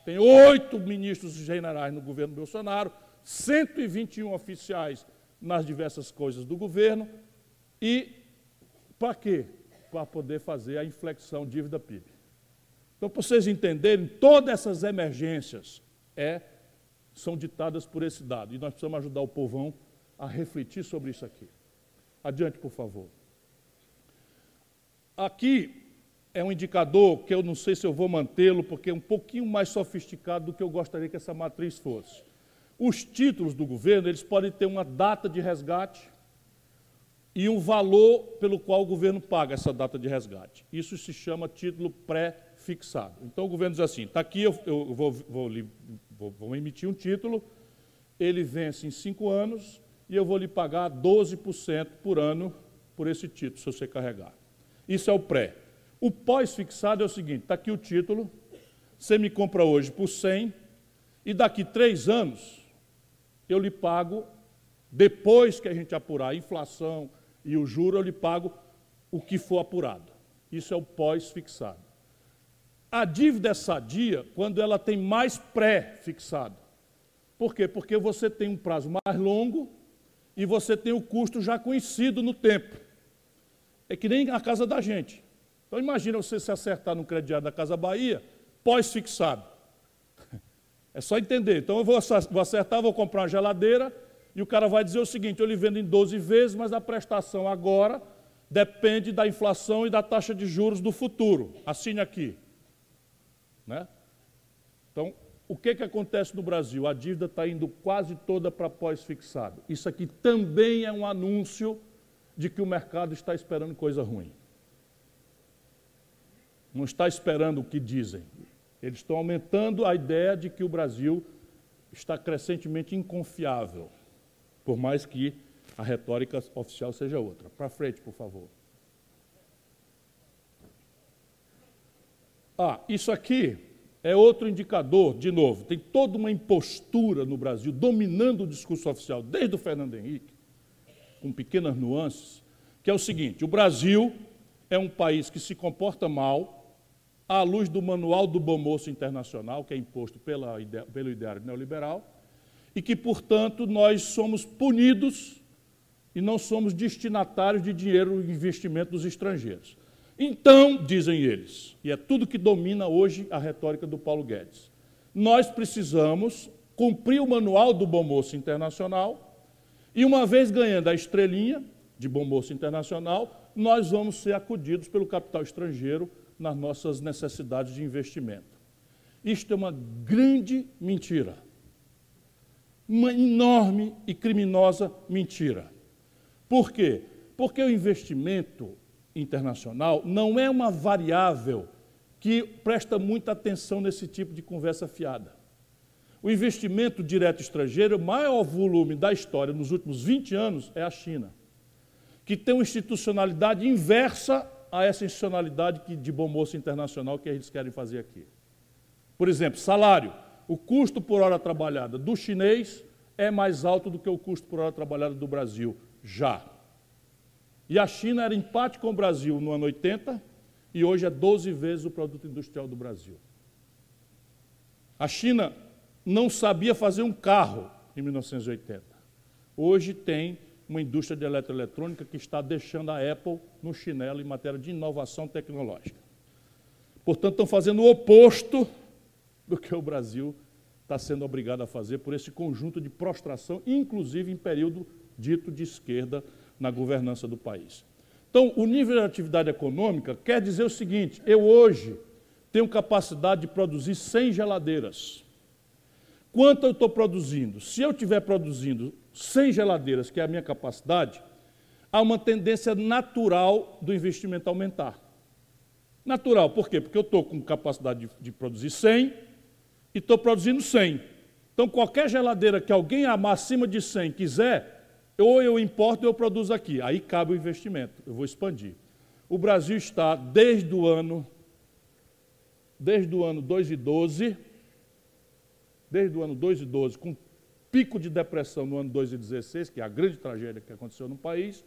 Tem 0.04 0.18
oito 0.18 0.80
ministros 0.80 1.34
generais 1.34 1.94
no 1.94 2.02
governo 2.02 2.34
Bolsonaro, 2.34 2.92
121 3.24 4.34
oficiais 4.34 5.06
nas 5.40 5.64
diversas 5.64 6.10
coisas 6.10 6.44
do 6.44 6.58
governo 6.58 7.08
e 7.80 8.14
para 8.98 9.14
quê? 9.14 9.46
Para 9.92 10.08
poder 10.08 10.40
fazer 10.40 10.80
a 10.80 10.84
inflexão 10.84 11.46
dívida-PIB. 11.46 12.11
Então, 13.02 13.10
para 13.10 13.24
vocês 13.24 13.48
entenderem, 13.48 14.06
todas 14.06 14.54
essas 14.54 14.84
emergências 14.84 15.82
é, 16.16 16.40
são 17.16 17.36
ditadas 17.36 17.84
por 17.84 18.04
esse 18.04 18.22
dado. 18.22 18.54
E 18.54 18.60
nós 18.60 18.74
precisamos 18.74 19.00
ajudar 19.00 19.22
o 19.22 19.28
povão 19.28 19.74
a 20.20 20.28
refletir 20.28 20.84
sobre 20.84 21.10
isso 21.10 21.26
aqui. 21.26 21.50
Adiante, 22.24 22.60
por 22.60 22.70
favor. 22.70 23.08
Aqui 25.18 25.84
é 26.32 26.44
um 26.44 26.52
indicador 26.52 27.24
que 27.24 27.34
eu 27.34 27.42
não 27.42 27.56
sei 27.56 27.76
se 27.76 27.88
eu 27.88 27.92
vou 27.92 28.08
mantê-lo, 28.08 28.64
porque 28.64 28.92
é 28.92 28.94
um 28.94 29.00
pouquinho 29.00 29.48
mais 29.48 29.70
sofisticado 29.70 30.46
do 30.46 30.54
que 30.54 30.62
eu 30.62 30.70
gostaria 30.70 31.10
que 31.10 31.18
essa 31.18 31.34
matriz 31.34 31.80
fosse. 31.80 32.22
Os 32.78 33.04
títulos 33.04 33.56
do 33.56 33.66
governo, 33.66 34.10
eles 34.10 34.22
podem 34.22 34.52
ter 34.52 34.68
uma 34.68 34.86
data 34.86 35.28
de 35.28 35.42
resgate, 35.42 36.08
e 37.34 37.48
um 37.48 37.60
valor 37.60 38.24
pelo 38.40 38.60
qual 38.60 38.82
o 38.82 38.86
governo 38.86 39.20
paga 39.20 39.54
essa 39.54 39.72
data 39.72 39.98
de 39.98 40.08
resgate. 40.08 40.66
Isso 40.72 40.98
se 40.98 41.14
chama 41.14 41.48
título 41.48 41.90
pré-fixado. 42.62 43.16
Então 43.24 43.46
o 43.46 43.48
governo 43.48 43.72
diz 43.72 43.80
assim: 43.80 44.04
está 44.04 44.20
aqui, 44.20 44.44
eu, 44.44 44.58
eu 44.66 44.94
vou, 44.94 45.12
vou, 45.12 45.50
vou, 46.10 46.32
vou, 46.32 46.56
emitir 46.56 46.88
um 46.88 46.94
título, 46.94 47.44
ele 48.20 48.44
vence 48.44 48.86
em 48.86 48.92
cinco 48.92 49.30
anos 49.30 49.82
e 50.08 50.16
eu 50.16 50.24
vou 50.24 50.38
lhe 50.38 50.48
pagar 50.48 50.90
12% 50.92 51.88
por 52.04 52.20
ano 52.20 52.54
por 52.96 53.08
esse 53.08 53.28
título, 53.28 53.60
se 53.60 53.66
você 53.66 53.88
carregar. 53.88 54.34
Isso 54.88 55.10
é 55.10 55.14
o 55.14 55.20
pré. 55.20 55.56
O 56.00 56.12
pós-fixado 56.12 57.04
é 57.04 57.06
o 57.06 57.10
seguinte: 57.10 57.44
está 57.44 57.56
aqui 57.56 57.72
o 57.72 57.78
título, 57.78 58.30
você 58.98 59.18
me 59.18 59.30
compra 59.30 59.64
hoje 59.64 59.92
por 59.92 60.08
100 60.08 60.54
e 61.26 61.34
daqui 61.34 61.66
três 61.66 62.08
anos 62.08 62.62
eu 63.50 63.60
lhe 63.60 63.72
pago, 63.72 64.24
depois 64.90 65.60
que 65.60 65.68
a 65.68 65.74
gente 65.74 65.94
apurar 65.94 66.30
a 66.30 66.36
inflação, 66.36 67.10
e 67.44 67.58
o 67.58 67.66
juro 67.66 67.98
eu 67.98 68.02
lhe 68.02 68.12
pago 68.12 68.54
o 69.10 69.20
que 69.20 69.38
for 69.38 69.60
apurado. 69.60 70.12
Isso 70.52 70.74
é 70.74 70.78
o 70.78 70.82
pós-fixado. 70.82 71.91
A 72.92 73.06
dívida 73.06 73.50
é 73.50 73.54
sadia 73.54 74.26
quando 74.36 74.62
ela 74.62 74.78
tem 74.78 74.98
mais 74.98 75.38
pré-fixado. 75.38 76.56
Por 77.38 77.56
quê? 77.56 77.68
Porque 77.68 77.98
você 77.98 78.30
tem 78.30 78.50
um 78.50 78.58
prazo 78.58 78.92
mais 79.06 79.18
longo 79.18 79.72
e 80.36 80.46
você 80.46 80.76
tem 80.76 80.92
o 80.92 81.02
custo 81.02 81.42
já 81.42 81.58
conhecido 81.58 82.22
no 82.22 82.34
tempo. 82.34 82.76
É 83.88 83.96
que 83.96 84.10
nem 84.10 84.30
a 84.30 84.40
casa 84.42 84.68
da 84.68 84.82
gente. 84.82 85.24
Então 85.68 85.80
imagina 85.80 86.18
você 86.18 86.38
se 86.38 86.52
acertar 86.52 86.94
no 86.94 87.06
crediário 87.06 87.46
da 87.46 87.52
Casa 87.52 87.78
Bahia, 87.78 88.22
pós-fixado. 88.64 89.44
É 90.94 91.00
só 91.00 91.18
entender. 91.18 91.60
Então 91.60 91.78
eu 91.78 91.86
vou 91.86 91.96
acertar, 91.96 92.82
vou 92.82 92.94
comprar 92.94 93.22
uma 93.22 93.28
geladeira, 93.30 93.96
e 94.36 94.42
o 94.42 94.46
cara 94.46 94.68
vai 94.68 94.84
dizer 94.84 95.00
o 95.00 95.06
seguinte: 95.06 95.40
eu 95.40 95.46
lhe 95.46 95.56
vendo 95.56 95.80
em 95.80 95.86
12 95.86 96.18
vezes, 96.18 96.54
mas 96.54 96.74
a 96.74 96.82
prestação 96.82 97.48
agora 97.48 98.02
depende 98.50 99.14
da 99.14 99.26
inflação 99.26 99.88
e 99.88 99.90
da 99.90 100.04
taxa 100.04 100.36
de 100.36 100.46
juros 100.46 100.82
do 100.82 100.92
futuro. 100.92 101.54
Assine 101.66 102.02
aqui. 102.02 102.36
Né? 103.66 103.88
Então, 104.92 105.14
o 105.48 105.56
que, 105.56 105.76
que 105.76 105.84
acontece 105.84 106.36
no 106.36 106.42
Brasil? 106.42 106.88
A 106.88 106.94
dívida 106.94 107.26
está 107.26 107.48
indo 107.48 107.68
quase 107.68 108.16
toda 108.16 108.50
para 108.50 108.70
pós-fixado. 108.70 109.62
Isso 109.68 109.88
aqui 109.90 110.08
também 110.08 110.86
é 110.86 110.92
um 110.92 111.06
anúncio 111.06 111.80
de 112.38 112.50
que 112.50 112.62
o 112.62 112.66
mercado 112.66 113.14
está 113.14 113.36
esperando 113.36 113.76
coisa 113.76 114.02
ruim. 114.02 114.32
Não 116.74 116.86
está 116.86 117.08
esperando 117.08 117.60
o 117.60 117.64
que 117.64 117.80
dizem. 117.80 118.24
Eles 118.82 119.00
estão 119.00 119.18
aumentando 119.18 119.86
a 119.86 119.94
ideia 119.94 120.36
de 120.36 120.50
que 120.50 120.64
o 120.64 120.70
Brasil 120.70 121.24
está 121.92 122.18
crescentemente 122.18 122.96
inconfiável 122.96 123.90
por 124.64 124.78
mais 124.78 125.06
que 125.06 125.36
a 125.78 125.84
retórica 125.84 126.42
oficial 126.56 126.94
seja 126.94 127.20
outra. 127.20 127.50
Para 127.50 127.70
frente, 127.70 128.02
por 128.02 128.14
favor. 128.14 128.48
Ah, 132.64 132.80
isso 132.88 133.12
aqui 133.12 133.58
é 134.04 134.16
outro 134.16 134.48
indicador, 134.48 135.18
de 135.18 135.32
novo, 135.32 135.66
tem 135.66 135.80
toda 135.80 136.16
uma 136.16 136.30
impostura 136.30 137.26
no 137.26 137.36
Brasil 137.36 137.72
dominando 137.72 138.44
o 138.44 138.48
discurso 138.48 138.88
oficial, 138.88 139.24
desde 139.24 139.56
o 139.56 139.58
Fernando 139.58 139.96
Henrique, 139.96 140.32
com 141.20 141.32
pequenas 141.32 141.76
nuances, 141.76 142.44
que 142.84 142.92
é 142.92 142.94
o 142.94 143.00
seguinte: 143.00 143.44
o 143.44 143.48
Brasil 143.48 144.14
é 144.70 144.78
um 144.78 144.88
país 144.88 145.28
que 145.28 145.40
se 145.40 145.56
comporta 145.56 146.08
mal 146.08 146.78
à 147.28 147.42
luz 147.42 147.68
do 147.68 147.82
Manual 147.82 148.28
do 148.28 148.40
Bom 148.40 148.60
Moço 148.60 148.92
Internacional, 148.92 149.66
que 149.66 149.74
é 149.74 149.78
imposto 149.78 150.20
pela, 150.20 150.58
pelo 150.94 151.10
ideário 151.10 151.42
neoliberal, 151.44 152.08
e 152.76 152.82
que, 152.82 152.96
portanto, 152.96 153.66
nós 153.66 154.04
somos 154.04 154.46
punidos 154.46 155.42
e 156.14 156.22
não 156.22 156.38
somos 156.38 156.76
destinatários 156.76 157.64
de 157.64 157.74
dinheiro 157.74 158.22
e 158.22 158.32
investimento 158.32 158.92
dos 158.92 159.04
estrangeiros. 159.04 159.81
Então, 160.18 160.78
dizem 160.78 161.22
eles, 161.22 161.76
e 161.84 161.92
é 161.92 161.98
tudo 161.98 162.28
que 162.28 162.38
domina 162.38 162.88
hoje 162.88 163.28
a 163.32 163.38
retórica 163.38 163.88
do 163.88 163.98
Paulo 163.98 164.24
Guedes, 164.24 164.72
nós 165.14 165.50
precisamos 165.50 166.50
cumprir 166.76 167.22
o 167.22 167.28
manual 167.28 167.74
do 167.74 167.86
Bom 167.86 168.04
Moço 168.04 168.36
Internacional 168.36 169.48
e, 169.94 170.06
uma 170.06 170.26
vez 170.26 170.52
ganhando 170.52 170.90
a 170.90 170.94
estrelinha 170.94 171.64
de 171.98 172.08
Bom 172.08 172.26
Moço 172.26 172.54
Internacional, 172.54 173.52
nós 173.56 173.92
vamos 173.92 174.16
ser 174.16 174.34
acudidos 174.34 174.88
pelo 174.88 175.06
capital 175.06 175.42
estrangeiro 175.42 176.10
nas 176.40 176.56
nossas 176.56 177.02
necessidades 177.02 177.74
de 177.74 177.84
investimento. 177.84 178.60
Isto 179.24 179.54
é 179.54 179.56
uma 179.56 179.72
grande 179.72 180.66
mentira. 180.80 181.38
Uma 182.88 183.14
enorme 183.14 183.94
e 184.08 184.14
criminosa 184.14 184.92
mentira. 185.08 185.72
Por 186.50 186.72
quê? 186.72 187.04
Porque 187.38 187.62
o 187.62 187.70
investimento 187.70 188.78
internacional 189.16 190.02
não 190.06 190.40
é 190.40 190.50
uma 190.50 190.72
variável 190.72 191.68
que 192.20 192.44
presta 192.44 193.00
muita 193.00 193.32
atenção 193.32 193.82
nesse 193.82 194.08
tipo 194.08 194.34
de 194.34 194.42
conversa 194.42 194.88
fiada. 194.88 195.36
O 196.22 196.30
investimento 196.30 197.02
direto 197.02 197.42
estrangeiro, 197.42 197.98
o 197.98 198.02
maior 198.02 198.44
volume 198.44 198.96
da 198.96 199.12
história 199.12 199.54
nos 199.54 199.72
últimos 199.72 200.04
20 200.04 200.36
anos 200.36 200.72
é 200.76 200.84
a 200.84 200.92
China, 200.92 201.34
que 202.24 202.38
tem 202.38 202.54
uma 202.54 202.62
institucionalidade 202.62 203.68
inversa 203.68 204.48
a 204.72 204.86
essa 204.86 205.04
institucionalidade 205.04 205.96
de 205.96 206.12
bom 206.12 206.28
moço 206.28 206.56
internacional 206.56 207.18
que 207.18 207.28
eles 207.28 207.50
querem 207.50 207.72
fazer 207.72 208.00
aqui. 208.00 208.26
Por 209.18 209.28
exemplo, 209.28 209.60
salário. 209.60 210.14
O 210.48 210.58
custo 210.58 211.00
por 211.02 211.22
hora 211.22 211.40
trabalhada 211.40 211.98
do 211.98 212.16
chinês 212.16 212.84
é 213.18 213.32
mais 213.32 213.66
alto 213.66 213.90
do 213.90 214.00
que 214.00 214.10
o 214.10 214.18
custo 214.18 214.48
por 214.48 214.60
hora 214.60 214.72
trabalhada 214.72 215.14
do 215.16 215.28
Brasil, 215.28 215.78
já. 216.04 216.44
E 217.70 217.80
a 217.80 217.88
China 217.88 218.24
era 218.24 218.36
empate 218.36 218.80
com 218.80 218.90
o 218.90 218.94
Brasil 218.94 219.40
no 219.40 219.52
ano 219.52 219.66
80 219.66 220.22
e 220.74 220.84
hoje 220.84 221.06
é 221.06 221.10
12 221.10 221.52
vezes 221.54 221.86
o 221.86 221.92
produto 221.92 222.28
industrial 222.28 222.68
do 222.68 222.76
Brasil. 222.76 223.18
A 224.98 225.08
China 225.08 225.54
não 226.06 226.30
sabia 226.30 226.76
fazer 226.76 227.02
um 227.02 227.14
carro 227.14 227.70
em 227.96 228.02
1980. 228.02 228.84
Hoje 229.56 229.94
tem 229.94 230.38
uma 230.68 230.82
indústria 230.82 231.18
de 231.18 231.26
eletroeletrônica 231.26 232.06
que 232.06 232.16
está 232.16 232.42
deixando 232.42 232.92
a 232.92 233.12
Apple 233.12 233.40
no 233.62 233.74
chinelo 233.74 234.22
em 234.22 234.24
matéria 234.24 234.58
de 234.58 234.72
inovação 234.72 235.28
tecnológica. 235.28 236.00
Portanto, 237.04 237.34
estão 237.34 237.46
fazendo 237.46 237.82
o 237.82 237.90
oposto 237.90 238.68
do 239.48 239.58
que 239.58 239.74
o 239.76 239.82
Brasil 239.82 240.36
está 240.84 240.98
sendo 240.98 241.26
obrigado 241.26 241.62
a 241.62 241.68
fazer 241.68 241.98
por 242.00 242.14
esse 242.14 242.32
conjunto 242.32 242.80
de 242.80 242.90
prostração, 242.90 243.62
inclusive 243.66 244.32
em 244.32 244.38
período 244.38 244.86
dito 245.18 245.52
de 245.52 245.64
esquerda 245.64 246.24
na 246.62 246.70
governança 246.70 247.28
do 247.28 247.36
país. 247.36 247.84
Então, 248.30 248.54
o 248.56 248.66
nível 248.66 248.96
de 248.96 249.06
atividade 249.06 249.50
econômica 249.50 250.18
quer 250.24 250.40
dizer 250.40 250.64
o 250.64 250.70
seguinte: 250.70 251.22
eu 251.26 251.42
hoje 251.42 251.98
tenho 252.52 252.68
capacidade 252.68 253.42
de 253.42 253.48
produzir 253.48 253.96
100 253.96 254.32
geladeiras. 254.32 255.26
Quanto 256.32 256.66
eu 256.66 256.72
estou 256.72 256.88
produzindo? 256.88 257.60
Se 257.60 257.82
eu 257.82 257.92
estiver 257.92 258.22
produzindo 258.22 258.94
100 259.12 259.52
geladeiras, 259.52 260.10
que 260.10 260.20
é 260.20 260.24
a 260.24 260.28
minha 260.28 260.42
capacidade, 260.42 261.22
há 261.92 262.00
uma 262.00 262.18
tendência 262.18 262.74
natural 262.76 263.80
do 263.82 263.94
investimento 263.94 264.48
aumentar. 264.48 264.98
Natural, 266.06 266.50
por 266.50 266.70
quê? 266.70 266.80
Porque 266.80 266.98
eu 266.98 267.02
estou 267.02 267.24
com 267.24 267.42
capacidade 267.42 268.02
de, 268.02 268.10
de, 268.20 268.32
produzir 268.32 268.70
100 268.70 269.14
e 269.94 269.98
estou 269.98 270.18
produzindo 270.18 270.62
100. 270.62 271.02
Então, 271.54 271.68
qualquer 271.68 272.10
geladeira 272.10 272.62
que 272.62 272.72
alguém 272.72 273.06
acima 273.06 273.68
de 273.68 273.82
100 273.82 274.14
quiser, 274.14 274.81
ou 275.22 275.42
eu 275.42 275.60
importo 275.60 276.06
ou 276.06 276.10
eu 276.10 276.14
produzo 276.14 276.54
aqui. 276.54 276.82
Aí 276.82 277.00
cabe 277.00 277.34
o 277.34 277.36
investimento, 277.36 278.02
eu 278.06 278.14
vou 278.14 278.26
expandir. 278.26 278.74
O 279.30 279.38
Brasil 279.38 279.78
está, 279.78 280.16
desde 280.16 280.74
o 280.76 280.86
ano, 280.88 281.26
desde 282.80 283.16
o 283.16 283.24
ano 283.24 283.42
2 283.42 283.72
e 283.72 283.76
12, 283.76 284.38
desde 285.90 286.18
o 286.18 286.24
ano 286.24 286.36
2 286.36 286.62
e 286.62 286.66
12, 286.66 286.98
com 286.98 287.16
pico 287.72 287.98
de 287.98 288.10
depressão 288.10 288.66
no 288.66 288.78
ano 288.78 288.90
2016, 288.90 289.70
que 289.70 289.80
é 289.80 289.84
a 289.84 289.88
grande 289.88 290.18
tragédia 290.18 290.62
que 290.62 290.74
aconteceu 290.74 291.08
no 291.08 291.16
país, 291.16 291.64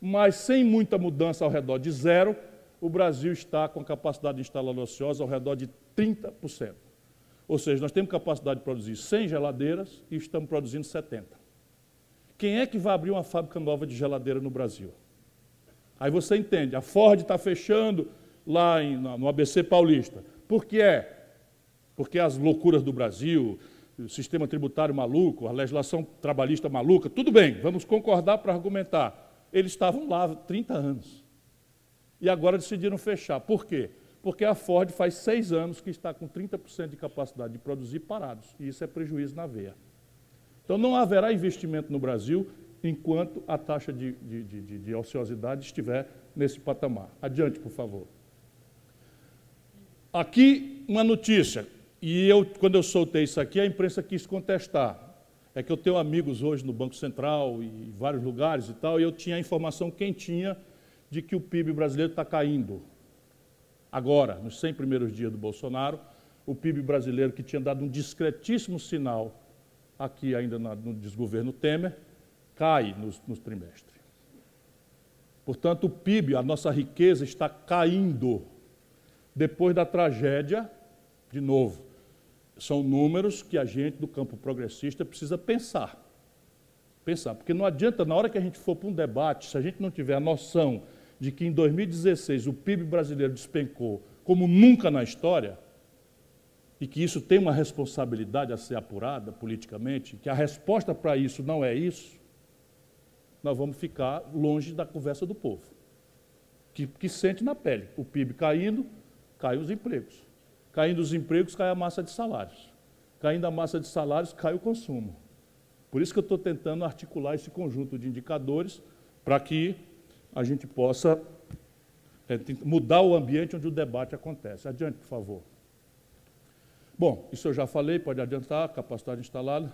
mas 0.00 0.36
sem 0.36 0.64
muita 0.64 0.96
mudança 0.96 1.44
ao 1.44 1.50
redor 1.50 1.78
de 1.78 1.90
zero, 1.90 2.34
o 2.80 2.88
Brasil 2.88 3.32
está 3.32 3.68
com 3.68 3.80
a 3.80 3.84
capacidade 3.84 4.40
instalada 4.40 4.80
ociosa 4.80 5.22
ao 5.22 5.28
redor 5.28 5.54
de 5.54 5.68
30%. 5.96 6.72
Ou 7.46 7.58
seja, 7.58 7.82
nós 7.82 7.92
temos 7.92 8.10
capacidade 8.10 8.60
de 8.60 8.64
produzir 8.64 8.96
100 8.96 9.28
geladeiras 9.28 10.02
e 10.10 10.16
estamos 10.16 10.48
produzindo 10.48 10.84
70. 10.84 11.41
Quem 12.42 12.58
é 12.58 12.66
que 12.66 12.76
vai 12.76 12.92
abrir 12.92 13.12
uma 13.12 13.22
fábrica 13.22 13.60
nova 13.60 13.86
de 13.86 13.94
geladeira 13.94 14.40
no 14.40 14.50
Brasil? 14.50 14.90
Aí 16.00 16.10
você 16.10 16.34
entende, 16.36 16.74
a 16.74 16.80
Ford 16.80 17.20
está 17.20 17.38
fechando 17.38 18.08
lá 18.44 18.82
em, 18.82 18.96
no 18.96 19.28
ABC 19.28 19.62
Paulista. 19.62 20.24
Por 20.48 20.64
que 20.64 20.80
é? 20.80 21.24
Porque 21.94 22.18
as 22.18 22.36
loucuras 22.36 22.82
do 22.82 22.92
Brasil, 22.92 23.60
o 23.96 24.08
sistema 24.08 24.48
tributário 24.48 24.92
maluco, 24.92 25.46
a 25.46 25.52
legislação 25.52 26.04
trabalhista 26.20 26.68
maluca, 26.68 27.08
tudo 27.08 27.30
bem, 27.30 27.60
vamos 27.60 27.84
concordar 27.84 28.38
para 28.38 28.52
argumentar. 28.52 29.46
Eles 29.52 29.70
estavam 29.70 30.08
lá 30.08 30.24
há 30.24 30.34
30 30.34 30.74
anos. 30.74 31.24
E 32.20 32.28
agora 32.28 32.58
decidiram 32.58 32.98
fechar. 32.98 33.38
Por 33.38 33.64
quê? 33.64 33.90
Porque 34.20 34.44
a 34.44 34.56
Ford 34.56 34.90
faz 34.90 35.14
seis 35.14 35.52
anos 35.52 35.80
que 35.80 35.90
está 35.90 36.12
com 36.12 36.28
30% 36.28 36.88
de 36.88 36.96
capacidade 36.96 37.52
de 37.52 37.60
produzir 37.60 38.00
parados. 38.00 38.52
E 38.58 38.66
isso 38.66 38.82
é 38.82 38.88
prejuízo 38.88 39.36
na 39.36 39.46
veia. 39.46 39.76
Então 40.64 40.78
não 40.78 40.94
haverá 40.96 41.32
investimento 41.32 41.92
no 41.92 41.98
Brasil 41.98 42.48
enquanto 42.82 43.42
a 43.46 43.56
taxa 43.56 43.92
de, 43.92 44.12
de, 44.12 44.42
de, 44.42 44.78
de 44.78 44.94
ociosidade 44.94 45.64
estiver 45.64 46.08
nesse 46.34 46.58
patamar. 46.58 47.08
Adiante, 47.20 47.58
por 47.58 47.70
favor. 47.70 48.06
Aqui 50.12 50.84
uma 50.88 51.04
notícia. 51.04 51.66
E 52.00 52.28
eu, 52.28 52.44
quando 52.44 52.74
eu 52.74 52.82
soltei 52.82 53.22
isso 53.22 53.40
aqui, 53.40 53.60
a 53.60 53.66
imprensa 53.66 54.02
quis 54.02 54.26
contestar. 54.26 55.10
É 55.54 55.62
que 55.62 55.70
eu 55.70 55.76
tenho 55.76 55.96
amigos 55.96 56.42
hoje 56.42 56.64
no 56.64 56.72
Banco 56.72 56.94
Central 56.94 57.62
e 57.62 57.66
em 57.66 57.92
vários 57.92 58.22
lugares 58.22 58.68
e 58.68 58.74
tal, 58.74 58.98
e 58.98 59.02
eu 59.02 59.12
tinha 59.12 59.36
a 59.36 59.38
informação 59.38 59.90
quentinha 59.90 60.56
de 61.10 61.20
que 61.20 61.36
o 61.36 61.40
PIB 61.40 61.72
brasileiro 61.72 62.10
está 62.12 62.24
caindo. 62.24 62.82
Agora, 63.90 64.36
nos 64.36 64.58
100 64.58 64.74
primeiros 64.74 65.12
dias 65.12 65.30
do 65.30 65.36
Bolsonaro, 65.36 66.00
o 66.46 66.54
PIB 66.54 66.80
brasileiro, 66.80 67.32
que 67.32 67.42
tinha 67.42 67.60
dado 67.60 67.84
um 67.84 67.88
discretíssimo 67.88 68.80
sinal 68.80 69.41
aqui 70.04 70.34
ainda 70.34 70.58
no 70.58 70.94
desgoverno 70.94 71.52
Temer, 71.52 71.96
cai 72.54 72.94
no, 72.98 73.10
no 73.26 73.36
trimestre. 73.36 73.92
Portanto, 75.44 75.84
o 75.84 75.90
PIB, 75.90 76.36
a 76.36 76.42
nossa 76.42 76.70
riqueza, 76.70 77.24
está 77.24 77.48
caindo 77.48 78.42
depois 79.34 79.74
da 79.74 79.84
tragédia, 79.84 80.70
de 81.30 81.40
novo, 81.40 81.82
são 82.56 82.82
números 82.82 83.42
que 83.42 83.56
a 83.56 83.64
gente 83.64 83.96
do 83.96 84.06
campo 84.06 84.36
progressista 84.36 85.04
precisa 85.04 85.36
pensar. 85.38 86.00
Pensar, 87.04 87.34
porque 87.34 87.52
não 87.52 87.64
adianta, 87.64 88.04
na 88.04 88.14
hora 88.14 88.28
que 88.28 88.38
a 88.38 88.40
gente 88.40 88.58
for 88.58 88.76
para 88.76 88.88
um 88.88 88.92
debate, 88.92 89.46
se 89.48 89.56
a 89.56 89.60
gente 89.60 89.82
não 89.82 89.90
tiver 89.90 90.14
a 90.14 90.20
noção 90.20 90.82
de 91.18 91.32
que 91.32 91.44
em 91.44 91.52
2016 91.52 92.46
o 92.46 92.52
PIB 92.52 92.84
brasileiro 92.84 93.32
despencou 93.32 94.02
como 94.22 94.46
nunca 94.46 94.90
na 94.90 95.02
história, 95.02 95.58
e 96.82 96.86
que 96.88 97.00
isso 97.00 97.20
tem 97.20 97.38
uma 97.38 97.52
responsabilidade 97.52 98.52
a 98.52 98.56
ser 98.56 98.74
apurada 98.74 99.30
politicamente, 99.30 100.16
que 100.16 100.28
a 100.28 100.34
resposta 100.34 100.92
para 100.92 101.16
isso 101.16 101.40
não 101.40 101.64
é 101.64 101.72
isso, 101.72 102.18
nós 103.40 103.56
vamos 103.56 103.76
ficar 103.76 104.28
longe 104.34 104.74
da 104.74 104.84
conversa 104.84 105.24
do 105.24 105.32
povo, 105.32 105.62
que, 106.74 106.88
que 106.88 107.08
sente 107.08 107.44
na 107.44 107.54
pele. 107.54 107.86
O 107.96 108.04
PIB 108.04 108.34
caindo, 108.34 108.84
caem 109.38 109.60
os 109.60 109.70
empregos. 109.70 110.26
Caindo 110.72 110.98
os 110.98 111.14
empregos, 111.14 111.54
cai 111.54 111.70
a 111.70 111.74
massa 111.76 112.02
de 112.02 112.10
salários. 112.10 112.68
Caindo 113.20 113.46
a 113.46 113.50
massa 113.52 113.78
de 113.78 113.86
salários, 113.86 114.32
cai 114.32 114.52
o 114.52 114.58
consumo. 114.58 115.14
Por 115.88 116.02
isso 116.02 116.12
que 116.12 116.18
eu 116.18 116.22
estou 116.22 116.36
tentando 116.36 116.84
articular 116.84 117.36
esse 117.36 117.48
conjunto 117.48 117.96
de 117.96 118.08
indicadores 118.08 118.82
para 119.24 119.38
que 119.38 119.76
a 120.34 120.42
gente 120.42 120.66
possa 120.66 121.22
é, 122.28 122.40
mudar 122.64 123.02
o 123.02 123.14
ambiente 123.14 123.54
onde 123.54 123.68
o 123.68 123.70
debate 123.70 124.16
acontece. 124.16 124.66
Adiante, 124.66 124.98
por 124.98 125.06
favor. 125.06 125.51
Bom, 127.02 127.28
isso 127.32 127.48
eu 127.48 127.52
já 127.52 127.66
falei, 127.66 127.98
pode 127.98 128.20
adiantar, 128.20 128.68
capacidade 128.68 129.20
instalada. 129.20 129.72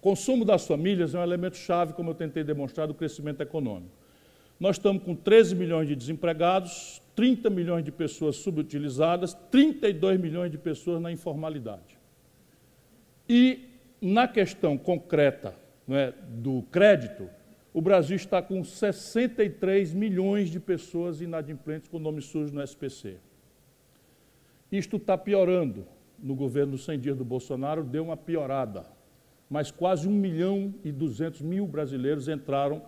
Consumo 0.00 0.46
das 0.46 0.66
famílias 0.66 1.14
é 1.14 1.18
um 1.18 1.22
elemento 1.22 1.58
chave, 1.58 1.92
como 1.92 2.08
eu 2.08 2.14
tentei 2.14 2.42
demonstrar, 2.42 2.86
do 2.86 2.94
crescimento 2.94 3.42
econômico. 3.42 3.92
Nós 4.58 4.76
estamos 4.76 5.02
com 5.02 5.14
13 5.14 5.54
milhões 5.54 5.86
de 5.88 5.94
desempregados, 5.94 7.02
30 7.14 7.50
milhões 7.50 7.84
de 7.84 7.92
pessoas 7.92 8.36
subutilizadas, 8.36 9.34
32 9.50 10.18
milhões 10.18 10.50
de 10.50 10.56
pessoas 10.56 11.02
na 11.02 11.12
informalidade. 11.12 11.98
E 13.28 13.68
na 14.00 14.26
questão 14.26 14.78
concreta, 14.78 15.54
não 15.86 15.98
é, 15.98 16.14
do 16.26 16.62
crédito, 16.72 17.28
o 17.74 17.82
Brasil 17.82 18.16
está 18.16 18.40
com 18.40 18.64
63 18.64 19.92
milhões 19.92 20.48
de 20.48 20.58
pessoas 20.58 21.20
inadimplentes 21.20 21.90
com 21.90 21.98
nome 21.98 22.22
sujo 22.22 22.54
no 22.54 22.62
SPC. 22.62 23.18
Isto 24.70 24.96
está 24.96 25.16
piorando. 25.16 25.86
No 26.18 26.34
governo 26.34 26.76
100 26.76 26.98
dias 26.98 27.16
do 27.16 27.24
Bolsonaro 27.24 27.82
deu 27.82 28.04
uma 28.04 28.16
piorada, 28.16 28.84
mas 29.48 29.70
quase 29.70 30.06
1 30.06 30.12
milhão 30.12 30.74
e 30.84 30.92
200 30.92 31.40
mil 31.40 31.66
brasileiros 31.66 32.28
entraram 32.28 32.82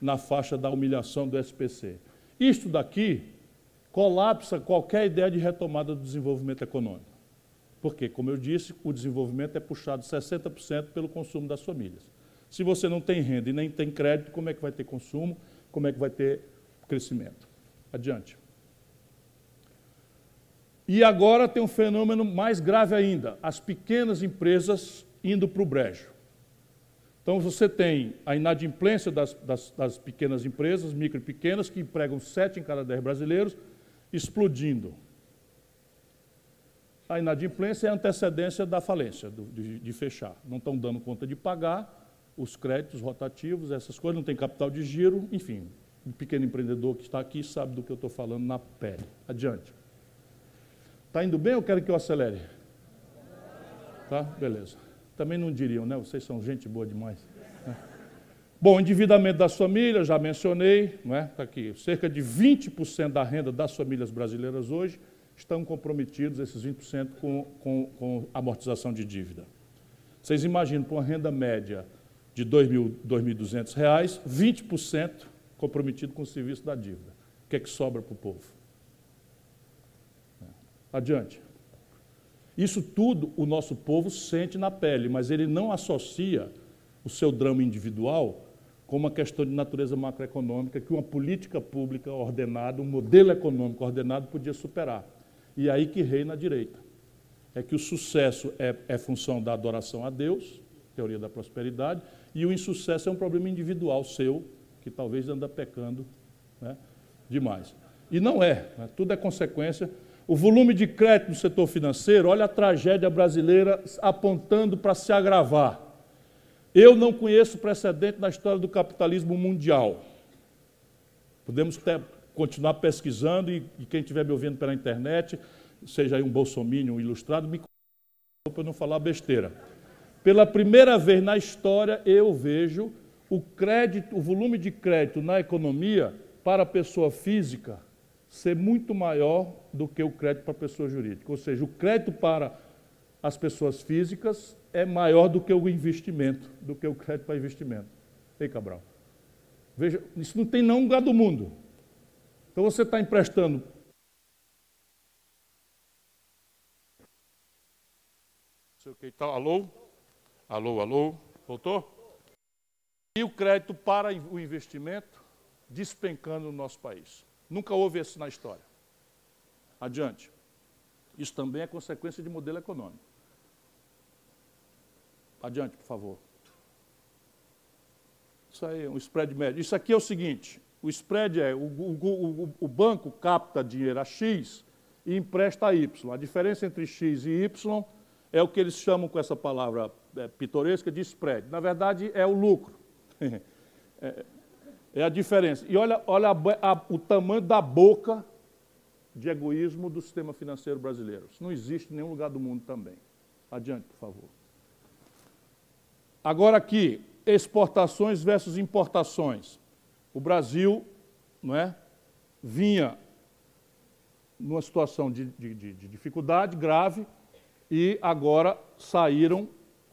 na 0.00 0.16
faixa 0.16 0.56
da 0.56 0.70
humilhação 0.70 1.26
do 1.26 1.36
SPC. 1.36 1.98
Isto 2.38 2.68
daqui 2.68 3.22
colapsa 3.90 4.60
qualquer 4.60 5.06
ideia 5.06 5.30
de 5.30 5.38
retomada 5.38 5.94
do 5.94 6.02
desenvolvimento 6.02 6.62
econômico. 6.62 7.16
Porque, 7.80 8.08
como 8.08 8.30
eu 8.30 8.36
disse, 8.36 8.74
o 8.84 8.92
desenvolvimento 8.92 9.56
é 9.56 9.60
puxado 9.60 10.02
60% 10.02 10.90
pelo 10.92 11.08
consumo 11.08 11.48
das 11.48 11.62
famílias. 11.62 12.08
Se 12.48 12.62
você 12.62 12.88
não 12.88 13.00
tem 13.00 13.20
renda 13.20 13.50
e 13.50 13.52
nem 13.52 13.70
tem 13.70 13.90
crédito, 13.90 14.30
como 14.30 14.48
é 14.48 14.54
que 14.54 14.62
vai 14.62 14.72
ter 14.72 14.84
consumo? 14.84 15.36
Como 15.72 15.86
é 15.86 15.92
que 15.92 15.98
vai 15.98 16.10
ter 16.10 16.42
crescimento? 16.86 17.48
Adiante. 17.92 18.36
E 20.88 21.02
agora 21.02 21.48
tem 21.48 21.62
um 21.62 21.68
fenômeno 21.68 22.24
mais 22.24 22.60
grave 22.60 22.94
ainda: 22.94 23.38
as 23.42 23.58
pequenas 23.58 24.22
empresas 24.22 25.06
indo 25.22 25.48
para 25.48 25.62
o 25.62 25.66
brejo. 25.66 26.10
Então 27.22 27.40
você 27.40 27.68
tem 27.68 28.14
a 28.24 28.36
inadimplência 28.36 29.10
das, 29.10 29.34
das, 29.34 29.74
das, 29.76 29.98
pequenas 29.98 30.44
empresas, 30.44 30.92
micro 30.92 31.18
e 31.18 31.20
pequenas, 31.20 31.68
que 31.68 31.80
empregam 31.80 32.20
sete 32.20 32.60
em 32.60 32.62
cada 32.62 32.84
dez 32.84 33.00
brasileiros, 33.00 33.56
explodindo. 34.12 34.94
A 37.08 37.18
inadimplência 37.18 37.88
é 37.88 37.90
a 37.90 37.94
antecedência 37.94 38.64
da 38.64 38.80
falência, 38.80 39.28
do, 39.28 39.44
de, 39.46 39.80
de 39.80 39.92
fechar. 39.92 40.36
Não 40.44 40.58
estão 40.58 40.76
dando 40.76 41.00
conta 41.00 41.26
de 41.26 41.34
pagar 41.34 42.06
os 42.36 42.54
créditos 42.54 43.00
rotativos, 43.00 43.72
essas 43.72 43.98
coisas, 43.98 44.16
não 44.16 44.24
tem 44.24 44.36
capital 44.36 44.70
de 44.70 44.82
giro, 44.82 45.28
enfim. 45.32 45.68
O 46.04 46.12
pequeno 46.12 46.44
empreendedor 46.44 46.94
que 46.94 47.02
está 47.02 47.18
aqui 47.18 47.42
sabe 47.42 47.74
do 47.74 47.82
que 47.82 47.90
eu 47.90 47.94
estou 47.94 48.10
falando 48.10 48.44
na 48.44 48.58
pele. 48.60 49.04
Adiante. 49.26 49.72
Está 51.16 51.24
indo 51.24 51.38
bem 51.38 51.54
ou 51.54 51.62
querem 51.62 51.82
que 51.82 51.90
eu 51.90 51.94
acelere? 51.94 52.38
Tá? 54.10 54.22
Beleza. 54.22 54.76
Também 55.16 55.38
não 55.38 55.50
diriam, 55.50 55.86
né? 55.86 55.96
Vocês 55.96 56.22
são 56.22 56.42
gente 56.42 56.68
boa 56.68 56.84
demais. 56.84 57.26
Né? 57.66 57.74
Bom, 58.60 58.78
endividamento 58.78 59.38
das 59.38 59.56
famílias, 59.56 60.06
já 60.08 60.18
mencionei, 60.18 60.98
não 61.02 61.16
é? 61.16 61.24
Está 61.24 61.42
aqui. 61.42 61.72
Cerca 61.74 62.06
de 62.06 62.20
20% 62.20 63.12
da 63.12 63.22
renda 63.22 63.50
das 63.50 63.74
famílias 63.74 64.10
brasileiras 64.10 64.70
hoje 64.70 65.00
estão 65.34 65.64
comprometidos, 65.64 66.38
esses 66.38 66.62
20%, 66.62 67.08
com, 67.18 67.44
com, 67.60 67.86
com 67.98 68.28
amortização 68.34 68.92
de 68.92 69.02
dívida. 69.02 69.46
Vocês 70.20 70.44
imaginam, 70.44 70.84
para 70.84 70.96
uma 70.96 71.02
renda 71.02 71.30
média 71.30 71.86
de 72.34 72.42
R$ 72.42 72.50
2.200, 72.50 74.20
20% 74.28 75.10
comprometido 75.56 76.12
com 76.12 76.20
o 76.20 76.26
serviço 76.26 76.62
da 76.62 76.74
dívida. 76.74 77.10
O 77.46 77.48
que 77.48 77.56
é 77.56 77.58
que 77.58 77.70
sobra 77.70 78.02
para 78.02 78.12
o 78.12 78.16
povo? 78.16 78.55
Adiante. 80.96 81.42
Isso 82.56 82.80
tudo 82.80 83.30
o 83.36 83.44
nosso 83.44 83.76
povo 83.76 84.08
sente 84.08 84.56
na 84.56 84.70
pele, 84.70 85.10
mas 85.10 85.30
ele 85.30 85.46
não 85.46 85.70
associa 85.70 86.50
o 87.04 87.10
seu 87.10 87.30
drama 87.30 87.62
individual 87.62 88.46
com 88.86 88.96
uma 88.96 89.10
questão 89.10 89.44
de 89.44 89.50
natureza 89.50 89.94
macroeconômica 89.94 90.80
que 90.80 90.90
uma 90.90 91.02
política 91.02 91.60
pública 91.60 92.10
ordenada, 92.10 92.80
um 92.80 92.86
modelo 92.86 93.30
econômico 93.30 93.84
ordenado 93.84 94.28
podia 94.28 94.54
superar. 94.54 95.06
E 95.54 95.68
aí 95.68 95.86
que 95.86 96.00
reina 96.00 96.32
a 96.32 96.36
direita. 96.36 96.78
É 97.54 97.62
que 97.62 97.74
o 97.74 97.78
sucesso 97.78 98.54
é, 98.58 98.74
é 98.88 98.96
função 98.96 99.42
da 99.42 99.52
adoração 99.52 100.02
a 100.02 100.08
Deus, 100.08 100.62
teoria 100.94 101.18
da 101.18 101.28
prosperidade, 101.28 102.00
e 102.34 102.46
o 102.46 102.52
insucesso 102.52 103.10
é 103.10 103.12
um 103.12 103.16
problema 103.16 103.50
individual 103.50 104.02
seu, 104.02 104.42
que 104.80 104.90
talvez 104.90 105.28
anda 105.28 105.46
pecando 105.46 106.06
né, 106.58 106.74
demais. 107.28 107.76
E 108.10 108.18
não 108.18 108.42
é, 108.42 108.70
né, 108.78 108.88
tudo 108.96 109.12
é 109.12 109.16
consequência 109.16 109.90
o 110.26 110.34
volume 110.34 110.74
de 110.74 110.86
crédito 110.86 111.28
no 111.28 111.34
setor 111.34 111.68
financeiro, 111.68 112.28
olha 112.28 112.46
a 112.46 112.48
tragédia 112.48 113.08
brasileira 113.08 113.82
apontando 114.02 114.76
para 114.76 114.94
se 114.94 115.12
agravar. 115.12 115.80
Eu 116.74 116.96
não 116.96 117.12
conheço 117.12 117.58
precedente 117.58 118.20
na 118.20 118.28
história 118.28 118.58
do 118.58 118.68
capitalismo 118.68 119.36
mundial. 119.36 120.04
Podemos 121.44 121.76
ter, 121.76 122.00
continuar 122.34 122.74
pesquisando 122.74 123.52
e, 123.52 123.62
e, 123.78 123.86
quem 123.86 124.00
estiver 124.00 124.24
me 124.24 124.32
ouvindo 124.32 124.58
pela 124.58 124.74
internet, 124.74 125.38
seja 125.86 126.16
aí 126.16 126.22
um 126.22 126.28
bolsominion 126.28 126.98
ilustrado, 126.98 127.46
me 127.46 127.60
para 128.52 128.64
não 128.64 128.72
falar 128.72 128.98
besteira. 128.98 129.52
Pela 130.24 130.44
primeira 130.44 130.98
vez 130.98 131.22
na 131.22 131.36
história 131.36 132.00
eu 132.04 132.34
vejo 132.34 132.92
o 133.30 133.40
crédito, 133.40 134.16
o 134.16 134.20
volume 134.20 134.58
de 134.58 134.70
crédito 134.70 135.22
na 135.22 135.38
economia 135.38 136.14
para 136.42 136.64
a 136.64 136.66
pessoa 136.66 137.10
física 137.10 137.85
ser 138.36 138.54
muito 138.54 138.94
maior 138.94 139.52
do 139.72 139.88
que 139.88 140.02
o 140.02 140.10
crédito 140.10 140.44
para 140.44 140.52
a 140.52 140.54
pessoa 140.54 140.88
jurídica. 140.88 141.30
Ou 141.30 141.36
seja, 141.36 141.64
o 141.64 141.68
crédito 141.68 142.12
para 142.12 142.58
as 143.22 143.36
pessoas 143.36 143.82
físicas 143.82 144.56
é 144.72 144.84
maior 144.84 145.28
do 145.28 145.40
que 145.40 145.52
o 145.52 145.68
investimento, 145.68 146.48
do 146.60 146.74
que 146.74 146.86
o 146.86 146.94
crédito 146.94 147.26
para 147.26 147.36
investimento. 147.36 147.88
Ei, 148.38 148.48
Cabral. 148.48 148.82
Veja, 149.76 150.02
isso 150.16 150.36
não 150.36 150.46
tem 150.46 150.62
nenhum 150.62 150.82
lugar 150.82 151.00
do 151.00 151.12
mundo. 151.12 151.52
Então 152.52 152.62
você 152.62 152.82
está 152.82 153.00
emprestando. 153.00 153.62
Tal. 159.16 159.34
Alô? 159.34 159.68
Alô, 160.48 160.80
alô? 160.80 161.14
Voltou? 161.46 162.20
E 163.16 163.24
o 163.24 163.30
crédito 163.30 163.74
para 163.74 164.08
o 164.14 164.38
investimento 164.38 165.24
despencando 165.68 166.46
no 166.46 166.52
nosso 166.52 166.78
país. 166.78 167.26
Nunca 167.48 167.74
houve 167.74 168.00
isso 168.00 168.18
na 168.18 168.28
história. 168.28 168.64
Adiante. 169.80 170.30
Isso 171.16 171.34
também 171.34 171.62
é 171.62 171.66
consequência 171.66 172.22
de 172.22 172.28
modelo 172.28 172.58
econômico. 172.58 173.04
Adiante, 175.42 175.76
por 175.76 175.84
favor. 175.84 176.18
Isso 178.50 178.66
aí 178.66 178.84
é 178.84 178.88
um 178.88 178.96
spread 178.96 179.34
médio. 179.34 179.60
Isso 179.60 179.74
aqui 179.74 179.92
é 179.92 179.96
o 179.96 180.00
seguinte: 180.00 180.60
o 180.82 180.88
spread 180.88 181.40
é 181.40 181.54
o, 181.54 181.58
o, 181.58 182.44
o, 182.44 182.54
o 182.60 182.68
banco 182.68 183.10
capta 183.10 183.62
dinheiro 183.62 184.00
a 184.00 184.04
X 184.04 184.64
e 185.04 185.14
empresta 185.16 185.66
a 185.66 185.74
Y. 185.74 186.12
A 186.12 186.16
diferença 186.16 186.66
entre 186.66 186.86
X 186.86 187.26
e 187.26 187.30
Y 187.30 187.84
é 188.32 188.42
o 188.42 188.48
que 188.48 188.58
eles 188.58 188.74
chamam 188.74 189.08
com 189.08 189.18
essa 189.18 189.36
palavra 189.36 189.90
é, 190.16 190.28
pitoresca 190.28 190.90
de 190.90 191.00
spread. 191.00 191.48
Na 191.48 191.60
verdade, 191.60 192.10
é 192.12 192.26
o 192.26 192.32
lucro. 192.32 192.78
é, 194.00 194.24
é 194.96 195.04
a 195.04 195.10
diferença. 195.10 195.66
E 195.68 195.76
olha, 195.76 196.02
olha 196.06 196.30
a, 196.30 196.72
a, 196.72 196.82
o 196.88 196.98
tamanho 196.98 197.42
da 197.42 197.60
boca 197.60 198.24
de 199.14 199.28
egoísmo 199.28 199.90
do 199.90 200.00
sistema 200.00 200.32
financeiro 200.32 200.80
brasileiro. 200.80 201.28
Isso 201.30 201.42
não 201.44 201.52
existe 201.52 201.92
em 201.92 201.96
nenhum 201.96 202.08
lugar 202.10 202.30
do 202.30 202.40
mundo 202.40 202.62
também. 202.64 202.94
Adiante, 203.50 203.84
por 203.84 203.96
favor. 203.98 204.28
Agora 206.24 206.56
aqui, 206.56 207.04
exportações 207.26 208.22
versus 208.22 208.56
importações. 208.56 209.60
O 210.14 210.20
Brasil 210.20 210.82
não 211.42 211.54
é, 211.54 211.76
vinha 212.42 212.96
numa 214.40 214.62
situação 214.62 215.10
de, 215.10 215.26
de, 215.26 215.54
de, 215.54 215.72
de 215.74 215.88
dificuldade 215.88 216.56
grave 216.56 217.06
e 217.70 217.98
agora 218.00 218.58
saíram, 218.78 219.46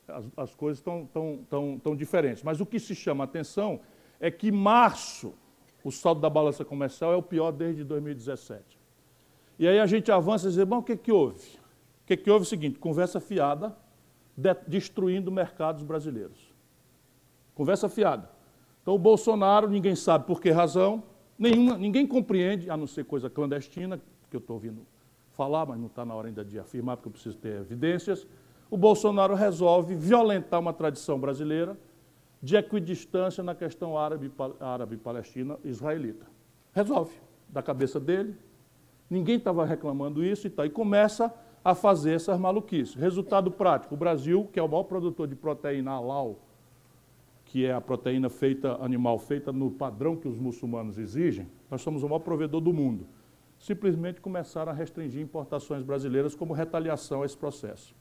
as, 0.08 0.26
as 0.38 0.56
coisas 0.56 0.78
estão 0.78 1.06
tão, 1.14 1.40
tão, 1.50 1.80
tão 1.80 1.96
diferentes. 1.96 2.42
Mas 2.42 2.62
o 2.62 2.66
que 2.66 2.80
se 2.80 2.96
chama 2.96 3.26
atenção 3.26 3.82
é 4.24 4.32
que 4.32 4.54
março, 4.54 5.34
o 5.84 5.92
saldo 5.92 6.22
da 6.22 6.30
balança 6.30 6.64
comercial 6.64 7.12
é 7.12 7.18
o 7.18 7.22
pior 7.22 7.52
desde 7.52 7.84
2017. 7.84 8.80
E 9.60 9.68
aí 9.68 9.78
a 9.82 9.86
gente 9.86 10.10
avança 10.14 10.48
e 10.48 10.52
diz, 10.54 10.64
bom, 10.64 10.78
o 10.78 10.82
que, 10.82 10.96
que 10.96 11.12
houve? 11.12 11.46
O 12.04 12.06
que, 12.06 12.16
que 12.16 12.32
houve 12.32 12.44
é 12.44 12.48
o 12.48 12.50
seguinte, 12.50 12.80
conversa 12.80 13.20
fiada, 13.20 13.76
de, 14.38 14.56
destruindo 14.66 15.30
mercados 15.30 15.84
brasileiros. 15.84 16.40
Conversa 17.54 17.90
fiada. 17.90 18.30
Então 18.82 18.96
o 18.96 18.98
Bolsonaro, 18.98 19.70
ninguém 19.70 19.94
sabe 19.94 20.26
por 20.26 20.40
que 20.40 20.52
razão, 20.52 21.04
nenhuma, 21.38 21.78
ninguém 21.78 22.08
compreende, 22.08 22.70
a 22.70 22.78
não 22.78 22.88
ser 22.88 23.04
coisa 23.04 23.30
clandestina, 23.30 24.00
que 24.30 24.38
eu 24.38 24.40
estou 24.40 24.54
ouvindo 24.54 24.88
falar, 25.32 25.66
mas 25.66 25.78
não 25.78 25.88
está 25.88 26.06
na 26.06 26.16
hora 26.16 26.30
ainda 26.30 26.46
de 26.46 26.58
afirmar, 26.58 26.96
porque 26.96 27.10
eu 27.10 27.12
preciso 27.12 27.38
ter 27.40 27.60
evidências. 27.60 28.26
O 28.72 28.78
Bolsonaro 28.78 29.36
resolve 29.36 29.96
violentar 29.96 30.62
uma 30.62 30.72
tradição 30.72 31.20
brasileira, 31.20 31.78
de 32.44 32.58
equidistância 32.58 33.42
na 33.42 33.56
questão 33.56 33.94
árabe-palestina-israelita. 34.60 36.26
Resolve, 36.74 37.16
da 37.48 37.64
cabeça 37.64 38.02
dele. 38.02 38.36
Ninguém 39.10 39.38
estava 39.38 39.66
reclamando 39.66 40.22
isso 40.22 40.48
e, 40.48 40.50
tá, 40.50 40.66
e 40.66 40.70
começa 40.70 41.34
a 41.64 41.74
fazer 41.74 42.12
essas 42.12 42.38
maluquices. 42.38 42.96
Resultado 42.96 43.50
prático: 43.50 43.96
o 43.96 43.98
Brasil, 43.98 44.50
que 44.52 44.60
é 44.60 44.64
o 44.64 44.68
maior 44.68 44.84
produtor 44.84 45.26
de 45.26 45.36
proteína 45.36 45.92
halal, 45.92 46.38
que 47.46 47.66
é 47.66 47.72
a 47.72 47.80
proteína 47.80 48.30
feita 48.30 48.78
animal 48.84 49.18
feita 49.18 49.54
no 49.54 49.72
padrão 49.72 50.18
que 50.18 50.28
os 50.28 50.38
muçulmanos 50.38 50.98
exigem, 50.98 51.48
nós 51.72 51.82
somos 51.82 52.04
o 52.04 52.10
maior 52.10 52.20
provedor 52.20 52.60
do 52.60 52.74
mundo. 52.74 53.08
Simplesmente 53.58 54.20
começaram 54.20 54.74
a 54.74 54.76
restringir 54.76 55.22
importações 55.22 55.82
brasileiras 55.82 56.36
como 56.36 56.54
retaliação 56.54 57.22
a 57.22 57.26
esse 57.26 57.38
processo. 57.38 57.96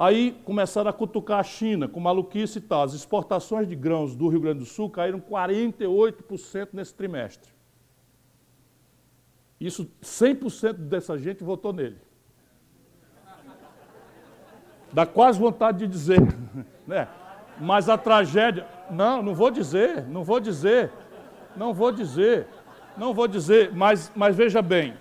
Aí 0.00 0.32
começaram 0.46 0.88
a 0.88 0.94
cutucar 0.94 1.40
a 1.40 1.42
China 1.42 1.86
com 1.86 2.00
maluquice 2.00 2.56
e 2.56 2.62
tal. 2.62 2.84
As 2.84 2.94
exportações 2.94 3.68
de 3.68 3.76
grãos 3.76 4.16
do 4.16 4.28
Rio 4.28 4.40
Grande 4.40 4.60
do 4.60 4.64
Sul 4.64 4.88
caíram 4.88 5.20
48% 5.20 6.68
nesse 6.72 6.94
trimestre. 6.94 7.52
Isso, 9.60 9.90
100% 10.02 10.72
dessa 10.72 11.18
gente 11.18 11.44
votou 11.44 11.70
nele. 11.74 11.98
Dá 14.90 15.04
quase 15.04 15.38
vontade 15.38 15.80
de 15.80 15.86
dizer, 15.86 16.18
né? 16.88 17.06
Mas 17.60 17.90
a 17.90 17.98
tragédia. 17.98 18.66
Não, 18.90 19.22
não 19.22 19.34
vou 19.34 19.50
dizer, 19.50 20.06
não 20.06 20.24
vou 20.24 20.40
dizer, 20.40 20.90
não 21.54 21.74
vou 21.74 21.92
dizer, 21.92 22.48
não 22.96 23.12
vou 23.12 23.28
dizer, 23.28 23.70
mas, 23.74 24.10
mas 24.16 24.34
veja 24.34 24.62
bem. 24.62 24.94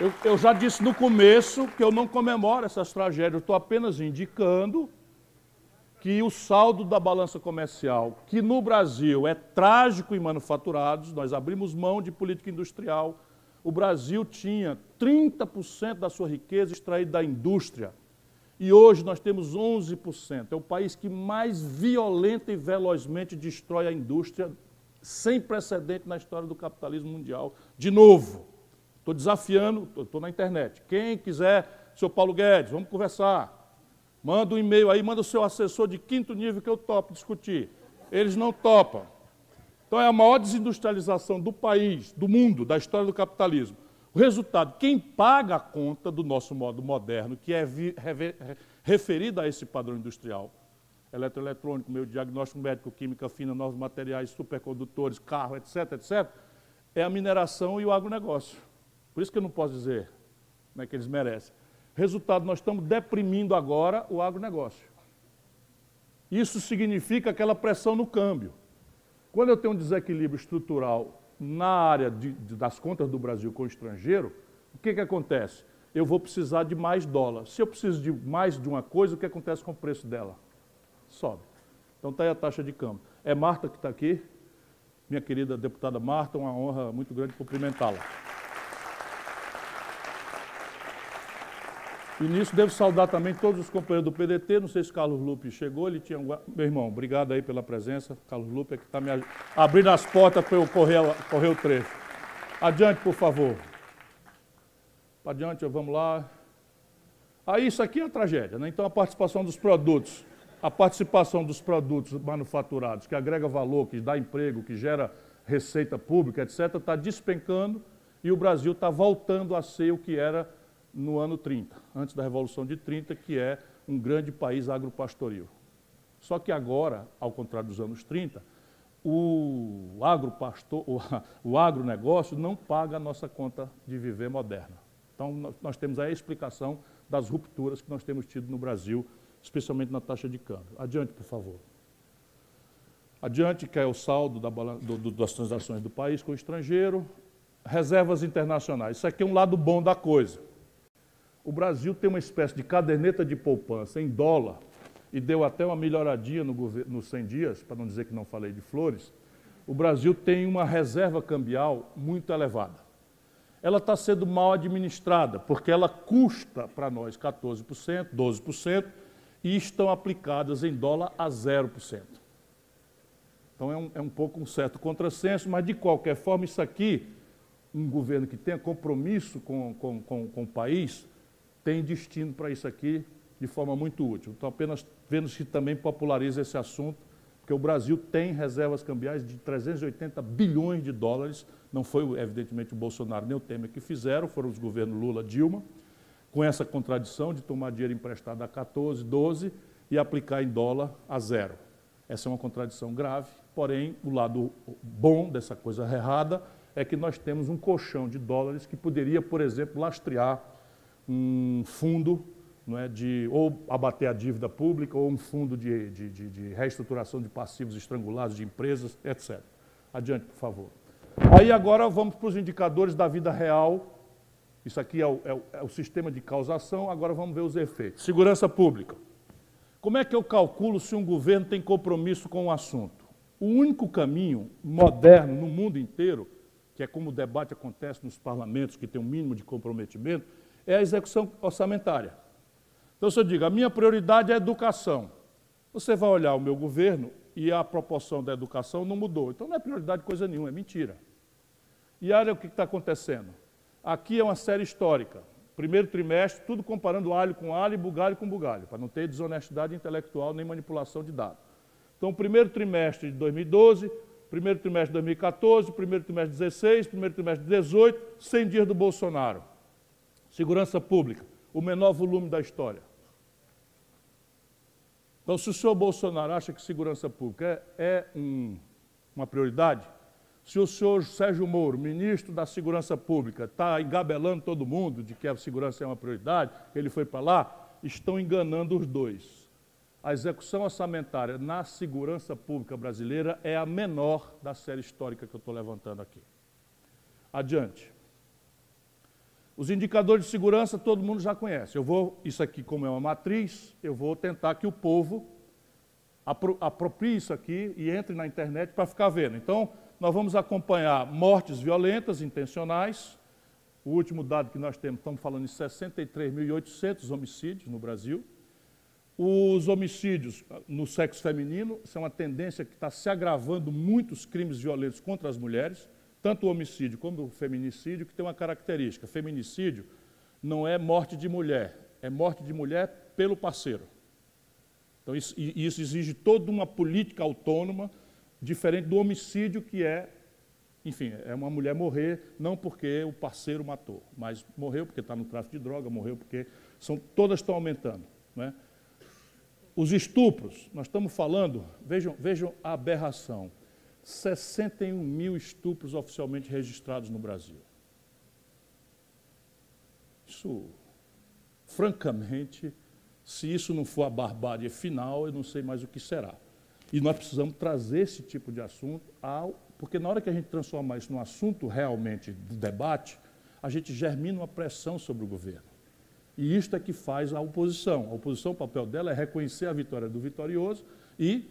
Eu, 0.00 0.12
eu 0.24 0.36
já 0.36 0.52
disse 0.52 0.82
no 0.82 0.92
começo 0.92 1.68
que 1.68 1.84
eu 1.84 1.92
não 1.92 2.08
comemoro 2.08 2.66
essas 2.66 2.92
tragédias, 2.92 3.34
eu 3.34 3.38
estou 3.38 3.54
apenas 3.54 4.00
indicando 4.00 4.88
que 6.00 6.20
o 6.20 6.30
saldo 6.30 6.84
da 6.84 6.98
balança 6.98 7.38
comercial, 7.38 8.18
que 8.26 8.42
no 8.42 8.60
Brasil 8.60 9.24
é 9.26 9.34
trágico 9.34 10.14
em 10.14 10.18
manufaturados, 10.18 11.12
nós 11.12 11.32
abrimos 11.32 11.72
mão 11.72 12.02
de 12.02 12.10
política 12.10 12.50
industrial. 12.50 13.20
O 13.62 13.70
Brasil 13.70 14.24
tinha 14.24 14.76
30% 14.98 15.94
da 15.94 16.10
sua 16.10 16.28
riqueza 16.28 16.72
extraída 16.72 17.12
da 17.12 17.24
indústria. 17.24 17.94
E 18.58 18.72
hoje 18.72 19.04
nós 19.04 19.20
temos 19.20 19.54
11%. 19.54 20.48
É 20.50 20.56
o 20.56 20.60
país 20.60 20.96
que 20.96 21.08
mais 21.08 21.62
violenta 21.62 22.52
e 22.52 22.56
velozmente 22.56 23.36
destrói 23.36 23.86
a 23.86 23.92
indústria, 23.92 24.50
sem 25.00 25.40
precedente 25.40 26.08
na 26.08 26.16
história 26.16 26.48
do 26.48 26.54
capitalismo 26.54 27.10
mundial. 27.10 27.54
De 27.78 27.90
novo, 27.90 28.53
estou 29.04 29.12
desafiando, 29.12 29.86
estou 29.98 30.18
na 30.18 30.30
internet. 30.30 30.82
Quem 30.88 31.18
quiser, 31.18 31.92
seu 31.94 32.08
Paulo 32.08 32.32
Guedes, 32.32 32.72
vamos 32.72 32.88
conversar. 32.88 33.60
Manda 34.22 34.54
um 34.54 34.58
e-mail 34.58 34.90
aí, 34.90 35.02
manda 35.02 35.20
o 35.20 35.24
seu 35.24 35.44
assessor 35.44 35.86
de 35.86 35.98
quinto 35.98 36.34
nível 36.34 36.62
que 36.62 36.70
eu 36.70 36.78
topo 36.78 37.12
discutir. 37.12 37.68
Eles 38.10 38.34
não 38.34 38.50
topam. 38.50 39.06
Então 39.86 40.00
é 40.00 40.06
a 40.06 40.12
maior 40.12 40.38
desindustrialização 40.38 41.38
do 41.38 41.52
país, 41.52 42.12
do 42.12 42.26
mundo, 42.26 42.64
da 42.64 42.78
história 42.78 43.06
do 43.06 43.12
capitalismo. 43.12 43.76
O 44.14 44.18
resultado, 44.18 44.78
quem 44.78 44.98
paga 44.98 45.56
a 45.56 45.60
conta 45.60 46.10
do 46.10 46.22
nosso 46.22 46.54
modo 46.54 46.82
moderno, 46.82 47.36
que 47.36 47.52
é 47.52 47.68
referido 48.82 49.38
a 49.38 49.46
esse 49.46 49.66
padrão 49.66 49.98
industrial, 49.98 50.50
eletroeletrônico, 51.12 51.92
meio 51.92 52.06
diagnóstico 52.06 52.58
médico, 52.58 52.90
química 52.90 53.28
fina, 53.28 53.54
novos 53.54 53.76
materiais, 53.76 54.30
supercondutores, 54.30 55.18
carro, 55.18 55.56
etc., 55.56 55.92
etc., 55.92 56.26
é 56.94 57.02
a 57.02 57.10
mineração 57.10 57.80
e 57.80 57.84
o 57.84 57.92
agronegócio. 57.92 58.56
Por 59.14 59.22
isso 59.22 59.30
que 59.30 59.38
eu 59.38 59.42
não 59.42 59.50
posso 59.50 59.72
dizer 59.72 60.10
como 60.72 60.82
é 60.82 60.86
que 60.86 60.96
eles 60.96 61.06
merecem. 61.06 61.54
Resultado, 61.94 62.44
nós 62.44 62.58
estamos 62.58 62.84
deprimindo 62.84 63.54
agora 63.54 64.04
o 64.10 64.20
agronegócio. 64.20 64.84
Isso 66.30 66.60
significa 66.60 67.30
aquela 67.30 67.54
pressão 67.54 67.94
no 67.94 68.04
câmbio. 68.04 68.52
Quando 69.30 69.50
eu 69.50 69.56
tenho 69.56 69.72
um 69.72 69.76
desequilíbrio 69.76 70.36
estrutural 70.36 71.22
na 71.38 71.66
área 71.66 72.10
de, 72.10 72.32
de, 72.32 72.56
das 72.56 72.80
contas 72.80 73.08
do 73.08 73.18
Brasil 73.18 73.52
com 73.52 73.62
o 73.62 73.66
estrangeiro, 73.66 74.32
o 74.74 74.78
que, 74.78 74.92
que 74.94 75.00
acontece? 75.00 75.64
Eu 75.94 76.04
vou 76.04 76.18
precisar 76.18 76.64
de 76.64 76.74
mais 76.74 77.06
dólar. 77.06 77.46
Se 77.46 77.62
eu 77.62 77.66
preciso 77.66 78.02
de 78.02 78.10
mais 78.10 78.60
de 78.60 78.68
uma 78.68 78.82
coisa, 78.82 79.14
o 79.14 79.18
que 79.18 79.26
acontece 79.26 79.62
com 79.62 79.70
o 79.70 79.74
preço 79.74 80.06
dela? 80.08 80.36
Sobe. 81.08 81.42
Então 82.00 82.10
está 82.10 82.24
aí 82.24 82.30
a 82.30 82.34
taxa 82.34 82.64
de 82.64 82.72
câmbio. 82.72 83.00
É 83.22 83.34
Marta 83.34 83.68
que 83.68 83.76
está 83.76 83.88
aqui, 83.88 84.20
minha 85.08 85.20
querida 85.20 85.56
deputada 85.56 86.00
Marta, 86.00 86.36
uma 86.36 86.52
honra 86.52 86.90
muito 86.90 87.14
grande 87.14 87.32
cumprimentá-la. 87.34 87.98
E 92.20 92.24
nisso 92.24 92.54
devo 92.54 92.70
saudar 92.70 93.08
também 93.08 93.34
todos 93.34 93.60
os 93.60 93.68
companheiros 93.68 94.04
do 94.04 94.12
PDT. 94.12 94.60
Não 94.60 94.68
sei 94.68 94.84
se 94.84 94.92
Carlos 94.92 95.20
Lupe 95.20 95.50
chegou, 95.50 95.88
ele 95.88 95.98
tinha. 95.98 96.18
Meu 96.18 96.38
irmão, 96.64 96.86
obrigado 96.86 97.32
aí 97.32 97.42
pela 97.42 97.62
presença. 97.62 98.16
Carlos 98.28 98.48
Lupe 98.50 98.74
é 98.74 98.76
que 98.76 98.84
está 98.84 99.00
me 99.00 99.10
abrindo 99.56 99.90
as 99.90 100.06
portas 100.06 100.44
para 100.44 100.56
eu 100.56 100.68
correr, 100.68 101.00
correr 101.28 101.48
o 101.48 101.56
trecho. 101.56 101.90
Adiante, 102.60 103.00
por 103.00 103.14
favor. 103.14 103.56
Adiante, 105.24 105.66
vamos 105.66 105.92
lá. 105.92 106.30
Aí 107.46 107.66
isso 107.66 107.82
aqui 107.82 108.00
é 108.00 108.04
a 108.04 108.08
tragédia, 108.08 108.58
né? 108.58 108.68
Então 108.68 108.86
a 108.86 108.90
participação 108.90 109.44
dos 109.44 109.56
produtos, 109.56 110.24
a 110.62 110.70
participação 110.70 111.42
dos 111.44 111.60
produtos 111.60 112.12
manufaturados, 112.12 113.06
que 113.06 113.14
agrega 113.14 113.48
valor, 113.48 113.88
que 113.88 114.00
dá 114.00 114.16
emprego, 114.16 114.62
que 114.62 114.76
gera 114.76 115.12
receita 115.44 115.98
pública, 115.98 116.42
etc., 116.42 116.76
está 116.76 116.94
despencando 116.94 117.82
e 118.22 118.30
o 118.30 118.36
Brasil 118.36 118.72
está 118.72 118.88
voltando 118.88 119.54
a 119.54 119.62
ser 119.62 119.92
o 119.92 119.98
que 119.98 120.16
era 120.16 120.48
no 120.94 121.18
ano 121.18 121.36
30, 121.36 121.76
antes 121.94 122.14
da 122.14 122.22
Revolução 122.22 122.64
de 122.64 122.76
30, 122.76 123.14
que 123.16 123.38
é 123.38 123.58
um 123.88 123.98
grande 123.98 124.30
país 124.30 124.68
agropastoril. 124.68 125.48
Só 126.20 126.38
que 126.38 126.52
agora, 126.52 127.06
ao 127.18 127.32
contrário 127.32 127.68
dos 127.68 127.80
anos 127.80 128.04
30, 128.04 128.42
o, 129.04 129.98
agropastor, 130.02 130.84
o, 130.86 131.00
o 131.44 131.58
agronegócio 131.58 132.38
não 132.38 132.54
paga 132.56 132.96
a 132.96 133.00
nossa 133.00 133.28
conta 133.28 133.70
de 133.86 133.98
viver 133.98 134.30
moderna. 134.30 134.78
Então, 135.14 135.54
nós, 135.60 135.76
temos 135.76 135.98
a 135.98 136.10
explicação 136.10 136.78
das 137.08 137.28
rupturas 137.28 137.82
que 137.82 137.90
nós 137.90 138.02
temos 138.02 138.26
tido 138.26 138.50
no 138.50 138.56
Brasil, 138.56 139.06
especialmente 139.42 139.92
na 139.92 140.00
taxa 140.00 140.28
de 140.28 140.38
câmbio. 140.38 140.74
Adiante, 140.78 141.12
por 141.12 141.24
favor. 141.24 141.56
Adiante, 143.20 143.66
que 143.66 143.78
é 143.78 143.86
o 143.86 143.94
saldo 143.94 144.40
da, 144.40 144.48
do, 144.48 144.98
do, 144.98 145.10
das 145.10 145.32
transações 145.32 145.82
do 145.82 145.90
país 145.90 146.22
com 146.22 146.32
o 146.32 146.34
estrangeiro. 146.34 147.06
Reservas 147.64 148.22
internacionais. 148.22 148.96
Isso 148.98 149.06
aqui 149.06 149.22
é 149.22 149.26
um 149.26 149.32
lado 149.32 149.56
bom 149.56 149.82
da 149.82 149.94
coisa 149.94 150.40
o 151.44 151.52
Brasil 151.52 151.94
tem 151.94 152.08
uma 152.08 152.18
espécie 152.18 152.56
de 152.56 152.64
caderneta 152.64 153.24
de 153.24 153.36
poupança 153.36 154.00
em 154.00 154.08
dólar, 154.08 154.58
e 155.14 155.20
deu 155.20 155.44
até 155.44 155.64
uma 155.64 155.76
melhoradinha 155.76 156.42
no 156.42 156.52
nos 156.88 157.06
100 157.06 157.26
dias, 157.26 157.62
para 157.62 157.76
não 157.76 157.86
dizer 157.86 158.06
que 158.06 158.12
não 158.12 158.24
falei 158.24 158.50
de 158.50 158.60
flores, 158.60 159.12
o 159.64 159.72
Brasil 159.72 160.12
tem 160.12 160.44
uma 160.44 160.64
reserva 160.64 161.22
cambial 161.22 161.92
muito 161.94 162.32
elevada. 162.32 162.82
Ela 163.62 163.78
está 163.78 163.94
sendo 163.94 164.26
mal 164.26 164.52
administrada, 164.52 165.38
porque 165.38 165.70
ela 165.70 165.88
custa 165.88 166.66
para 166.66 166.90
nós 166.90 167.16
14%, 167.16 168.08
12%, 168.12 168.86
e 169.44 169.54
estão 169.54 169.88
aplicadas 169.88 170.64
em 170.64 170.74
dólar 170.74 171.12
a 171.16 171.28
0%. 171.28 172.02
Então 173.54 173.70
é 173.70 173.76
um, 173.76 173.90
é 173.94 174.00
um 174.00 174.08
pouco 174.08 174.40
um 174.40 174.46
certo 174.46 174.80
contrassenso, 174.80 175.48
mas 175.48 175.64
de 175.64 175.74
qualquer 175.74 176.16
forma, 176.16 176.44
isso 176.44 176.60
aqui, 176.60 177.06
um 177.72 177.88
governo 177.88 178.26
que 178.26 178.36
tenha 178.36 178.58
compromisso 178.58 179.38
com, 179.38 179.72
com, 179.74 180.02
com, 180.02 180.26
com 180.26 180.42
o 180.42 180.46
país, 180.46 181.06
tem 181.64 181.82
destino 181.82 182.32
para 182.32 182.50
isso 182.50 182.68
aqui 182.68 183.04
de 183.40 183.46
forma 183.46 183.74
muito 183.74 184.08
útil. 184.08 184.32
Então, 184.36 184.48
apenas 184.48 184.86
vendo 185.08 185.28
se 185.28 185.44
também 185.44 185.74
populariza 185.74 186.42
esse 186.42 186.56
assunto, 186.56 186.98
porque 187.40 187.52
o 187.52 187.58
Brasil 187.58 187.96
tem 187.96 188.32
reservas 188.32 188.82
cambiais 188.82 189.26
de 189.26 189.36
380 189.36 190.22
bilhões 190.22 190.82
de 190.82 190.92
dólares, 190.92 191.46
não 191.72 191.82
foi, 191.82 192.04
evidentemente, 192.18 192.72
o 192.72 192.76
Bolsonaro 192.76 193.26
nem 193.26 193.36
o 193.36 193.40
Temer 193.40 193.70
que 193.70 193.80
fizeram, 193.80 194.28
foram 194.28 194.48
os 194.48 194.58
governos 194.58 194.98
Lula 194.98 195.22
Dilma, 195.24 195.62
com 196.30 196.42
essa 196.42 196.64
contradição 196.64 197.34
de 197.34 197.42
tomar 197.42 197.70
dinheiro 197.70 197.92
emprestado 197.92 198.42
a 198.42 198.48
14, 198.48 199.04
12 199.04 199.52
e 199.90 199.98
aplicar 199.98 200.42
em 200.42 200.48
dólar 200.48 200.94
a 201.08 201.18
zero. 201.18 201.54
Essa 202.08 202.28
é 202.28 202.32
uma 202.32 202.38
contradição 202.38 202.94
grave, 202.94 203.28
porém, 203.54 203.96
o 204.02 204.10
lado 204.10 204.50
bom 204.82 205.30
dessa 205.30 205.54
coisa 205.54 205.84
errada 205.84 206.42
é 206.74 206.84
que 206.84 206.96
nós 206.96 207.18
temos 207.18 207.48
um 207.48 207.56
colchão 207.56 208.08
de 208.08 208.18
dólares 208.18 208.66
que 208.66 208.76
poderia, 208.76 209.22
por 209.22 209.40
exemplo, 209.40 209.80
lastrear 209.80 210.42
um 211.08 211.62
fundo 211.64 212.24
não 212.66 212.78
é, 212.78 212.88
de 212.88 213.28
ou 213.30 213.62
abater 213.68 214.08
a 214.08 214.12
dívida 214.12 214.48
pública 214.48 214.96
ou 214.96 215.08
um 215.08 215.18
fundo 215.18 215.56
de, 215.56 215.90
de, 215.90 216.08
de, 216.08 216.28
de 216.30 216.48
reestruturação 216.54 217.20
de 217.20 217.28
passivos 217.28 217.76
estrangulados 217.76 218.36
de 218.36 218.44
empresas, 218.44 218.98
etc. 219.04 219.40
Adiante, 219.92 220.24
por 220.24 220.36
favor. 220.36 220.68
Aí 221.38 221.52
agora 221.52 221.88
vamos 221.88 222.14
para 222.14 222.26
os 222.26 222.36
indicadores 222.36 222.94
da 222.94 223.06
vida 223.06 223.30
real. 223.30 224.00
Isso 224.64 224.80
aqui 224.80 225.00
é 225.00 225.06
o, 225.06 225.20
é, 225.24 225.34
o, 225.34 225.42
é 225.52 225.62
o, 225.62 225.68
sistema 225.68 226.10
de 226.10 226.20
causação, 226.20 226.90
agora 226.90 227.12
vamos 227.12 227.34
ver 227.34 227.42
os 227.42 227.54
efeitos. 227.54 228.02
Segurança 228.02 228.48
pública. 228.48 228.96
Como 229.80 229.98
é 229.98 230.04
que 230.04 230.16
eu 230.16 230.24
calculo 230.24 230.80
se 230.80 230.94
um 230.94 231.04
governo 231.04 231.46
tem 231.46 231.60
compromisso 231.60 232.28
com 232.28 232.46
o 232.46 232.50
assunto? 232.50 233.04
O 233.38 233.46
único 233.46 233.86
caminho 233.86 234.50
moderno 234.62 235.34
no 235.34 235.46
mundo 235.46 235.78
inteiro, 235.78 236.26
que 236.74 236.82
é 236.82 236.86
como 236.86 237.10
o 237.10 237.12
debate 237.12 237.52
acontece 237.52 238.02
nos 238.02 238.18
parlamentos, 238.18 238.76
que 238.76 238.86
tem 238.86 238.98
um 238.98 239.04
mínimo 239.04 239.34
de 239.34 239.44
comprometimento, 239.44 240.24
é 240.66 240.76
a 240.76 240.82
execução 240.82 241.30
orçamentária. 241.40 242.14
Então, 242.96 243.10
se 243.10 243.18
eu 243.18 243.24
digo, 243.24 243.44
a 243.44 243.50
minha 243.50 243.68
prioridade 243.68 244.30
é 244.30 244.34
a 244.34 244.38
educação, 244.38 245.10
você 245.72 245.94
vai 245.94 246.08
olhar 246.08 246.34
o 246.34 246.40
meu 246.40 246.56
governo 246.56 247.10
e 247.36 247.50
a 247.50 247.62
proporção 247.64 248.22
da 248.22 248.32
educação 248.32 248.84
não 248.84 248.96
mudou. 248.96 249.30
Então, 249.30 249.46
não 249.46 249.56
é 249.56 249.58
prioridade 249.58 250.02
coisa 250.02 250.26
nenhuma, 250.26 250.48
é 250.48 250.52
mentira. 250.52 250.96
E 252.00 252.12
olha 252.12 252.32
o 252.32 252.36
que 252.36 252.46
está 252.46 252.62
acontecendo. 252.62 253.34
Aqui 253.82 254.20
é 254.20 254.24
uma 254.24 254.34
série 254.34 254.62
histórica. 254.62 255.22
Primeiro 255.56 255.86
trimestre, 255.86 256.44
tudo 256.46 256.62
comparando 256.62 257.12
alho 257.12 257.34
com 257.34 257.54
alho 257.54 257.74
e 257.74 257.76
bugalho 257.76 258.16
com 258.16 258.28
bugalho, 258.28 258.66
para 258.66 258.78
não 258.78 258.88
ter 258.88 259.06
desonestidade 259.06 259.74
intelectual 259.74 260.34
nem 260.34 260.44
manipulação 260.44 261.04
de 261.04 261.12
dados. 261.12 261.38
Então, 261.96 262.12
primeiro 262.12 262.48
trimestre 262.50 263.10
de 263.10 263.16
2012, 263.16 263.90
primeiro 264.30 264.58
trimestre 264.58 264.88
de 264.88 264.94
2014, 264.94 265.72
primeiro 265.72 266.04
trimestre 266.04 266.32
de 266.32 266.38
2016, 266.38 266.86
primeiro 266.88 267.14
trimestre 267.14 267.44
de 267.44 267.50
2018, 267.50 268.22
100 268.24 268.48
dias 268.48 268.66
do 268.66 268.74
Bolsonaro. 268.74 269.42
Segurança 270.34 270.80
pública, 270.80 271.24
o 271.52 271.62
menor 271.62 271.92
volume 271.92 272.28
da 272.28 272.40
história. 272.40 272.82
Então, 275.22 275.38
se 275.38 275.48
o 275.48 275.52
senhor 275.52 275.76
Bolsonaro 275.76 276.32
acha 276.32 276.52
que 276.52 276.60
segurança 276.60 277.08
pública 277.08 277.62
é, 277.78 278.08
é 278.14 278.18
um, 278.18 278.58
uma 279.14 279.28
prioridade, 279.28 279.88
se 280.44 280.58
o 280.58 280.66
senhor 280.66 281.04
Sérgio 281.04 281.46
Moro, 281.46 281.78
ministro 281.78 282.32
da 282.32 282.44
Segurança 282.46 282.96
Pública, 282.96 283.44
está 283.44 283.80
engabelando 283.80 284.42
todo 284.42 284.66
mundo 284.66 285.04
de 285.04 285.14
que 285.14 285.28
a 285.28 285.36
segurança 285.36 285.84
é 285.84 285.86
uma 285.86 285.94
prioridade, 285.94 286.50
ele 286.74 286.90
foi 286.90 287.04
para 287.04 287.20
lá, 287.20 287.78
estão 287.80 288.18
enganando 288.18 288.76
os 288.76 288.88
dois. 288.88 289.48
A 290.02 290.12
execução 290.12 290.62
orçamentária 290.62 291.38
na 291.38 291.62
segurança 291.62 292.34
pública 292.34 292.76
brasileira 292.76 293.38
é 293.44 293.56
a 293.56 293.64
menor 293.64 294.34
da 294.42 294.52
série 294.52 294.80
histórica 294.80 295.28
que 295.28 295.36
eu 295.36 295.38
estou 295.38 295.54
levantando 295.54 296.02
aqui. 296.02 296.20
Adiante. 297.32 297.93
Os 299.56 299.70
indicadores 299.70 300.24
de 300.24 300.30
segurança 300.30 300.78
todo 300.78 301.02
mundo 301.02 301.20
já 301.20 301.34
conhece. 301.34 301.76
Eu 301.76 301.84
vou, 301.84 302.20
isso 302.24 302.42
aqui 302.42 302.62
como 302.62 302.86
é 302.86 302.90
uma 302.90 303.00
matriz, 303.00 303.76
eu 303.82 303.94
vou 303.94 304.16
tentar 304.16 304.56
que 304.56 304.66
o 304.66 304.72
povo 304.72 305.26
apro 306.26 306.56
aproprie 306.60 307.16
isso 307.16 307.32
aqui 307.32 307.72
e 307.76 307.88
entre 307.88 308.16
na 308.16 308.26
internet 308.26 308.72
para 308.72 308.86
ficar 308.86 309.08
vendo. 309.10 309.36
Então, 309.36 309.70
nós 310.00 310.12
vamos 310.12 310.34
acompanhar 310.34 311.06
mortes 311.06 311.60
violentas, 311.60 312.20
intencionais. 312.20 313.18
O 313.84 313.90
último 313.90 314.24
dado 314.24 314.50
que 314.50 314.58
nós 314.58 314.76
temos, 314.76 314.98
estamos 314.98 315.20
falando 315.20 315.44
de 315.44 315.52
63.800 315.52 317.10
homicídios 317.10 317.70
no 317.70 317.78
Brasil. 317.78 318.24
Os 319.16 319.68
homicídios 319.68 320.44
no 320.66 320.86
sexo 320.86 321.22
feminino 321.22 321.78
são 321.84 322.02
uma 322.02 322.10
tendência 322.10 322.64
que 322.64 322.74
está 322.74 322.90
se 322.90 323.08
agravando 323.08 323.70
muitos 323.70 324.26
crimes 324.26 324.58
violentos 324.58 324.98
contra 324.98 325.28
as 325.28 325.38
mulheres, 325.38 325.88
tanto 326.24 326.46
o 326.46 326.50
homicídio 326.50 326.96
como 326.98 327.24
o 327.24 327.28
feminicídio, 327.28 328.06
que 328.06 328.14
tem 328.14 328.24
uma 328.24 328.32
característica. 328.32 329.06
Feminicídio 329.06 329.84
não 330.42 330.66
é 330.66 330.78
morte 330.78 331.16
de 331.16 331.28
mulher, 331.28 331.76
é 332.00 332.08
morte 332.08 332.42
de 332.42 332.52
mulher 332.52 333.12
pelo 333.14 333.36
parceiro. 333.36 333.86
Então, 335.02 335.14
isso, 335.14 335.34
isso 335.38 335.82
exige 335.82 336.14
toda 336.14 336.50
uma 336.50 336.66
política 336.66 337.22
autônoma 337.22 337.90
Diferente 338.44 338.88
do 338.88 338.96
homicídio, 338.96 339.62
que 339.62 339.82
é, 339.82 340.06
enfim, 340.84 341.14
é 341.24 341.34
uma 341.34 341.48
mulher 341.48 341.74
morrer 341.74 342.34
não 342.38 342.54
porque 342.54 343.02
o 343.02 343.10
parceiro 343.10 343.64
matou, 343.64 344.02
mas 344.14 344.44
morreu 344.54 344.84
porque 344.84 345.00
está 345.00 345.16
no 345.16 345.24
tráfico 345.24 345.56
de 345.56 345.64
droga, 345.64 345.88
morreu 345.88 346.14
porque. 346.14 346.46
São, 346.78 346.98
todas 346.98 347.40
estão 347.40 347.54
aumentando. 347.54 348.04
Né? 348.36 348.52
Os 349.74 349.92
estupros, 349.92 350.68
nós 350.74 350.86
estamos 350.86 351.16
falando, 351.16 351.64
vejam, 351.86 352.14
vejam 352.18 352.52
a 352.62 352.74
aberração: 352.74 353.50
61 354.04 355.02
mil 355.02 355.34
estupros 355.34 355.94
oficialmente 355.94 356.50
registrados 356.50 357.08
no 357.08 357.18
Brasil. 357.18 357.56
Isso, 360.26 360.66
francamente, 361.64 362.72
se 363.24 363.52
isso 363.52 363.72
não 363.72 363.84
for 363.84 364.04
a 364.04 364.10
barbárie 364.10 364.68
final, 364.68 365.26
eu 365.26 365.32
não 365.32 365.42
sei 365.42 365.62
mais 365.62 365.82
o 365.82 365.88
que 365.88 365.98
será. 365.98 366.34
E 366.92 367.00
nós 367.00 367.16
precisamos 367.16 367.54
trazer 367.54 368.00
esse 368.00 368.22
tipo 368.22 368.52
de 368.52 368.60
assunto 368.60 369.10
ao. 369.22 369.58
Porque 369.78 369.98
na 369.98 370.08
hora 370.08 370.20
que 370.20 370.28
a 370.28 370.32
gente 370.32 370.48
transformar 370.48 370.98
isso 370.98 371.12
num 371.12 371.18
assunto 371.18 371.66
realmente 371.66 372.32
de 372.32 372.56
debate, 372.56 373.18
a 373.62 373.70
gente 373.70 373.92
germina 373.94 374.40
uma 374.40 374.48
pressão 374.48 374.98
sobre 374.98 375.24
o 375.24 375.26
governo. 375.26 375.74
E 376.36 376.56
isto 376.56 376.76
é 376.76 376.80
que 376.80 376.92
faz 376.92 377.32
a 377.32 377.40
oposição. 377.40 378.08
A 378.10 378.14
oposição, 378.14 378.52
o 378.52 378.54
papel 378.54 378.84
dela 378.84 379.10
é 379.10 379.14
reconhecer 379.14 379.66
a 379.66 379.72
vitória 379.72 380.08
do 380.08 380.20
vitorioso 380.20 380.84
e 381.18 381.48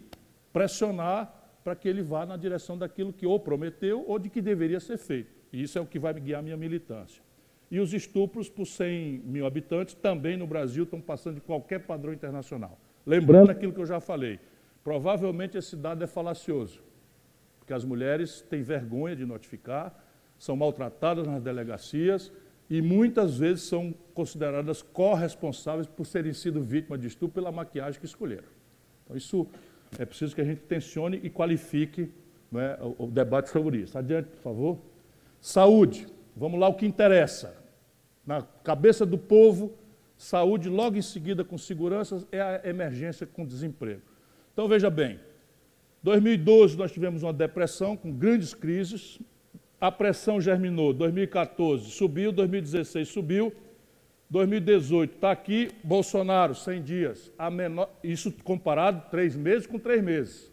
pressionar 0.52 1.43
para 1.64 1.76
que 1.76 1.88
ele 1.88 2.02
vá 2.02 2.26
na 2.26 2.38
direção 2.38 2.78
daquilo 2.78 3.14
que 3.14 3.26
ou 3.26 3.40
prometeu 3.40 4.04
ou 4.08 4.20
de 4.20 4.30
que 4.30 4.42
deveria 4.42 4.80
ser 4.80 4.98
feito. 4.98 5.32
E 5.52 5.62
isso 5.62 5.78
é 5.78 5.82
o 5.82 5.86
que 5.86 6.00
vai 6.00 6.14
guiar 6.14 6.40
a 6.40 6.44
minha 6.44 6.58
militância. 6.58 7.22
E 7.72 7.80
os 7.80 7.94
estupros 7.94 8.50
por 8.50 8.66
100 8.66 9.22
mil 9.26 9.46
habitantes 9.46 9.96
também 9.96 10.38
no 10.38 10.46
Brasil 10.46 10.84
estão 10.84 11.00
passando 11.02 11.36
de 11.36 11.42
qualquer 11.42 11.80
padrão 11.80 12.14
internacional. 12.14 12.78
Lembrando 13.06 13.50
aquilo 13.50 13.74
que 13.74 13.80
eu 13.80 13.86
já 13.86 14.00
falei, 14.00 14.40
Provavelmente 14.84 15.58
esse 15.58 15.76
dado 15.76 16.04
é 16.04 16.08
falacioso, 16.08 16.82
porque 17.58 17.74
as 17.74 17.86
mulheres 17.86 18.42
têm 18.42 18.62
vergonha 18.62 19.16
de 19.16 19.26
notificar, 19.26 19.98
são 20.38 20.58
maltratadas 20.58 21.26
nas 21.26 21.42
delegacias 21.42 22.32
e 22.70 22.82
muitas 22.82 23.38
vezes 23.38 23.64
são 23.64 23.94
consideradas 24.14 24.82
corresponsáveis 24.82 25.88
por 25.88 26.06
terem 26.06 26.34
sido 26.34 26.62
vítimas 26.62 27.00
de 27.00 27.08
estupro 27.08 27.36
pela 27.36 27.52
maquiagem 27.52 28.00
que 28.00 28.06
escolheram. 28.06 28.48
Então, 29.04 29.16
isso 29.16 29.48
é 30.00 30.06
preciso 30.06 30.36
que 30.36 30.42
a 30.42 30.46
gente 30.46 30.62
tensione 30.62 31.20
e 31.24 31.30
qualifique 31.30 32.10
né, 32.52 32.78
o, 32.82 33.06
o 33.06 33.08
debate 33.08 33.50
sobre 33.50 33.78
isso. 33.78 33.98
Adiante, 33.98 34.28
por 34.28 34.40
favor. 34.42 34.78
Saúde. 35.42 36.08
Vamos 36.36 36.60
lá, 36.60 36.68
o 36.68 36.74
que 36.74 36.86
interessa. 36.86 37.56
Na 38.26 38.42
cabeça 38.64 39.06
do 39.06 39.18
povo, 39.18 39.74
saúde, 40.18 40.70
logo 40.70 40.98
em 40.98 41.02
seguida, 41.02 41.44
com 41.44 41.58
segurança, 41.58 42.26
é 42.32 42.42
a 42.42 42.62
emergência 42.64 43.28
com 43.28 43.46
desemprego. 43.46 44.02
Então 44.54 44.68
veja 44.68 44.90
bem, 44.90 45.20
2012 46.02 46.78
nós 46.78 46.92
tivemos 46.92 47.24
uma 47.24 47.34
depressão 47.34 47.98
com 47.98 48.12
grandes 48.12 48.54
crises, 48.54 49.20
a 49.80 49.92
pressão 49.92 50.40
germinou, 50.40 50.94
2014 50.94 51.92
subiu, 51.92 52.32
2016 52.32 53.08
subiu, 53.10 53.54
2018 54.34 55.14
está 55.14 55.30
aqui, 55.30 55.70
Bolsonaro, 55.84 56.56
100 56.56 56.82
dias, 56.82 57.32
menor, 57.52 57.88
isso 58.04 58.32
comparado 58.44 59.08
três 59.12 59.36
meses 59.36 59.68
com 59.68 59.78
três 59.78 60.04
meses. 60.04 60.52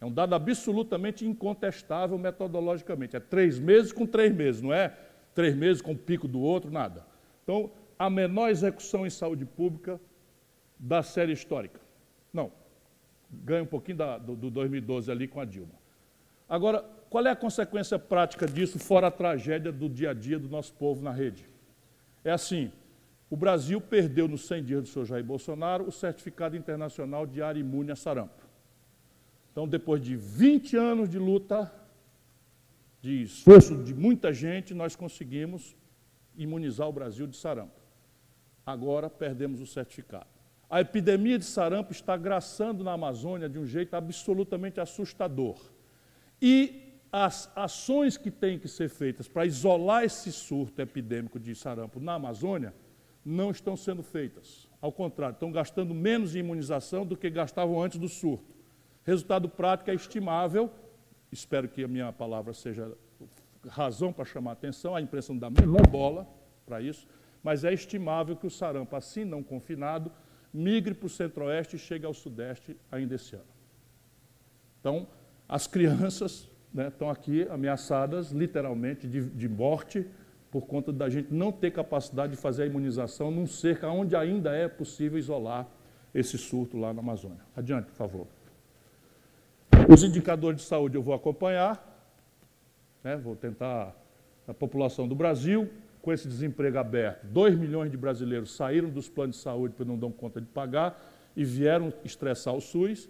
É 0.00 0.04
um 0.04 0.10
dado 0.10 0.34
absolutamente 0.34 1.24
incontestável 1.24 2.18
metodologicamente. 2.18 3.14
É 3.14 3.20
três 3.20 3.60
meses 3.60 3.92
com 3.92 4.04
três 4.04 4.34
meses, 4.34 4.60
não 4.60 4.72
é 4.72 4.92
três 5.36 5.54
meses 5.54 5.80
com 5.80 5.92
o 5.92 5.96
pico 5.96 6.26
do 6.26 6.40
outro, 6.40 6.68
nada. 6.68 7.06
Então, 7.44 7.70
a 7.96 8.10
menor 8.10 8.50
execução 8.50 9.06
em 9.06 9.10
saúde 9.10 9.44
pública 9.44 10.00
da 10.76 11.00
série 11.00 11.32
histórica. 11.32 11.80
Não, 12.32 12.50
ganha 13.30 13.62
um 13.62 13.66
pouquinho 13.66 13.98
da, 13.98 14.18
do, 14.18 14.34
do 14.34 14.50
2012 14.50 15.12
ali 15.12 15.28
com 15.28 15.38
a 15.38 15.44
Dilma. 15.44 15.74
Agora, 16.48 16.84
qual 17.08 17.24
é 17.24 17.30
a 17.30 17.36
consequência 17.36 18.00
prática 18.00 18.48
disso, 18.48 18.80
fora 18.80 19.06
a 19.06 19.12
tragédia 19.12 19.70
do 19.70 19.88
dia 19.88 20.10
a 20.10 20.12
dia 20.12 20.40
do 20.40 20.48
nosso 20.48 20.72
povo 20.72 21.04
na 21.04 21.12
rede? 21.12 21.53
É 22.24 22.30
assim, 22.30 22.72
o 23.28 23.36
Brasil 23.36 23.80
perdeu 23.80 24.26
nos 24.26 24.46
100 24.46 24.64
dias 24.64 24.82
do 24.82 24.88
senhor 24.88 25.04
Jair 25.04 25.24
Bolsonaro 25.24 25.86
o 25.86 25.92
certificado 25.92 26.56
internacional 26.56 27.26
de 27.26 27.42
área 27.42 27.60
imune 27.60 27.92
a 27.92 27.96
sarampo. 27.96 28.42
Então, 29.52 29.68
depois 29.68 30.02
de 30.02 30.16
20 30.16 30.76
anos 30.76 31.08
de 31.08 31.18
luta, 31.18 31.72
de 33.00 33.22
esforço 33.22 33.76
de 33.82 33.94
muita 33.94 34.32
gente, 34.32 34.72
nós 34.72 34.96
conseguimos 34.96 35.76
imunizar 36.36 36.88
o 36.88 36.92
Brasil 36.92 37.26
de 37.26 37.36
sarampo. 37.36 37.80
Agora 38.66 39.10
perdemos 39.10 39.60
o 39.60 39.66
certificado. 39.66 40.26
A 40.68 40.80
epidemia 40.80 41.38
de 41.38 41.44
sarampo 41.44 41.92
está 41.92 42.16
graçando 42.16 42.82
na 42.82 42.92
Amazônia 42.92 43.48
de 43.48 43.58
um 43.58 43.66
jeito 43.66 43.94
absolutamente 43.94 44.80
assustador. 44.80 45.60
E 46.40 46.83
as 47.16 47.48
ações 47.54 48.16
que 48.16 48.28
têm 48.28 48.58
que 48.58 48.66
ser 48.66 48.88
feitas 48.88 49.28
para 49.28 49.46
isolar 49.46 50.02
esse 50.02 50.32
surto 50.32 50.82
epidêmico 50.82 51.38
de 51.38 51.54
sarampo 51.54 52.00
na 52.00 52.14
Amazônia 52.14 52.74
não 53.24 53.52
estão 53.52 53.76
sendo 53.76 54.02
feitas. 54.02 54.68
Ao 54.80 54.90
contrário, 54.90 55.34
estão 55.34 55.52
gastando 55.52 55.94
menos 55.94 56.34
em 56.34 56.40
imunização 56.40 57.06
do 57.06 57.16
que 57.16 57.30
gastavam 57.30 57.80
antes 57.80 58.00
do 58.00 58.08
surto. 58.08 58.52
Resultado 59.04 59.48
prático 59.48 59.92
é 59.92 59.94
estimável, 59.94 60.68
espero 61.30 61.68
que 61.68 61.84
a 61.84 61.88
minha 61.88 62.12
palavra 62.12 62.52
seja 62.52 62.90
razão 63.68 64.12
para 64.12 64.24
chamar 64.24 64.50
a 64.50 64.54
atenção, 64.54 64.96
a 64.96 65.00
impressão 65.00 65.38
da 65.38 65.48
menor 65.48 65.86
bola 65.86 66.26
para 66.66 66.80
isso, 66.80 67.06
mas 67.44 67.62
é 67.62 67.72
estimável 67.72 68.34
que 68.34 68.48
o 68.48 68.50
sarampo, 68.50 68.96
assim 68.96 69.24
não 69.24 69.40
confinado, 69.40 70.10
migre 70.52 70.94
para 70.94 71.06
o 71.06 71.08
centro-oeste 71.08 71.76
e 71.76 71.78
chegue 71.78 72.04
ao 72.04 72.12
sudeste 72.12 72.76
ainda 72.90 73.14
esse 73.14 73.36
ano. 73.36 73.46
Então, 74.80 75.06
as 75.48 75.68
crianças 75.68 76.52
né, 76.74 76.88
estão 76.88 77.08
aqui 77.08 77.46
ameaçadas, 77.48 78.32
literalmente, 78.32 79.06
de, 79.06 79.22
de 79.22 79.48
morte, 79.48 80.04
por 80.50 80.66
conta 80.66 80.92
da 80.92 81.08
gente 81.08 81.32
não 81.32 81.52
ter 81.52 81.70
capacidade 81.70 82.34
de 82.34 82.38
fazer 82.38 82.64
a 82.64 82.66
imunização 82.66 83.30
num 83.30 83.46
cerco 83.46 83.86
onde 83.86 84.16
ainda 84.16 84.54
é 84.54 84.66
possível 84.66 85.18
isolar 85.18 85.68
esse 86.12 86.36
surto 86.36 86.76
lá 86.76 86.92
na 86.92 87.00
Amazônia. 87.00 87.40
Adiante, 87.56 87.86
por 87.86 87.94
favor. 87.94 88.26
Os 89.88 90.02
indicadores 90.02 90.62
de 90.62 90.66
saúde 90.66 90.96
eu 90.96 91.02
vou 91.02 91.14
acompanhar, 91.14 91.92
né, 93.02 93.16
vou 93.16 93.36
tentar 93.36 93.94
a 94.46 94.54
população 94.54 95.06
do 95.06 95.14
Brasil, 95.14 95.68
com 96.02 96.12
esse 96.12 96.28
desemprego 96.28 96.76
aberto, 96.76 97.24
2 97.28 97.56
milhões 97.56 97.90
de 97.90 97.96
brasileiros 97.96 98.54
saíram 98.54 98.90
dos 98.90 99.08
planos 99.08 99.36
de 99.36 99.42
saúde 99.42 99.74
porque 99.74 99.90
não 99.90 99.98
dão 99.98 100.12
conta 100.12 100.38
de 100.38 100.46
pagar 100.46 101.02
e 101.34 101.44
vieram 101.44 101.92
estressar 102.04 102.54
o 102.54 102.60
SUS, 102.60 103.08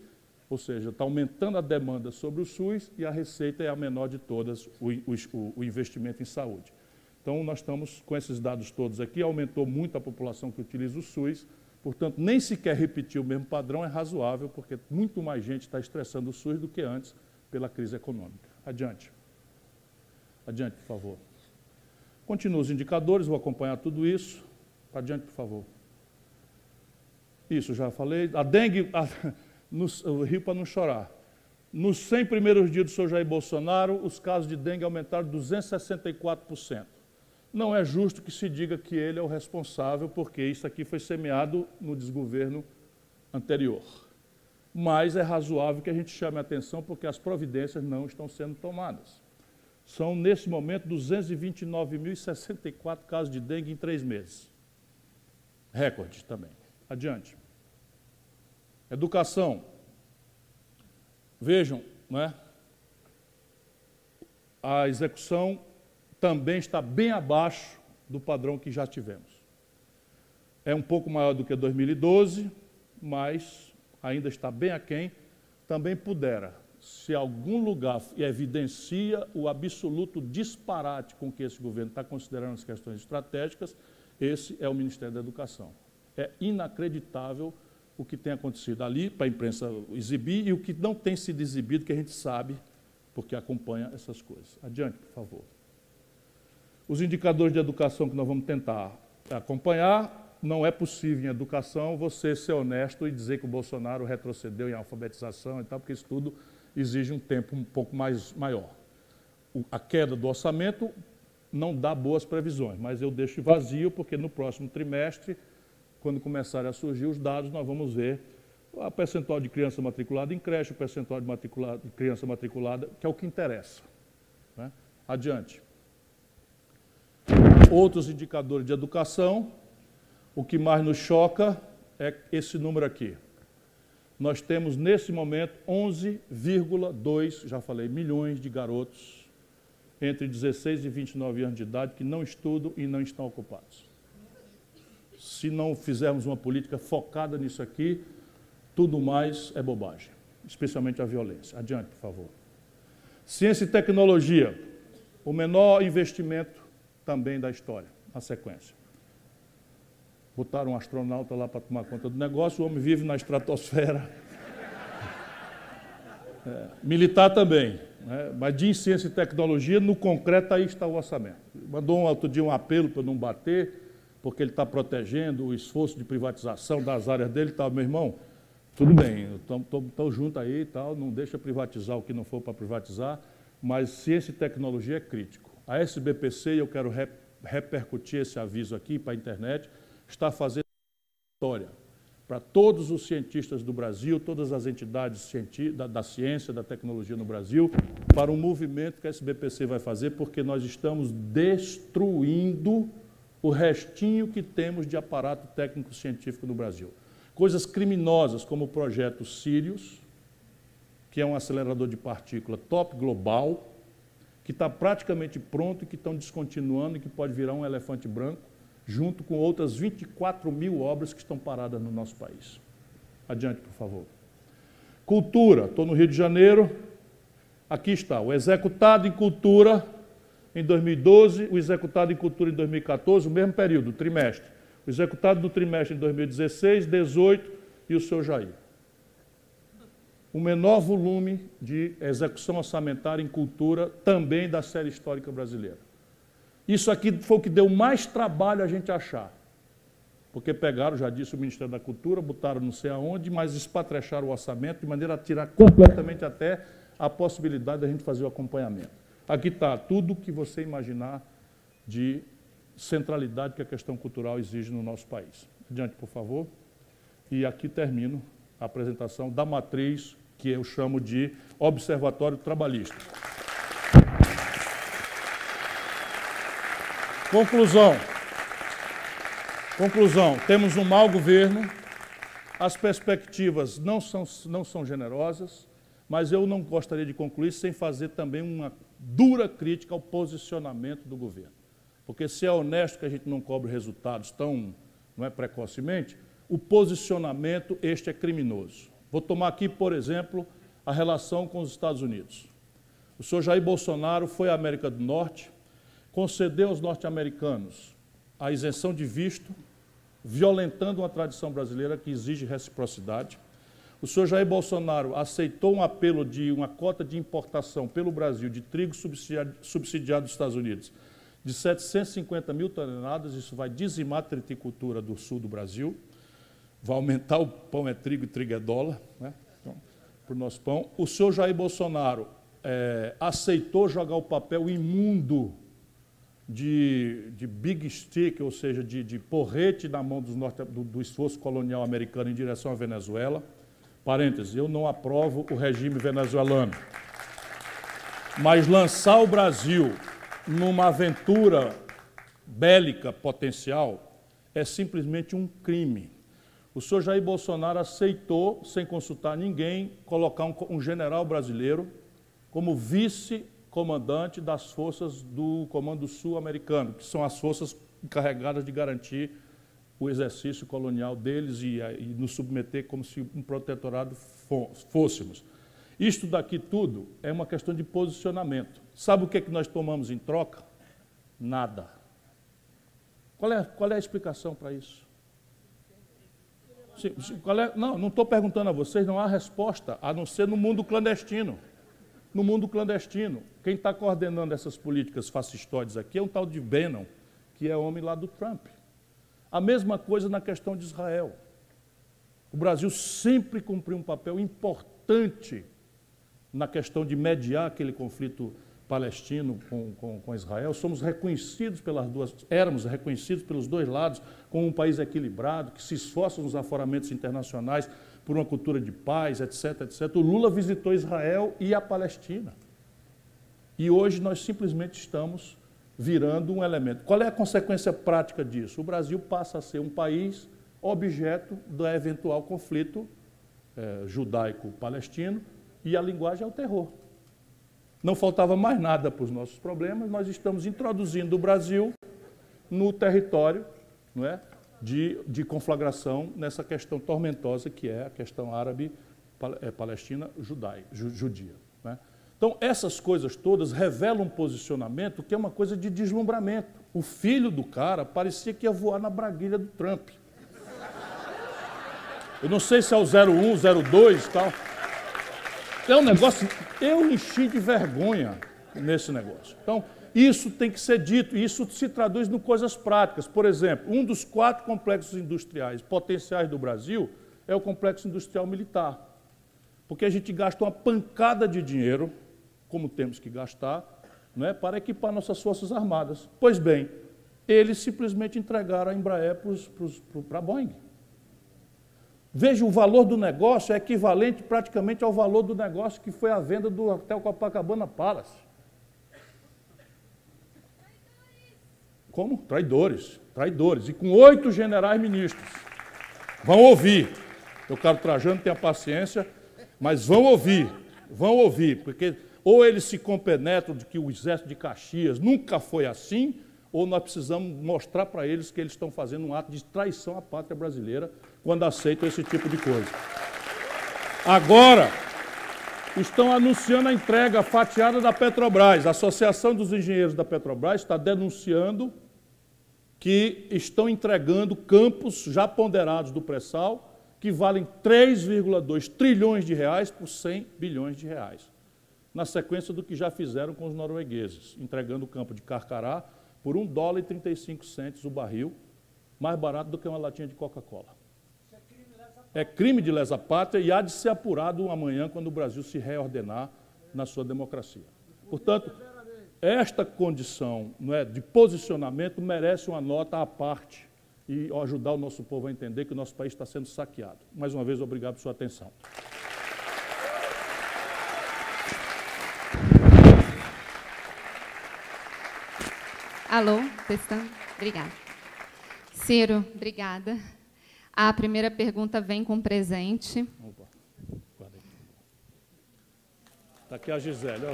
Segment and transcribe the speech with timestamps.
[0.55, 4.09] ou seja, está aumentando a demanda sobre o SUS e a receita é a menor
[4.09, 4.91] de todas, o,
[5.33, 6.73] o, o investimento em saúde.
[7.21, 11.03] Então, nós estamos com esses dados todos aqui, aumentou muito a população que utiliza o
[11.03, 11.45] SUS,
[11.83, 16.31] portanto, nem sequer repetir o mesmo padrão é razoável, porque muito mais gente está estressando
[16.31, 17.17] o SUS do que antes
[17.51, 18.49] pela crise econômica.
[18.65, 19.11] Adiante.
[20.47, 21.19] Adiante, por favor.
[22.27, 24.45] Continua os indicadores, vou acompanhar tudo isso.
[24.95, 25.65] Adiante, por favor.
[27.51, 28.31] Isso, já falei.
[28.35, 29.09] A dengue, a,
[29.75, 31.11] no, o rio para não chorar.
[31.73, 36.87] Nos 100 primeiros dias do senhor Jair Bolsonaro, os casos de dengue aumentaram 264%.
[37.53, 41.01] Não é justo que se diga que ele é o responsável, porque isso aqui foi
[41.01, 42.65] semeado no desgoverno
[43.33, 43.83] anterior.
[44.73, 48.55] Mas é razoável que a gente chame a atenção, porque as providências não estão sendo
[48.55, 49.21] tomadas.
[49.85, 54.49] São, nesse momento, 229.064 casos de dengue em três meses.
[55.73, 56.53] Recorde também.
[56.89, 57.37] Adiante.
[58.95, 59.65] Educação.
[61.41, 62.35] Vejam, não é?
[64.67, 65.61] a execução
[66.19, 67.79] também está bem abaixo
[68.09, 69.43] do padrão que já tivemos.
[70.65, 72.51] É um pouco maior do que 2012,
[73.01, 75.13] mas ainda está bem aquém.
[75.69, 82.55] Também pudera, se algum lugar evidencia o absoluto disparate com que esse governo está considerando
[82.55, 83.77] as questões estratégicas,
[84.19, 85.73] esse é o Ministério da Educação.
[86.17, 87.53] É inacreditável
[87.97, 91.41] o que tem acontecido ali para a imprensa exibir e o que não tem sido
[91.41, 92.57] exibido, que a gente sabe,
[93.15, 94.59] porque acompanha essas coisas.
[94.63, 95.45] Adiante, por favor.
[96.89, 98.93] Os indicadores de educação que nós vamos tentar
[99.31, 104.69] acompanhar, não é possível em educação você ser honesto e dizer que o Bolsonaro retrocedeu
[104.69, 106.35] em alfabetização e tal, porque isso tudo
[106.77, 108.69] exige um tempo um pouco mais maior.
[109.55, 110.91] O, a queda do orçamento
[111.51, 115.37] não dá boas previsões, mas eu deixo vazio porque no próximo trimestre
[116.05, 118.21] quando começarem a surgir os dados, nós vamos ver
[118.71, 123.09] o percentual de criança matriculada em creche, o percentual de, de criança matriculada, que é
[123.09, 123.81] o que interessa.
[124.55, 124.71] Né?
[125.09, 125.63] Adiante.
[127.73, 129.51] Outros indicadores de educação,
[130.35, 131.59] o que mais nos choca
[131.99, 133.17] é esse número aqui.
[134.21, 139.27] Nós temos, nesse momento, 11,2, já falei, milhões de garotos
[140.03, 143.94] entre 16 e 29 anos de idade que não estudam e não estão ocupados
[145.25, 148.05] se não fizermos uma política focada nisso aqui,
[148.75, 150.11] tudo mais é bobagem,
[150.47, 151.59] especialmente a violência.
[151.59, 152.27] Adiante, por favor.
[153.25, 154.61] Ciência e tecnologia,
[155.25, 156.61] o menor investimento
[157.07, 158.77] também da história, na sequência.
[160.37, 164.07] Botaram um astronauta lá para tomar conta do negócio, o homem vive na estratosfera.
[166.47, 168.31] É, militar também, né?
[168.39, 171.39] mas de ciência e tecnologia, no concreto, aí está o orçamento.
[171.55, 173.84] Mandou um, outro dia um apelo para não bater,
[174.25, 177.71] porque ele está protegendo o esforço de privatização das áreas dele e tal.
[177.71, 178.15] Meu irmão,
[178.75, 182.55] tudo bem, estamos juntos aí e tal, não deixa privatizar o que não for para
[182.55, 183.21] privatizar,
[183.61, 185.51] mas ciência e tecnologia é crítico.
[185.67, 187.07] A SBPC, eu quero re,
[187.45, 189.69] repercutir esse aviso aqui para a internet,
[190.09, 190.65] está fazendo
[191.37, 191.69] história
[192.27, 195.31] para todos os cientistas do Brasil, todas as entidades
[195.75, 197.71] da, da, ciência, da tecnologia no Brasil,
[198.15, 202.91] para um movimento que a SBPC vai fazer, porque nós estamos destruindo
[203.45, 206.91] o restinho que temos de aparato técnico-científico no Brasil.
[207.35, 210.01] Coisas criminosas como o projeto Sirius,
[211.11, 213.71] que é um acelerador de partícula top global,
[214.45, 218.41] que está praticamente pronto e que estão descontinuando e que pode virar um elefante branco,
[218.87, 222.59] junto com outras 24 mil obras que estão paradas no nosso país.
[223.29, 224.05] Adiante, por favor.
[225.05, 226.75] Cultura, estou no Rio de Janeiro.
[227.69, 229.87] Aqui está, o executado em cultura
[230.55, 234.47] em 2012, o executado em cultura em 2014, o mesmo período, trimestre.
[234.87, 237.51] O executado do trimestre em 2016, 18
[237.89, 238.51] e o seu Jair.
[240.33, 245.79] O menor volume de execução orçamentária em cultura também da série histórica brasileira.
[246.67, 249.33] Isso aqui foi o que deu mais trabalho a gente achar.
[250.33, 254.31] Porque pegaram, já disse, o Ministério da Cultura, botaram não sei aonde, mas espatrecharam o
[254.31, 256.61] orçamento de maneira a tirar completamente até
[256.99, 259.04] a possibilidade da gente fazer o acompanhamento.
[259.27, 261.23] Aqui está tudo o que você imaginar
[261.87, 262.23] de
[262.77, 265.49] centralidade que a questão cultural exige no nosso país.
[265.71, 266.47] Adiante, por favor.
[267.31, 268.23] E aqui termino
[268.61, 272.97] a apresentação da matriz que eu chamo de Observatório Trabalhista.
[277.31, 277.95] Conclusão.
[279.79, 280.37] Conclusão.
[280.47, 281.69] Temos um mau governo,
[282.61, 285.67] as perspectivas não são, não são generosas,
[286.09, 288.73] mas eu não gostaria de concluir sem fazer também uma
[289.05, 291.53] dura crítica ao posicionamento do governo.
[292.07, 294.75] Porque se é honesto que a gente não cobre resultados tão
[295.17, 296.17] não é, precocemente,
[296.49, 298.91] o posicionamento este é criminoso.
[299.11, 300.47] Vou tomar aqui, por exemplo,
[300.85, 302.49] a relação com os Estados Unidos.
[303.19, 305.51] O senhor Jair Bolsonaro foi à América do Norte,
[306.11, 307.95] concedeu aos norte-americanos
[308.39, 309.55] a isenção de visto,
[310.25, 313.39] violentando uma tradição brasileira que exige reciprocidade.
[314.05, 318.61] O senhor Jair Bolsonaro aceitou um apelo de uma cota de importação pelo Brasil de
[318.61, 320.93] trigo subsidiado, subsidiado dos Estados Unidos,
[321.43, 323.33] de 750 mil toneladas.
[323.33, 325.97] Isso vai dizimar a triticultura do sul do Brasil,
[326.83, 329.33] vai aumentar o pão é trigo e trigo é dólar né?
[329.63, 329.75] então,
[330.27, 330.91] para o nosso pão.
[330.99, 332.29] O senhor Jair Bolsonaro
[332.63, 335.55] é, aceitou jogar o papel imundo
[336.47, 341.39] de, de big stick, ou seja, de, de porrete na mão norte, do, do esforço
[341.39, 343.43] colonial americano em direção à Venezuela.
[344.05, 346.73] Parênteses, eu não aprovo o regime venezuelano.
[348.39, 349.95] Mas lançar o Brasil
[350.47, 351.75] numa aventura
[352.47, 354.21] bélica potencial
[354.55, 356.11] é simplesmente um crime.
[356.75, 361.89] O senhor Jair Bolsonaro aceitou, sem consultar ninguém, colocar um, um general brasileiro
[362.51, 369.31] como vice-comandante das forças do Comando Sul-Americano, que são as forças encarregadas de garantir
[370.05, 374.15] o exercício colonial deles e, e nos submeter como se um protetorado
[374.91, 375.45] fôssemos.
[375.99, 378.83] Isto daqui tudo é uma questão de posicionamento.
[378.95, 380.63] Sabe o que, é que nós tomamos em troca?
[381.39, 381.89] Nada.
[383.39, 385.05] Qual é, qual é a explicação para isso?
[386.97, 390.57] Sim, é, não, não estou perguntando a vocês, não há resposta, a não ser no
[390.57, 391.59] mundo clandestino.
[392.33, 393.43] No mundo clandestino.
[393.63, 397.07] Quem está coordenando essas políticas fascistoides aqui é um tal de Bannon,
[397.55, 398.67] que é homem lá do Trump.
[399.55, 401.33] A mesma coisa na questão de Israel.
[402.53, 405.65] O Brasil sempre cumpriu um papel importante
[406.53, 408.53] na questão de mediar aquele conflito
[408.89, 410.75] palestino com, com, com, Israel.
[410.75, 415.95] Somos reconhecidos pelas duas, éramos reconhecidos pelos dois lados como um país equilibrado, que se
[415.95, 417.89] esforça nos aforamentos internacionais
[418.25, 420.17] por uma cultura de paz, etc, etc.
[420.17, 422.57] O Lula visitou Israel e a Palestina.
[423.79, 425.57] E hoje nós simplesmente estamos
[425.99, 427.05] virando um elemento.
[427.05, 428.81] Qual é a consequência prática disso?
[428.81, 430.49] O Brasil passa a ser um país
[430.83, 433.09] objeto do eventual conflito
[433.77, 435.41] é, judaico-palestino
[435.85, 436.89] e a linguagem é o terror.
[438.03, 441.95] Não faltava mais nada para os nossos problemas, nós estamos introduzindo o Brasil
[442.71, 443.65] no território
[444.15, 444.39] não é,
[444.81, 451.55] de, de conflagração nessa questão tormentosa que é a questão árabe-palestina-judia.
[451.83, 451.99] Né?
[452.45, 456.69] Então, essas coisas todas revelam um posicionamento que é uma coisa de deslumbramento.
[456.93, 460.11] O filho do cara parecia que ia voar na braguilha do Trump.
[462.43, 464.53] Eu não sei se é o 01, 02 e tal.
[465.89, 466.47] É um negócio.
[466.83, 468.39] Eu enchi de vergonha
[468.75, 469.57] nesse negócio.
[469.63, 469.83] Então,
[470.15, 473.27] isso tem que ser dito, isso se traduz em coisas práticas.
[473.27, 477.09] Por exemplo, um dos quatro complexos industriais potenciais do Brasil
[477.49, 479.17] é o complexo industrial militar.
[479.89, 482.13] Porque a gente gasta uma pancada de dinheiro
[482.75, 483.85] como temos que gastar,
[484.35, 486.29] não é, para equipar nossas forças armadas.
[486.41, 486.91] Pois bem,
[487.47, 489.39] eles simplesmente entregaram a Embraer
[490.29, 490.75] para a Boeing.
[492.33, 496.41] Veja, o valor do negócio é equivalente praticamente ao valor do negócio que foi a
[496.41, 498.41] venda do Hotel Copacabana Palace.
[502.11, 502.39] Como?
[502.39, 503.89] Traidores, traidores.
[503.89, 505.49] E com oito generais ministros.
[506.43, 507.09] Vão ouvir.
[507.71, 509.25] Eu, caro Trajano, tenha paciência,
[509.79, 510.69] mas vão ouvir,
[511.09, 515.87] vão ouvir, porque ou eles se compenetram de que o exército de Caxias nunca foi
[515.87, 516.35] assim,
[516.71, 520.23] ou nós precisamos mostrar para eles que eles estão fazendo um ato de traição à
[520.23, 521.11] pátria brasileira
[521.43, 522.91] quando aceitam esse tipo de coisa.
[524.27, 524.91] Agora,
[525.97, 528.87] estão anunciando a entrega fatiada da Petrobras.
[528.87, 531.93] A Associação dos Engenheiros da Petrobras está denunciando
[532.99, 536.91] que estão entregando campos já ponderados do pré-sal
[537.21, 541.54] que valem 3,2 trilhões de reais por 100 bilhões de reais
[542.15, 546.05] na sequência do que já fizeram com os noruegueses, entregando o campo de Carcará
[546.43, 548.55] por 1 dólar e 35 centos o barril,
[549.19, 550.97] mais barato do que uma latinha de Coca-Cola.
[552.33, 555.79] É crime de lesa pátria e há de ser apurado amanhã quando o Brasil se
[555.79, 556.51] reordenar
[556.93, 557.85] na sua democracia.
[558.29, 558.73] Portanto,
[559.41, 563.89] esta condição não é, de posicionamento merece uma nota à parte
[564.29, 567.19] e ajudar o nosso povo a entender que o nosso país está sendo saqueado.
[567.33, 568.73] Mais uma vez, obrigado por sua atenção.
[576.35, 576.59] Alô,
[576.89, 577.31] testando?
[577.55, 577.93] Obrigada.
[578.93, 580.19] Ciro, obrigada.
[580.93, 583.25] A primeira pergunta vem com presente.
[583.41, 583.69] Opa,
[586.65, 587.45] Está aqui a Gisele.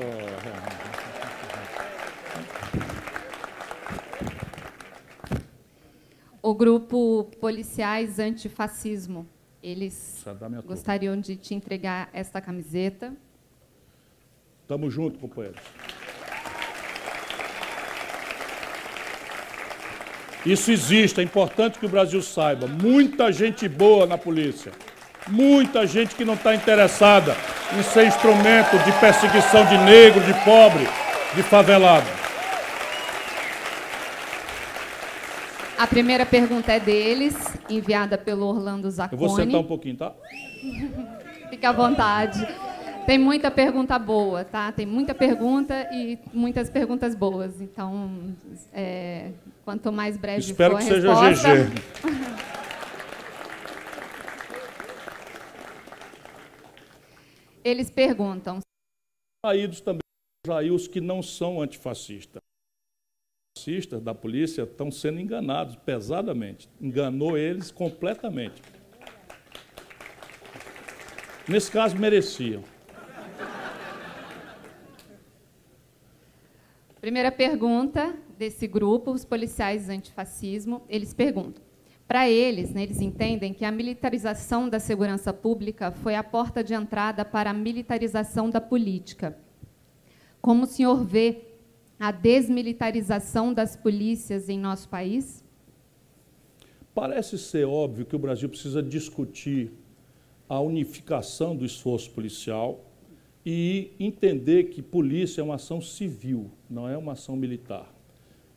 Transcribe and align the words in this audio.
Oh. 6.43 6.49
O 6.49 6.55
grupo 6.55 7.25
Policiais 7.39 8.19
Antifascismo, 8.19 9.29
eles 9.63 10.25
gostariam 10.65 11.21
de 11.21 11.37
te 11.37 11.55
entregar 11.55 12.09
esta 12.15 12.41
camiseta. 12.41 13.15
Tamo 14.67 14.89
junto, 14.89 15.19
companheiros. 15.19 15.61
Isso 20.45 20.71
existe, 20.71 21.21
é 21.21 21.23
importante 21.23 21.79
que 21.79 21.87
o 21.87 21.89
Brasil 21.89 22.23
saiba. 22.23 22.67
Muita 22.67 23.31
gente 23.31 23.69
boa 23.69 24.07
na 24.07 24.17
polícia. 24.17 24.73
Muita 25.29 25.87
gente 25.87 26.15
que 26.15 26.25
não 26.25 26.35
está 26.35 26.55
interessada 26.55 27.37
em 27.79 27.83
ser 27.83 28.07
instrumento 28.07 28.79
de 28.85 28.93
perseguição 28.99 29.67
de 29.67 29.77
negro, 29.79 30.21
de 30.23 30.33
pobre, 30.45 30.89
de 31.35 31.43
favelado. 31.43 32.07
A 35.79 35.87
primeira 35.87 36.27
pergunta 36.27 36.73
é 36.73 36.81
deles, 36.81 37.35
enviada 37.69 38.17
pelo 38.19 38.47
Orlando 38.47 38.91
Zacconi. 38.91 39.23
Eu 39.23 39.29
vou 39.29 39.37
sentar 39.37 39.61
um 39.61 39.65
pouquinho, 39.65 39.97
tá? 39.97 40.13
Fique 41.51 41.65
à 41.65 41.73
vontade. 41.73 42.47
Tem 43.11 43.19
muita 43.19 43.51
pergunta 43.51 43.99
boa, 43.99 44.45
tá? 44.45 44.71
Tem 44.71 44.87
muita 44.87 45.13
pergunta 45.13 45.75
e 45.93 46.17
muitas 46.33 46.71
perguntas 46.71 47.13
boas. 47.13 47.61
Então, 47.61 48.37
é, 48.73 49.33
quanto 49.65 49.91
mais 49.91 50.17
breve 50.17 50.39
Espero 50.39 50.77
for 50.77 50.81
a 50.81 50.87
que 50.87 50.95
resposta... 50.95 51.35
seja 51.35 51.65
GG. 51.65 51.75
Eles 57.65 57.91
perguntam. 57.91 58.61
Saídos 59.45 59.81
também 59.81 59.99
aí 60.49 60.71
os 60.71 60.87
que 60.87 61.01
não 61.01 61.21
são 61.21 61.61
antifascistas. 61.61 62.41
Os 63.57 63.65
fascistas 63.65 64.01
da 64.01 64.15
polícia 64.15 64.63
estão 64.63 64.89
sendo 64.89 65.19
enganados 65.19 65.75
pesadamente. 65.75 66.69
Enganou 66.81 67.37
eles 67.37 67.73
completamente. 67.73 68.63
Nesse 71.49 71.73
caso, 71.73 71.97
mereciam. 71.97 72.63
Primeira 77.01 77.33
pergunta 77.33 78.15
desse 78.37 78.67
grupo, 78.67 79.11
os 79.11 79.25
policiais 79.25 79.89
antifascismo, 79.89 80.83
eles 80.87 81.15
perguntam: 81.15 81.63
para 82.07 82.29
eles, 82.29 82.75
né, 82.75 82.83
eles 82.83 83.01
entendem 83.01 83.55
que 83.55 83.65
a 83.65 83.73
militarização 83.73 84.69
da 84.69 84.79
segurança 84.79 85.33
pública 85.33 85.91
foi 85.91 86.15
a 86.15 86.23
porta 86.23 86.63
de 86.63 86.75
entrada 86.75 87.25
para 87.25 87.51
a 87.51 87.55
militarização 87.55 88.51
da 88.51 88.61
política. 88.61 89.39
Como 90.43 90.65
o 90.65 90.67
senhor 90.67 91.03
vê 91.03 91.43
a 91.99 92.11
desmilitarização 92.11 93.55
das 93.55 93.77
polícias 93.77 94.51
em 94.51 94.59
nosso 94.59 94.87
país? 94.89 95.43
Parece 96.95 97.39
ser 97.39 97.67
óbvio 97.67 98.05
que 98.05 98.17
o 98.17 98.19
Brasil 98.19 98.49
precisa 98.49 98.83
discutir 98.83 99.73
a 100.47 100.61
unificação 100.61 101.57
do 101.57 101.65
esforço 101.65 102.11
policial 102.11 102.90
e 103.53 103.91
entender 103.99 104.71
que 104.71 104.81
polícia 104.81 105.41
é 105.41 105.45
uma 105.45 105.57
ação 105.57 105.81
civil, 105.81 106.53
não 106.71 106.89
é 106.89 106.97
uma 106.97 107.15
ação 107.15 107.35
militar. 107.35 107.93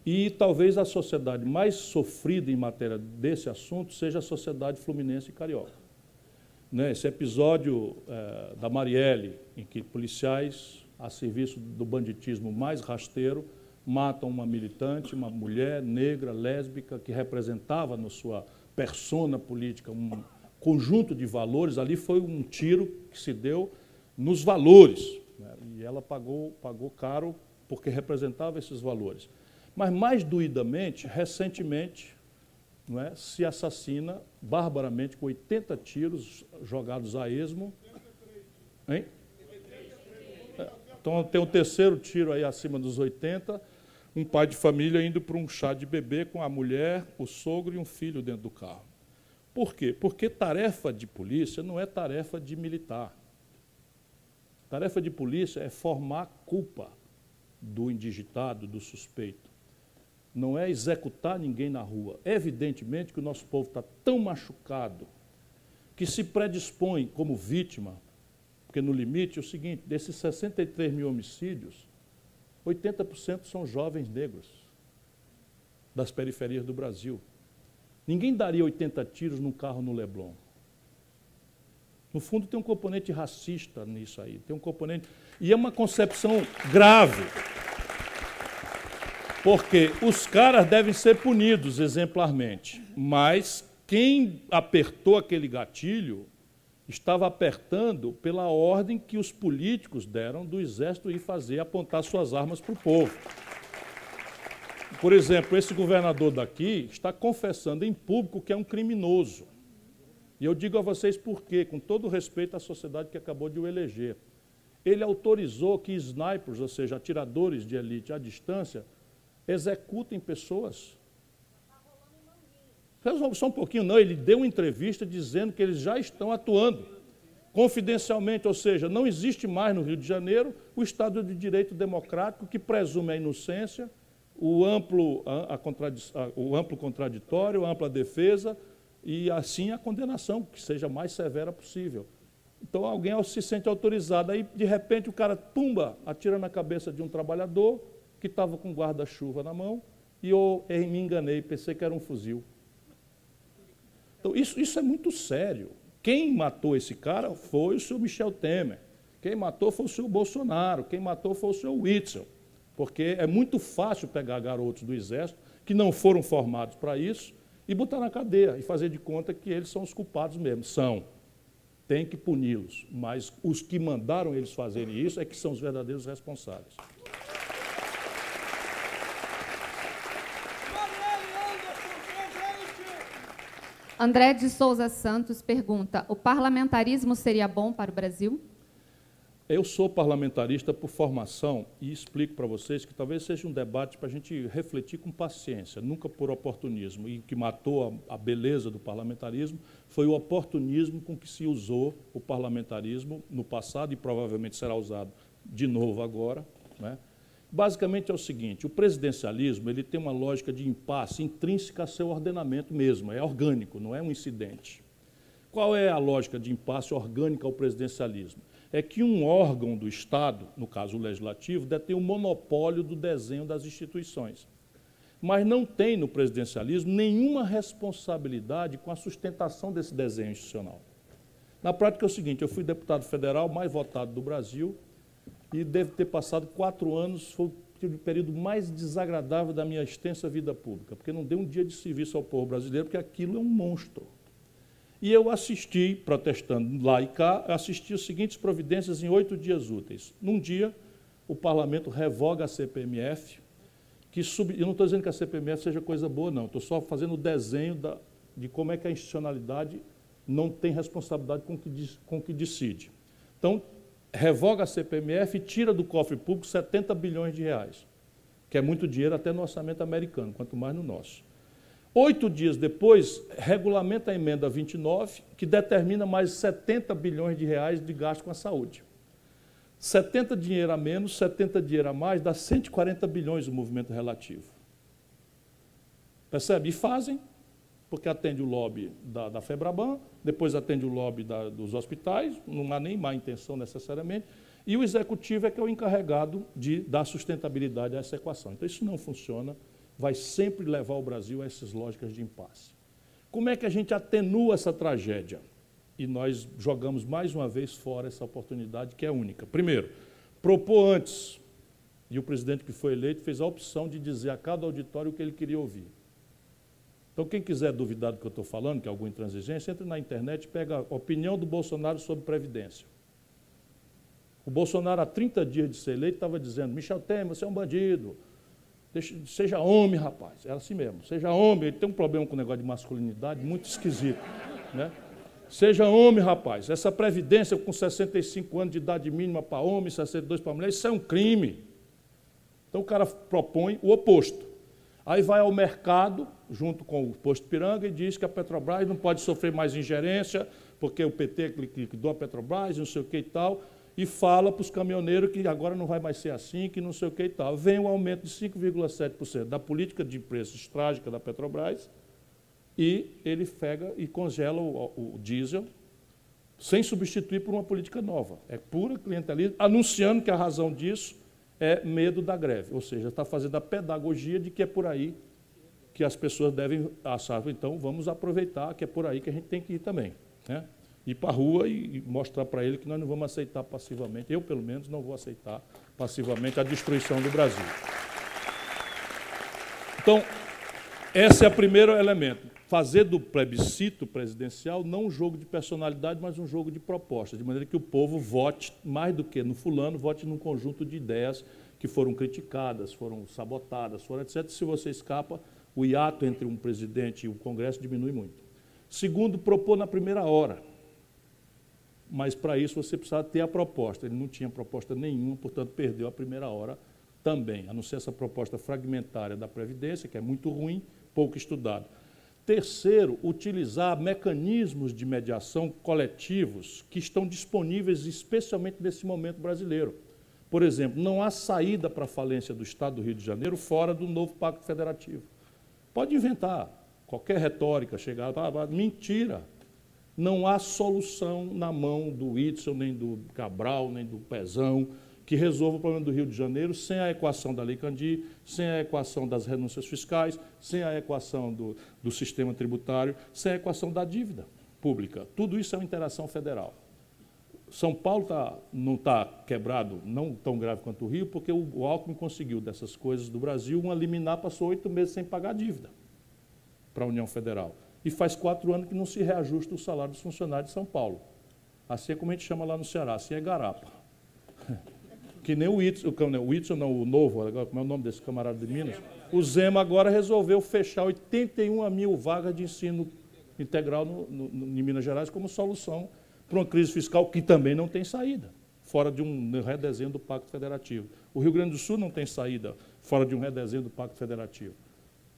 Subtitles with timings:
[0.05, 5.33] E talvez a sociedade mais sofrida em matéria desse assunto seja a sociedade fluminense e
[5.33, 5.73] carioca.
[6.71, 6.91] Né?
[6.91, 13.45] Esse episódio é, da Marielle, em que policiais, a serviço do banditismo mais rasteiro,
[13.83, 18.45] matam uma militante, uma mulher negra, lésbica, que representava na sua
[18.75, 20.23] persona política um
[20.59, 23.71] conjunto de valores, ali foi um tiro que se deu
[24.17, 25.19] nos valores.
[25.39, 25.53] Né?
[25.77, 27.35] E ela pagou, pagou caro
[27.67, 29.29] porque representava esses valores.
[29.75, 32.15] Mas mais doidamente, recentemente,
[32.97, 37.73] é, se assassina barbaramente com 80 tiros jogados a esmo.
[38.87, 39.05] Hein?
[40.99, 43.61] Então tem o um terceiro tiro aí acima dos 80,
[44.15, 47.75] um pai de família indo para um chá de bebê com a mulher, o sogro
[47.75, 48.85] e um filho dentro do carro.
[49.53, 49.93] Por quê?
[49.93, 53.15] Porque tarefa de polícia não é tarefa de militar.
[54.73, 56.91] Tarefa de polícia é formar culpa
[57.61, 59.53] do indigitado, do suspeito
[60.33, 62.19] não é executar ninguém na rua.
[62.25, 65.07] Evidentemente que o nosso povo está tão machucado
[65.95, 68.01] que se predispõe como vítima,
[68.65, 71.87] porque no limite é o seguinte: desses 63 mil homicídios,
[72.65, 74.67] 80% são jovens negros
[75.93, 77.21] das periferias do Brasil.
[78.07, 80.33] Ninguém daria 80 tiros num carro no Leblon.
[82.13, 85.07] No fundo, tem um componente racista nisso aí, tem um componente.
[85.41, 87.23] E é uma concepção grave.
[89.43, 96.27] Porque os caras devem ser punidos exemplarmente, mas quem apertou aquele gatilho
[96.87, 102.61] estava apertando pela ordem que os políticos deram do exército ir fazer, apontar suas armas
[102.61, 103.17] para o povo.
[105.01, 109.47] Por exemplo, esse governador daqui está confessando em público que é um criminoso.
[110.43, 113.57] E eu digo a vocês por quê, com todo respeito à sociedade que acabou de
[113.61, 114.17] o eleger.
[114.83, 118.85] Ele autorizou que snipers, ou seja, atiradores de elite à distância,
[119.47, 120.97] executem pessoas.
[123.35, 126.87] Só um pouquinho, não, ele deu uma entrevista dizendo que eles já estão atuando
[127.53, 132.45] confidencialmente, ou seja, não existe mais no Rio de Janeiro o Estado de Direito Democrático
[132.45, 133.89] que presume a inocência,
[134.35, 138.57] o amplo, a, a a, o amplo contraditório, a ampla defesa
[139.03, 142.07] e assim a condenação, que seja mais severa possível.
[142.61, 147.01] Então alguém se sente autorizado, aí de repente o cara tumba, atira na cabeça de
[147.03, 147.83] um trabalhador,
[148.19, 149.81] que estava com guarda-chuva na mão
[150.21, 152.41] e eu, eu, me enganei, pensei que era um fuzil.
[154.17, 155.71] Então, isso, isso é muito sério.
[156.01, 158.79] Quem matou esse cara foi o senhor Michel Temer.
[159.21, 160.85] Quem matou foi o senhor Bolsonaro.
[160.85, 162.25] Quem matou foi o senhor Witzel.
[162.77, 167.33] Porque é muito fácil pegar garotos do Exército que não foram formados para isso
[167.67, 170.63] e botar na cadeia e fazer de conta que eles são os culpados mesmo.
[170.63, 171.05] São.
[171.87, 172.87] Tem que puni-los.
[172.91, 176.75] Mas os que mandaram eles fazerem isso é que são os verdadeiros responsáveis.
[183.99, 188.41] André de Souza Santos pergunta: o parlamentarismo seria bom para o Brasil?
[189.49, 194.07] Eu sou parlamentarista por formação e explico para vocês que talvez seja um debate para
[194.07, 197.09] a gente refletir com paciência, nunca por oportunismo.
[197.09, 199.59] E o que matou a, a, beleza do parlamentarismo
[199.89, 205.11] foi o oportunismo com que se usou o parlamentarismo no passado e provavelmente será usado
[205.45, 206.47] de novo agora.
[206.79, 206.97] Né?
[207.51, 212.07] Basicamente é o seguinte, o presidencialismo ele tem uma lógica de impasse intrínseca a seu
[212.07, 214.81] ordenamento mesmo, é orgânico, não é um incidente.
[215.51, 218.41] Qual é a lógica de impasse orgânica ao presidencialismo?
[218.73, 223.45] É que um órgão do Estado, no caso o legislativo, detém o monopólio do desenho
[223.45, 224.47] das instituições.
[225.21, 230.81] mas não tem no presidencialismo nenhuma responsabilidade com a sustentação desse desenho institucional.
[231.63, 234.75] Na prática é o seguinte: eu fui deputado federal mais votado do Brasil
[235.53, 240.53] e deve ter passado quatro anos, foi o período mais desagradável da minha extensa vida
[240.53, 243.45] pública, porque não deu um dia de serviço ao povo brasileiro, porque aquilo é um
[243.45, 244.05] monstro.
[245.03, 250.13] E eu assisti, protestando lá e cá, assisti as seguintes providências em oito dias úteis.
[250.21, 250.73] Num dia,
[251.27, 253.41] o parlamento revoga a CPMF,
[254.09, 254.53] que sub...
[254.57, 257.17] eu não estou dizendo que a CPMF seja coisa boa, não, estou só fazendo o
[257.17, 257.97] desenho da...
[258.37, 259.81] de como é que a institucionalidade
[260.25, 261.69] não tem responsabilidade com que,
[262.05, 262.89] com o que decide.
[263.37, 263.61] Então,
[264.13, 267.85] revoga a CPMF e tira do cofre público 70 bilhões de reais,
[268.49, 271.25] que é muito dinheiro até no orçamento americano, quanto mais no nosso.
[271.95, 277.93] Oito dias depois, regulamenta a emenda 29, que determina mais 70 bilhões de reais de
[277.93, 278.83] gasto com a saúde.
[279.77, 284.51] 70 dinheiro a menos, 70 dinheiro a mais, dá 140 bilhões o movimento relativo.
[286.31, 286.69] Percebe?
[286.69, 287.19] E fazem,
[287.91, 292.73] porque atende o lobby da, da FEBRABAN, depois atende o lobby da, dos hospitais, não
[292.73, 294.25] há nem má intenção necessariamente,
[294.65, 298.53] e o executivo é que é o encarregado de dar sustentabilidade a essa equação.
[298.53, 299.55] Então, isso não funciona
[299.97, 302.73] vai sempre levar o Brasil a essas lógicas de impasse.
[303.31, 305.41] Como é que a gente atenua essa tragédia?
[305.97, 309.45] E nós jogamos mais uma vez fora essa oportunidade que é única.
[309.45, 309.89] Primeiro,
[310.41, 311.39] propor antes,
[312.09, 315.13] e o presidente que foi eleito fez a opção de dizer a cada auditório o
[315.13, 315.87] que ele queria ouvir.
[317.11, 319.99] Então, quem quiser duvidar do que eu estou falando, que é alguma intransigência, entre na
[319.99, 322.87] internet e pega a opinião do Bolsonaro sobre Previdência.
[324.45, 327.53] O Bolsonaro, há 30 dias de ser eleito, estava dizendo: Michel Temer, você é um
[327.53, 328.17] bandido,
[329.25, 330.45] Seja homem, rapaz.
[330.45, 331.03] Era assim mesmo.
[331.03, 331.69] Seja homem.
[331.69, 334.19] Ele tem um problema com o negócio de masculinidade muito esquisito.
[334.73, 334.91] Né?
[335.49, 336.69] Seja homem, rapaz.
[336.69, 340.91] Essa previdência com 65 anos de idade mínima para homem, 62 para mulher, isso é
[340.91, 341.63] um crime.
[342.69, 344.45] Então o cara propõe o oposto.
[345.05, 348.95] Aí vai ao mercado, junto com o posto Piranga, e diz que a Petrobras não
[348.95, 350.47] pode sofrer mais ingerência,
[350.79, 353.61] porque o PT liquidou a Petrobras, não sei o que e tal
[353.95, 357.07] e fala para os caminhoneiros que agora não vai mais ser assim, que não sei
[357.07, 357.55] o que e tal.
[357.55, 361.89] Vem o um aumento de 5,7% da política de preços trágica da Petrobras
[362.77, 365.65] e ele pega e congela o, o, diesel
[366.57, 368.39] sem substituir por uma política nova.
[368.49, 371.15] É pura clientelismo, anunciando que a razão disso
[371.59, 372.73] é medo da greve.
[372.73, 375.13] Ou seja, está fazendo a pedagogia de que é por aí
[375.93, 377.45] que as pessoas devem achar.
[377.47, 380.13] Então, vamos aproveitar que é por aí que a gente tem que ir também.
[380.47, 380.63] Né?
[381.05, 384.41] Ir para a rua e mostrar para ele que nós não vamos aceitar passivamente, eu
[384.41, 385.61] pelo menos não vou aceitar
[385.97, 387.65] passivamente a destruição do Brasil.
[390.01, 390.23] Então,
[391.13, 392.47] esse é o primeiro elemento.
[392.67, 397.43] Fazer do plebiscito presidencial não um jogo de personalidade, mas um jogo de proposta, de
[397.43, 401.45] maneira que o povo vote, mais do que no fulano, vote num conjunto de ideias
[401.77, 404.47] que foram criticadas, foram sabotadas, foram etc.
[404.49, 405.39] Se você escapa,
[405.75, 408.41] o hiato entre um presidente e o Congresso diminui muito.
[408.89, 410.72] Segundo, propor na primeira hora
[412.13, 414.05] mas para isso você precisava ter a proposta.
[414.05, 416.77] Ele não tinha proposta nenhuma, portanto, perdeu a primeira hora
[417.23, 421.87] também, a não ser essa proposta fragmentária da Previdência, que é muito ruim, pouco estudada.
[422.45, 429.95] Terceiro, utilizar mecanismos de mediação coletivos que estão disponíveis especialmente nesse momento brasileiro.
[430.51, 433.91] Por exemplo, não há saída para a falência do Estado do Rio de Janeiro fora
[433.91, 435.23] do novo Pacto Federativo.
[435.91, 436.69] Pode inventar
[437.07, 439.43] qualquer retórica, chegar, ah, ah mentira.
[440.15, 444.89] Não há solução na mão do Whitson, nem do Cabral, nem do Pezão,
[445.25, 448.65] que resolva o problema do Rio de Janeiro sem a equação da Lei Candir, sem
[448.65, 453.91] a equação das renúncias fiscais, sem a equação do, do sistema tributário, sem a equação
[453.91, 454.45] da dívida
[454.79, 455.27] pública.
[455.35, 456.75] Tudo isso é uma interação federal.
[457.71, 461.87] São Paulo tá, não está quebrado, não tão grave quanto o Rio, porque o, o
[461.87, 465.89] Alckmin conseguiu dessas coisas do Brasil, uma liminar passou oito meses sem pagar dívida
[466.93, 470.21] para a União Federal e faz quatro anos que não se reajusta o salário dos
[470.21, 471.21] funcionários de São Paulo.
[471.87, 473.87] Assim é como a gente chama lá no Ceará, assim é garapa.
[475.43, 478.21] Que nem o Whitson, o Whitson não, o novo, agora, como é o nome desse
[478.21, 478.95] camarada de Minas?
[479.29, 483.11] O Zema agora resolveu fechar 81 mil vagas de ensino
[483.59, 486.07] integral no, no, em Minas Gerais como solução
[486.47, 488.53] para uma crise fiscal que também não tem saída,
[488.83, 491.09] fora de um redesenho do Pacto Federativo.
[491.33, 494.75] O Rio Grande do Sul não tem saída fora de um redesenho do Pacto Federativo.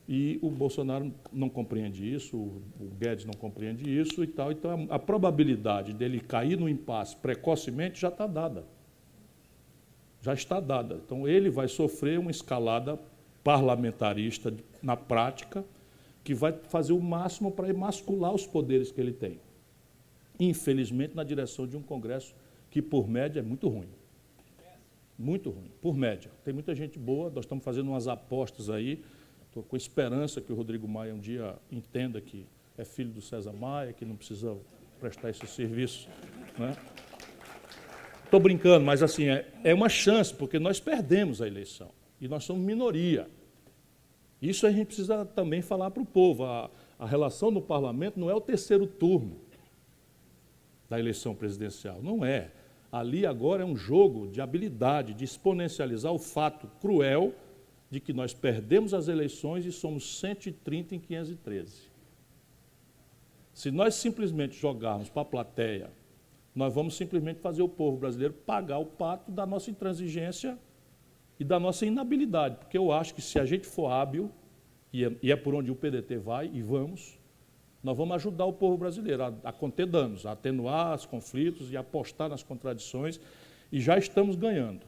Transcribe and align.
E 0.07 0.37
o 0.41 0.49
Bolsonaro 0.49 1.11
não 1.33 1.49
compreende 1.49 2.13
isso, 2.13 2.37
o 2.37 2.61
Guedes 2.99 3.25
não 3.25 3.33
compreende 3.33 3.89
isso 3.89 4.23
e 4.23 4.27
tal. 4.27 4.51
Então, 4.51 4.87
a, 4.89 4.99
probabilidade 4.99 5.93
dele 5.93 6.19
cair 6.19 6.57
no 6.57 6.69
impasse 6.69 7.15
precocemente 7.15 7.99
já 7.99 8.09
está 8.09 8.27
dada. 8.27 8.65
Já 10.21 10.33
está 10.33 10.59
dada. 10.59 11.01
Então, 11.03 11.27
ele 11.27 11.49
vai 11.49 11.67
sofrer 11.67 12.19
uma 12.19 12.29
escalada 12.29 12.99
parlamentarista 13.43 14.53
na 14.81 14.95
prática, 14.95 15.65
que 16.23 16.33
vai 16.33 16.53
fazer 16.69 16.93
o 16.93 16.99
máximo 16.99 17.51
para 17.51 17.69
emascular 17.69 18.33
os 18.33 18.45
poderes 18.45 18.91
que 18.91 18.99
ele 18.99 19.13
tem. 19.13 19.39
Infelizmente, 20.39 21.15
na 21.15 21.23
direção 21.23 21.67
de 21.67 21.77
um 21.77 21.81
Congresso 21.81 22.35
que, 22.69 22.81
por 22.81 23.07
média, 23.07 23.39
é 23.39 23.43
muito 23.43 23.67
ruim. 23.67 23.89
Muito 25.17 25.49
ruim, 25.49 25.71
por 25.81 25.95
média. 25.95 26.29
Tem 26.43 26.53
muita 26.53 26.75
gente 26.75 26.99
boa, 26.99 27.29
nós 27.29 27.45
estamos 27.45 27.63
fazendo 27.63 27.89
umas 27.89 28.07
apostas 28.07 28.69
aí 28.69 29.03
Estou 29.55 29.63
com 29.63 29.77
esperança 29.77 30.41
que 30.41 30.51
o 30.51 30.55
Rodrigo 30.55 30.85
Maia 30.85 31.15
um 31.15 31.17
dia 31.17 31.55
entenda 31.71 32.19
que 32.19 32.45
é 32.77 32.83
filho 32.83 33.11
do 33.11 33.21
César 33.21 33.53
Maia, 33.53 33.93
que 33.93 34.03
não 34.03 34.17
precisa 34.17 34.53
prestar 34.99 35.29
esse 35.29 35.47
serviço. 35.47 36.09
Estou 38.25 38.37
né? 38.37 38.43
brincando, 38.43 38.83
mas 38.83 39.01
assim, 39.01 39.29
é, 39.29 39.49
é 39.63 39.73
uma 39.73 39.87
chance, 39.87 40.33
porque 40.33 40.59
nós 40.59 40.81
perdemos 40.81 41.41
a 41.41 41.47
eleição. 41.47 41.89
E 42.19 42.27
nós 42.27 42.43
somos 42.43 42.65
minoria. 42.65 43.29
Isso 44.41 44.67
a 44.67 44.71
gente 44.71 44.87
precisa 44.87 45.23
também 45.23 45.61
falar 45.61 45.89
para 45.89 46.03
o 46.03 46.05
povo. 46.05 46.43
A, 46.43 46.69
a 46.99 47.05
relação 47.05 47.49
no 47.49 47.61
parlamento 47.61 48.19
não 48.19 48.29
é 48.29 48.35
o 48.35 48.41
terceiro 48.41 48.85
turno 48.85 49.37
da 50.89 50.99
eleição 50.99 51.33
presidencial. 51.33 52.03
Não 52.03 52.25
é. 52.25 52.51
Ali 52.91 53.25
agora 53.25 53.63
é 53.63 53.65
um 53.65 53.77
jogo 53.77 54.27
de 54.27 54.41
habilidade, 54.41 55.13
de 55.13 55.23
exponencializar 55.23 56.11
o 56.11 56.19
fato 56.19 56.69
cruel 56.81 57.33
de 57.89 57.99
que 57.99 58.13
nós 58.13 58.33
perdemos 58.33 58.93
as 58.93 59.07
eleições 59.07 59.65
e 59.65 59.71
somos 59.71 60.19
130 60.19 60.95
em 60.95 60.99
513. 60.99 61.95
Se 63.53 63.71
nós 63.71 63.95
simplesmente 63.95 64.55
jogarmos 64.55 65.09
para 65.09 65.21
a 65.21 65.25
plateia, 65.25 65.89
nós 66.53 66.73
vamos 66.73 66.95
simplesmente 66.95 67.39
fazer 67.39 67.61
o 67.61 67.69
povo 67.69 67.97
brasileiro 67.97 68.33
pagar 68.33 68.79
o 68.79 68.85
pato 68.85 69.31
da 69.31 69.45
nossa 69.45 69.69
intransigência 69.69 70.57
e 71.39 71.43
da 71.43 71.59
nossa 71.59 71.85
inabilidade, 71.85 72.55
porque 72.57 72.77
eu 72.77 72.91
acho 72.91 73.13
que 73.13 73.21
se 73.21 73.37
a 73.37 73.45
gente 73.45 73.67
for 73.67 73.91
hábil, 73.91 74.31
e 74.91 75.03
é, 75.03 75.11
e 75.21 75.31
é 75.31 75.35
por 75.35 75.53
onde 75.53 75.69
o 75.69 75.75
PDT 75.75 76.17
vai, 76.17 76.49
e 76.53 76.61
vamos, 76.61 77.19
nós 77.83 77.97
vamos 77.97 78.15
ajudar 78.15 78.45
o 78.45 78.53
povo 78.53 78.77
brasileiro 78.77 79.23
a, 79.23 79.33
a 79.43 79.51
conter 79.51 79.85
danos, 79.85 80.25
a 80.25 80.31
atenuar 80.31 80.95
os 80.95 81.05
conflitos 81.05 81.71
e 81.71 81.77
apostar 81.77 82.29
nas 82.29 82.41
contradições, 82.41 83.19
e 83.71 83.81
já 83.81 83.97
estamos 83.97 84.37
ganhando, 84.37 84.85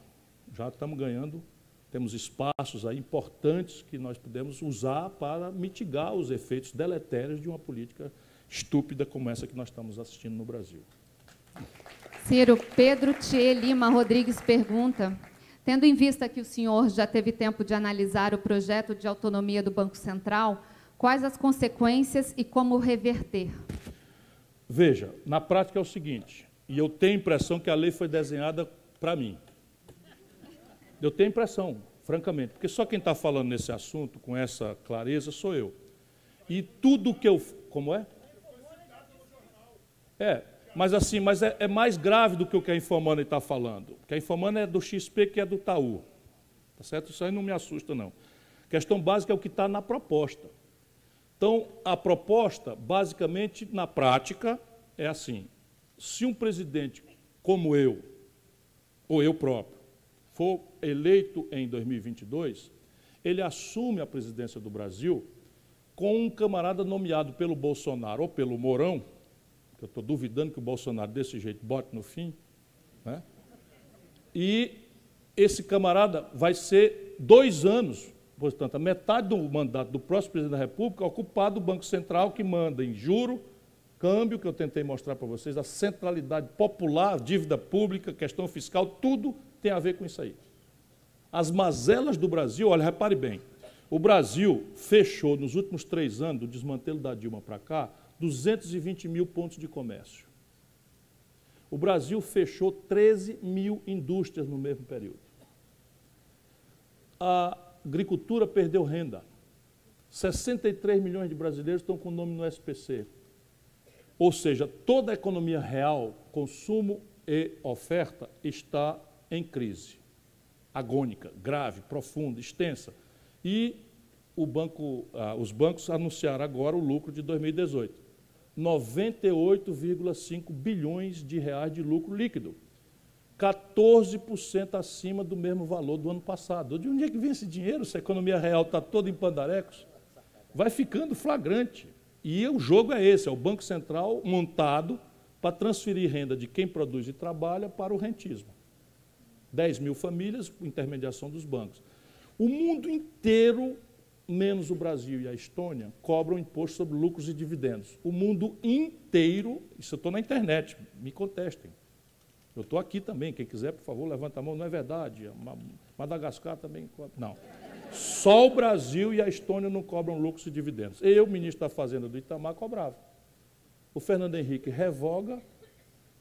já 0.54 0.68
estamos 0.68 0.98
ganhando, 0.98 1.42
temos 1.90 2.12
espaços 2.14 2.84
aí 2.86 2.98
importantes 2.98 3.82
que 3.82 3.98
nós 3.98 4.18
podemos 4.18 4.60
usar 4.62 5.10
para 5.10 5.50
mitigar 5.50 6.14
os 6.14 6.30
efeitos 6.30 6.72
deletérios 6.72 7.40
de 7.40 7.48
uma 7.48 7.58
política 7.58 8.12
estúpida 8.48 9.06
como 9.06 9.30
essa 9.30 9.46
que 9.46 9.56
nós 9.56 9.68
estamos 9.68 9.98
assistindo 9.98 10.34
no 10.34 10.44
Brasil. 10.44 10.82
Ciro, 12.24 12.56
Pedro 12.76 13.14
Tchê 13.14 13.54
Lima 13.54 13.88
Rodrigues 13.88 14.40
pergunta 14.40 15.18
Tendo 15.68 15.84
em 15.84 15.92
vista 15.92 16.26
que 16.30 16.40
o 16.40 16.46
senhor 16.46 16.88
já 16.88 17.06
teve 17.06 17.30
tempo 17.30 17.62
de 17.62 17.74
analisar 17.74 18.32
o 18.32 18.38
projeto 18.38 18.94
de 18.94 19.06
autonomia 19.06 19.62
do 19.62 19.70
Banco 19.70 19.98
Central, 19.98 20.64
quais 20.96 21.22
as 21.22 21.36
consequências 21.36 22.32
e 22.38 22.42
como 22.42 22.78
reverter? 22.78 23.50
Veja, 24.66 25.14
na 25.26 25.42
prática 25.42 25.78
é 25.78 25.82
o 25.82 25.84
seguinte, 25.84 26.48
e 26.66 26.78
eu 26.78 26.88
tenho 26.88 27.12
a 27.12 27.16
impressão 27.16 27.60
que 27.60 27.68
a 27.68 27.74
lei 27.74 27.90
foi 27.90 28.08
desenhada 28.08 28.66
para 28.98 29.14
mim. 29.14 29.36
Eu 31.00 31.10
tenho 31.10 31.28
impressão, 31.28 31.80
francamente, 32.04 32.52
porque 32.52 32.68
só 32.68 32.84
quem 32.84 32.98
está 32.98 33.14
falando 33.14 33.48
nesse 33.48 33.70
assunto 33.70 34.18
com 34.18 34.36
essa 34.36 34.76
clareza 34.84 35.30
sou 35.30 35.54
eu. 35.54 35.74
E 36.48 36.62
tudo 36.62 37.14
que 37.14 37.28
eu. 37.28 37.40
Como 37.70 37.94
é? 37.94 38.06
É, 40.18 40.42
mas 40.74 40.92
assim, 40.94 41.20
mas 41.20 41.42
é, 41.42 41.56
é 41.60 41.68
mais 41.68 41.96
grave 41.96 42.36
do 42.36 42.46
que 42.46 42.56
o 42.56 42.62
que 42.62 42.70
a 42.70 42.76
Infomani 42.76 43.22
está 43.22 43.40
falando. 43.40 43.94
Porque 43.96 44.14
a 44.14 44.16
Infomani 44.16 44.60
é 44.60 44.66
do 44.66 44.80
XP 44.80 45.26
que 45.26 45.40
é 45.40 45.46
do 45.46 45.58
Taú. 45.58 46.02
Tá 46.76 46.84
certo? 46.84 47.10
Isso 47.10 47.24
aí 47.24 47.30
não 47.30 47.42
me 47.42 47.52
assusta, 47.52 47.94
não. 47.94 48.12
A 48.64 48.70
questão 48.70 49.00
básica 49.00 49.32
é 49.32 49.34
o 49.34 49.38
que 49.38 49.48
está 49.48 49.68
na 49.68 49.82
proposta. 49.82 50.48
Então, 51.36 51.68
a 51.84 51.96
proposta, 51.96 52.74
basicamente, 52.74 53.68
na 53.72 53.86
prática, 53.86 54.58
é 54.96 55.06
assim: 55.06 55.48
se 55.96 56.26
um 56.26 56.34
presidente 56.34 57.02
como 57.42 57.74
eu, 57.74 58.02
ou 59.08 59.22
eu 59.22 59.32
próprio, 59.32 59.77
for 60.38 60.60
eleito 60.80 61.48
em 61.50 61.68
2022, 61.68 62.70
ele 63.24 63.42
assume 63.42 64.00
a 64.00 64.06
presidência 64.06 64.60
do 64.60 64.70
Brasil 64.70 65.26
com 65.96 66.26
um 66.26 66.30
camarada 66.30 66.84
nomeado 66.84 67.32
pelo 67.32 67.56
Bolsonaro 67.56 68.22
ou 68.22 68.28
pelo 68.28 68.56
Mourão, 68.56 69.02
que 69.76 69.82
eu 69.82 69.88
estou 69.88 70.00
duvidando 70.00 70.52
que 70.52 70.60
o 70.60 70.62
Bolsonaro 70.62 71.10
desse 71.10 71.40
jeito 71.40 71.66
bote 71.66 71.88
no 71.92 72.04
fim, 72.04 72.32
né? 73.04 73.20
e 74.32 74.76
esse 75.36 75.64
camarada 75.64 76.28
vai 76.32 76.54
ser 76.54 77.16
dois 77.18 77.64
anos, 77.64 78.14
portanto, 78.38 78.76
a 78.76 78.78
metade 78.78 79.30
do 79.30 79.38
mandato 79.38 79.90
do 79.90 79.98
próximo 79.98 80.34
presidente 80.34 80.52
da 80.52 80.64
República 80.64 81.04
ocupado 81.04 81.58
o 81.58 81.60
Banco 81.60 81.84
Central, 81.84 82.30
que 82.30 82.44
manda 82.44 82.84
em 82.84 82.94
juro, 82.94 83.42
câmbio, 83.98 84.38
que 84.38 84.46
eu 84.46 84.52
tentei 84.52 84.84
mostrar 84.84 85.16
para 85.16 85.26
vocês, 85.26 85.58
a 85.58 85.64
centralidade 85.64 86.50
popular, 86.56 87.18
dívida 87.18 87.58
pública, 87.58 88.12
questão 88.12 88.46
fiscal, 88.46 88.86
tudo 88.86 89.34
tem 89.60 89.70
a 89.70 89.78
ver 89.78 89.96
com 89.96 90.04
isso 90.04 90.20
aí. 90.22 90.34
As 91.30 91.50
mazelas 91.50 92.16
do 92.16 92.26
Brasil, 92.26 92.68
olha, 92.68 92.84
repare 92.84 93.14
bem, 93.14 93.40
o 93.90 93.98
Brasil 93.98 94.66
fechou 94.74 95.36
nos 95.36 95.54
últimos 95.54 95.84
três 95.84 96.20
anos, 96.20 96.40
do 96.40 96.46
desmantelo 96.46 96.98
da 96.98 97.14
Dilma 97.14 97.40
para 97.40 97.58
cá, 97.58 97.90
220 98.20 99.08
mil 99.08 99.26
pontos 99.26 99.58
de 99.58 99.68
comércio. 99.68 100.26
O 101.70 101.76
Brasil 101.76 102.20
fechou 102.20 102.72
13 102.72 103.38
mil 103.42 103.82
indústrias 103.86 104.48
no 104.48 104.56
mesmo 104.58 104.84
período. 104.84 105.20
A 107.20 107.58
agricultura 107.84 108.46
perdeu 108.46 108.84
renda. 108.84 109.22
63 110.10 111.02
milhões 111.02 111.28
de 111.28 111.34
brasileiros 111.34 111.82
estão 111.82 111.98
com 111.98 112.08
o 112.08 112.12
nome 112.12 112.34
no 112.34 112.46
SPC. 112.46 113.06
Ou 114.18 114.32
seja, 114.32 114.66
toda 114.66 115.12
a 115.12 115.14
economia 115.14 115.60
real, 115.60 116.14
consumo 116.32 117.02
e 117.26 117.52
oferta, 117.62 118.28
está 118.42 118.98
em 119.30 119.42
crise. 119.42 119.98
Agônica, 120.72 121.32
grave, 121.42 121.82
profunda, 121.82 122.40
extensa. 122.40 122.94
E 123.44 123.76
banco, 124.46 125.06
ah, 125.14 125.34
os 125.34 125.50
bancos 125.50 125.90
anunciaram 125.90 126.44
agora 126.44 126.76
o 126.76 126.80
lucro 126.80 127.10
de 127.10 127.22
2018. 127.22 128.08
98,5 128.56 130.52
bilhões 130.52 131.24
de 131.24 131.38
reais 131.38 131.72
de 131.72 131.82
lucro 131.82 132.14
líquido. 132.14 132.56
14% 133.38 134.74
acima 134.74 135.22
do 135.22 135.36
mesmo 135.36 135.64
valor 135.64 135.96
do 135.96 136.10
ano 136.10 136.20
passado. 136.20 136.76
De 136.78 136.88
onde 136.88 137.04
é 137.04 137.08
que 137.08 137.18
vem 137.18 137.30
esse 137.30 137.46
dinheiro 137.46 137.84
se 137.84 137.96
a 137.96 138.00
economia 138.00 138.36
real 138.36 138.62
está 138.62 138.80
toda 138.80 139.08
em 139.08 139.14
pandarecos? 139.14 139.86
Vai 140.52 140.70
ficando 140.70 141.14
flagrante. 141.14 141.86
E 142.24 142.48
o 142.48 142.58
jogo 142.58 142.92
é 142.92 143.04
esse, 143.04 143.28
é 143.28 143.30
o 143.30 143.36
Banco 143.36 143.62
Central 143.62 144.20
montado 144.24 144.98
para 145.40 145.52
transferir 145.52 146.10
renda 146.10 146.36
de 146.36 146.48
quem 146.48 146.66
produz 146.66 147.06
e 147.06 147.12
trabalha 147.12 147.68
para 147.68 147.94
o 147.94 147.96
rentismo. 147.96 148.57
10 149.52 149.78
mil 149.78 149.94
famílias, 149.94 150.52
intermediação 150.60 151.30
dos 151.30 151.44
bancos. 151.44 151.82
O 152.38 152.48
mundo 152.48 152.88
inteiro 152.88 153.76
menos 154.28 154.70
o 154.70 154.74
Brasil 154.74 155.22
e 155.22 155.26
a 155.26 155.32
Estônia, 155.32 155.90
cobram 156.02 156.38
imposto 156.38 156.76
sobre 156.76 156.94
lucros 156.94 157.28
e 157.30 157.34
dividendos. 157.34 157.98
O 158.04 158.12
mundo 158.12 158.56
inteiro, 158.62 159.62
isso 159.78 159.94
eu 159.94 159.96
estou 159.96 160.12
na 160.12 160.20
internet, 160.20 160.76
me 161.00 161.10
contestem. 161.10 161.72
Eu 162.54 162.60
estou 162.62 162.78
aqui 162.78 163.00
também, 163.00 163.32
quem 163.32 163.46
quiser, 163.46 163.72
por 163.72 163.82
favor, 163.82 164.06
levanta 164.06 164.40
a 164.40 164.42
mão, 164.42 164.54
não 164.54 164.66
é 164.66 164.68
verdade. 164.68 165.30
Madagascar 165.96 166.56
também 166.58 166.88
cobra. 166.88 167.12
Não. 167.16 167.36
Só 167.90 168.46
o 168.46 168.54
Brasil 168.54 169.14
e 169.14 169.22
a 169.22 169.28
Estônia 169.28 169.70
não 169.70 169.82
cobram 169.82 170.18
lucros 170.18 170.46
e 170.46 170.50
dividendos. 170.50 171.00
Eu, 171.00 171.26
ministro 171.26 171.60
da 171.60 171.68
Fazenda 171.70 172.08
do 172.08 172.18
Itamar, 172.18 172.54
cobrava. 172.54 172.96
O 173.94 174.00
Fernando 174.00 174.34
Henrique 174.34 174.68
revoga 174.68 175.40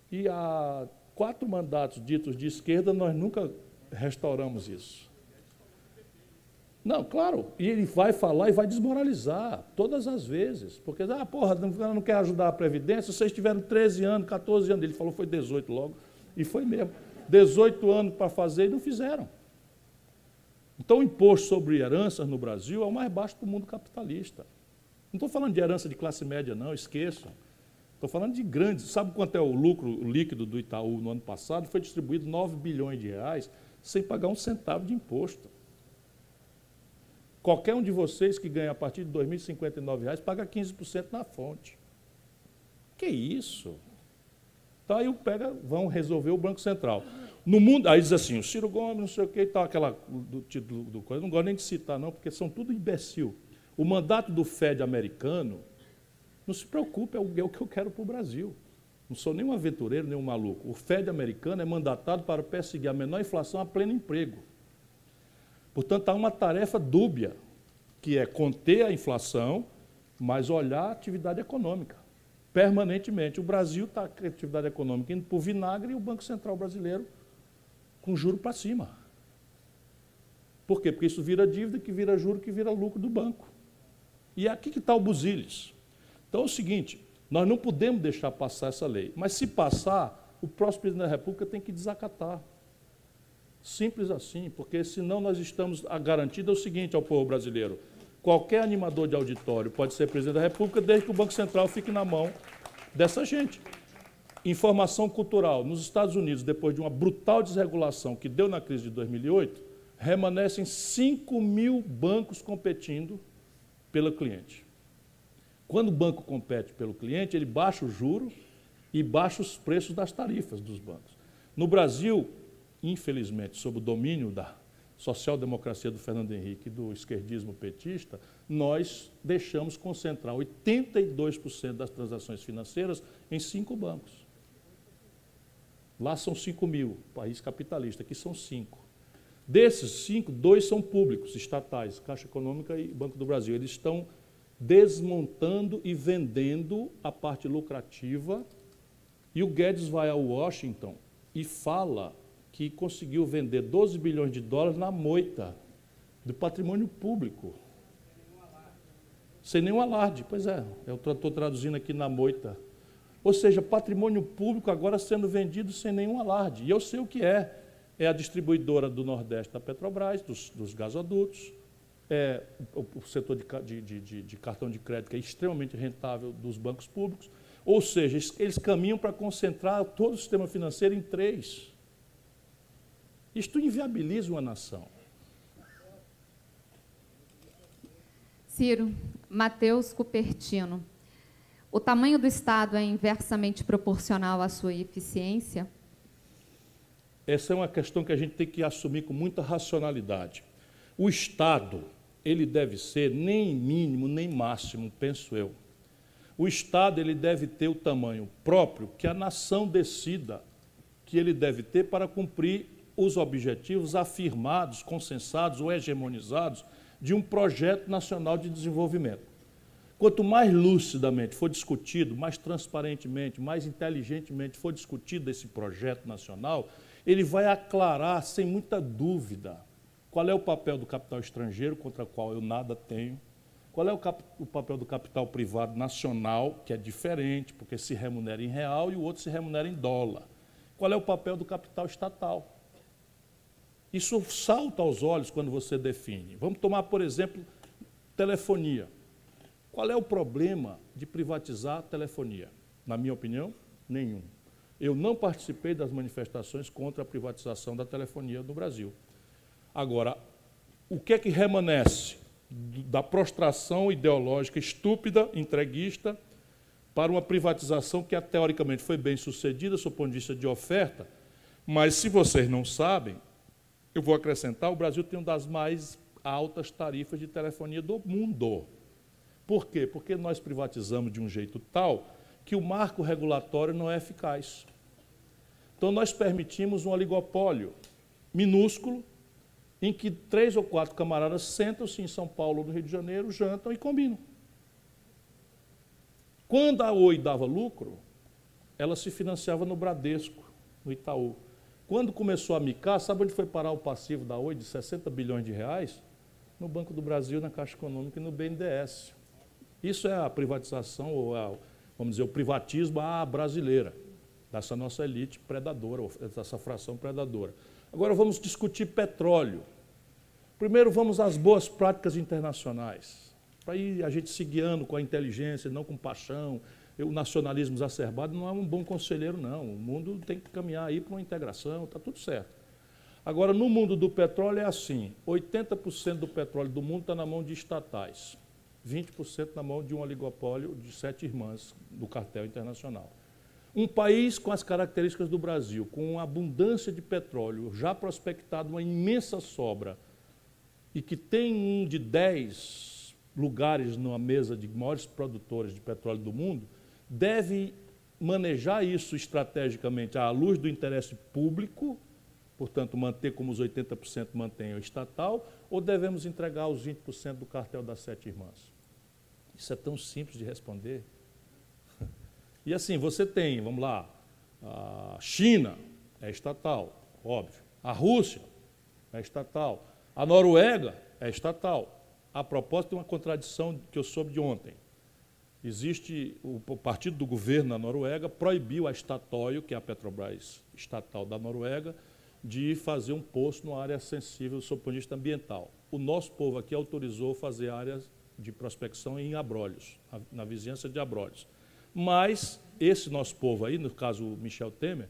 e 0.10 0.30
há 0.30 0.88
quatro 1.18 1.50
mandatos 1.50 2.04
ditos 2.06 2.38
de 2.38 2.46
esquerda 2.46 2.94
nós 2.94 3.14
nunca 3.16 3.52
restauramos 3.92 4.70
isso. 4.70 5.10
Não, 6.86 7.04
claro, 7.04 7.48
e 7.60 7.68
ele 7.68 7.84
vai 7.84 8.14
falar 8.14 8.50
e 8.50 8.54
vai 8.54 8.66
desmoralizar 8.66 9.66
todas 9.76 10.08
as 10.08 10.26
vezes. 10.26 10.78
Porque, 10.78 11.04
ah, 11.04 11.26
porra, 11.26 11.56
não, 11.56 11.96
não 11.96 12.02
quer 12.02 12.16
ajudar 12.16 12.48
a 12.48 12.52
Previdência, 12.52 13.12
vocês 13.12 13.32
tiveram 13.32 13.60
13 13.60 14.06
anos, 14.06 14.30
14 14.30 14.72
anos, 14.72 14.84
ele 14.84 14.94
falou 14.94 15.12
foi 15.12 15.26
18 15.26 15.74
logo, 15.74 15.96
e 16.38 16.46
foi 16.46 16.64
mesmo. 16.64 16.92
18 17.28 17.92
anos 17.92 18.14
para 18.14 18.30
fazer 18.30 18.66
e 18.66 18.70
não 18.70 18.80
fizeram. 18.80 19.28
Então, 20.80 21.00
o 21.00 21.04
imposto 21.04 21.48
sobre 21.48 21.80
heranças 21.80 22.28
no 22.28 22.38
Brasil 22.38 22.84
é 22.84 22.86
o 22.86 22.92
mais 22.92 23.12
baixo 23.12 23.36
do 23.42 23.48
mundo 23.48 23.66
capitalista. 23.66 24.46
Não 25.12 25.18
estou 25.18 25.28
falando 25.28 25.54
de 25.54 25.60
herança 25.60 25.90
de 25.90 25.96
classe 25.96 26.24
média, 26.24 26.56
não, 26.56 26.74
esqueçam. 26.74 27.32
Estou 27.98 28.08
falando 28.08 28.36
de 28.36 28.44
grandes. 28.44 28.86
Sabe 28.86 29.12
quanto 29.12 29.36
é 29.36 29.42
o 29.42 29.52
lucro 29.52 29.90
líquido 30.08 30.46
do 30.46 30.60
Itaú 30.60 31.02
no 31.02 31.10
ano 31.10 31.22
passado? 31.22 31.68
Foi 31.68 31.82
distribuído 31.82 32.28
9 32.28 32.56
bilhões 32.56 33.00
de 33.00 33.08
reais 33.08 33.50
sem 33.82 34.04
pagar 34.04 34.28
um 34.28 34.36
centavo 34.36 34.86
de 34.86 34.94
imposto. 34.94 35.50
Qualquer 37.42 37.74
um 37.74 37.82
de 37.82 37.90
vocês 37.90 38.38
que 38.38 38.48
ganha 38.48 38.70
a 38.70 38.76
partir 38.76 39.04
de 39.04 39.18
R$ 39.18 39.26
2.059 39.26 40.22
paga 40.22 40.46
15% 40.46 41.08
na 41.12 41.24
fonte. 41.24 41.78
Que 42.96 43.08
isso? 43.08 43.76
Então 44.86 44.98
aí 44.98 45.12
pega, 45.14 45.52
vão 45.64 45.88
resolver 45.88 46.30
o 46.30 46.38
Banco 46.38 46.62
Central. 46.62 47.04
No 47.44 47.60
mundo, 47.60 47.88
aí 47.88 48.00
diz 48.00 48.14
assim, 48.14 48.38
o 48.38 48.44
Ciro 48.44 48.70
Gomes, 48.70 48.98
não 48.98 49.08
sei 49.08 49.24
o 49.24 49.28
que 49.28 49.42
e 49.42 49.46
tal, 49.48 49.64
aquela 49.64 49.98
do 50.08 50.42
título 50.42 50.84
do 50.84 51.02
coisa, 51.02 51.22
não 51.22 51.30
gosto 51.30 51.46
nem 51.46 51.56
de 51.56 51.62
citar, 51.62 51.98
não, 51.98 52.12
porque 52.12 52.30
são 52.30 52.48
tudo 52.48 52.72
imbecil. 52.72 53.36
O 53.76 53.84
mandato 53.84 54.32
do 54.32 54.44
Fed 54.44 54.84
americano, 54.84 55.62
não 56.48 56.54
se 56.54 56.66
preocupe, 56.66 57.18
é 57.18 57.20
o, 57.20 57.26
é 57.26 57.50
que 57.50 57.62
eu 57.62 57.68
quero 57.68 57.92
para 57.92 58.02
o 58.02 58.06
Brasil. 58.06 58.56
Não 59.10 59.16
sou 59.16 59.34
nem 59.34 59.46
um 59.46 59.52
aventureiro, 59.52 60.08
nem 60.08 60.18
um 60.18 60.22
maluco. 60.22 60.70
O 60.70 60.74
Fed 60.74 61.10
americano 61.10 61.62
é 61.62 61.66
mandatado 61.66 62.24
para 62.24 62.42
perseguir 62.42 62.90
a 62.90 62.94
menor 62.94 63.22
inflação 63.22 63.60
a 63.60 63.66
pleno 63.66 63.92
emprego. 63.92 64.38
Portanto, 65.74 66.10
há 66.10 66.14
uma 66.14 66.32
tarefa 66.32 66.80
dúbia. 66.80 67.36
que 68.00 68.18
é 68.18 68.26
conter 68.26 68.86
a 68.86 68.92
inflação, 68.92 69.66
mas 70.20 70.50
olhar 70.50 70.84
a 70.84 70.92
atividade 70.92 71.42
econômica 71.42 71.98
permanentemente. 72.58 73.40
O 73.40 73.44
Brasil 73.44 73.86
está 73.86 74.08
com 74.08 74.24
a 74.24 74.28
atividade 74.28 74.66
econômica 74.66 75.14
indo 75.14 75.28
o 75.30 75.40
vinagre 75.40 75.92
e 75.92 75.96
o 75.96 76.00
Banco 76.00 76.24
Central 76.24 76.58
brasileiro 76.58 77.06
com 78.02 78.16
juro 78.16 78.36
para 78.36 78.52
cima. 78.52 78.98
Por 80.66 80.82
quê? 80.82 80.92
Porque 80.92 81.06
isso 81.06 81.22
vira 81.22 81.46
dívida, 81.46 81.78
que 81.78 81.92
vira 81.92 82.18
juro, 82.18 82.40
que 82.40 82.52
vira 82.52 82.72
lucro 82.72 83.00
do 83.00 83.10
banco. 83.10 83.48
E 84.36 84.48
é 84.48 84.52
aqui 84.52 84.72
que 84.72 84.80
está 84.80 84.96
o 84.96 85.00
busilis. 85.00 85.72
Então 86.38 86.44
é 86.44 86.46
o 86.46 86.50
seguinte, 86.50 87.04
nós 87.32 87.48
não 87.48 87.58
podemos 87.58 88.00
deixar 88.00 88.30
passar 88.30 88.68
essa 88.68 88.86
lei. 88.86 89.12
Mas 89.16 89.34
se 89.34 89.48
passar, 89.48 90.38
o 90.40 90.48
próximo 90.48 90.82
presidente 90.82 91.04
da 91.04 91.10
República 91.10 91.48
tem 91.48 91.60
que 91.60 91.72
desacatar. 91.72 92.40
Simples 93.60 94.12
assim, 94.12 94.48
porque 94.48 94.84
senão 94.84 95.20
nós 95.20 95.40
estamos 95.40 95.84
garantindo 96.04 96.52
o 96.52 96.56
seguinte 96.56 96.96
ao 96.96 97.02
povo 97.02 97.26
brasileiro: 97.26 97.80
qualquer 98.22 98.62
animador 98.62 99.08
de 99.08 99.16
auditório 99.16 99.72
pode 99.72 99.96
ser 99.96 100.12
presidente 100.12 100.36
da 100.36 100.42
República, 100.42 100.80
desde 100.80 101.06
que 101.06 101.12
o 101.12 101.14
Banco 101.16 101.34
Central 101.34 101.68
fique 101.68 101.92
na 101.92 102.06
mão 102.06 102.32
dessa 102.94 103.26
gente. 103.26 103.60
Informação 104.46 105.10
cultural. 105.10 105.64
Nos 105.64 105.82
Estados 105.82 106.16
Unidos, 106.16 106.44
depois 106.44 106.76
de 106.76 106.82
uma 106.82 106.90
brutal 106.92 107.42
desregulação 107.42 108.16
que 108.16 108.30
deu 108.30 108.48
na 108.48 108.62
crise 108.62 108.84
de 108.84 108.90
2008, 108.92 109.60
remanescem 109.98 110.66
5 110.66 111.42
mil 111.42 111.82
bancos 111.82 112.44
competindo 112.44 113.20
pelo 113.92 114.12
cliente. 114.12 114.67
Quando 115.68 115.90
o 115.90 115.92
banco 115.92 116.24
compete 116.24 116.74
pelo 116.74 116.94
cliente, 116.94 117.36
ele 117.36 117.46
baixa 117.46 117.86
o 117.86 117.90
juro 117.90 118.32
e 118.94 119.04
baixa 119.04 119.42
os 119.42 119.58
preços 119.58 119.94
das 119.94 120.12
tarifas 120.12 120.62
dos 120.62 120.80
bancos. 120.80 121.18
No 121.56 121.68
Brasil, 121.68 122.30
infelizmente, 122.82 123.58
sob 123.58 123.80
o 123.80 123.82
domínio 123.82 124.32
da 124.32 124.56
social-democracia 124.98 125.92
do 125.92 126.00
Fernando 126.00 126.32
Henrique 126.32 126.68
e 126.68 126.72
do 126.72 126.92
esquerdismo 126.92 127.54
petista, 127.54 128.20
nós 128.48 129.12
deixamos 129.24 129.78
concentrar 129.78 130.36
82% 130.36 131.74
das 131.74 131.90
transações 131.90 132.42
financeiras 132.44 133.04
em 133.30 133.40
cinco 133.40 133.76
bancos. 133.76 134.26
Lá 136.00 136.16
são 136.16 136.34
5 136.34 136.66
mil, 136.66 136.98
país 137.14 137.42
capitalista, 137.42 138.04
aqui 138.04 138.16
são 138.16 138.34
cinco. 138.34 138.88
Desses 139.48 140.06
cinco, 140.06 140.32
dois 140.32 140.66
são 140.66 140.82
públicos, 140.82 141.36
estatais, 141.36 142.00
Caixa 142.00 142.26
Econômica 142.26 142.78
e 142.78 142.88
Banco 142.90 143.18
do 143.18 143.26
Brasil. 143.26 143.56
Eles 143.56 143.72
estão 143.72 144.06
desmontando 144.60 145.80
e 145.84 145.94
vendendo 145.94 146.92
a 147.04 147.12
parte 147.12 147.48
lucrativa. 147.48 148.46
E 149.34 149.44
o 149.44 149.48
Guedes 149.48 149.88
vai 149.88 150.10
a 150.10 150.16
Washington 150.16 150.96
e 151.34 151.44
fala 151.44 152.16
que 152.52 152.70
conseguiu 152.70 153.26
vender 153.26 153.62
12 153.62 154.00
bilhões 154.00 154.32
de 154.32 154.42
dólares 154.42 154.78
na 154.78 154.90
moita 154.90 155.56
do 156.26 156.34
patrimônio 156.34 156.88
público. 156.88 157.54
Sem 159.42 159.62
nenhum 159.62 159.80
alarde. 159.80 160.26
Pois 160.28 160.48
é, 160.48 160.66
eu 160.86 160.96
estou 160.96 161.32
traduzindo 161.32 161.76
aqui 161.76 161.94
na 161.94 162.10
moita. 162.10 162.58
Ou 163.24 163.34
seja, 163.34 163.62
patrimônio 163.62 164.22
público 164.22 164.72
agora 164.72 164.98
sendo 164.98 165.28
vendido 165.28 165.72
sem 165.72 165.92
nenhum 165.92 166.20
alarde. 166.20 166.64
E 166.64 166.70
eu 166.70 166.80
sei 166.80 167.00
o 167.00 167.06
que 167.06 167.24
é. 167.24 167.64
É 168.00 168.08
a 168.08 168.14
distribuidora 168.14 168.90
do 168.90 169.04
Nordeste 169.04 169.54
da 169.54 169.60
Petrobras, 169.60 170.22
dos, 170.22 170.52
dos 170.52 170.74
gasodutos, 170.74 171.52
é 172.10 172.44
o, 172.74 172.86
o 172.96 173.02
setor 173.02 173.36
de, 173.36 173.82
de, 173.82 174.00
de, 174.00 174.22
de, 174.24 174.38
cartão 174.38 174.70
de 174.70 174.80
crédito 174.80 175.10
que 175.10 175.16
é 175.16 175.20
extremamente 175.20 175.76
rentável 175.76 176.32
dos 176.32 176.58
bancos 176.58 176.88
públicos. 176.88 177.30
Ou 177.66 177.82
seja, 177.82 178.18
eles 178.40 178.58
caminham 178.58 178.98
para 178.98 179.12
concentrar 179.12 179.84
todo 179.84 180.14
o 180.14 180.18
sistema 180.18 180.48
financeiro 180.48 180.96
em 180.96 181.02
três. 181.02 181.74
Isto 183.36 183.60
inviabiliza 183.60 184.32
uma 184.32 184.42
nação. 184.42 184.88
Ciro, 188.48 188.96
Matheus 189.30 189.94
Cupertino. 189.94 190.84
O 191.72 191.80
tamanho 191.80 192.18
do 192.18 192.26
Estado 192.26 192.78
é 192.78 192.84
inversamente 192.84 193.64
proporcional 193.64 194.42
à 194.42 194.50
sua 194.50 194.74
eficiência? 194.74 195.68
Essa 197.28 197.52
é 197.52 197.56
uma 197.56 197.68
questão 197.68 198.04
que 198.04 198.12
a 198.14 198.16
gente 198.16 198.36
tem 198.36 198.48
que 198.48 198.64
assumir 198.64 199.04
com 199.04 199.14
muita 199.14 199.42
racionalidade. 199.42 200.44
O 200.98 201.10
Estado, 201.10 201.84
ele 202.28 202.46
deve 202.46 202.78
ser 202.78 203.10
nem 203.10 203.56
mínimo 203.56 204.06
nem 204.06 204.28
máximo, 204.28 204.92
penso 205.00 205.38
eu. 205.38 205.54
O 206.38 206.46
Estado 206.46 207.00
ele 207.00 207.16
deve 207.16 207.48
ter 207.48 207.70
o 207.70 207.76
tamanho 207.76 208.30
próprio 208.44 208.90
que 208.98 209.08
a 209.08 209.14
nação 209.14 209.66
decida 209.66 210.44
que 211.06 211.18
ele 211.18 211.34
deve 211.34 211.64
ter 211.64 211.86
para 211.86 212.06
cumprir 212.06 212.68
os 212.98 213.16
objetivos 213.16 213.96
afirmados, 213.96 214.84
consensados 214.84 215.62
ou 215.62 215.72
hegemonizados 215.72 216.66
de 217.00 217.14
um 217.14 217.22
projeto 217.22 217.90
nacional 217.90 218.38
de 218.38 218.50
desenvolvimento. 218.50 219.26
Quanto 219.98 220.22
mais 220.22 220.54
lucidamente 220.54 221.34
for 221.34 221.50
discutido, 221.50 222.16
mais 222.16 222.38
transparentemente, 222.38 223.40
mais 223.40 223.66
inteligentemente 223.66 224.58
for 224.58 224.74
discutido 224.74 225.32
esse 225.32 225.48
projeto 225.48 226.06
nacional, 226.06 226.68
ele 227.06 227.24
vai 227.24 227.46
aclarar 227.46 228.22
sem 228.22 228.46
muita 228.46 228.82
dúvida 228.82 229.66
qual 230.18 230.28
é 230.28 230.34
o 230.34 230.40
papel 230.40 230.80
do 230.80 230.86
capital 230.88 231.20
estrangeiro, 231.20 231.76
contra 231.76 232.04
o 232.04 232.08
qual 232.08 232.34
eu 232.34 232.42
nada 232.42 232.76
tenho, 232.76 233.22
qual 233.72 233.88
é 233.88 233.94
o, 233.94 234.00
o, 234.40 234.48
papel 234.48 234.76
do 234.76 234.84
capital 234.84 235.28
privado 235.28 235.78
nacional, 235.78 236.64
que 236.66 236.74
é 236.74 236.76
diferente, 236.76 237.54
porque 237.54 237.78
se 237.78 237.94
remunera 237.94 238.42
em 238.42 238.48
real 238.48 238.92
e 238.92 238.96
o 238.96 239.02
outro 239.04 239.22
se 239.22 239.30
remunera 239.30 239.68
em 239.68 239.76
dólar. 239.76 240.28
Qual 240.76 240.92
é 240.92 240.96
o 240.96 241.02
papel 241.02 241.38
do 241.38 241.46
capital 241.46 241.86
estatal? 241.86 242.58
Isso 243.94 244.20
salta 244.24 244.82
aos 244.82 245.04
olhos 245.04 245.30
quando 245.30 245.52
você 245.52 245.78
define. 245.78 246.36
Vamos 246.36 246.58
tomar, 246.58 246.82
por 246.82 247.02
exemplo, 247.02 247.46
telefonia. 248.16 248.90
Qual 249.72 249.88
é 249.88 249.96
o 249.96 250.02
problema 250.02 250.80
de 250.96 251.06
privatizar 251.06 251.78
a 251.78 251.84
telefonia? 251.84 252.50
Na 252.88 252.98
minha 252.98 253.14
opinião, 253.14 253.54
nenhum. 253.88 254.24
Eu 254.82 254.96
não 254.96 255.16
participei 255.16 255.76
das 255.76 255.92
manifestações 255.92 256.72
contra 256.72 257.04
a 257.04 257.06
privatização 257.06 257.78
da 257.78 257.86
telefonia 257.86 258.42
no 258.42 258.56
Brasil. 258.56 258.92
Agora, 259.78 260.18
o 260.90 261.00
que 261.00 261.14
é 261.14 261.20
que 261.20 261.30
remanesce 261.30 262.18
da 262.50 263.04
prostração 263.04 263.92
ideológica 263.92 264.58
estúpida, 264.58 265.30
entreguista, 265.36 266.20
para 266.96 267.12
uma 267.12 267.22
privatização 267.22 268.02
que 268.02 268.20
teoricamente 268.20 268.82
foi 268.82 268.98
bem 268.98 269.16
sucedida, 269.16 269.78
do 269.78 269.92
ponto 269.92 270.08
de 270.08 270.16
vista 270.16 270.34
de 270.34 270.48
oferta, 270.48 271.08
mas 271.64 271.94
se 271.94 272.10
vocês 272.10 272.50
não 272.50 272.66
sabem, 272.66 273.18
eu 273.94 274.02
vou 274.02 274.16
acrescentar, 274.16 274.72
o 274.72 274.76
Brasil 274.76 275.04
tem 275.04 275.20
uma 275.20 275.26
das 275.26 275.46
mais 275.46 276.00
altas 276.24 276.72
tarifas 276.72 277.20
de 277.20 277.28
telefonia 277.28 277.80
do 277.80 278.02
mundo. 278.04 278.66
Por 279.46 279.68
quê? 279.68 279.86
Porque 279.86 280.16
nós 280.16 280.40
privatizamos 280.40 281.12
de 281.12 281.22
um 281.22 281.30
jeito 281.30 281.60
tal 281.60 282.08
que 282.44 282.56
o 282.56 282.62
marco 282.62 283.04
regulatório 283.04 283.76
não 283.76 283.92
é 283.92 283.98
eficaz. 283.98 284.66
Então 285.78 285.92
nós 285.92 286.12
permitimos 286.12 286.88
um 286.88 286.90
oligopólio 286.90 287.76
minúsculo 288.34 289.04
em 289.82 289.94
que 289.94 290.10
três 290.10 290.56
ou 290.56 290.64
quatro 290.64 290.96
camaradas 290.96 291.44
sentam-se 291.44 292.02
em 292.02 292.08
São 292.08 292.28
Paulo 292.28 292.60
ou 292.60 292.66
no 292.66 292.74
Rio 292.74 292.84
de 292.84 292.92
Janeiro, 292.92 293.32
jantam 293.32 293.72
e 293.72 293.78
combinam. 293.78 294.18
Quando 296.48 296.82
a 296.82 296.92
Oi 296.92 297.18
dava 297.18 297.46
lucro, 297.46 298.00
ela 298.78 298.96
se 298.96 299.12
financiava 299.12 299.66
no 299.66 299.76
Bradesco, 299.76 300.50
no 300.86 300.92
Itaú. 300.92 301.36
Quando 301.88 302.12
começou 302.12 302.56
a 302.56 302.60
micar, 302.60 303.00
sabe 303.00 303.24
onde 303.24 303.34
foi 303.34 303.46
parar 303.46 303.72
o 303.72 303.78
passivo 303.78 304.26
da 304.26 304.38
Oi 304.38 304.56
de 304.56 304.64
60 304.64 305.10
bilhões 305.10 305.46
de 305.46 305.52
reais? 305.52 306.02
No 306.60 306.68
Banco 306.68 306.94
do 306.94 307.02
Brasil, 307.02 307.40
na 307.40 307.50
Caixa 307.50 307.76
Econômica 307.76 308.20
e 308.20 308.24
no 308.24 308.32
BNDES. 308.32 309.14
Isso 309.84 310.08
é 310.08 310.16
a 310.16 310.30
privatização, 310.30 311.14
ou 311.14 311.36
a, 311.36 311.54
vamos 311.98 312.16
dizer, 312.16 312.24
o 312.24 312.28
privatismo 312.28 313.00
à 313.00 313.26
brasileira, 313.26 313.94
dessa 314.52 314.76
nossa 314.76 315.04
elite 315.04 315.40
predadora, 315.40 316.08
dessa 316.34 316.58
fração 316.58 316.98
predadora. 316.98 317.54
Agora 317.92 318.14
vamos 318.14 318.40
discutir 318.40 318.88
petróleo. 318.88 319.64
Primeiro 320.60 320.92
vamos 320.92 321.20
às 321.20 321.38
boas 321.38 321.70
práticas 321.70 322.18
internacionais, 322.18 323.36
para 323.64 323.76
ir 323.76 324.04
a 324.04 324.10
gente 324.10 324.30
se 324.30 324.44
guiando 324.44 324.86
com 324.86 324.96
a 324.96 325.02
inteligência, 325.02 325.70
não 325.70 325.84
com 325.84 325.96
paixão, 325.96 326.62
o 327.04 327.12
nacionalismo 327.12 327.76
exacerbado 327.76 328.36
não 328.36 328.48
é 328.48 328.52
um 328.52 328.66
bom 328.66 328.84
conselheiro, 328.84 329.38
não. 329.38 329.62
O 329.62 329.78
mundo 329.78 330.20
tem 330.26 330.40
que 330.40 330.50
caminhar 330.50 330.88
aí 330.88 331.00
para 331.00 331.12
uma 331.12 331.22
integração, 331.22 331.84
está 331.84 332.00
tudo 332.00 332.18
certo. 332.18 332.50
Agora, 333.24 333.54
no 333.54 333.70
mundo 333.70 333.96
do 333.96 334.10
petróleo 334.10 334.60
é 334.60 334.66
assim: 334.66 335.14
80% 335.28 336.16
do 336.16 336.28
petróleo 336.28 336.70
do 336.70 336.82
mundo 336.82 337.02
está 337.02 337.14
na 337.14 337.26
mão 337.26 337.44
de 337.44 337.54
estatais, 337.54 338.38
20% 338.88 339.50
na 339.56 339.62
mão 339.62 339.84
de 339.84 339.94
um 339.94 340.00
oligopólio 340.00 340.76
de 340.76 340.92
sete 340.92 341.26
irmãs 341.26 341.76
do 341.92 342.08
cartel 342.08 342.46
internacional. 342.46 343.12
Um 343.78 343.88
país 343.88 344.40
com 344.40 344.52
as 344.52 344.64
características 344.64 345.30
do 345.30 345.38
Brasil, 345.38 345.86
com 345.86 346.14
uma 346.14 346.24
abundância 346.24 346.92
de 346.92 347.02
petróleo, 347.02 347.72
já 347.74 347.94
prospectado 347.94 348.70
uma 348.70 348.82
imensa 348.82 349.40
sobra, 349.40 349.98
e 350.96 351.02
que 351.02 351.16
tem 351.16 351.54
um 351.54 351.88
de 351.88 352.00
dez 352.00 353.16
lugares 353.36 353.96
numa 353.96 354.18
mesa 354.18 354.58
de 354.58 354.68
maiores 354.68 355.06
produtores 355.06 355.76
de 355.76 355.80
petróleo 355.80 356.20
do 356.20 356.34
mundo, 356.34 356.68
deve 357.08 357.76
manejar 358.20 358.84
isso 358.84 359.16
estrategicamente 359.16 360.18
à 360.18 360.32
luz 360.32 360.58
do 360.58 360.68
interesse 360.68 361.14
público 361.32 362.00
portanto, 362.58 362.98
manter 362.98 363.34
como 363.36 363.52
os 363.52 363.62
80% 363.62 364.30
mantém 364.34 364.74
o 364.74 364.80
estatal, 364.80 365.48
ou 365.70 365.80
devemos 365.80 366.26
entregar 366.26 366.68
os 366.68 366.86
20% 366.86 367.36
do 367.36 367.46
cartel 367.46 367.84
das 367.84 368.00
sete 368.00 368.28
irmãs? 368.28 368.74
Isso 369.56 369.72
é 369.72 369.76
tão 369.76 369.96
simples 369.96 370.38
de 370.38 370.44
responder. 370.44 371.04
E 372.68 372.74
assim, 372.74 372.98
você 372.98 373.26
tem, 373.26 373.62
vamos 373.62 373.80
lá, 373.80 374.14
a 374.62 375.18
China 375.22 375.78
é 376.22 376.30
estatal, 376.30 377.02
óbvio. 377.24 377.64
A 377.82 377.94
Rússia 377.94 378.42
é 379.14 379.22
estatal. 379.22 379.88
A 380.14 380.26
Noruega 380.26 380.94
é 381.22 381.30
estatal. 381.30 382.06
A 382.34 382.44
propósito, 382.44 382.90
tem 382.90 383.00
uma 383.00 383.06
contradição 383.06 383.80
que 383.90 383.98
eu 383.98 384.04
soube 384.04 384.34
de 384.34 384.42
ontem. 384.42 384.74
Existe 385.64 386.36
o, 386.44 386.60
partido 386.76 387.16
do 387.16 387.26
governo 387.26 387.70
na 387.70 387.78
Noruega 387.78 388.28
proibiu 388.28 388.86
a 388.86 388.94
Statoil, 388.94 389.62
que 389.62 389.74
é 389.74 389.78
a 389.78 389.82
Petrobras 389.82 390.62
estatal 390.76 391.26
da 391.26 391.40
Noruega, 391.40 391.96
de 392.44 392.76
fazer 392.76 393.14
um 393.14 393.22
poço 393.22 393.66
numa 393.66 393.82
área 393.82 393.98
sensível 393.98 394.58
do 394.58 394.62
seu 394.62 394.76
ponto 394.76 394.92
de 394.92 394.98
vista 394.98 395.16
ambiental. 395.16 395.72
O 395.90 395.98
nosso 395.98 396.34
povo 396.34 396.58
aqui 396.58 396.76
autorizou 396.76 397.34
fazer 397.34 397.70
áreas 397.70 398.12
de 398.38 398.52
prospecção 398.52 399.18
em 399.18 399.36
Abrolhos, 399.36 399.98
na, 400.12 400.20
na 400.34 400.44
vizinhança 400.44 400.90
de 400.90 401.00
Abrolhos. 401.00 401.48
Mas 402.00 402.62
esse 402.80 403.10
nosso 403.10 403.36
povo 403.38 403.66
aí, 403.66 403.80
no 403.80 403.90
caso 403.90 404.24
Michel 404.24 404.70
Temer, 404.70 405.10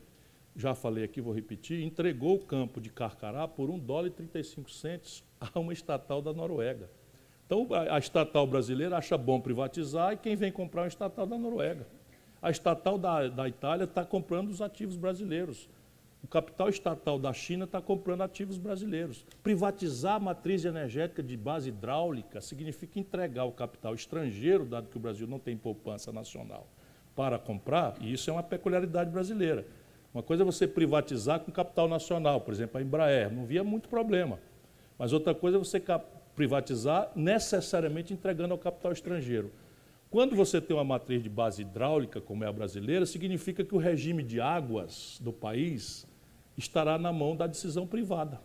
já 0.55 0.73
falei 0.73 1.03
aqui, 1.03 1.19
vou 1.19 1.34
repetir, 1.34 1.84
entregou 1.84 2.35
o 2.35 2.39
campo 2.39 2.80
de 2.80 2.89
Carcará 2.89 3.45
por 3.45 3.69
1 3.69 3.77
dólar 3.77 4.07
e 4.07 4.11
35 4.11 4.72
centos 4.72 5.22
a 5.38 5.59
uma 5.59 5.73
estatal 5.73 6.22
da 6.22 6.31
Noruega. 6.31 6.89
Então, 7.45 7.68
a 7.91 7.99
estatal 7.99 8.47
brasileira 8.47 8.95
acha 8.95 9.18
bom 9.18 9.41
privatizar 9.41 10.14
e 10.14 10.18
quem 10.18 10.38
vem 10.38 10.49
comprar 10.49 10.84
é 10.84 10.85
uma 10.85 10.88
estatal 10.88 11.27
da 11.27 11.38
Noruega. 11.38 11.85
A 12.41 12.49
estatal 12.49 12.97
da, 12.97 13.27
da 13.27 13.49
Itália 13.49 13.84
está 13.84 14.05
comprando 14.05 14.47
os 14.47 14.61
ativos 14.61 14.95
brasileiros. 14.95 15.68
O 16.23 16.27
capital 16.27 16.69
estatal 16.69 17.19
da 17.19 17.34
China 17.34 17.65
está 17.65 17.81
comprando 17.81 18.22
ativos 18.22 18.57
brasileiros. 18.57 19.26
Privatizar 19.43 20.15
a 20.15 20.19
matriz 20.19 20.64
energética 20.64 21.22
de 21.22 21.35
base 21.35 21.68
hidráulica 21.68 22.39
significa 22.39 22.97
entregar 22.97 23.43
o 23.43 23.51
capital 23.51 23.93
estrangeiro, 23.93 24.65
dado 24.65 24.88
que 24.88 24.97
o 24.97 24.99
Brasil 24.99 25.27
não 25.27 25.38
tem 25.38 25.57
poupança 25.57 26.11
nacional, 26.11 26.68
para 27.18 27.39
comprar, 27.39 27.95
e 27.99 28.14
isso 28.14 28.30
é 28.30 28.34
uma 28.34 28.44
peculiaridade 28.44 29.10
brasileira. 29.10 29.65
Uma 30.14 30.22
coisa 30.22 30.44
é 30.44 30.45
você 30.45 30.68
privatizar 30.68 31.39
com 31.39 31.52
capital 31.52 31.88
nacional, 31.88 32.41
por 32.41 32.53
exemplo, 32.53 32.77
a 32.77 32.81
Embraer, 32.81 33.34
não 33.34 33.44
via 33.44 33.64
muito 33.64 33.89
problema. 33.89 34.39
Mas 34.99 35.14
outra 35.14 35.34
coisa 35.34 35.57
é 35.57 35.60
você 35.60 35.81
privatizar 36.35 37.11
necessariamente 37.15 38.14
entregando 38.14 38.53
ao 38.53 38.60
capital 38.60 38.91
estrangeiro. 38.91 39.52
Quando 40.11 40.35
você 40.35 40.61
tem 40.61 40.77
uma 40.77 40.84
matriz 40.84 41.23
de 41.23 41.30
base 41.30 41.64
hidráulica, 41.64 42.22
como 42.22 42.44
é 42.44 42.48
a 42.48 42.52
brasileira, 42.52 43.03
significa 43.06 43.65
que 43.65 43.73
o 43.73 43.80
regime 43.80 44.22
de 44.22 44.39
águas 44.39 45.19
do 45.19 45.34
país 45.34 46.07
estará 46.56 46.99
na 46.99 47.11
mão 47.11 47.35
da 47.35 47.48
decisão 47.48 47.88
privada. 47.88 48.39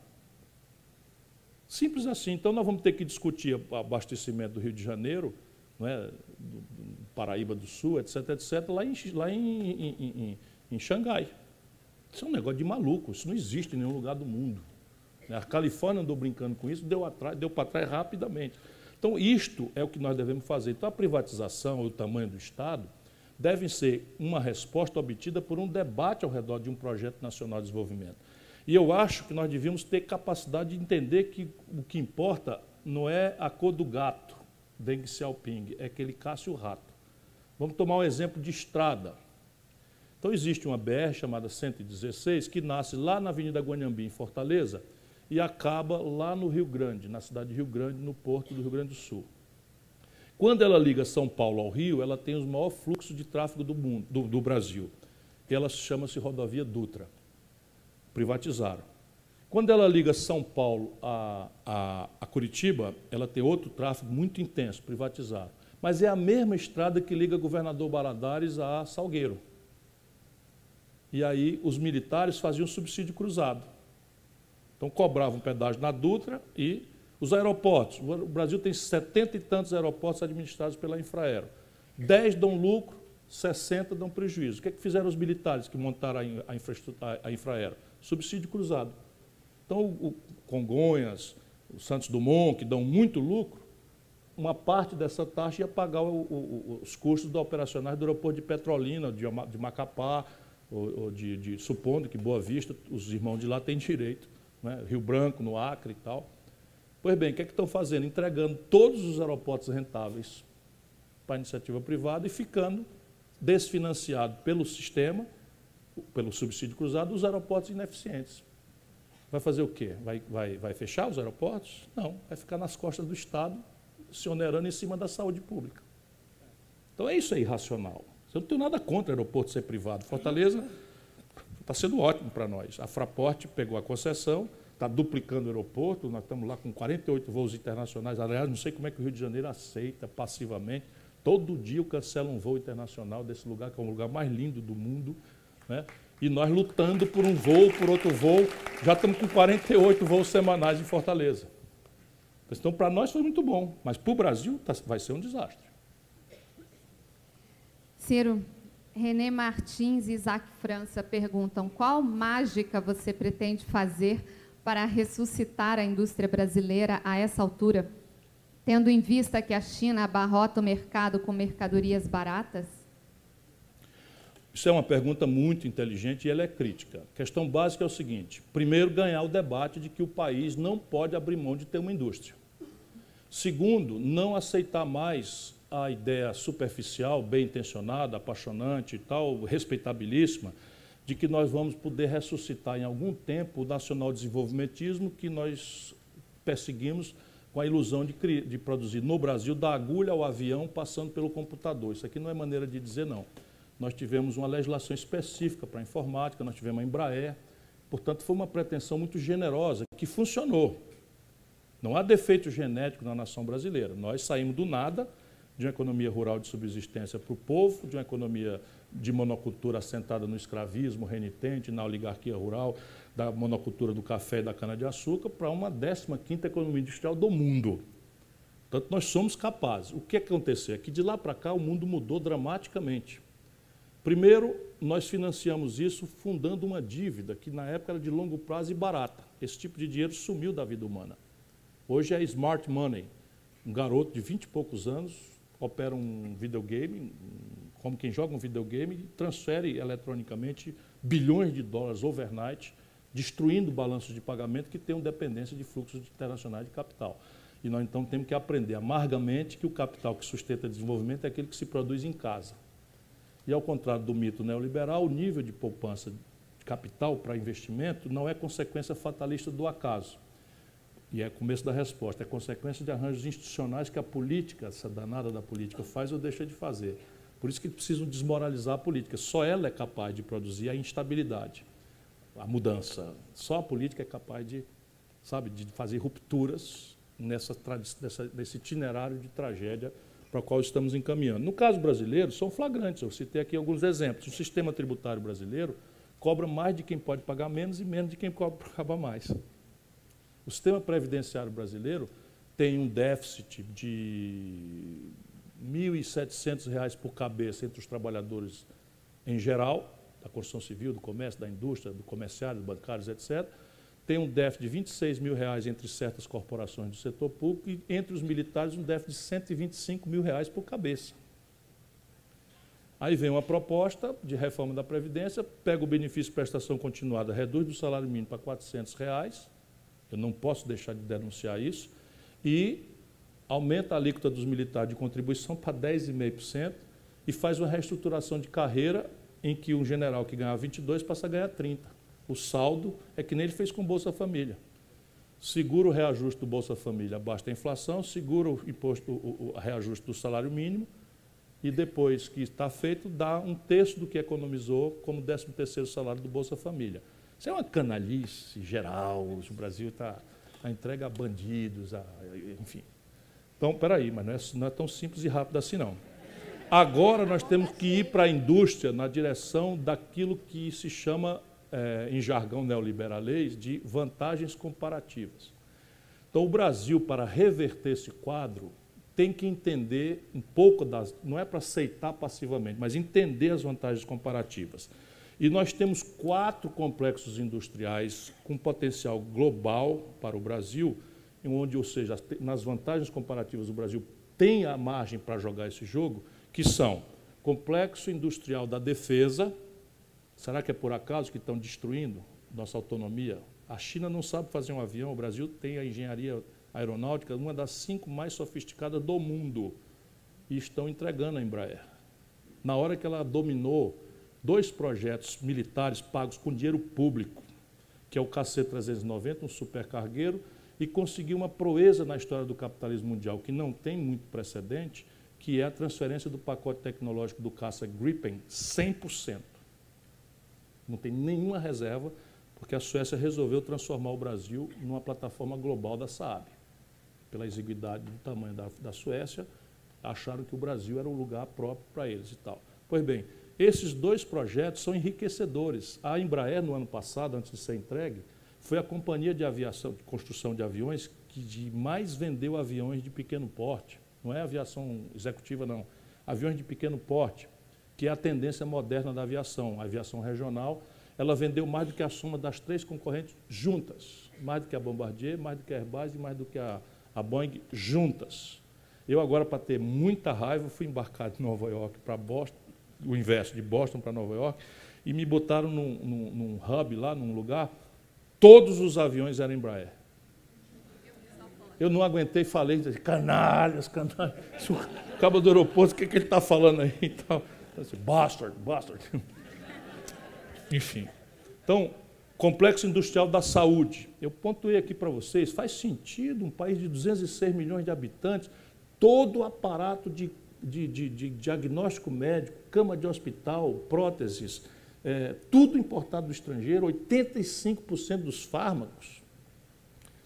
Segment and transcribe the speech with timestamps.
[1.68, 2.32] Simples assim.
[2.32, 5.34] Então, nós vamos ter que discutir o abastecimento do Rio de Janeiro,
[5.78, 6.10] não é?
[7.14, 10.38] Paraíba do Sul, etc., etc., lá em, lá em, em, em,
[10.70, 11.28] em Xangai.
[12.12, 14.60] Isso é um negócio de maluco, isso não existe em nenhum lugar do mundo.
[15.30, 17.02] A Califórnia andou brincando com isso, deu,
[17.38, 18.58] deu para trás rapidamente.
[18.98, 20.72] Então, isto é o que nós devemos fazer.
[20.72, 22.88] Então, a privatização e o tamanho do Estado
[23.38, 27.64] devem ser uma resposta obtida por um debate ao redor de um projeto nacional de
[27.64, 28.16] desenvolvimento.
[28.66, 33.08] E eu acho que nós devíamos ter capacidade de entender que o que importa não
[33.08, 34.36] é a cor do gato,
[34.78, 36.91] Deng Xiaoping, é que ele caça o rato.
[37.62, 39.14] Vamos tomar um exemplo de estrada.
[40.18, 44.82] Então, existe uma BR chamada 116 que nasce lá na Avenida Guanhambi, em Fortaleza,
[45.30, 48.70] e acaba lá no Rio Grande, na cidade de Rio Grande, no porto do Rio
[48.72, 49.24] Grande do Sul.
[50.36, 53.76] Quando ela liga São Paulo ao Rio, ela tem o maior fluxo de tráfego do,
[53.76, 54.90] mundo, do, do Brasil.
[55.48, 57.08] Ela chama-se Rodovia Dutra.
[58.12, 58.82] Privatizaram.
[59.48, 64.82] Quando ela liga São Paulo a, a, a, Curitiba, ela tem outro tráfego muito intenso,
[64.82, 65.61] privatizado.
[65.82, 69.38] Mas é a mesma estrada que liga Governador Baradares a Salgueiro.
[71.12, 73.66] E aí os militares faziam subsídio cruzado.
[74.76, 76.88] Então cobravam pedágio na Dutra e
[77.20, 77.98] os aeroportos.
[77.98, 81.48] O Brasil tem setenta e tantos aeroportos administrados pela Infraero.
[81.98, 82.96] Dez dão lucro,
[83.28, 84.60] 60 dão prejuízo.
[84.60, 87.76] O que, é que fizeram os militares que montaram a, infraestrutura, a Infraero?
[88.00, 88.92] Subsídio cruzado.
[89.66, 90.14] Então, o
[90.46, 91.36] Congonhas,
[91.72, 93.61] o Santos Dumont, que dão muito lucro,
[94.42, 98.42] uma parte dessa taxa ia pagar o, o, os custos do operacionais do aeroporto de
[98.42, 100.24] Petrolina, de, de Macapá,
[100.70, 104.28] ou, ou de, de, supondo que Boa Vista, os irmãos de lá têm direito
[104.62, 104.84] né?
[104.88, 106.30] Rio Branco, no Acre e tal.
[107.02, 108.06] Pois bem, o que é que estão fazendo?
[108.06, 110.44] Entregando todos os aeroportos rentáveis
[111.26, 112.86] para a iniciativa privada e ficando
[113.40, 115.26] desfinanciado pelo sistema,
[116.14, 118.44] pelo subsídio cruzado, os aeroportos ineficientes.
[119.32, 119.96] Vai fazer o quê?
[120.04, 121.88] Vai, vai, vai fechar os aeroportos?
[121.96, 123.58] Não, vai ficar nas costas do Estado,
[124.12, 125.82] se onerando em cima da saúde pública.
[126.94, 128.04] Então é isso aí, racional.
[128.34, 130.04] Eu não tenho nada contra o aeroporto ser privado.
[130.04, 130.64] Fortaleza
[131.62, 132.80] Está sendo ótimo para nós.
[132.80, 137.54] A Fraport pegou a concessão, está duplicando o aeroporto, nós estamos lá com 48 voos
[137.54, 138.18] internacionais.
[138.18, 140.84] Aliás, não sei como é que o Rio de Janeiro aceita passivamente.
[141.22, 144.60] Todo dia eu cancelo um voo internacional desse lugar, que é o lugar mais lindo
[144.60, 145.14] do mundo.
[145.68, 145.84] Né?
[146.20, 148.44] E nós lutando por um voo, por outro voo.
[148.82, 151.46] Já estamos com 48 voos semanais em Fortaleza.
[152.58, 155.66] Então, para nós foi muito bom, mas para o Brasil tá, vai ser um desastre.
[157.98, 158.44] Ciro,
[158.94, 164.24] René Martins e Isaac França perguntam: qual mágica você pretende fazer
[164.64, 167.90] para ressuscitar a indústria brasileira a essa altura,
[168.64, 172.66] tendo em vista que a China abarrota o mercado com mercadorias baratas?
[174.54, 177.04] Isso é uma pergunta muito inteligente e ela é crítica.
[177.14, 180.78] A questão básica é o seguinte: primeiro, ganhar o debate de que o país não
[180.78, 182.41] pode abrir mão de ter uma indústria.
[183.32, 190.52] Segundo, não aceitar mais a ideia superficial, bem intencionada, apaixonante e tal, respeitabilíssima,
[191.06, 195.94] de que nós vamos poder ressuscitar em algum tempo o nacional desenvolvimentismo que nós
[196.44, 197.14] perseguimos
[197.54, 201.94] com a ilusão de, de, produzir no Brasil da agulha ao avião passando pelo computador.
[201.94, 203.24] Isso aqui não é maneira de dizer não.
[203.80, 207.34] Nós tivemos uma legislação específica para a informática, nós tivemos a Embraer,
[207.92, 210.80] Portanto, foi uma pretensão muito generosa, que funcionou.
[211.82, 213.92] Não há defeito genético na nação brasileira.
[213.94, 215.08] Nós saímos do nada,
[215.58, 218.60] de uma economia rural de subsistência para o povo, de uma economia
[218.92, 222.76] de monocultura assentada no escravismo renitente, na oligarquia rural,
[223.16, 227.80] da monocultura do café e da cana-de-açúcar, para uma 15ª economia industrial do mundo.
[228.70, 229.92] Portanto, nós somos capazes.
[229.92, 230.76] O que aconteceu?
[230.76, 233.20] É que de lá para cá o mundo mudou dramaticamente.
[234.02, 238.74] Primeiro, nós financiamos isso fundando uma dívida que na época era de longo prazo e
[238.74, 239.22] barata.
[239.40, 241.18] Esse tipo de dinheiro sumiu da vida humana.
[241.88, 243.06] Hoje é smart money.
[243.66, 245.12] Um garoto de 20 e poucos anos
[245.58, 247.12] opera um videogame,
[247.80, 252.72] como quem joga um videogame, e transfere eletronicamente bilhões de dólares overnight,
[253.12, 257.20] destruindo balanços de pagamento que tenham dependência de fluxos internacionais de capital.
[257.64, 261.48] E nós então temos que aprender amargamente que o capital que sustenta desenvolvimento é aquele
[261.48, 262.54] que se produz em casa.
[263.44, 268.28] E ao contrário do mito neoliberal, o nível de poupança de capital para investimento não
[268.28, 270.16] é consequência fatalista do acaso.
[271.12, 275.30] E é começo da resposta, é consequência de arranjos institucionais que a política, essa danada
[275.30, 276.96] da política, faz ou deixa de fazer.
[277.38, 279.18] Por isso que precisam desmoralizar a política.
[279.18, 281.66] Só ela é capaz de produzir a instabilidade,
[282.34, 283.14] a mudança.
[283.34, 284.64] Só a política é capaz de,
[285.22, 287.54] sabe, de fazer rupturas nessa,
[288.00, 289.92] nessa, nesse itinerário de tragédia
[290.30, 291.44] para o qual estamos encaminhando.
[291.44, 293.02] No caso brasileiro, são flagrantes.
[293.02, 294.28] Eu citei aqui alguns exemplos.
[294.28, 295.76] O sistema tributário brasileiro
[296.18, 299.30] cobra mais de quem pode pagar menos e menos de quem pode pagar mais.
[300.46, 302.08] O sistema previdenciário brasileiro
[302.56, 305.12] tem um déficit de
[305.60, 308.66] R$ 1.700 por cabeça entre os trabalhadores
[309.26, 313.48] em geral, da construção civil, do comércio, da indústria, do comerciário, dos bancários, etc.
[314.06, 318.14] Tem um déficit de 26 mil reais entre certas corporações do setor público e entre
[318.14, 321.14] os militares um déficit de 125 mil reais por cabeça.
[322.98, 327.66] Aí vem uma proposta de reforma da Previdência, pega o benefício de prestação continuada, reduz
[327.66, 329.50] do salário mínimo para 400 reais,
[330.14, 331.90] eu não posso deixar de denunciar isso,
[332.44, 332.84] e
[333.48, 336.72] aumenta a alíquota dos militares de contribuição para 10,5%
[337.26, 339.10] e faz uma reestruturação de carreira
[339.42, 341.88] em que um general que ganhava 22 passa a ganhar 30.
[342.28, 344.56] O saldo é que nem ele fez com o Bolsa Família.
[345.40, 350.06] Segura o reajuste do Bolsa Família abaixo da inflação, segura o imposto, o, o reajuste
[350.06, 350.86] do salário mínimo
[351.62, 356.20] e depois que está feito, dá um terço do que economizou como 13 terceiro salário
[356.20, 357.02] do Bolsa Família.
[357.42, 360.16] Isso é uma canalice geral, o Brasil está
[360.62, 362.04] a entrega a bandidos, a,
[362.60, 362.84] enfim.
[363.56, 365.96] Então, peraí, mas não é, não é tão simples e rápido assim não.
[366.70, 371.42] Agora nós temos que ir para a indústria na direção daquilo que se chama,
[371.72, 375.52] é, em jargão neoliberalês, de vantagens comparativas.
[376.30, 378.70] Então, o Brasil, para reverter esse quadro,
[379.16, 381.12] tem que entender um pouco das.
[381.24, 384.88] Não é para aceitar passivamente, mas entender as vantagens comparativas.
[385.42, 390.96] E nós temos quatro complexos industriais com potencial global para o Brasil,
[391.44, 394.04] onde, ou seja, nas vantagens comparativas o Brasil
[394.38, 397.02] tem a margem para jogar esse jogo, que são
[397.42, 399.52] complexo industrial da defesa.
[400.36, 402.22] Será que é por acaso que estão destruindo
[402.54, 403.40] nossa autonomia?
[403.68, 406.40] A China não sabe fazer um avião, o Brasil tem a engenharia
[406.72, 409.74] aeronáutica, uma das cinco mais sofisticadas do mundo,
[410.48, 411.84] e estão entregando a Embraer.
[412.62, 413.98] Na hora que ela dominou
[414.42, 417.42] dois projetos militares pagos com dinheiro público,
[418.10, 420.42] que é o KC-390, um supercargueiro,
[420.80, 425.06] e conseguiu uma proeza na história do capitalismo mundial, que não tem muito precedente,
[425.38, 429.40] que é a transferência do pacote tecnológico do caça Gripen 100%.
[430.88, 432.12] Não tem nenhuma reserva,
[432.56, 436.46] porque a Suécia resolveu transformar o Brasil numa plataforma global da Saab.
[437.30, 439.46] Pela exiguidade do tamanho da, da Suécia,
[440.02, 442.60] acharam que o Brasil era um lugar próprio para eles e tal.
[442.88, 443.24] Pois bem,
[443.58, 445.98] esses dois projetos são enriquecedores.
[446.02, 448.22] A Embraer, no ano passado, antes de ser entregue,
[448.60, 453.48] foi a companhia de aviação, de construção de aviões que mais vendeu aviões de pequeno
[453.48, 454.00] porte.
[454.22, 455.84] Não é aviação executiva, não.
[456.26, 457.48] Aviões de pequeno porte,
[457.96, 459.80] que é a tendência moderna da aviação.
[459.80, 460.82] A aviação regional,
[461.18, 464.30] ela vendeu mais do que a soma das três concorrentes juntas.
[464.40, 466.80] Mais do que a Bombardier, mais do que a Airbus e mais do que a,
[467.14, 468.62] a Boeing juntas.
[469.08, 472.56] Eu agora, para ter muita raiva, fui embarcado de Nova York para Boston,
[473.06, 474.62] o inverso, de Boston para Nova York,
[475.04, 477.70] e me botaram num, num, num, hub lá, num lugar,
[478.38, 479.92] todos os aviões eram Embraer.
[481.80, 484.34] Eu não aguentei, falei, canalhas, canalhas.
[484.70, 486.94] O cabo do aeroporto, o que, que ele está falando aí?
[487.02, 487.42] Então,
[488.04, 489.04] bastard, bastard.
[490.70, 491.08] Enfim.
[491.64, 491.90] Então,
[492.36, 494.08] complexo industrial da saúde.
[494.20, 498.48] Eu pontuei aqui para vocês, faz sentido um país de 206 milhões de habitantes,
[499.00, 500.30] todo o aparato de
[500.62, 504.62] de, de, de diagnóstico médico, cama de hospital, próteses,
[505.04, 509.22] é, tudo importado do estrangeiro, 85% dos fármacos,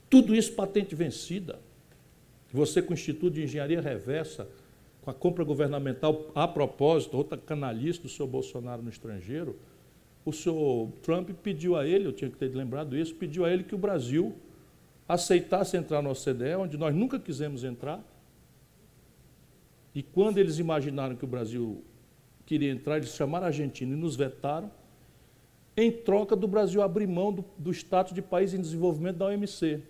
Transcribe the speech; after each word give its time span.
tudo 0.08 0.34
isso 0.34 0.52
patente 0.54 0.94
vencida. 0.94 1.58
Você 2.52 2.80
com 2.80 2.92
o 2.92 2.94
Instituto 2.94 3.34
de 3.34 3.42
Engenharia 3.42 3.80
Reversa, 3.80 4.48
com 5.02 5.10
a 5.10 5.14
compra 5.14 5.44
governamental 5.44 6.30
a 6.34 6.46
propósito, 6.46 7.16
outra 7.16 7.36
canalice 7.36 8.00
do 8.00 8.08
seu 8.08 8.26
Bolsonaro 8.26 8.82
no 8.82 8.88
estrangeiro, 8.88 9.56
o 10.24 10.32
senhor 10.32 10.90
Trump 11.02 11.30
pediu 11.42 11.76
a 11.76 11.86
ele, 11.86 12.06
eu 12.06 12.12
tinha 12.12 12.30
que 12.30 12.36
ter 12.36 12.54
lembrado 12.54 12.96
isso, 12.96 13.14
pediu 13.14 13.44
a 13.44 13.52
ele 13.52 13.64
que 13.64 13.74
o 13.74 13.78
Brasil 13.78 14.34
aceitasse 15.08 15.76
entrar 15.76 16.02
no 16.02 16.10
OCDE, 16.10 16.56
onde 16.58 16.76
nós 16.76 16.94
nunca 16.94 17.18
quisemos 17.18 17.64
entrar. 17.64 18.02
E 19.94 20.02
quando 20.02 20.38
eles 20.38 20.58
imaginaram 20.58 21.16
que 21.16 21.24
o 21.24 21.28
Brasil 21.28 21.82
queria 22.46 22.70
entrar, 22.70 22.96
eles 22.96 23.10
chamaram 23.10 23.44
a 23.44 23.48
Argentina 23.48 23.92
e 23.92 23.96
nos 23.96 24.16
vetaram, 24.16 24.70
em 25.76 25.90
troca 25.92 26.34
do 26.34 26.48
Brasil 26.48 26.80
abrir 26.80 27.06
mão 27.06 27.32
do, 27.32 27.44
do 27.58 27.70
status 27.70 28.14
de 28.14 28.22
país 28.22 28.54
em 28.54 28.60
desenvolvimento 28.60 29.16
da 29.16 29.26
OMC. 29.26 29.82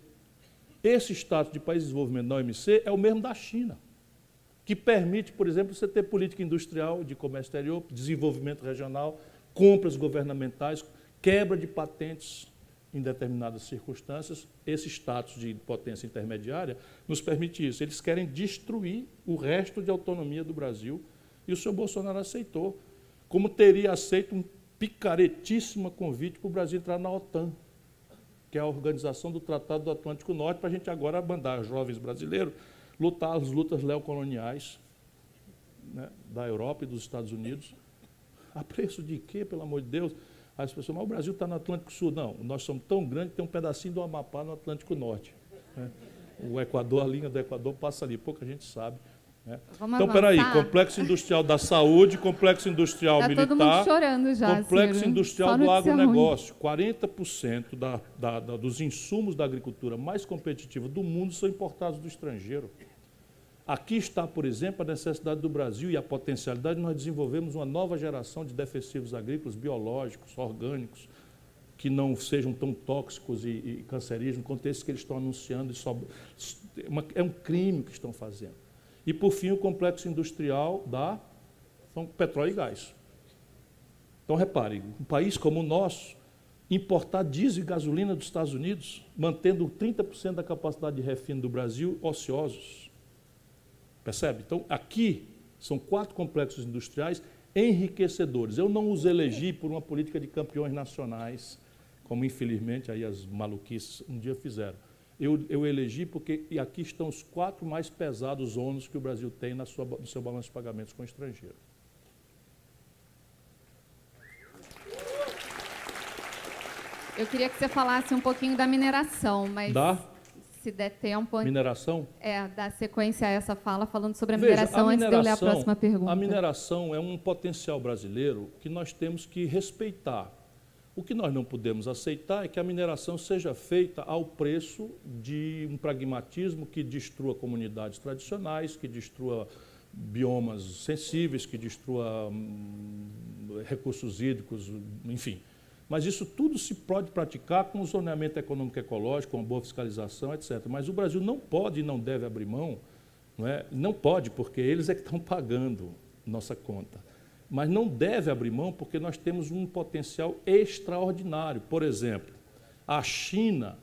Esse 0.83 1.13
status 1.13 1.53
de 1.53 1.61
país 1.61 1.83
em 1.83 1.87
desenvolvimento 1.87 2.29
da 2.29 2.37
OMC 2.37 2.83
é 2.85 2.91
o 2.91 2.97
mesmo 2.97 3.21
da 3.21 3.35
China, 3.35 3.79
que 4.65 4.75
permite, 4.75 5.33
por 5.33 5.47
exemplo, 5.47 5.75
você 5.75 5.87
ter 5.87 6.05
política 6.05 6.43
industrial 6.43 7.05
de 7.05 7.15
comércio 7.15 7.51
exterior, 7.51 7.85
desenvolvimento 7.91 8.65
regional, 8.65 9.21
compras 9.55 9.97
governamentais, 9.97 10.85
quebra 11.21 11.57
de 11.57 11.67
patentes 11.67 12.51
em 12.93 13.03
determinadas 13.03 13.63
circunstâncias. 13.63 14.49
Esse 14.67 14.89
status 14.89 15.39
de 15.39 15.55
potência 15.55 16.07
intermediária 16.07 16.77
nos 17.07 17.21
permite 17.21 17.67
isso. 17.67 17.83
Eles 17.83 18.01
querem 18.01 18.27
destruir 18.27 19.07
o 19.25 19.37
resto 19.37 19.83
de 19.83 19.91
autonomia 19.91 20.43
do 20.43 20.55
Brasil 20.55 21.03
e 21.47 21.53
o 21.53 21.57
senhor 21.57 21.75
Bolsonaro 21.75 22.19
aceitou, 22.19 22.79
como 23.29 23.49
teria 23.49 23.93
aceito 23.93 24.35
um 24.35 24.45
picaretíssimo 24.79 25.91
convite 25.91 26.39
para 26.39 26.49
o 26.49 26.51
Brasil 26.51 26.79
entrar 26.79 26.99
na 26.99 27.11
OTAN, 27.11 27.53
que 28.51 28.59
é 28.59 28.61
a 28.61 28.67
organização 28.67 29.33
do 29.33 29.41
Tratado 29.41 29.85
do 29.85 29.91
Atlântico 29.91 30.35
Norte, 30.35 30.59
para 30.59 30.69
a 30.69 30.73
gente 30.73 30.89
agora 30.91 31.21
mandar 31.21 31.63
jovens 31.63 31.99
brasileiros 31.99 32.55
lutar 32.99 33.37
as 33.37 33.51
lutas 33.51 33.83
neocoloniais 33.83 34.81
né, 35.93 36.11
da 36.31 36.47
Europa 36.47 36.85
e 36.85 36.87
dos 36.87 37.01
Estados 37.01 37.33
Unidos. 37.33 37.75
A 38.55 38.65
preço 38.65 39.03
de 39.03 39.19
quê, 39.19 39.45
pelo 39.45 39.63
amor 39.63 39.83
de 39.83 39.89
Deus? 39.89 40.15
As 40.57 40.73
pessoas, 40.73 40.97
mas 40.97 41.05
o 41.05 41.09
Brasil 41.09 41.33
está 41.35 41.47
no 41.47 41.55
Atlântico 41.55 41.93
Sul. 41.93 42.11
Não, 42.11 42.35
nós 42.43 42.63
somos 42.63 42.83
tão 42.89 43.05
grandes 43.05 43.33
que 43.33 43.37
tem 43.37 43.45
um 43.45 43.49
pedacinho 43.49 43.93
do 43.93 44.03
Amapá 44.03 44.43
no 44.43 44.53
Atlântico 44.53 44.95
Norte. 44.95 45.35
Né? 45.77 45.91
O 46.41 46.61
Equador, 46.61 47.03
a 47.03 47.07
linha 47.07 47.29
do 47.29 47.39
Equador 47.39 47.75
passa 47.75 48.05
ali, 48.05 48.17
pouca 48.17 48.45
gente 48.47 48.65
sabe. 48.65 48.99
Né? 49.47 49.61
Então, 49.81 50.09
peraí, 50.09 50.39
complexo 50.53 51.01
industrial 51.01 51.45
da 51.45 51.57
saúde, 51.57 52.19
complexo 52.19 52.69
industrial 52.69 53.21
tá 53.21 53.29
militar, 53.29 53.47
todo 53.47 53.57
mundo 53.57 53.85
chorando 53.85 54.35
já, 54.35 54.57
complexo 54.57 54.99
Ciro. 54.99 55.11
industrial 55.11 55.57
do 55.57 55.71
agronegócio. 55.71 56.55
40% 56.57 57.77
da, 57.77 58.01
da, 58.19 58.41
da, 58.41 58.57
dos 58.57 58.81
insumos 58.81 59.37
da 59.37 59.45
agricultura 59.45 59.97
mais 59.97 60.25
competitiva 60.25 60.89
do 60.89 61.01
mundo 61.01 61.33
são 61.33 61.49
importados 61.49 62.01
do 62.01 62.09
estrangeiro. 62.09 62.69
Aqui 63.65 63.97
está, 63.97 64.27
por 64.27 64.45
exemplo, 64.45 64.83
a 64.83 64.85
necessidade 64.85 65.41
do 65.41 65.49
Brasil 65.49 65.91
e 65.91 65.97
a 65.97 66.03
potencialidade 66.03 66.77
de 66.77 66.83
nós 66.83 66.97
desenvolvermos 66.97 67.55
uma 67.55 67.65
nova 67.65 67.97
geração 67.97 68.45
de 68.45 68.53
defensivos 68.53 69.15
agrícolas 69.15 69.55
biológicos, 69.55 70.37
orgânicos, 70.37 71.09
que 71.77 71.89
não 71.89 72.17
sejam 72.17 72.53
tão 72.53 72.73
tóxicos 72.73 73.45
e, 73.45 73.49
e 73.49 73.85
cancerígenos 73.89 74.45
quanto 74.45 74.67
esses 74.67 74.83
que 74.83 74.91
eles 74.91 75.03
estão 75.03 75.19
anunciando. 75.19 75.73
é 77.15 77.23
um 77.23 77.29
crime 77.29 77.83
que 77.85 77.93
estão 77.93 78.13
fazendo. 78.13 78.66
E, 79.07 79.15
por 79.15 79.31
fim, 79.31 79.53
o 79.53 79.57
complexo 79.57 80.09
industrial 80.09 80.85
da 80.87 81.21
são 81.95 82.05
petróleo 82.05 82.51
e 82.51 82.55
gás. 82.55 82.95
Então, 84.25 84.35
repare, 84.35 84.83
um 85.01 85.05
país 85.05 85.37
como 85.39 85.61
o 85.61 85.63
nosso, 85.63 86.17
importar 86.69 87.23
diesel 87.23 87.63
e 87.63 87.67
gasolina 87.67 88.17
dos 88.17 88.27
Estados 88.27 88.53
Unidos, 88.53 89.07
mantendo 89.17 89.69
30% 89.69 90.33
da 90.33 90.43
capacidade 90.43 90.97
de 90.97 91.03
refino 91.03 91.41
do 91.41 91.49
Brasil 91.49 91.97
ociosos. 92.03 92.91
Percebe? 94.03 94.43
Então, 94.45 94.65
aqui 94.69 95.29
são 95.61 95.79
quatro 95.79 96.15
complexos 96.15 96.65
industriais 96.65 97.23
enriquecedores. 97.55 98.59
Eu 98.59 98.69
não 98.69 98.91
os 98.91 99.05
elegi 99.05 99.53
por 99.53 99.71
uma 99.71 99.81
política 99.81 100.19
de 100.19 100.27
campeões 100.27 100.73
nacionais, 100.73 101.59
como 102.05 102.25
infelizmente 102.25 102.91
aí 102.91 103.05
as 103.05 103.25
maluquices 103.25 104.03
um 104.09 104.19
dia 104.19 104.35
fizeram 104.35 104.77
eu, 105.19 105.45
eu 105.49 105.67
elegi 105.67 106.05
porque 106.05 106.45
e 106.51 106.59
aqui 106.59 106.83
estão 106.83 107.09
os 107.09 107.23
quatro 107.23 107.65
mais 107.65 107.89
pesados 107.89 108.57
ônus 108.57 108.87
que 108.87 108.97
o 108.97 109.01
Brasil 109.01 109.31
tem 109.31 109.55
na 109.55 109.65
sua, 109.65 109.85
no 109.85 110.07
seu 110.07 110.21
balanço 110.21 110.49
de 110.49 110.53
pagamentos 110.53 110.93
com 110.93 111.03
o 111.03 111.05
estrangeiro. 111.05 111.57
Eu 117.19 117.27
queria 117.27 117.49
que 117.49 117.57
você 117.57 117.67
falasse 117.67 118.15
um 118.15 118.21
pouquinho 118.21 118.57
da 118.59 118.67
mineração, 118.67 119.49
mas 119.49 119.73
da? 119.73 119.99
se 120.67 120.73
der 120.73 120.91
tempo. 120.91 121.39
Mineração? 121.43 122.09
É, 122.21 122.49
dar 122.49 122.73
sequência 122.73 123.27
a 123.27 123.31
essa 123.31 123.55
fala, 123.55 123.87
falando 123.87 124.17
sobre 124.17 124.35
a 124.35 124.39
mineração, 124.39 124.67
Veja, 124.67 124.81
a 124.81 124.85
mineração 124.85 125.07
antes 125.07 125.09
de 125.09 125.15
eu 125.15 125.21
ler 125.23 125.31
a 125.31 125.37
próxima 125.37 125.77
pergunta. 125.77 126.13
A 126.13 126.17
mineração 126.17 126.95
é 126.95 126.99
um 126.99 127.17
potencial 127.17 127.79
brasileiro 127.79 128.53
que 128.61 128.69
nós 128.69 128.93
temos 128.93 129.25
que 129.25 129.47
respeitar. 129.47 130.36
O 130.97 131.03
que 131.03 131.13
nós 131.13 131.33
não 131.33 131.45
podemos 131.45 131.87
aceitar 131.87 132.47
é 132.47 132.49
que 132.49 132.59
a 132.59 132.65
mineração 132.65 133.19
seja 133.19 133.53
feita 133.53 134.01
ao 134.01 134.25
preço 134.25 134.91
de 135.05 135.69
um 135.71 135.77
pragmatismo 135.77 136.65
que 136.65 136.83
destrua 136.83 137.35
comunidades 137.35 137.99
tradicionais, 137.99 138.77
que 138.77 138.89
destrua 138.89 139.47
biomas 139.93 140.63
sensíveis, 140.63 141.45
que 141.45 141.59
destrua 141.59 142.31
hum, 142.31 143.11
recursos 143.67 144.23
hídricos, 144.23 144.73
enfim. 145.05 145.43
Mas 145.87 146.07
isso 146.07 146.25
tudo 146.25 146.59
se 146.59 146.75
pode 146.75 147.11
praticar 147.11 147.65
com 147.65 147.83
o 147.83 147.85
zoneamento 147.85 148.39
econômico 148.39 148.79
ecológico, 148.79 149.33
com 149.33 149.45
boa 149.45 149.61
fiscalização, 149.61 150.33
etc. 150.33 150.63
Mas 150.67 150.89
o 150.89 150.95
Brasil 150.95 151.21
não 151.21 151.39
pode 151.39 151.81
e 151.81 151.83
não 151.83 152.01
deve 152.01 152.25
abrir 152.25 152.47
mão, 152.47 152.79
não, 153.37 153.47
é? 153.47 153.67
não 153.71 153.93
pode, 153.93 154.31
porque 154.31 154.63
eles 154.63 154.89
é 154.89 154.95
que 154.95 155.03
estão 155.03 155.21
pagando 155.21 155.91
nossa 156.25 156.57
conta 156.57 156.99
mas 157.49 157.69
não 157.69 157.87
deve 157.87 158.31
abrir 158.31 158.51
mão 158.51 158.73
porque 158.73 158.99
nós 158.99 159.17
temos 159.17 159.51
um 159.51 159.67
potencial 159.67 160.37
extraordinário. 160.45 161.61
Por 161.61 161.83
exemplo, 161.83 162.35
a 162.87 163.03
China 163.03 163.79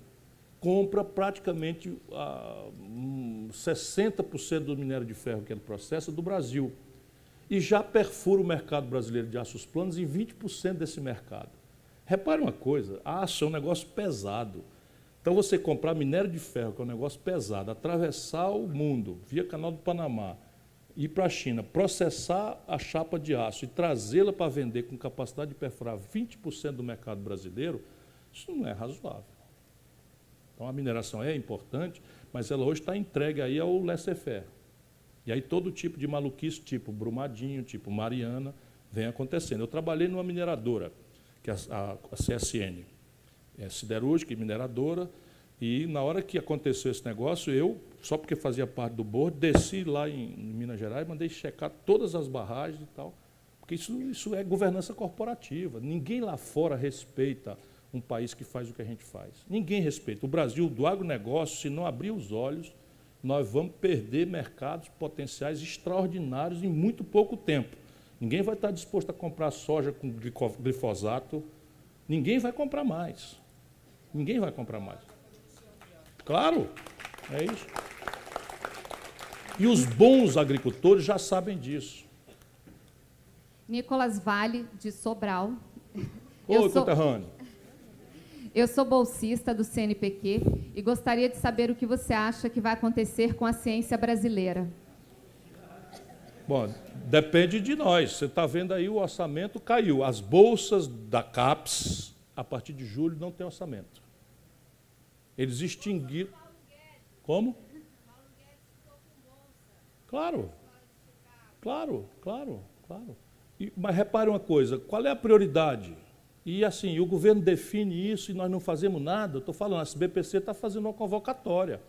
compra 0.60 1.03
praticamente 1.03 1.98
ah, 2.11 2.69
60% 3.49 4.60
do 4.60 4.77
minério 4.77 5.06
de 5.06 5.14
ferro 5.14 5.41
que 5.41 5.53
no 5.53 5.61
processo 5.61 6.11
do 6.11 6.22
Brasil 6.22 6.72
e 7.49 7.60
já 7.60 7.84
perfura 7.84 8.41
o 8.41 8.45
mercado 8.45 8.88
brasileiro 8.88 9.27
de 9.27 9.38
aços 9.38 9.65
planos 9.65 9.98
em 9.98 10.07
20% 10.07 10.73
desse 10.73 11.02
mercado. 11.02 11.49
Repare 12.06 12.41
uma 12.41 12.52
coisa, 12.52 13.02
aço 13.03 13.45
é 13.45 13.48
um 13.48 13.52
negócio 13.52 13.88
pesado. 13.90 14.64
Então 15.22 15.34
você 15.34 15.57
comprar 15.57 15.94
minério 15.94 16.30
de 16.30 16.40
ferro, 16.40 16.73
que 16.73 16.81
é 16.81 16.84
um 16.84 16.88
negócio 16.88 17.19
pesado, 17.19 17.72
atravessar 17.72 18.49
o 18.49 18.68
mundo 18.68 19.19
via 19.27 19.44
Canal 19.44 19.72
do 19.72 19.77
Panamá, 19.77 20.35
ir 20.95 21.09
para 21.09 21.25
a 21.25 21.29
China, 21.29 21.63
processar 21.63 22.61
a 22.67 22.77
chapa 22.77 23.19
de 23.19 23.35
aço 23.35 23.65
e 23.65 23.67
trazê-la 23.67 24.31
para 24.31 24.49
vender 24.49 24.83
com 24.83 24.97
capacidade 24.97 25.49
de 25.49 25.55
perfurar 25.55 25.97
20% 25.97 26.71
do 26.71 26.83
mercado 26.83 27.21
brasileiro, 27.21 27.83
isso 28.31 28.51
não 28.51 28.67
é 28.67 28.71
razoável. 28.71 29.23
Então 30.53 30.67
a 30.67 30.73
mineração 30.73 31.23
é 31.23 31.35
importante, 31.35 32.01
mas 32.31 32.51
ela 32.51 32.63
hoje 32.63 32.81
está 32.81 32.95
entregue 32.95 33.41
aí 33.41 33.59
ao 33.59 33.83
laissez-faire. 33.83 34.45
E 35.25 35.31
aí 35.31 35.41
todo 35.41 35.71
tipo 35.71 35.97
de 35.97 36.07
maluquice, 36.07 36.61
tipo 36.61 36.91
Brumadinho, 36.91 37.63
tipo 37.63 37.89
Mariana, 37.89 38.53
vem 38.91 39.05
acontecendo. 39.05 39.61
Eu 39.61 39.67
trabalhei 39.67 40.07
numa 40.07 40.23
mineradora, 40.23 40.91
que 41.41 41.49
é 41.49 41.55
a, 41.71 41.97
a 42.11 42.15
CSN, 42.15 42.83
é 43.57 43.69
siderúrgica 43.69 44.33
e 44.33 44.35
mineradora, 44.35 45.09
e 45.59 45.87
na 45.87 46.01
hora 46.01 46.21
que 46.21 46.37
aconteceu 46.37 46.91
esse 46.91 47.05
negócio, 47.05 47.53
eu, 47.53 47.79
só 48.03 48.17
porque 48.17 48.35
fazia 48.35 48.67
parte 48.67 48.95
do 48.95 49.03
board, 49.03 49.38
desci 49.38 49.85
lá 49.85 50.09
em, 50.09 50.35
Minas 50.35 50.77
Gerais, 50.77 51.07
mandei 51.07 51.30
checar 51.30 51.71
todas 51.85 52.13
as 52.15 52.27
barragens 52.27 52.81
e 52.81 52.85
tal, 52.88 53.13
porque 53.61 53.75
isso, 53.75 53.99
isso 54.01 54.35
é 54.35 54.43
governança 54.43 54.93
corporativa. 54.93 55.80
Ninguém 55.80 56.19
lá 56.19 56.35
fora 56.35 56.75
respeita 56.75 57.57
um 57.93 58.01
país 58.01 58.34
que 58.34 58.43
faz 58.43 58.69
o 58.69 58.73
que 58.73 58.81
a 58.81 58.85
gente 58.85 59.03
faz. 59.05 59.45
Ninguém 59.49 59.81
respeita. 59.81 60.25
O 60.25 60.30
Brasil, 60.30 60.69
do 60.69 60.85
agronegócio, 60.85 61.57
se 61.57 61.69
não 61.69 61.85
abrir 61.85 62.11
os 62.11 62.34
olhos, 62.34 62.75
nós 63.23 63.49
vamos 63.49 63.73
perder 63.80 64.27
mercados 64.27 64.89
potenciais 64.89 65.61
extraordinários 65.61 66.61
em 66.61 66.67
muito 66.67 67.05
pouco 67.05 67.38
tempo. 67.38 67.77
Ninguém 68.19 68.41
vai 68.41 68.55
estar 68.55 68.71
disposto 68.71 69.11
a 69.11 69.13
comprar 69.13 69.51
soja 69.51 69.93
com 69.93 70.09
glifosato. 70.59 71.41
Ninguém 72.05 72.38
vai 72.38 72.51
comprar 72.51 72.84
mais. 72.84 73.39
Ninguém 74.13 74.41
vai 74.41 74.51
comprar 74.51 74.81
mais. 74.81 74.99
Claro, 76.25 76.69
é 77.31 77.45
isso. 77.45 77.92
E 79.59 79.67
os 79.67 79.85
bons 79.85 80.35
agricultores 80.35 81.03
já 81.03 81.17
sabem 81.17 81.57
disso. 81.57 82.05
Nicolas 83.67 84.19
Vale, 84.19 84.65
de 84.80 84.91
Sobral. 84.91 85.53
Oi, 86.47 86.69
sou... 86.69 86.81
conterrâneo. 86.81 87.30
Eu 88.53 88.67
sou 88.67 88.85
bolsista 88.85 89.53
do 89.53 89.63
CNPq 89.63 90.41
e 90.75 90.81
gostaria 90.81 91.27
de 91.27 91.38
saber 91.38 91.71
o 91.71 91.75
que 91.75 91.85
você 91.85 92.13
acha 92.13 92.49
que 92.49 92.61
vai 92.61 92.73
acontecer 92.73 93.34
com 93.34 93.45
a 93.45 93.53
ciência 93.53 93.97
brasileira. 93.97 94.69
Bom, 96.47 96.71
depende 97.05 97.59
de 97.59 97.75
nós. 97.75 98.13
Você 98.13 98.25
está 98.25 98.45
vendo 98.45 98.73
aí 98.73 98.88
o 98.89 98.95
orçamento 98.95 99.59
caiu. 99.59 100.03
As 100.03 100.19
bolsas 100.19 100.88
da 100.88 101.23
CAPES, 101.23 102.13
a 102.35 102.43
partir 102.43 102.73
de 102.73 102.85
julho, 102.85 103.17
não 103.19 103.31
tem 103.31 103.45
orçamento. 103.45 104.03
Eles 105.38 105.61
extinguiram. 105.61 106.31
Como? 107.23 107.55
Claro. 110.14 110.52
Claro, 111.60 112.06
claro, 112.22 112.60
claro. 112.85 113.18
E, 113.60 113.73
mas 113.76 113.95
repare 113.95 114.30
uma 114.30 114.40
coisa: 114.40 114.77
qual 114.77 115.03
é 115.03 115.10
a 115.10 115.15
prioridade? 115.15 115.98
E 116.45 116.64
assim, 116.64 116.99
o 116.99 117.06
governo 117.07 117.41
define 117.41 118.11
isso 118.11 118.30
e 118.30 118.34
nós 118.35 118.52
não 118.52 118.60
fazemos 118.60 119.02
nada. 119.02 119.40
Estou 119.40 119.56
falando, 119.56 119.80
a 119.80 119.81
SBPC 119.81 120.38
está 120.38 120.53
fazendo 120.53 120.85
uma 120.85 120.94
convocatória. 120.94 121.81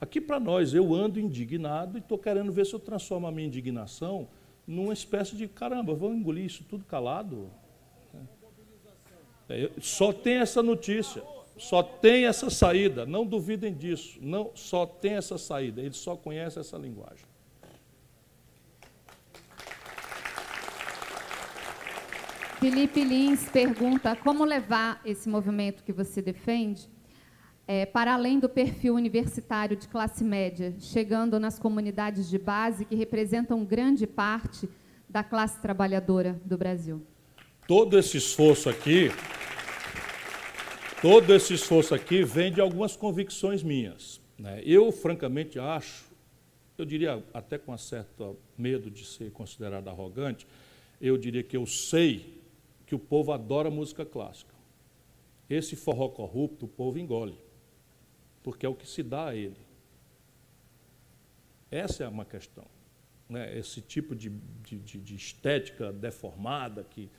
Aqui 0.00 0.20
para 0.20 0.38
nós, 0.38 0.72
eu 0.72 0.94
ando 0.94 1.18
indignado 1.18 1.98
e 1.98 2.00
estou 2.00 2.16
querendo 2.16 2.52
ver 2.52 2.64
se 2.64 2.74
eu 2.74 2.78
transformo 2.78 3.26
a 3.26 3.32
minha 3.32 3.48
indignação 3.48 4.28
numa 4.64 4.92
espécie 4.92 5.34
de 5.34 5.48
caramba, 5.48 5.96
vamos 5.96 6.18
engolir 6.18 6.44
isso 6.44 6.62
tudo 6.62 6.84
calado. 6.84 7.50
É, 9.48 9.68
só 9.80 10.12
tem 10.12 10.34
essa 10.34 10.62
notícia, 10.62 11.24
só 11.56 11.82
tem 11.82 12.26
essa 12.26 12.50
saída. 12.50 13.04
Não 13.04 13.26
duvidem 13.26 13.74
disso. 13.74 14.20
Não, 14.22 14.52
só 14.54 14.86
tem 14.86 15.14
essa 15.14 15.36
saída. 15.36 15.80
Ele 15.80 15.94
só 15.94 16.14
conhece 16.14 16.60
essa 16.60 16.78
linguagem. 16.78 17.26
Felipe 22.60 23.04
Lins 23.04 23.48
pergunta 23.48 24.16
como 24.16 24.44
levar 24.44 25.00
esse 25.04 25.28
movimento 25.28 25.84
que 25.84 25.92
você 25.92 26.20
defende 26.20 26.90
é, 27.68 27.86
para 27.86 28.14
além 28.14 28.40
do 28.40 28.48
perfil 28.48 28.96
universitário 28.96 29.76
de 29.76 29.86
classe 29.86 30.24
média, 30.24 30.74
chegando 30.80 31.38
nas 31.38 31.56
comunidades 31.56 32.28
de 32.28 32.36
base 32.36 32.84
que 32.84 32.96
representam 32.96 33.64
grande 33.64 34.08
parte 34.08 34.68
da 35.08 35.22
classe 35.22 35.62
trabalhadora 35.62 36.40
do 36.44 36.58
Brasil. 36.58 37.00
Todo 37.64 37.96
esse 37.96 38.16
esforço 38.16 38.68
aqui, 38.68 39.12
todo 41.00 41.32
esse 41.32 41.54
esforço 41.54 41.94
aqui 41.94 42.24
vem 42.24 42.50
de 42.50 42.60
algumas 42.60 42.96
convicções 42.96 43.62
minhas. 43.62 44.20
Né? 44.36 44.62
Eu, 44.64 44.90
francamente, 44.90 45.60
acho, 45.60 46.06
eu 46.76 46.84
diria 46.84 47.22
até 47.32 47.56
com 47.56 47.72
um 47.72 47.78
certo 47.78 48.36
medo 48.56 48.90
de 48.90 49.06
ser 49.06 49.30
considerado 49.30 49.86
arrogante, 49.86 50.44
eu 51.00 51.16
diria 51.16 51.44
que 51.44 51.56
eu 51.56 51.64
sei 51.64 52.37
que 52.88 52.94
o 52.94 52.98
povo 52.98 53.32
adora 53.32 53.70
música 53.70 54.04
clássica. 54.06 54.54
Esse 55.48 55.76
forró 55.76 56.08
corrupto 56.08 56.64
o 56.64 56.68
povo 56.68 56.98
engole, 56.98 57.38
porque 58.42 58.64
é 58.64 58.68
o 58.68 58.74
que 58.74 58.88
se 58.88 59.02
dá 59.02 59.28
a 59.28 59.36
ele. 59.36 59.60
Essa 61.70 62.04
é 62.04 62.08
uma 62.08 62.24
questão. 62.24 62.64
Né? 63.28 63.58
Esse 63.58 63.82
tipo 63.82 64.16
de, 64.16 64.30
de, 64.30 64.78
de 64.78 65.14
estética 65.14 65.92
deformada, 65.92 66.82
que, 66.82 67.10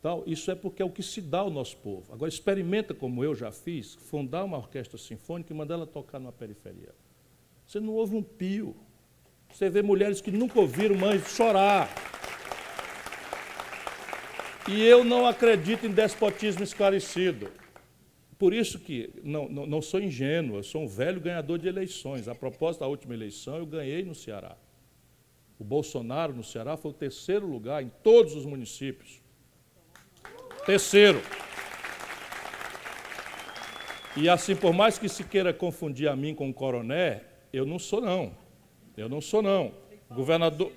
tal, 0.00 0.24
isso 0.26 0.50
é 0.50 0.54
porque 0.54 0.80
é 0.80 0.84
o 0.84 0.90
que 0.90 1.02
se 1.02 1.20
dá 1.20 1.40
ao 1.40 1.50
nosso 1.50 1.76
povo. 1.76 2.10
Agora, 2.10 2.30
experimenta, 2.30 2.94
como 2.94 3.22
eu 3.22 3.34
já 3.34 3.52
fiz, 3.52 3.96
fundar 3.96 4.44
uma 4.44 4.56
orquestra 4.56 4.96
sinfônica 4.96 5.52
e 5.52 5.56
mandar 5.56 5.74
ela 5.74 5.86
tocar 5.86 6.18
numa 6.18 6.32
periferia. 6.32 6.94
Você 7.66 7.78
não 7.80 7.92
ouve 7.92 8.16
um 8.16 8.22
pio. 8.22 8.74
Você 9.52 9.68
vê 9.68 9.82
mulheres 9.82 10.22
que 10.22 10.30
nunca 10.30 10.58
ouviram 10.58 10.96
mães 10.96 11.28
chorar. 11.28 11.90
E 14.68 14.84
eu 14.84 15.02
não 15.02 15.26
acredito 15.26 15.86
em 15.86 15.90
despotismo 15.90 16.62
esclarecido. 16.62 17.50
Por 18.38 18.52
isso 18.52 18.78
que 18.78 19.10
não, 19.24 19.48
não, 19.48 19.66
não, 19.66 19.82
sou 19.82 19.98
ingênuo, 19.98 20.58
eu 20.58 20.62
sou 20.62 20.82
um 20.82 20.86
velho 20.86 21.20
ganhador 21.20 21.58
de 21.58 21.66
eleições. 21.66 22.28
A 22.28 22.34
propósito 22.34 22.80
da 22.80 22.86
última 22.86 23.14
eleição, 23.14 23.56
eu 23.56 23.66
ganhei 23.66 24.04
no 24.04 24.14
Ceará. 24.14 24.56
O 25.58 25.64
Bolsonaro 25.64 26.34
no 26.34 26.44
Ceará 26.44 26.76
foi 26.76 26.90
o 26.92 26.94
terceiro 26.94 27.46
lugar 27.46 27.82
em 27.82 27.90
todos 28.02 28.36
os 28.36 28.44
municípios. 28.44 29.20
Terceiro. 30.64 31.20
E 34.16 34.28
assim, 34.28 34.54
por 34.54 34.72
mais 34.72 34.98
que 34.98 35.08
se 35.08 35.24
queira 35.24 35.52
confundir 35.52 36.08
a 36.08 36.14
mim 36.14 36.34
com 36.34 36.48
o 36.48 36.54
coroné, 36.54 37.22
eu 37.52 37.64
não 37.64 37.78
sou 37.78 38.00
não. 38.00 38.32
Eu 38.96 39.08
não 39.08 39.20
sou 39.20 39.40
não. 39.42 39.72
O 40.10 40.14
governador, 40.14 40.70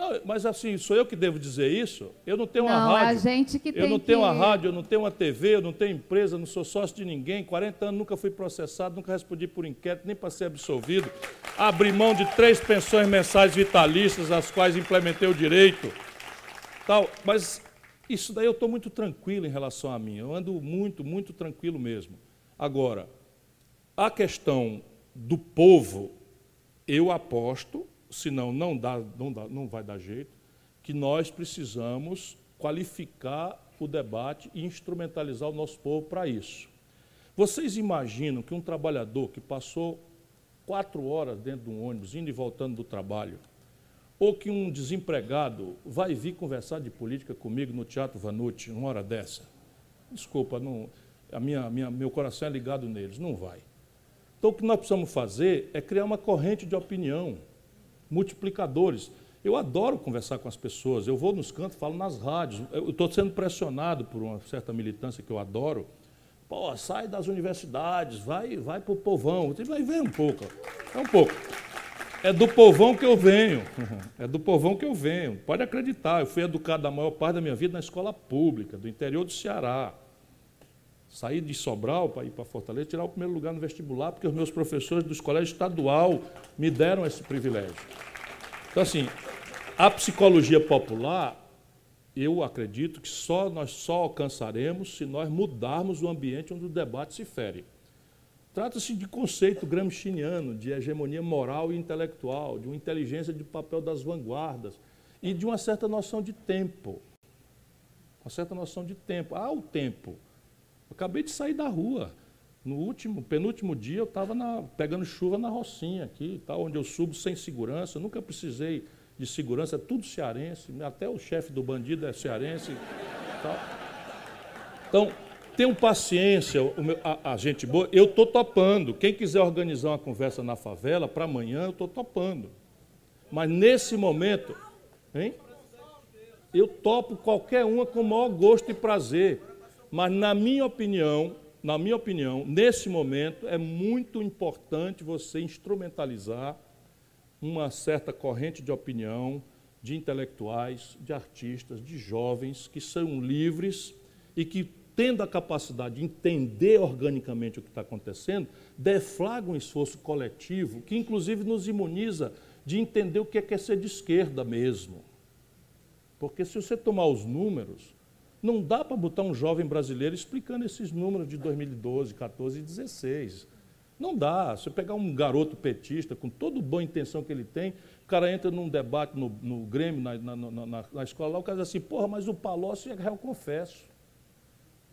não, 0.00 0.20
mas 0.24 0.46
assim, 0.46 0.78
sou 0.78 0.96
eu 0.96 1.04
que 1.04 1.14
devo 1.14 1.38
dizer 1.38 1.70
isso? 1.70 2.10
Eu 2.26 2.36
não 2.36 2.46
tenho 2.46 2.64
uma 2.64 2.80
não, 2.80 2.92
rádio. 2.92 3.08
A 3.08 3.14
gente 3.14 3.58
que 3.58 3.68
eu 3.68 3.86
não 3.86 3.98
que... 3.98 4.06
tenho 4.06 4.20
uma 4.20 4.32
rádio, 4.32 4.68
eu 4.68 4.72
não 4.72 4.82
tenho 4.82 5.02
uma 5.02 5.10
TV, 5.10 5.56
eu 5.56 5.60
não 5.60 5.72
tenho 5.72 5.96
empresa, 5.96 6.38
não 6.38 6.46
sou 6.46 6.64
sócio 6.64 6.96
de 6.96 7.04
ninguém. 7.04 7.44
40 7.44 7.84
anos 7.84 7.98
nunca 7.98 8.16
fui 8.16 8.30
processado, 8.30 8.96
nunca 8.96 9.12
respondi 9.12 9.46
por 9.46 9.66
inquérito, 9.66 10.06
nem 10.06 10.16
para 10.16 10.30
ser 10.30 10.46
absolvido. 10.46 11.10
Abri 11.58 11.92
mão 11.92 12.14
de 12.14 12.24
três 12.34 12.58
pensões 12.58 13.06
mensais 13.06 13.54
vitalícias, 13.54 14.32
as 14.32 14.50
quais 14.50 14.74
implementei 14.74 15.28
o 15.28 15.34
direito. 15.34 15.92
Tal. 16.86 17.08
Mas 17.22 17.62
isso 18.08 18.32
daí 18.32 18.46
eu 18.46 18.52
estou 18.52 18.68
muito 18.68 18.88
tranquilo 18.88 19.46
em 19.46 19.50
relação 19.50 19.92
a 19.92 19.98
mim. 19.98 20.16
Eu 20.16 20.34
ando 20.34 20.54
muito, 20.62 21.04
muito 21.04 21.34
tranquilo 21.34 21.78
mesmo. 21.78 22.18
Agora, 22.58 23.06
a 23.96 24.10
questão 24.10 24.82
do 25.14 25.36
povo, 25.36 26.10
eu 26.88 27.12
aposto 27.12 27.86
senão 28.10 28.52
não, 28.52 28.76
dá, 28.76 29.00
não, 29.18 29.32
dá, 29.32 29.48
não 29.48 29.68
vai 29.68 29.82
dar 29.82 29.98
jeito, 29.98 30.30
que 30.82 30.92
nós 30.92 31.30
precisamos 31.30 32.36
qualificar 32.58 33.58
o 33.78 33.86
debate 33.86 34.50
e 34.54 34.64
instrumentalizar 34.64 35.48
o 35.48 35.54
nosso 35.54 35.78
povo 35.78 36.06
para 36.06 36.26
isso. 36.26 36.68
Vocês 37.36 37.76
imaginam 37.76 38.42
que 38.42 38.52
um 38.52 38.60
trabalhador 38.60 39.28
que 39.28 39.40
passou 39.40 39.98
quatro 40.66 41.06
horas 41.06 41.40
dentro 41.40 41.64
de 41.64 41.70
um 41.70 41.82
ônibus, 41.82 42.14
indo 42.14 42.28
e 42.28 42.32
voltando 42.32 42.76
do 42.76 42.84
trabalho, 42.84 43.38
ou 44.18 44.34
que 44.34 44.50
um 44.50 44.70
desempregado 44.70 45.76
vai 45.84 46.14
vir 46.14 46.34
conversar 46.34 46.80
de 46.80 46.90
política 46.90 47.34
comigo 47.34 47.72
no 47.72 47.84
Teatro 47.86 48.18
Vanucci, 48.18 48.70
numa 48.70 48.88
hora 48.88 49.02
dessa? 49.02 49.48
Desculpa, 50.12 50.60
não, 50.60 50.90
a 51.32 51.40
minha, 51.40 51.70
minha, 51.70 51.90
meu 51.90 52.10
coração 52.10 52.48
é 52.48 52.50
ligado 52.50 52.86
neles, 52.86 53.18
não 53.18 53.34
vai. 53.34 53.60
Então, 54.38 54.50
o 54.50 54.52
que 54.52 54.64
nós 54.64 54.76
precisamos 54.76 55.12
fazer 55.12 55.70
é 55.72 55.80
criar 55.80 56.04
uma 56.04 56.18
corrente 56.18 56.66
de 56.66 56.74
opinião 56.74 57.38
multiplicadores. 58.10 59.10
Eu 59.42 59.56
adoro 59.56 59.98
conversar 59.98 60.38
com 60.38 60.48
as 60.48 60.56
pessoas, 60.56 61.06
eu 61.06 61.16
vou 61.16 61.32
nos 61.32 61.50
cantos, 61.50 61.78
falo 61.78 61.96
nas 61.96 62.20
rádios. 62.20 62.62
Eu 62.72 62.90
estou 62.90 63.10
sendo 63.10 63.30
pressionado 63.30 64.04
por 64.04 64.22
uma 64.22 64.40
certa 64.40 64.72
militância 64.72 65.22
que 65.22 65.30
eu 65.30 65.38
adoro. 65.38 65.86
Pô, 66.48 66.76
sai 66.76 67.06
das 67.06 67.28
universidades, 67.28 68.18
vai, 68.18 68.56
vai 68.56 68.80
para 68.80 68.92
o 68.92 68.96
povão. 68.96 69.54
Vai 69.66 69.82
ver 69.82 70.02
um 70.02 70.10
pouco. 70.10 70.44
É 70.94 70.98
um 70.98 71.06
pouco. 71.06 71.32
É 72.22 72.32
do 72.34 72.46
povão 72.46 72.94
que 72.94 73.04
eu 73.04 73.16
venho. 73.16 73.62
É 74.18 74.26
do 74.26 74.38
povão 74.38 74.76
que 74.76 74.84
eu 74.84 74.92
venho. 74.92 75.38
Pode 75.46 75.62
acreditar, 75.62 76.20
eu 76.20 76.26
fui 76.26 76.42
educado 76.42 76.86
a 76.86 76.90
maior 76.90 77.12
parte 77.12 77.36
da 77.36 77.40
minha 77.40 77.54
vida 77.54 77.72
na 77.72 77.78
escola 77.78 78.12
pública, 78.12 78.76
do 78.76 78.86
interior 78.86 79.24
do 79.24 79.32
Ceará. 79.32 79.94
Saí 81.10 81.40
de 81.40 81.52
Sobral 81.52 82.08
para 82.08 82.24
ir 82.24 82.30
para 82.30 82.44
Fortaleza, 82.44 82.86
tirar 82.86 83.02
o 83.02 83.08
primeiro 83.08 83.34
lugar 83.34 83.52
no 83.52 83.58
vestibular, 83.58 84.12
porque 84.12 84.28
os 84.28 84.32
meus 84.32 84.50
professores 84.50 85.02
do 85.02 85.22
colégio 85.22 85.52
estadual 85.52 86.20
me 86.56 86.70
deram 86.70 87.04
esse 87.04 87.20
privilégio. 87.20 87.74
Então, 88.70 88.80
assim, 88.80 89.08
a 89.76 89.90
psicologia 89.90 90.60
popular, 90.60 91.36
eu 92.14 92.44
acredito 92.44 93.00
que 93.00 93.08
só 93.08 93.50
nós 93.50 93.72
só 93.72 93.94
alcançaremos 93.94 94.96
se 94.96 95.04
nós 95.04 95.28
mudarmos 95.28 96.00
o 96.00 96.08
ambiente 96.08 96.54
onde 96.54 96.66
o 96.66 96.68
debate 96.68 97.14
se 97.14 97.24
fere. 97.24 97.64
Trata-se 98.54 98.94
de 98.94 99.08
conceito 99.08 99.66
gramsciano, 99.66 100.54
de 100.54 100.70
hegemonia 100.70 101.22
moral 101.22 101.72
e 101.72 101.76
intelectual, 101.76 102.56
de 102.58 102.68
uma 102.68 102.76
inteligência 102.76 103.32
de 103.32 103.42
papel 103.42 103.80
das 103.80 104.02
vanguardas 104.02 104.78
e 105.20 105.34
de 105.34 105.44
uma 105.44 105.58
certa 105.58 105.88
noção 105.88 106.22
de 106.22 106.32
tempo. 106.32 107.02
Uma 108.24 108.30
certa 108.30 108.54
noção 108.54 108.84
de 108.84 108.94
tempo. 108.94 109.34
Há 109.34 109.50
o 109.50 109.60
tempo. 109.60 110.16
Acabei 111.00 111.22
de 111.22 111.30
sair 111.30 111.54
da 111.54 111.66
rua. 111.66 112.12
No 112.62 112.76
último, 112.76 113.22
penúltimo 113.22 113.74
dia, 113.74 114.00
eu 114.00 114.04
estava 114.04 114.34
pegando 114.76 115.02
chuva 115.02 115.38
na 115.38 115.48
Rocinha 115.48 116.04
aqui, 116.04 116.42
tal, 116.46 116.60
onde 116.60 116.76
eu 116.76 116.84
subo 116.84 117.14
sem 117.14 117.34
segurança. 117.34 117.98
nunca 117.98 118.20
precisei 118.20 118.84
de 119.16 119.26
segurança, 119.26 119.76
é 119.76 119.78
tudo 119.78 120.04
cearense, 120.04 120.70
até 120.82 121.08
o 121.08 121.18
chefe 121.18 121.54
do 121.54 121.62
bandido 121.62 122.06
é 122.06 122.12
cearense. 122.12 122.76
Então, 124.90 125.10
tenham 125.56 125.74
paciência, 125.74 126.60
a, 127.02 127.32
a, 127.32 127.36
gente 127.38 127.66
boa. 127.66 127.88
Eu 127.90 128.04
estou 128.04 128.26
topando. 128.26 128.92
Quem 128.92 129.14
quiser 129.14 129.40
organizar 129.40 129.92
uma 129.92 129.98
conversa 129.98 130.42
na 130.42 130.54
favela, 130.54 131.08
para 131.08 131.24
amanhã, 131.24 131.62
eu 131.62 131.70
estou 131.70 131.88
topando. 131.88 132.50
Mas 133.32 133.48
nesse 133.48 133.96
momento, 133.96 134.54
hein? 135.14 135.32
eu 136.52 136.68
topo 136.68 137.16
qualquer 137.16 137.64
uma 137.64 137.86
com 137.86 138.02
o 138.02 138.04
maior 138.04 138.28
gosto 138.28 138.70
e 138.70 138.74
prazer. 138.74 139.48
Mas, 139.90 140.12
na 140.12 140.34
minha 140.34 140.64
opinião, 140.64 141.36
na 141.62 141.76
minha 141.76 141.96
opinião, 141.96 142.44
nesse 142.46 142.88
momento, 142.88 143.46
é 143.46 143.58
muito 143.58 144.22
importante 144.22 145.04
você 145.04 145.40
instrumentalizar 145.40 146.56
uma 147.40 147.70
certa 147.70 148.12
corrente 148.12 148.62
de 148.62 148.72
opinião 148.72 149.42
de 149.82 149.96
intelectuais, 149.96 150.96
de 151.00 151.12
artistas, 151.12 151.82
de 151.82 151.96
jovens 151.98 152.68
que 152.68 152.80
são 152.80 153.20
livres 153.20 153.94
e 154.36 154.44
que, 154.44 154.64
tendo 154.94 155.22
a 155.22 155.26
capacidade 155.26 155.96
de 155.96 156.04
entender 156.04 156.78
organicamente 156.78 157.58
o 157.58 157.62
que 157.62 157.68
está 157.68 157.80
acontecendo, 157.80 158.48
deflagram 158.76 159.52
um 159.52 159.56
esforço 159.56 159.98
coletivo 159.98 160.82
que, 160.82 160.96
inclusive, 160.96 161.44
nos 161.44 161.66
imuniza 161.66 162.32
de 162.64 162.78
entender 162.78 163.20
o 163.20 163.26
que 163.26 163.38
é, 163.38 163.42
que 163.42 163.54
é 163.54 163.58
ser 163.58 163.78
de 163.78 163.86
esquerda 163.86 164.44
mesmo. 164.44 165.02
Porque 166.18 166.44
se 166.44 166.54
você 166.54 166.76
tomar 166.76 167.06
os 167.06 167.24
números, 167.24 167.94
não 168.42 168.62
dá 168.62 168.84
para 168.84 168.96
botar 168.96 169.22
um 169.22 169.34
jovem 169.34 169.66
brasileiro 169.66 170.14
explicando 170.14 170.64
esses 170.64 170.90
números 170.90 171.28
de 171.28 171.36
2012, 171.36 172.14
14 172.14 172.58
e 172.58 172.62
16. 172.62 173.46
Não 173.98 174.16
dá. 174.16 174.56
Se 174.56 174.70
pegar 174.70 174.94
um 174.94 175.14
garoto 175.14 175.54
petista, 175.54 176.16
com 176.16 176.30
toda 176.30 176.60
boa 176.60 176.82
intenção 176.82 177.22
que 177.22 177.30
ele 177.30 177.44
tem, 177.44 177.74
o 178.02 178.06
cara 178.06 178.32
entra 178.32 178.50
num 178.50 178.66
debate 178.66 179.14
no, 179.14 179.28
no 179.42 179.66
Grêmio, 179.66 180.00
na, 180.00 180.16
na, 180.16 180.36
na, 180.36 180.84
na, 180.90 181.02
escola 181.02 181.34
lá, 181.34 181.38
o 181.38 181.42
cara 181.42 181.58
diz 181.58 181.68
assim, 181.68 181.80
porra, 181.80 182.08
mas 182.08 182.26
o 182.26 182.32
Palocci 182.32 182.88
é 182.88 182.94
réu 182.94 183.16
confesso. 183.18 183.84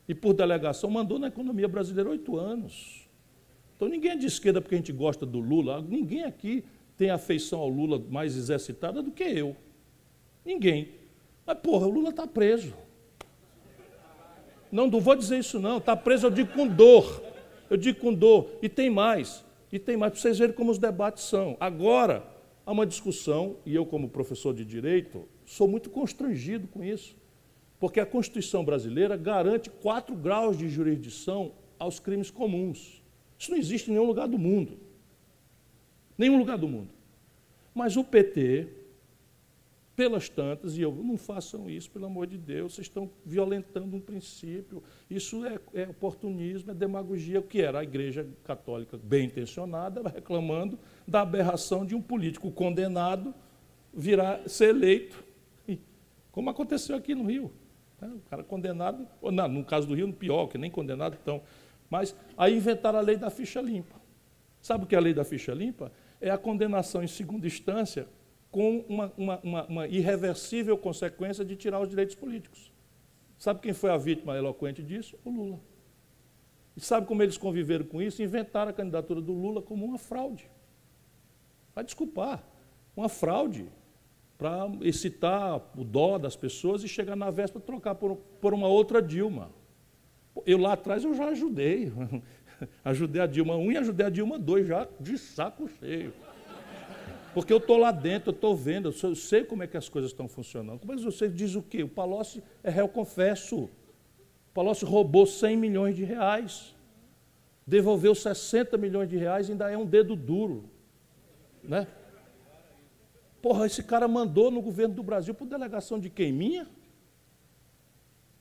E 0.09 0.13
por 0.13 0.33
delegação 0.33 0.89
mandou 0.89 1.17
na 1.17 1.27
economia 1.27 1.69
brasileira 1.69 2.09
oito 2.09 2.37
anos. 2.37 3.07
Então 3.75 3.87
ninguém 3.87 4.11
é 4.11 4.15
de 4.17 4.25
esquerda 4.25 4.59
porque 4.59 4.75
a 4.75 4.77
gente 4.77 4.91
gosta 4.91 5.25
do 5.25 5.39
Lula. 5.39 5.81
Ninguém 5.81 6.23
aqui 6.23 6.65
tem 6.97 7.09
afeição 7.09 7.59
ao 7.59 7.69
Lula 7.69 8.03
mais 8.09 8.35
exercitada 8.35 9.01
do 9.01 9.11
que 9.11 9.23
eu. 9.23 9.55
Ninguém. 10.43 10.89
Mas, 11.45 11.57
porra, 11.59 11.87
o 11.87 11.89
Lula 11.89 12.09
está 12.09 12.27
preso. 12.27 12.73
Não, 14.71 14.87
não 14.87 14.99
vou 14.99 15.15
dizer 15.15 15.39
isso 15.39 15.59
não. 15.59 15.77
Está 15.77 15.95
preso, 15.95 16.27
eu 16.27 16.31
digo 16.31 16.53
com 16.53 16.67
dor. 16.67 17.21
Eu 17.69 17.77
digo 17.77 17.99
com 17.99 18.13
dor. 18.13 18.49
E 18.61 18.69
tem 18.69 18.89
mais. 18.89 19.43
E 19.71 19.77
tem 19.77 19.97
mais, 19.97 20.13
para 20.13 20.21
vocês 20.21 20.39
verem 20.39 20.55
como 20.55 20.71
os 20.71 20.77
debates 20.77 21.23
são. 21.23 21.57
Agora, 21.59 22.25
há 22.65 22.71
uma 22.71 22.85
discussão, 22.85 23.57
e 23.65 23.75
eu, 23.75 23.85
como 23.85 24.09
professor 24.09 24.53
de 24.53 24.63
direito, 24.63 25.27
sou 25.45 25.67
muito 25.67 25.89
constrangido 25.89 26.67
com 26.67 26.83
isso. 26.83 27.15
Porque 27.79 27.99
a 27.99 28.05
Constituição 28.05 28.63
brasileira 28.63 29.15
garante 29.17 29.69
quatro 29.69 30.15
graus 30.15 30.57
de 30.57 30.67
jurisdição 30.69 31.51
aos 31.77 31.99
crimes 31.99 32.31
comuns. 32.31 33.03
Isso 33.37 33.51
não 33.51 33.57
existe 33.57 33.89
em 33.89 33.93
nenhum 33.93 34.07
lugar 34.07 34.27
do 34.27 34.37
mundo. 34.37 34.79
Nenhum 36.17 36.37
lugar 36.37 36.57
do 36.57 36.67
mundo. 36.67 36.89
Mas 37.75 37.95
o 37.95 38.03
PT, 38.03 38.67
pelas 39.97 40.29
tantas, 40.29 40.77
e 40.77 40.81
eu, 40.83 40.93
não 40.93 41.17
façam 41.17 41.67
isso, 41.67 41.89
pelo 41.89 42.05
amor 42.05 42.27
de 42.27 42.37
Deus, 42.37 42.75
vocês 42.75 42.85
estão 42.85 43.09
violentando 43.25 43.97
um 43.97 43.99
princípio. 43.99 44.83
Isso 45.09 45.43
é, 45.43 45.59
é 45.73 45.89
oportunismo, 45.89 46.69
é 46.69 46.73
demagogia, 46.75 47.39
o 47.39 47.43
que 47.43 47.59
era 47.59 47.79
a 47.79 47.83
Igreja 47.83 48.27
Católica 48.43 48.95
bem 48.95 49.25
intencionada, 49.25 50.07
reclamando 50.07 50.77
da 51.07 51.21
aberração 51.21 51.83
de 51.83 51.95
um 51.95 52.01
político 52.01 52.51
condenado 52.51 53.33
virar 53.91 54.47
ser 54.47 54.69
eleito, 54.69 55.25
como 56.31 56.51
aconteceu 56.51 56.95
aqui 56.95 57.15
no 57.15 57.25
Rio. 57.25 57.51
Né? 57.99 58.07
O 58.07 58.29
cara 58.29 58.43
condenado, 58.43 59.07
ou 59.19 59.31
não, 59.31 59.47
no 59.47 59.65
caso 59.65 59.87
do 59.87 59.95
Rio, 59.95 60.13
pior, 60.13 60.45
que 60.45 60.59
nem 60.59 60.69
condenado 60.69 61.15
estão. 61.15 61.41
Mas 61.89 62.15
aí 62.37 62.55
inventaram 62.55 62.99
a 62.99 63.01
lei 63.01 63.17
da 63.17 63.31
ficha 63.31 63.59
limpa. 63.59 63.95
Sabe 64.61 64.83
o 64.83 64.87
que 64.87 64.93
é 64.93 64.99
a 64.99 65.01
lei 65.01 65.15
da 65.15 65.23
ficha 65.23 65.55
limpa? 65.55 65.91
É 66.21 66.29
a 66.29 66.37
condenação 66.37 67.01
em 67.01 67.07
segunda 67.07 67.47
instância 67.47 68.07
com 68.51 68.79
uma, 68.87 69.13
uma, 69.17 69.39
uma, 69.39 69.65
uma 69.65 69.87
irreversível 69.87 70.77
consequência 70.77 71.43
de 71.43 71.55
tirar 71.55 71.79
os 71.79 71.89
direitos 71.89 72.15
políticos. 72.15 72.71
Sabe 73.37 73.59
quem 73.59 73.73
foi 73.73 73.91
a 73.91 73.97
vítima 73.97 74.35
eloquente 74.35 74.81
disso? 74.81 75.17
O 75.23 75.29
Lula. 75.29 75.59
E 76.75 76.81
sabe 76.81 77.07
como 77.07 77.21
eles 77.23 77.37
conviveram 77.37 77.85
com 77.85 78.01
isso? 78.01 78.21
Inventaram 78.21 78.69
a 78.69 78.73
candidatura 78.73 79.21
do 79.21 79.33
Lula 79.33 79.61
como 79.61 79.85
uma 79.85 79.97
fraude. 79.97 80.49
Vai 81.73 81.83
desculpar, 81.83 82.43
uma 82.95 83.09
fraude 83.09 83.67
para 84.37 84.69
excitar 84.81 85.61
o 85.75 85.83
dó 85.83 86.17
das 86.17 86.35
pessoas 86.35 86.83
e 86.83 86.87
chegar 86.87 87.15
na 87.15 87.29
véspera 87.31 87.63
trocar 87.63 87.95
por, 87.95 88.15
por 88.15 88.53
uma 88.53 88.67
outra 88.67 89.01
Dilma. 89.01 89.51
Eu 90.45 90.59
lá 90.59 90.73
atrás 90.73 91.03
eu 91.03 91.13
já 91.15 91.29
ajudei. 91.29 91.91
ajudei 92.85 93.21
a 93.21 93.27
Dilma 93.27 93.55
1 93.55 93.71
e 93.71 93.77
ajudei 93.77 94.05
a 94.05 94.09
Dilma 94.09 94.37
2 94.37 94.67
já 94.67 94.87
de 94.99 95.17
saco 95.17 95.67
cheio. 95.79 96.13
Porque 97.37 97.53
eu 97.53 97.57
estou 97.57 97.77
lá 97.77 97.91
dentro, 97.91 98.31
eu 98.31 98.33
estou 98.33 98.55
vendo, 98.55 98.91
eu 98.91 99.15
sei 99.15 99.43
como 99.43 99.61
é 99.61 99.67
que 99.67 99.77
as 99.77 99.87
coisas 99.87 100.09
estão 100.09 100.27
funcionando. 100.27 100.81
Mas 100.83 101.03
você 101.03 101.29
diz 101.29 101.53
o 101.53 101.61
quê? 101.61 101.83
O 101.83 101.87
Palocci 101.87 102.41
é 102.63 102.71
réu 102.71 102.87
confesso. 102.87 103.65
O 103.65 103.69
Palocci 104.55 104.83
roubou 104.83 105.27
100 105.27 105.55
milhões 105.55 105.95
de 105.95 106.03
reais. 106.03 106.75
Devolveu 107.63 108.15
60 108.15 108.75
milhões 108.79 109.07
de 109.07 109.17
reais 109.17 109.51
ainda 109.51 109.69
é 109.69 109.77
um 109.77 109.85
dedo 109.85 110.15
duro. 110.15 110.63
Né? 111.63 111.85
Porra, 113.39 113.67
esse 113.67 113.83
cara 113.83 114.07
mandou 114.07 114.49
no 114.49 114.59
governo 114.59 114.95
do 114.95 115.03
Brasil 115.03 115.35
por 115.35 115.45
delegação 115.45 115.99
de 115.99 116.09
quem? 116.09 116.33
Minha? 116.33 116.67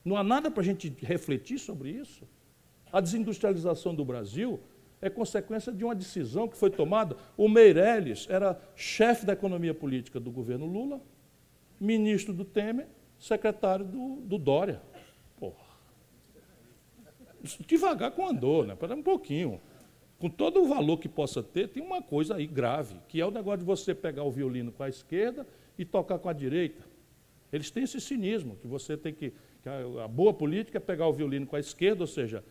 Não 0.02 0.16
há 0.16 0.24
nada 0.24 0.50
para 0.50 0.62
a 0.62 0.64
gente 0.64 0.88
refletir 1.02 1.58
sobre 1.58 1.90
isso? 1.90 2.26
A 2.90 3.02
desindustrialização 3.02 3.94
do 3.94 4.06
Brasil 4.06 4.58
é 5.00 5.10
consequência 5.10 5.72
de 5.72 5.84
uma 5.84 5.94
decisão 5.94 6.48
que 6.48 6.56
foi 6.56 6.70
tomada. 6.70 7.16
O 7.36 7.48
Meirelles 7.48 8.26
era 8.30 8.60
chefe 8.74 9.26
da 9.26 9.32
economia 9.32 9.74
política 9.74 10.18
do 10.18 10.30
governo 10.30 10.66
Lula, 10.66 11.00
ministro 11.78 12.32
do 12.32 12.44
Temer, 12.44 12.86
secretário 13.18 13.84
do, 13.84 14.16
do 14.22 14.38
Dória. 14.38 14.80
Porra. 15.38 15.66
Devagar 17.66 18.10
com 18.12 18.26
andou, 18.26 18.64
né? 18.64 18.74
Para 18.74 18.94
um 18.94 19.02
pouquinho 19.02 19.60
com 20.18 20.30
todo 20.30 20.62
o 20.62 20.66
valor 20.66 20.98
que 20.98 21.08
possa 21.08 21.42
ter, 21.42 21.68
tem 21.68 21.82
uma 21.82 22.00
coisa 22.00 22.36
aí 22.36 22.46
grave, 22.46 22.96
que 23.06 23.20
é 23.20 23.26
o 23.26 23.30
negócio 23.30 23.58
de 23.58 23.64
você 23.64 23.94
pegar 23.94 24.24
o 24.24 24.30
violino 24.30 24.72
com 24.72 24.82
a 24.82 24.88
esquerda 24.88 25.46
e 25.78 25.84
tocar 25.84 26.18
com 26.18 26.28
a 26.28 26.32
direita. 26.32 26.82
Eles 27.52 27.70
têm 27.70 27.84
esse 27.84 28.00
cinismo, 28.00 28.56
que 28.56 28.66
você 28.66 28.96
tem 28.96 29.12
que. 29.12 29.32
que 29.62 29.68
a, 29.68 30.08
boa 30.08 30.32
política 30.32 30.78
é 30.78 30.80
pegar 30.80 31.06
o 31.06 31.12
violino 31.12 31.46
com 31.46 31.56
a 31.56 31.60
esquerda, 31.60 32.02
ou 32.02 32.06
seja, 32.06 32.42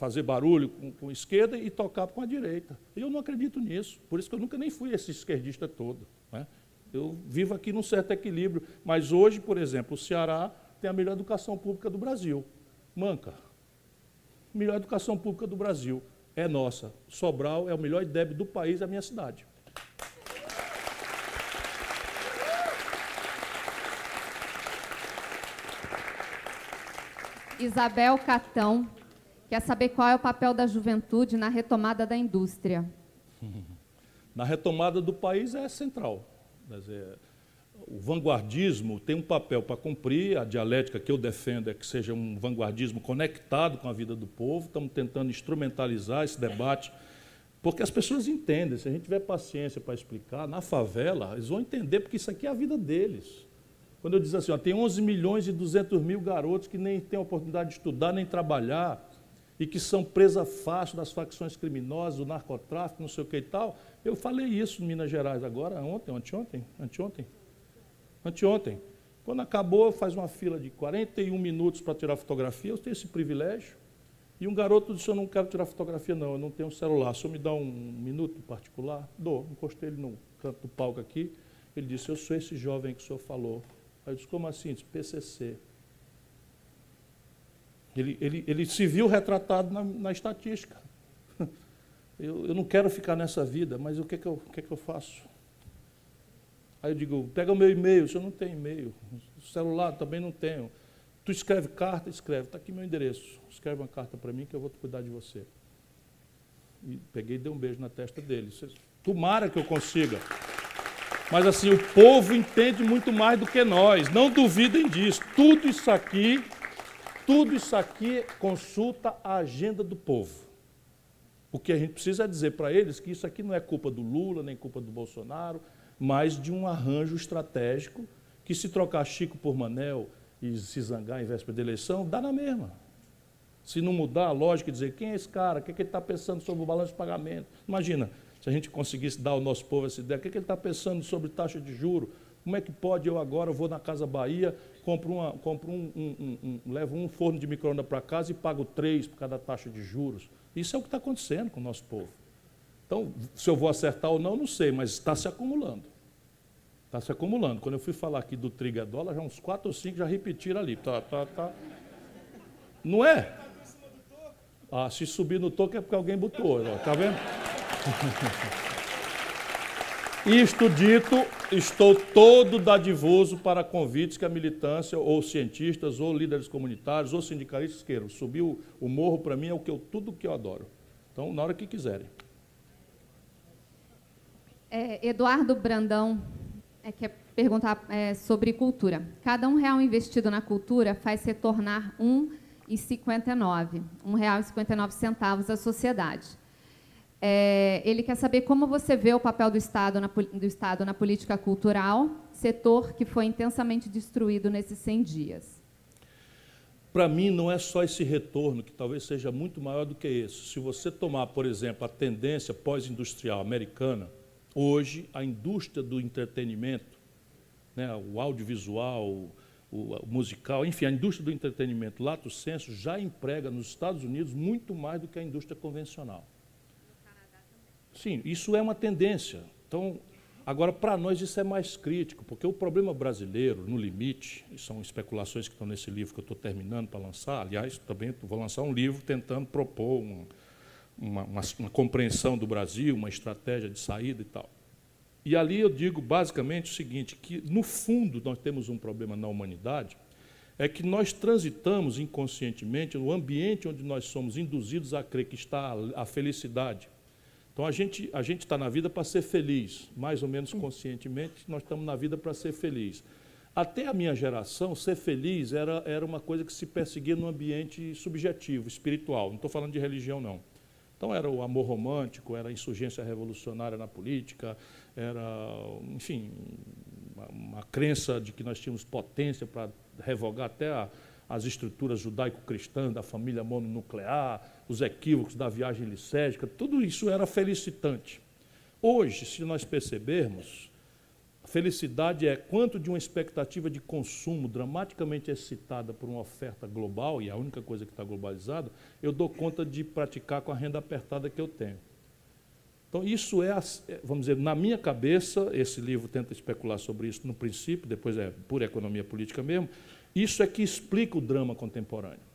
fazer 0.00 0.22
barulho 0.22 0.70
com, 0.70 0.90
com 0.92 1.08
a 1.10 1.12
esquerda 1.12 1.58
e 1.58 1.68
tocar 1.68 2.06
com 2.06 2.22
a 2.22 2.26
direita. 2.26 2.76
Eu 2.96 3.10
não 3.10 3.20
acredito 3.20 3.60
nisso, 3.60 4.00
por 4.08 4.18
isso 4.18 4.30
que 4.30 4.34
eu 4.34 4.38
nunca 4.38 4.56
nem 4.56 4.70
fui 4.70 4.94
esse 4.94 5.10
esquerdista 5.10 5.68
todo. 5.68 6.08
Né? 6.32 6.46
Eu 6.90 7.18
vivo 7.26 7.52
aqui 7.52 7.70
num 7.70 7.82
certo 7.82 8.10
equilíbrio, 8.10 8.66
mas 8.82 9.12
hoje, 9.12 9.38
por 9.42 9.58
exemplo, 9.58 9.94
o 9.94 9.98
Ceará 9.98 10.50
tem 10.80 10.88
a 10.88 10.92
melhor 10.94 11.12
educação 11.12 11.56
pública 11.58 11.90
do 11.90 11.98
Brasil. 11.98 12.42
Manca. 12.96 13.34
Melhor 14.54 14.76
educação 14.76 15.18
pública 15.18 15.46
do 15.46 15.54
Brasil 15.54 16.02
é 16.34 16.48
nossa. 16.48 16.94
Sobral 17.06 17.68
é 17.68 17.74
o 17.74 17.78
melhor 17.78 18.02
IDEB 18.02 18.32
do 18.32 18.46
país, 18.46 18.80
a 18.80 18.86
minha 18.86 19.02
cidade. 19.02 19.46
Isabel 27.58 28.16
Catão 28.16 28.88
quer 29.50 29.60
saber 29.60 29.88
qual 29.90 30.08
é 30.08 30.14
o 30.14 30.18
papel 30.18 30.54
da 30.54 30.64
juventude 30.64 31.36
na 31.36 31.48
retomada 31.48 32.06
da 32.06 32.16
indústria. 32.16 32.88
Na 34.32 34.44
retomada 34.44 35.02
do 35.02 35.12
país 35.12 35.56
é 35.56 35.68
central. 35.68 36.24
Dizer, 36.68 37.18
o 37.84 37.98
vanguardismo 37.98 39.00
tem 39.00 39.16
um 39.16 39.22
papel 39.22 39.60
para 39.60 39.76
cumprir, 39.76 40.38
a 40.38 40.44
dialética 40.44 41.00
que 41.00 41.10
eu 41.10 41.18
defendo 41.18 41.68
é 41.68 41.74
que 41.74 41.84
seja 41.84 42.14
um 42.14 42.38
vanguardismo 42.38 43.00
conectado 43.00 43.76
com 43.78 43.88
a 43.88 43.92
vida 43.92 44.14
do 44.14 44.28
povo, 44.28 44.66
estamos 44.66 44.92
tentando 44.92 45.30
instrumentalizar 45.30 46.22
esse 46.24 46.40
debate, 46.40 46.92
porque 47.60 47.82
as 47.82 47.90
pessoas 47.90 48.28
entendem, 48.28 48.78
se 48.78 48.88
a 48.88 48.92
gente 48.92 49.02
tiver 49.02 49.18
paciência 49.18 49.80
para 49.80 49.94
explicar, 49.94 50.46
na 50.46 50.60
favela, 50.60 51.32
eles 51.32 51.48
vão 51.48 51.60
entender, 51.60 51.98
porque 51.98 52.16
isso 52.16 52.30
aqui 52.30 52.46
é 52.46 52.50
a 52.50 52.54
vida 52.54 52.78
deles. 52.78 53.44
Quando 54.00 54.14
eu 54.14 54.20
diz 54.20 54.34
assim, 54.34 54.52
ó, 54.52 54.56
tem 54.56 54.72
11 54.72 55.02
milhões 55.02 55.48
e 55.48 55.52
200 55.52 56.00
mil 56.00 56.20
garotos 56.20 56.68
que 56.68 56.78
nem 56.78 57.00
têm 57.00 57.18
oportunidade 57.18 57.70
de 57.70 57.76
estudar 57.76 58.12
nem 58.12 58.24
trabalhar, 58.24 59.09
e 59.60 59.66
que 59.66 59.78
são 59.78 60.02
presa 60.02 60.42
fácil 60.46 60.96
das 60.96 61.12
facções 61.12 61.54
criminosas, 61.54 62.18
do 62.18 62.24
narcotráfico, 62.24 63.02
não 63.02 63.08
sei 63.08 63.22
o 63.22 63.26
que 63.26 63.36
e 63.36 63.42
tal, 63.42 63.76
eu 64.02 64.16
falei 64.16 64.46
isso 64.46 64.82
em 64.82 64.86
Minas 64.86 65.10
Gerais 65.10 65.44
agora, 65.44 65.82
ontem, 65.82 66.16
anteontem, 66.16 66.64
anteontem, 66.80 67.26
anteontem. 68.24 68.80
Quando 69.22 69.40
acabou, 69.40 69.92
faz 69.92 70.14
uma 70.14 70.26
fila 70.26 70.58
de 70.58 70.70
41 70.70 71.38
minutos 71.38 71.82
para 71.82 71.94
tirar 71.94 72.16
fotografia, 72.16 72.70
eu 72.70 72.78
tenho 72.78 72.92
esse 72.92 73.06
privilégio. 73.06 73.76
E 74.40 74.48
um 74.48 74.54
garoto 74.54 74.94
disse, 74.94 75.08
eu 75.08 75.14
não 75.14 75.26
quero 75.26 75.46
tirar 75.46 75.66
fotografia 75.66 76.14
não, 76.14 76.32
eu 76.32 76.38
não 76.38 76.50
tenho 76.50 76.68
um 76.70 76.72
celular, 76.72 77.14
eu 77.22 77.28
me 77.28 77.36
dá 77.36 77.52
um 77.52 77.62
minuto 77.62 78.40
particular, 78.40 79.06
dou. 79.18 79.46
Encostei 79.52 79.90
ele 79.90 80.00
no 80.00 80.18
canto 80.38 80.62
do 80.62 80.68
palco 80.68 80.98
aqui, 80.98 81.34
ele 81.76 81.86
disse, 81.86 82.08
eu 82.08 82.16
sou 82.16 82.34
esse 82.34 82.56
jovem 82.56 82.94
que 82.94 83.02
o 83.02 83.06
senhor 83.06 83.18
falou. 83.18 83.62
Aí 84.06 84.14
eu 84.14 84.16
disse, 84.16 84.26
como 84.26 84.46
assim? 84.46 84.72
Disse, 84.72 84.86
PCC. 84.86 85.58
Ele, 87.96 88.16
ele, 88.20 88.44
ele 88.46 88.66
se 88.66 88.86
viu 88.86 89.06
retratado 89.06 89.72
na, 89.72 89.82
na 89.82 90.12
estatística. 90.12 90.76
Eu, 92.18 92.48
eu, 92.48 92.54
não 92.54 92.64
quero 92.64 92.90
ficar 92.90 93.16
nessa 93.16 93.46
vida, 93.46 93.78
mas 93.78 93.98
o 93.98 94.04
que, 94.04 94.14
é 94.14 94.18
que, 94.18 94.26
eu, 94.26 94.34
o 94.34 94.50
que, 94.52 94.60
é 94.60 94.62
que 94.62 94.70
eu 94.70 94.76
faço? 94.76 95.22
Aí 96.82 96.90
eu 96.90 96.94
digo, 96.94 97.30
pega 97.32 97.50
o 97.50 97.56
meu 97.56 97.70
e-mail, 97.70 98.06
se 98.06 98.14
eu 98.14 98.20
não 98.20 98.30
tenho 98.30 98.52
e-mail, 98.52 98.94
celular 99.40 99.92
também 99.92 100.20
não 100.20 100.30
tenho. 100.30 100.70
Tu 101.24 101.32
escreve 101.32 101.68
carta, 101.68 102.10
escreve, 102.10 102.46
está 102.46 102.58
aqui 102.58 102.72
meu 102.72 102.84
endereço. 102.84 103.40
Escreve 103.50 103.80
uma 103.80 103.88
carta 103.88 104.16
para 104.16 104.32
mim 104.32 104.46
que 104.46 104.54
eu 104.54 104.60
vou 104.60 104.68
cuidar 104.68 105.00
de 105.00 105.08
você. 105.08 105.46
E 106.82 106.98
peguei 107.12 107.36
e 107.36 107.38
dei 107.38 107.52
um 107.52 107.58
beijo 107.58 107.80
na 107.80 107.88
testa 107.88 108.20
dele. 108.20 108.50
Tomara 109.02 109.48
que 109.48 109.58
eu 109.58 109.64
consiga. 109.64 110.18
Mas 111.30 111.46
assim, 111.46 111.70
o 111.70 111.78
povo 111.94 112.34
entende 112.34 112.82
muito 112.82 113.12
mais 113.12 113.38
do 113.38 113.46
que 113.46 113.62
nós. 113.62 114.08
Não 114.10 114.30
duvidem 114.30 114.88
disso. 114.88 115.20
Tudo 115.36 115.68
isso 115.68 115.90
aqui, 115.90 116.42
tudo 117.30 117.54
isso 117.54 117.76
aqui 117.76 118.24
consulta 118.40 119.14
a 119.22 119.36
agenda 119.36 119.84
do 119.84 119.94
povo. 119.94 120.34
O 121.52 121.60
que 121.60 121.72
a 121.72 121.76
gente 121.76 121.92
precisa 121.92 122.24
é 122.24 122.26
dizer 122.26 122.56
para 122.56 122.72
eles 122.72 122.98
que 122.98 123.12
isso 123.12 123.24
aqui 123.24 123.40
não 123.40 123.54
é 123.54 123.60
culpa 123.60 123.88
do 123.88 124.02
Lula, 124.02 124.42
nem 124.42 124.56
culpa 124.56 124.80
do 124.80 124.90
Bolsonaro, 124.90 125.60
mas 125.96 126.40
de 126.40 126.52
um 126.52 126.66
arranjo 126.66 127.14
estratégico 127.14 128.04
que 128.44 128.52
se 128.52 128.68
trocar 128.68 129.04
Chico 129.04 129.38
por 129.38 129.56
Manel 129.56 130.10
e 130.42 130.58
se 130.58 130.82
zangar 130.82 131.22
em 131.22 131.24
véspera 131.24 131.54
de 131.54 131.60
eleição, 131.60 132.04
dá 132.04 132.20
na 132.20 132.32
mesma. 132.32 132.72
Se 133.62 133.80
não 133.80 133.92
mudar 133.92 134.26
a 134.26 134.32
lógica 134.32 134.68
e 134.68 134.72
dizer 134.72 134.96
quem 134.96 135.12
é 135.12 135.14
esse 135.14 135.28
cara, 135.28 135.60
o 135.60 135.62
que, 135.62 135.70
é 135.70 135.74
que 135.74 135.82
ele 135.82 135.88
está 135.88 136.00
pensando 136.00 136.42
sobre 136.42 136.64
o 136.64 136.66
balanço 136.66 136.90
de 136.90 136.98
pagamento. 136.98 137.46
Imagina, 137.68 138.10
se 138.40 138.48
a 138.48 138.52
gente 138.52 138.68
conseguisse 138.68 139.20
dar 139.20 139.30
ao 139.30 139.40
nosso 139.40 139.66
povo 139.66 139.86
essa 139.86 140.00
ideia, 140.00 140.18
o 140.18 140.20
que, 140.20 140.26
é 140.26 140.30
que 140.32 140.38
ele 140.38 140.42
está 140.42 140.56
pensando 140.56 141.04
sobre 141.04 141.28
taxa 141.28 141.60
de 141.60 141.72
juro? 141.72 142.10
Como 142.42 142.56
é 142.56 142.60
que 142.60 142.72
pode 142.72 143.08
eu 143.08 143.18
agora, 143.18 143.50
eu 143.50 143.54
vou 143.54 143.68
na 143.68 143.78
Casa 143.78 144.06
Bahia, 144.06 144.56
compro, 144.82 145.12
uma, 145.12 145.32
compro 145.32 145.70
um, 145.70 145.92
um, 145.94 146.38
um, 146.42 146.60
um 146.66 146.72
levo 146.72 146.96
um 146.96 147.08
forno 147.08 147.38
de 147.38 147.46
micro-ondas 147.46 147.86
para 147.86 148.00
casa 148.00 148.30
e 148.32 148.34
pago 148.34 148.64
três 148.64 149.06
por 149.06 149.16
cada 149.16 149.38
taxa 149.38 149.68
de 149.68 149.82
juros? 149.82 150.30
Isso 150.56 150.74
é 150.74 150.78
o 150.78 150.82
que 150.82 150.88
está 150.88 150.96
acontecendo 150.96 151.50
com 151.50 151.60
o 151.60 151.62
nosso 151.62 151.84
povo. 151.84 152.08
Então, 152.86 153.12
se 153.34 153.48
eu 153.48 153.54
vou 153.54 153.68
acertar 153.68 154.10
ou 154.10 154.18
não, 154.18 154.36
não 154.36 154.46
sei, 154.46 154.72
mas 154.72 154.90
está 154.90 155.14
se 155.14 155.28
acumulando. 155.28 155.84
Está 156.86 157.00
se 157.00 157.12
acumulando. 157.12 157.60
Quando 157.60 157.74
eu 157.74 157.78
fui 157.78 157.92
falar 157.92 158.18
aqui 158.18 158.34
do 158.34 158.50
trigo 158.50 158.84
dólar, 158.84 159.14
já 159.14 159.20
uns 159.20 159.38
quatro 159.38 159.68
ou 159.68 159.72
cinco 159.72 159.98
já 159.98 160.06
repetiram 160.06 160.60
ali. 160.60 160.74
Tá, 160.74 161.00
tá, 161.00 161.24
tá. 161.24 161.52
Não 162.82 163.04
é? 163.04 163.32
Ah, 164.72 164.90
se 164.90 165.06
subir 165.06 165.38
no 165.38 165.52
toque 165.52 165.76
é 165.76 165.80
porque 165.80 165.94
alguém 165.94 166.18
botou. 166.18 166.60
Está 166.74 166.94
vendo? 166.94 167.14
Isto 170.26 170.68
dito, 170.68 171.16
estou 171.50 171.94
todo 171.94 172.58
dadivoso 172.58 173.38
para 173.38 173.64
convites 173.64 174.18
que 174.18 174.24
a 174.24 174.28
militância, 174.28 174.98
ou 174.98 175.22
cientistas, 175.22 175.98
ou 175.98 176.12
líderes 176.12 176.46
comunitários, 176.46 177.14
ou 177.14 177.22
sindicalistas 177.22 177.82
queiram. 177.82 178.06
Subir 178.06 178.42
o, 178.42 178.60
o 178.78 178.86
morro 178.86 179.20
para 179.20 179.34
mim 179.34 179.48
é 179.48 179.54
o 179.54 179.58
que 179.58 179.70
eu, 179.70 179.78
tudo 179.78 180.12
que 180.12 180.26
eu 180.26 180.34
adoro. 180.34 180.66
Então, 181.10 181.32
na 181.32 181.42
hora 181.42 181.54
que 181.54 181.66
quiserem. 181.66 182.06
É, 184.70 185.08
Eduardo 185.08 185.56
Brandão 185.56 186.22
é, 186.82 186.92
quer 186.92 187.16
perguntar 187.34 187.82
é, 187.88 188.12
sobre 188.12 188.52
cultura. 188.52 189.02
Cada 189.24 189.48
um 189.48 189.54
real 189.54 189.80
investido 189.80 190.30
na 190.30 190.42
cultura 190.42 190.94
faz 190.94 191.24
retornar 191.24 191.94
um 191.98 192.30
e 192.68 192.76
59, 192.76 193.82
um 194.04 194.12
real 194.12 194.38
e 194.38 194.44
59 194.44 194.92
centavos 194.92 195.48
à 195.48 195.56
sociedade. 195.56 196.38
É, 197.22 197.82
ele 197.84 198.02
quer 198.02 198.14
saber 198.14 198.42
como 198.42 198.66
você 198.66 198.96
vê 198.96 199.12
o 199.12 199.20
papel 199.20 199.50
do 199.50 199.58
Estado, 199.58 200.00
na, 200.00 200.06
do 200.08 200.46
Estado 200.46 200.86
na 200.86 200.94
política 200.94 201.36
cultural, 201.36 202.08
setor 202.32 202.94
que 202.94 203.04
foi 203.04 203.26
intensamente 203.26 203.88
destruído 203.88 204.48
nesses 204.48 204.78
100 204.78 205.02
dias. 205.02 205.60
Para 206.92 207.08
mim, 207.08 207.30
não 207.30 207.50
é 207.50 207.58
só 207.58 207.84
esse 207.84 208.02
retorno, 208.02 208.62
que 208.62 208.72
talvez 208.72 209.04
seja 209.04 209.30
muito 209.30 209.60
maior 209.60 209.84
do 209.84 209.94
que 209.94 210.08
esse. 210.08 210.34
Se 210.34 210.58
você 210.58 210.90
tomar, 210.90 211.28
por 211.28 211.46
exemplo, 211.46 211.84
a 211.84 211.88
tendência 211.88 212.52
pós-industrial 212.52 213.40
americana, 213.40 214.10
hoje 214.54 215.08
a 215.12 215.22
indústria 215.22 215.82
do 215.82 216.00
entretenimento, 216.00 216.98
né, 217.76 217.94
o 217.94 218.20
audiovisual, 218.20 219.08
o, 219.08 219.30
musical, 220.06 220.66
enfim, 220.66 220.86
a 220.86 220.90
indústria 220.90 221.24
do 221.24 221.30
entretenimento, 221.30 222.02
lato 222.02 222.28
senso, 222.28 222.74
já 222.74 222.98
emprega 222.98 223.50
nos 223.50 223.68
Estados 223.68 224.02
Unidos 224.02 224.34
muito 224.34 224.74
mais 224.74 225.00
do 225.00 225.06
que 225.06 225.18
a 225.18 225.22
indústria 225.22 225.54
convencional. 225.54 226.26
Sim, 227.94 228.20
isso 228.24 228.54
é 228.54 228.62
uma 228.62 228.74
tendência. 228.74 229.42
Então, 229.66 229.98
agora, 230.46 230.72
para 230.72 230.96
nós 230.96 231.20
isso 231.20 231.38
é 231.38 231.44
mais 231.44 231.76
crítico, 231.76 232.24
porque 232.24 232.46
o 232.46 232.52
problema 232.52 232.94
brasileiro, 232.94 233.64
no 233.68 233.76
limite, 233.76 234.44
e 234.52 234.58
são 234.58 234.80
especulações 234.80 235.48
que 235.48 235.54
estão 235.54 235.66
nesse 235.66 235.90
livro 235.90 236.14
que 236.14 236.20
eu 236.20 236.22
estou 236.22 236.36
terminando 236.36 236.88
para 236.88 237.00
lançar, 237.00 237.40
aliás, 237.42 237.78
também 237.78 238.14
vou 238.22 238.38
lançar 238.38 238.62
um 238.62 238.72
livro 238.72 239.02
tentando 239.02 239.46
propor 239.46 240.00
uma, 240.00 240.26
uma, 240.98 241.22
uma, 241.24 241.40
uma 241.58 241.70
compreensão 241.70 242.36
do 242.36 242.46
Brasil, 242.46 242.94
uma 242.94 243.08
estratégia 243.08 243.68
de 243.68 243.78
saída 243.78 244.22
e 244.22 244.24
tal. 244.24 244.48
E 245.24 245.36
ali 245.36 245.60
eu 245.60 245.68
digo 245.68 246.00
basicamente 246.00 246.70
o 246.70 246.74
seguinte, 246.74 247.14
que 247.16 247.42
no 247.50 247.62
fundo 247.62 248.22
nós 248.24 248.38
temos 248.38 248.68
um 248.68 248.78
problema 248.78 249.16
na 249.16 249.28
humanidade, 249.28 249.96
é 250.58 250.68
que 250.68 250.82
nós 250.82 251.12
transitamos 251.12 251.98
inconscientemente 251.98 252.98
no 252.98 253.10
ambiente 253.10 253.66
onde 253.66 253.82
nós 253.82 254.04
somos 254.04 254.36
induzidos 254.36 254.92
a 254.92 255.02
crer 255.02 255.26
que 255.26 255.34
está 255.34 255.74
a 255.94 256.04
felicidade, 256.04 256.88
então 257.52 257.66
a 257.66 257.70
gente 257.70 258.08
a 258.12 258.22
gente 258.22 258.40
está 258.40 258.56
na 258.56 258.68
vida 258.68 258.88
para 258.88 259.04
ser 259.04 259.22
feliz, 259.22 259.90
mais 259.96 260.22
ou 260.22 260.28
menos 260.28 260.52
conscientemente 260.52 261.44
nós 261.48 261.62
estamos 261.62 261.84
na 261.84 261.96
vida 261.96 262.16
para 262.16 262.32
ser 262.32 262.52
feliz. 262.52 263.02
Até 263.54 263.88
a 263.88 263.92
minha 263.92 264.14
geração, 264.14 264.74
ser 264.76 264.94
feliz 264.94 265.52
era, 265.52 265.82
era 265.84 266.04
uma 266.04 266.20
coisa 266.20 266.44
que 266.44 266.52
se 266.52 266.64
perseguia 266.64 267.16
no 267.16 267.26
ambiente 267.26 267.94
subjetivo, 267.96 268.68
espiritual. 268.68 269.28
Não 269.28 269.36
estou 269.36 269.50
falando 269.50 269.72
de 269.72 269.78
religião, 269.78 270.20
não. 270.20 270.40
Então 270.96 271.14
era 271.14 271.28
o 271.28 271.42
amor 271.42 271.66
romântico, 271.66 272.36
era 272.36 272.48
a 272.50 272.52
insurgência 272.52 273.02
revolucionária 273.02 273.76
na 273.76 273.88
política, 273.88 274.56
era, 274.94 275.20
enfim, 275.94 276.30
uma, 277.16 277.26
uma 277.28 277.62
crença 277.64 278.20
de 278.20 278.32
que 278.32 278.44
nós 278.44 278.60
tínhamos 278.60 278.84
potência 278.84 279.46
para 279.46 279.70
revogar 279.98 280.46
até 280.46 280.68
a, 280.68 280.88
as 281.28 281.44
estruturas 281.44 282.00
judaico-cristãs 282.00 282.92
da 282.92 283.02
família 283.02 283.42
mononuclear, 283.42 284.42
os 284.70 284.80
equívocos 284.80 285.34
da 285.34 285.48
viagem 285.48 285.84
licérgica, 285.84 286.46
tudo 286.46 286.80
isso 286.80 287.10
era 287.10 287.26
felicitante. 287.26 288.20
Hoje, 288.80 289.26
se 289.26 289.42
nós 289.44 289.64
percebermos, 289.64 290.70
a 291.42 291.48
felicidade 291.48 292.28
é 292.28 292.36
quanto 292.36 292.78
de 292.78 292.88
uma 292.88 292.96
expectativa 292.96 293.68
de 293.68 293.80
consumo 293.80 294.46
dramaticamente 294.46 295.28
excitada 295.28 295.92
por 295.92 296.08
uma 296.08 296.20
oferta 296.20 296.68
global, 296.68 297.20
e 297.20 297.28
é 297.28 297.32
a 297.32 297.36
única 297.36 297.60
coisa 297.60 297.84
que 297.84 297.90
está 297.90 298.04
globalizada, 298.04 298.70
eu 299.02 299.10
dou 299.10 299.28
conta 299.28 299.66
de 299.66 299.82
praticar 299.82 300.40
com 300.40 300.52
a 300.52 300.54
renda 300.54 300.78
apertada 300.78 301.28
que 301.28 301.40
eu 301.40 301.48
tenho. 301.48 301.78
Então, 302.88 303.02
isso 303.02 303.42
é, 303.42 303.50
é, 303.88 304.00
vamos 304.04 304.26
dizer, 304.26 304.36
na 304.36 304.54
minha 304.54 304.78
cabeça, 304.78 305.50
esse 305.52 305.80
livro 305.80 306.06
tenta 306.06 306.32
especular 306.32 306.78
sobre 306.78 307.08
isso 307.08 307.26
no 307.26 307.34
princípio, 307.34 307.88
depois 307.88 308.16
é 308.16 308.30
pura 308.46 308.66
economia 308.66 309.02
política 309.02 309.42
mesmo, 309.42 309.68
isso 310.14 310.44
é 310.44 310.46
que 310.46 310.62
explica 310.62 311.18
o 311.18 311.20
drama 311.20 311.56
contemporâneo. 311.56 312.29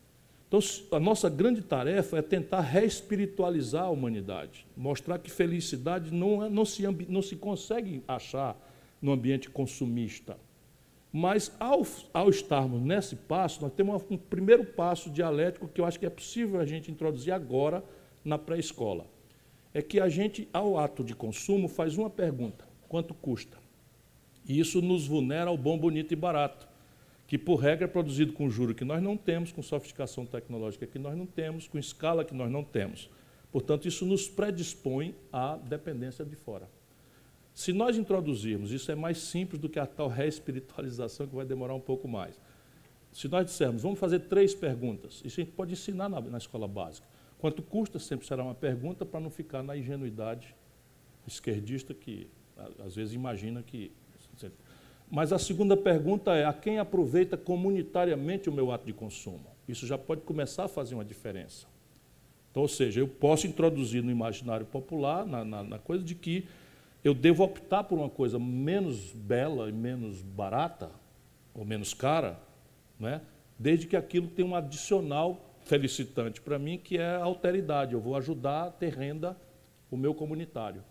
Então, 0.48 0.60
a 0.92 1.00
nossa 1.00 1.30
grande 1.30 1.62
tarefa 1.62 2.18
é 2.18 2.22
tentar 2.22 2.62
reespiritualizar 2.62 3.86
a 3.86 3.90
humanidade, 3.90 4.66
mostrar 4.78 5.18
que 5.18 5.32
felicidade 5.32 6.14
não, 6.14 6.44
é, 6.44 6.50
não, 6.50 6.64
se, 6.64 6.84
não 7.10 7.22
se 7.22 7.36
consegue 7.36 8.04
achar 8.08 8.56
no 9.02 9.12
ambiente 9.12 9.50
consumista. 9.50 10.38
Mas, 11.12 11.52
ao, 11.60 11.86
ao 12.14 12.30
estarmos 12.30 12.82
nesse 12.82 13.16
passo, 13.16 13.62
nós 13.62 13.74
temos 13.74 14.04
um 14.10 14.18
primeiro 14.18 14.66
passo 14.66 15.10
dialético 15.10 15.68
que 15.68 15.82
eu 15.82 15.86
acho 15.86 16.00
que 16.00 16.06
é 16.06 16.10
possível 16.10 16.60
a 16.60 16.66
gente 16.66 16.92
introduzir 16.92 17.34
agora 17.34 17.84
na 18.24 18.38
pré-escola. 18.38 19.06
É 19.74 19.82
que 19.82 20.00
a 20.00 20.10
gente, 20.10 20.48
ao 20.54 20.78
ato 20.78 21.04
de 21.04 21.16
consumo, 21.16 21.68
faz 21.68 21.98
uma 21.98 22.10
pergunta: 22.10 22.68
quanto 22.88 23.14
custa? 23.14 23.58
E 24.48 24.60
isso 24.60 24.82
nos 24.82 25.08
vulnera 25.08 25.50
ao 25.50 25.58
bom, 25.58 25.78
bonito 25.78 26.12
e 26.12 26.16
barato 26.16 26.68
que 27.28 27.38
por 27.38 27.56
regra 27.56 27.86
é 27.86 27.88
produzido 27.88 28.34
com 28.34 28.50
juro 28.50 28.76
que 28.76 28.86
nós 28.86 29.02
não 29.02 29.18
temos, 29.18 29.52
com 29.52 29.62
sofisticação 29.62 30.26
tecnológica 30.26 30.86
que 30.86 31.00
nós 31.00 31.18
não 31.18 31.26
temos, 31.26 31.68
com 31.68 31.78
escala 31.78 32.24
que 32.24 32.34
nós 32.34 32.52
não 32.52 32.64
temos. 32.64 33.10
Portanto, 33.52 33.88
isso 33.88 34.06
nos 34.06 34.28
predispõe 34.28 35.16
à 35.32 35.56
dependência 35.56 36.24
de 36.24 36.36
fora. 36.36 36.70
Se 37.54 37.72
nós 37.72 37.98
introduzirmos, 37.98 38.72
isso 38.72 38.92
é 38.92 38.96
mais 38.96 39.18
simples 39.18 39.62
do 39.62 39.70
que 39.70 39.80
a 39.80 39.86
tal 39.86 40.10
reespiritualização, 40.10 41.26
que 41.26 41.36
vai 41.36 41.46
demorar 41.46 41.74
um 41.74 41.80
pouco 41.80 42.08
mais. 42.08 42.40
Se 43.14 43.30
nós 43.30 43.46
dissermos, 43.46 43.82
vamos 43.82 43.98
fazer 43.98 44.20
três 44.20 44.54
perguntas, 44.54 45.22
isso 45.24 45.40
a 45.40 45.44
gente 45.44 45.54
pode 45.54 45.72
ensinar 45.72 46.10
na, 46.10 46.20
na 46.20 46.38
escola 46.38 46.68
básica. 46.68 47.08
Quanto 47.40 47.62
custa 47.62 47.98
sempre 47.98 48.28
será 48.28 48.44
uma 48.44 48.54
pergunta 48.54 49.06
para 49.06 49.22
não 49.22 49.30
ficar 49.30 49.64
na 49.64 49.76
ingenuidade 49.78 50.54
esquerdista 51.26 51.94
que 51.94 52.28
às 52.84 52.96
vezes 52.96 53.14
imagina 53.14 53.64
que 53.64 53.92
mas 55.10 55.32
a 55.32 55.40
segunda 55.40 55.78
pergunta 55.78 56.36
é: 56.36 56.46
a 56.46 56.54
quem 56.54 56.80
aproveita 56.80 57.38
comunitariamente 57.38 58.50
o 58.50 58.54
meu 58.54 58.72
ato 58.72 58.86
de 58.86 58.94
consumo? 58.94 59.46
Isso 59.68 59.86
já 59.88 59.98
pode 59.98 60.22
começar 60.22 60.66
a 60.66 60.68
fazer 60.68 60.96
uma 60.96 61.06
diferença. 61.06 61.68
Então, 62.52 62.62
ou 62.62 62.70
seja, 62.70 63.02
eu 63.02 63.08
posso 63.08 63.48
introduzir 63.48 64.04
no 64.04 64.12
imaginário 64.12 64.66
popular, 64.66 65.26
na, 65.26 65.44
na, 65.44 65.64
na 65.64 65.80
coisa 65.80 66.04
de 66.04 66.16
que 66.16 66.48
eu 67.04 67.14
devo 67.14 67.44
optar 67.44 67.84
por 67.84 67.98
uma 67.98 68.10
coisa 68.10 68.40
menos 68.40 69.12
bela 69.12 69.70
e 69.70 69.74
menos 69.74 70.22
barata, 70.22 70.90
ou 71.54 71.66
menos 71.66 71.94
cara, 71.94 72.40
né? 73.00 73.22
desde 73.60 73.88
que 73.88 73.96
aquilo 73.96 74.28
tenha 74.28 74.48
um 74.48 74.56
adicional 74.56 75.40
felicitante 75.66 76.42
para 76.42 76.58
mim, 76.60 76.78
que 76.78 76.98
é 76.98 77.16
a 77.16 77.24
alteridade. 77.24 77.94
Eu 77.94 78.00
vou 78.00 78.16
ajudar 78.16 78.66
a 78.66 78.72
ter 78.72 78.94
renda 78.94 79.36
o 79.90 79.98
meu 79.98 80.14
comunitário. 80.14 80.84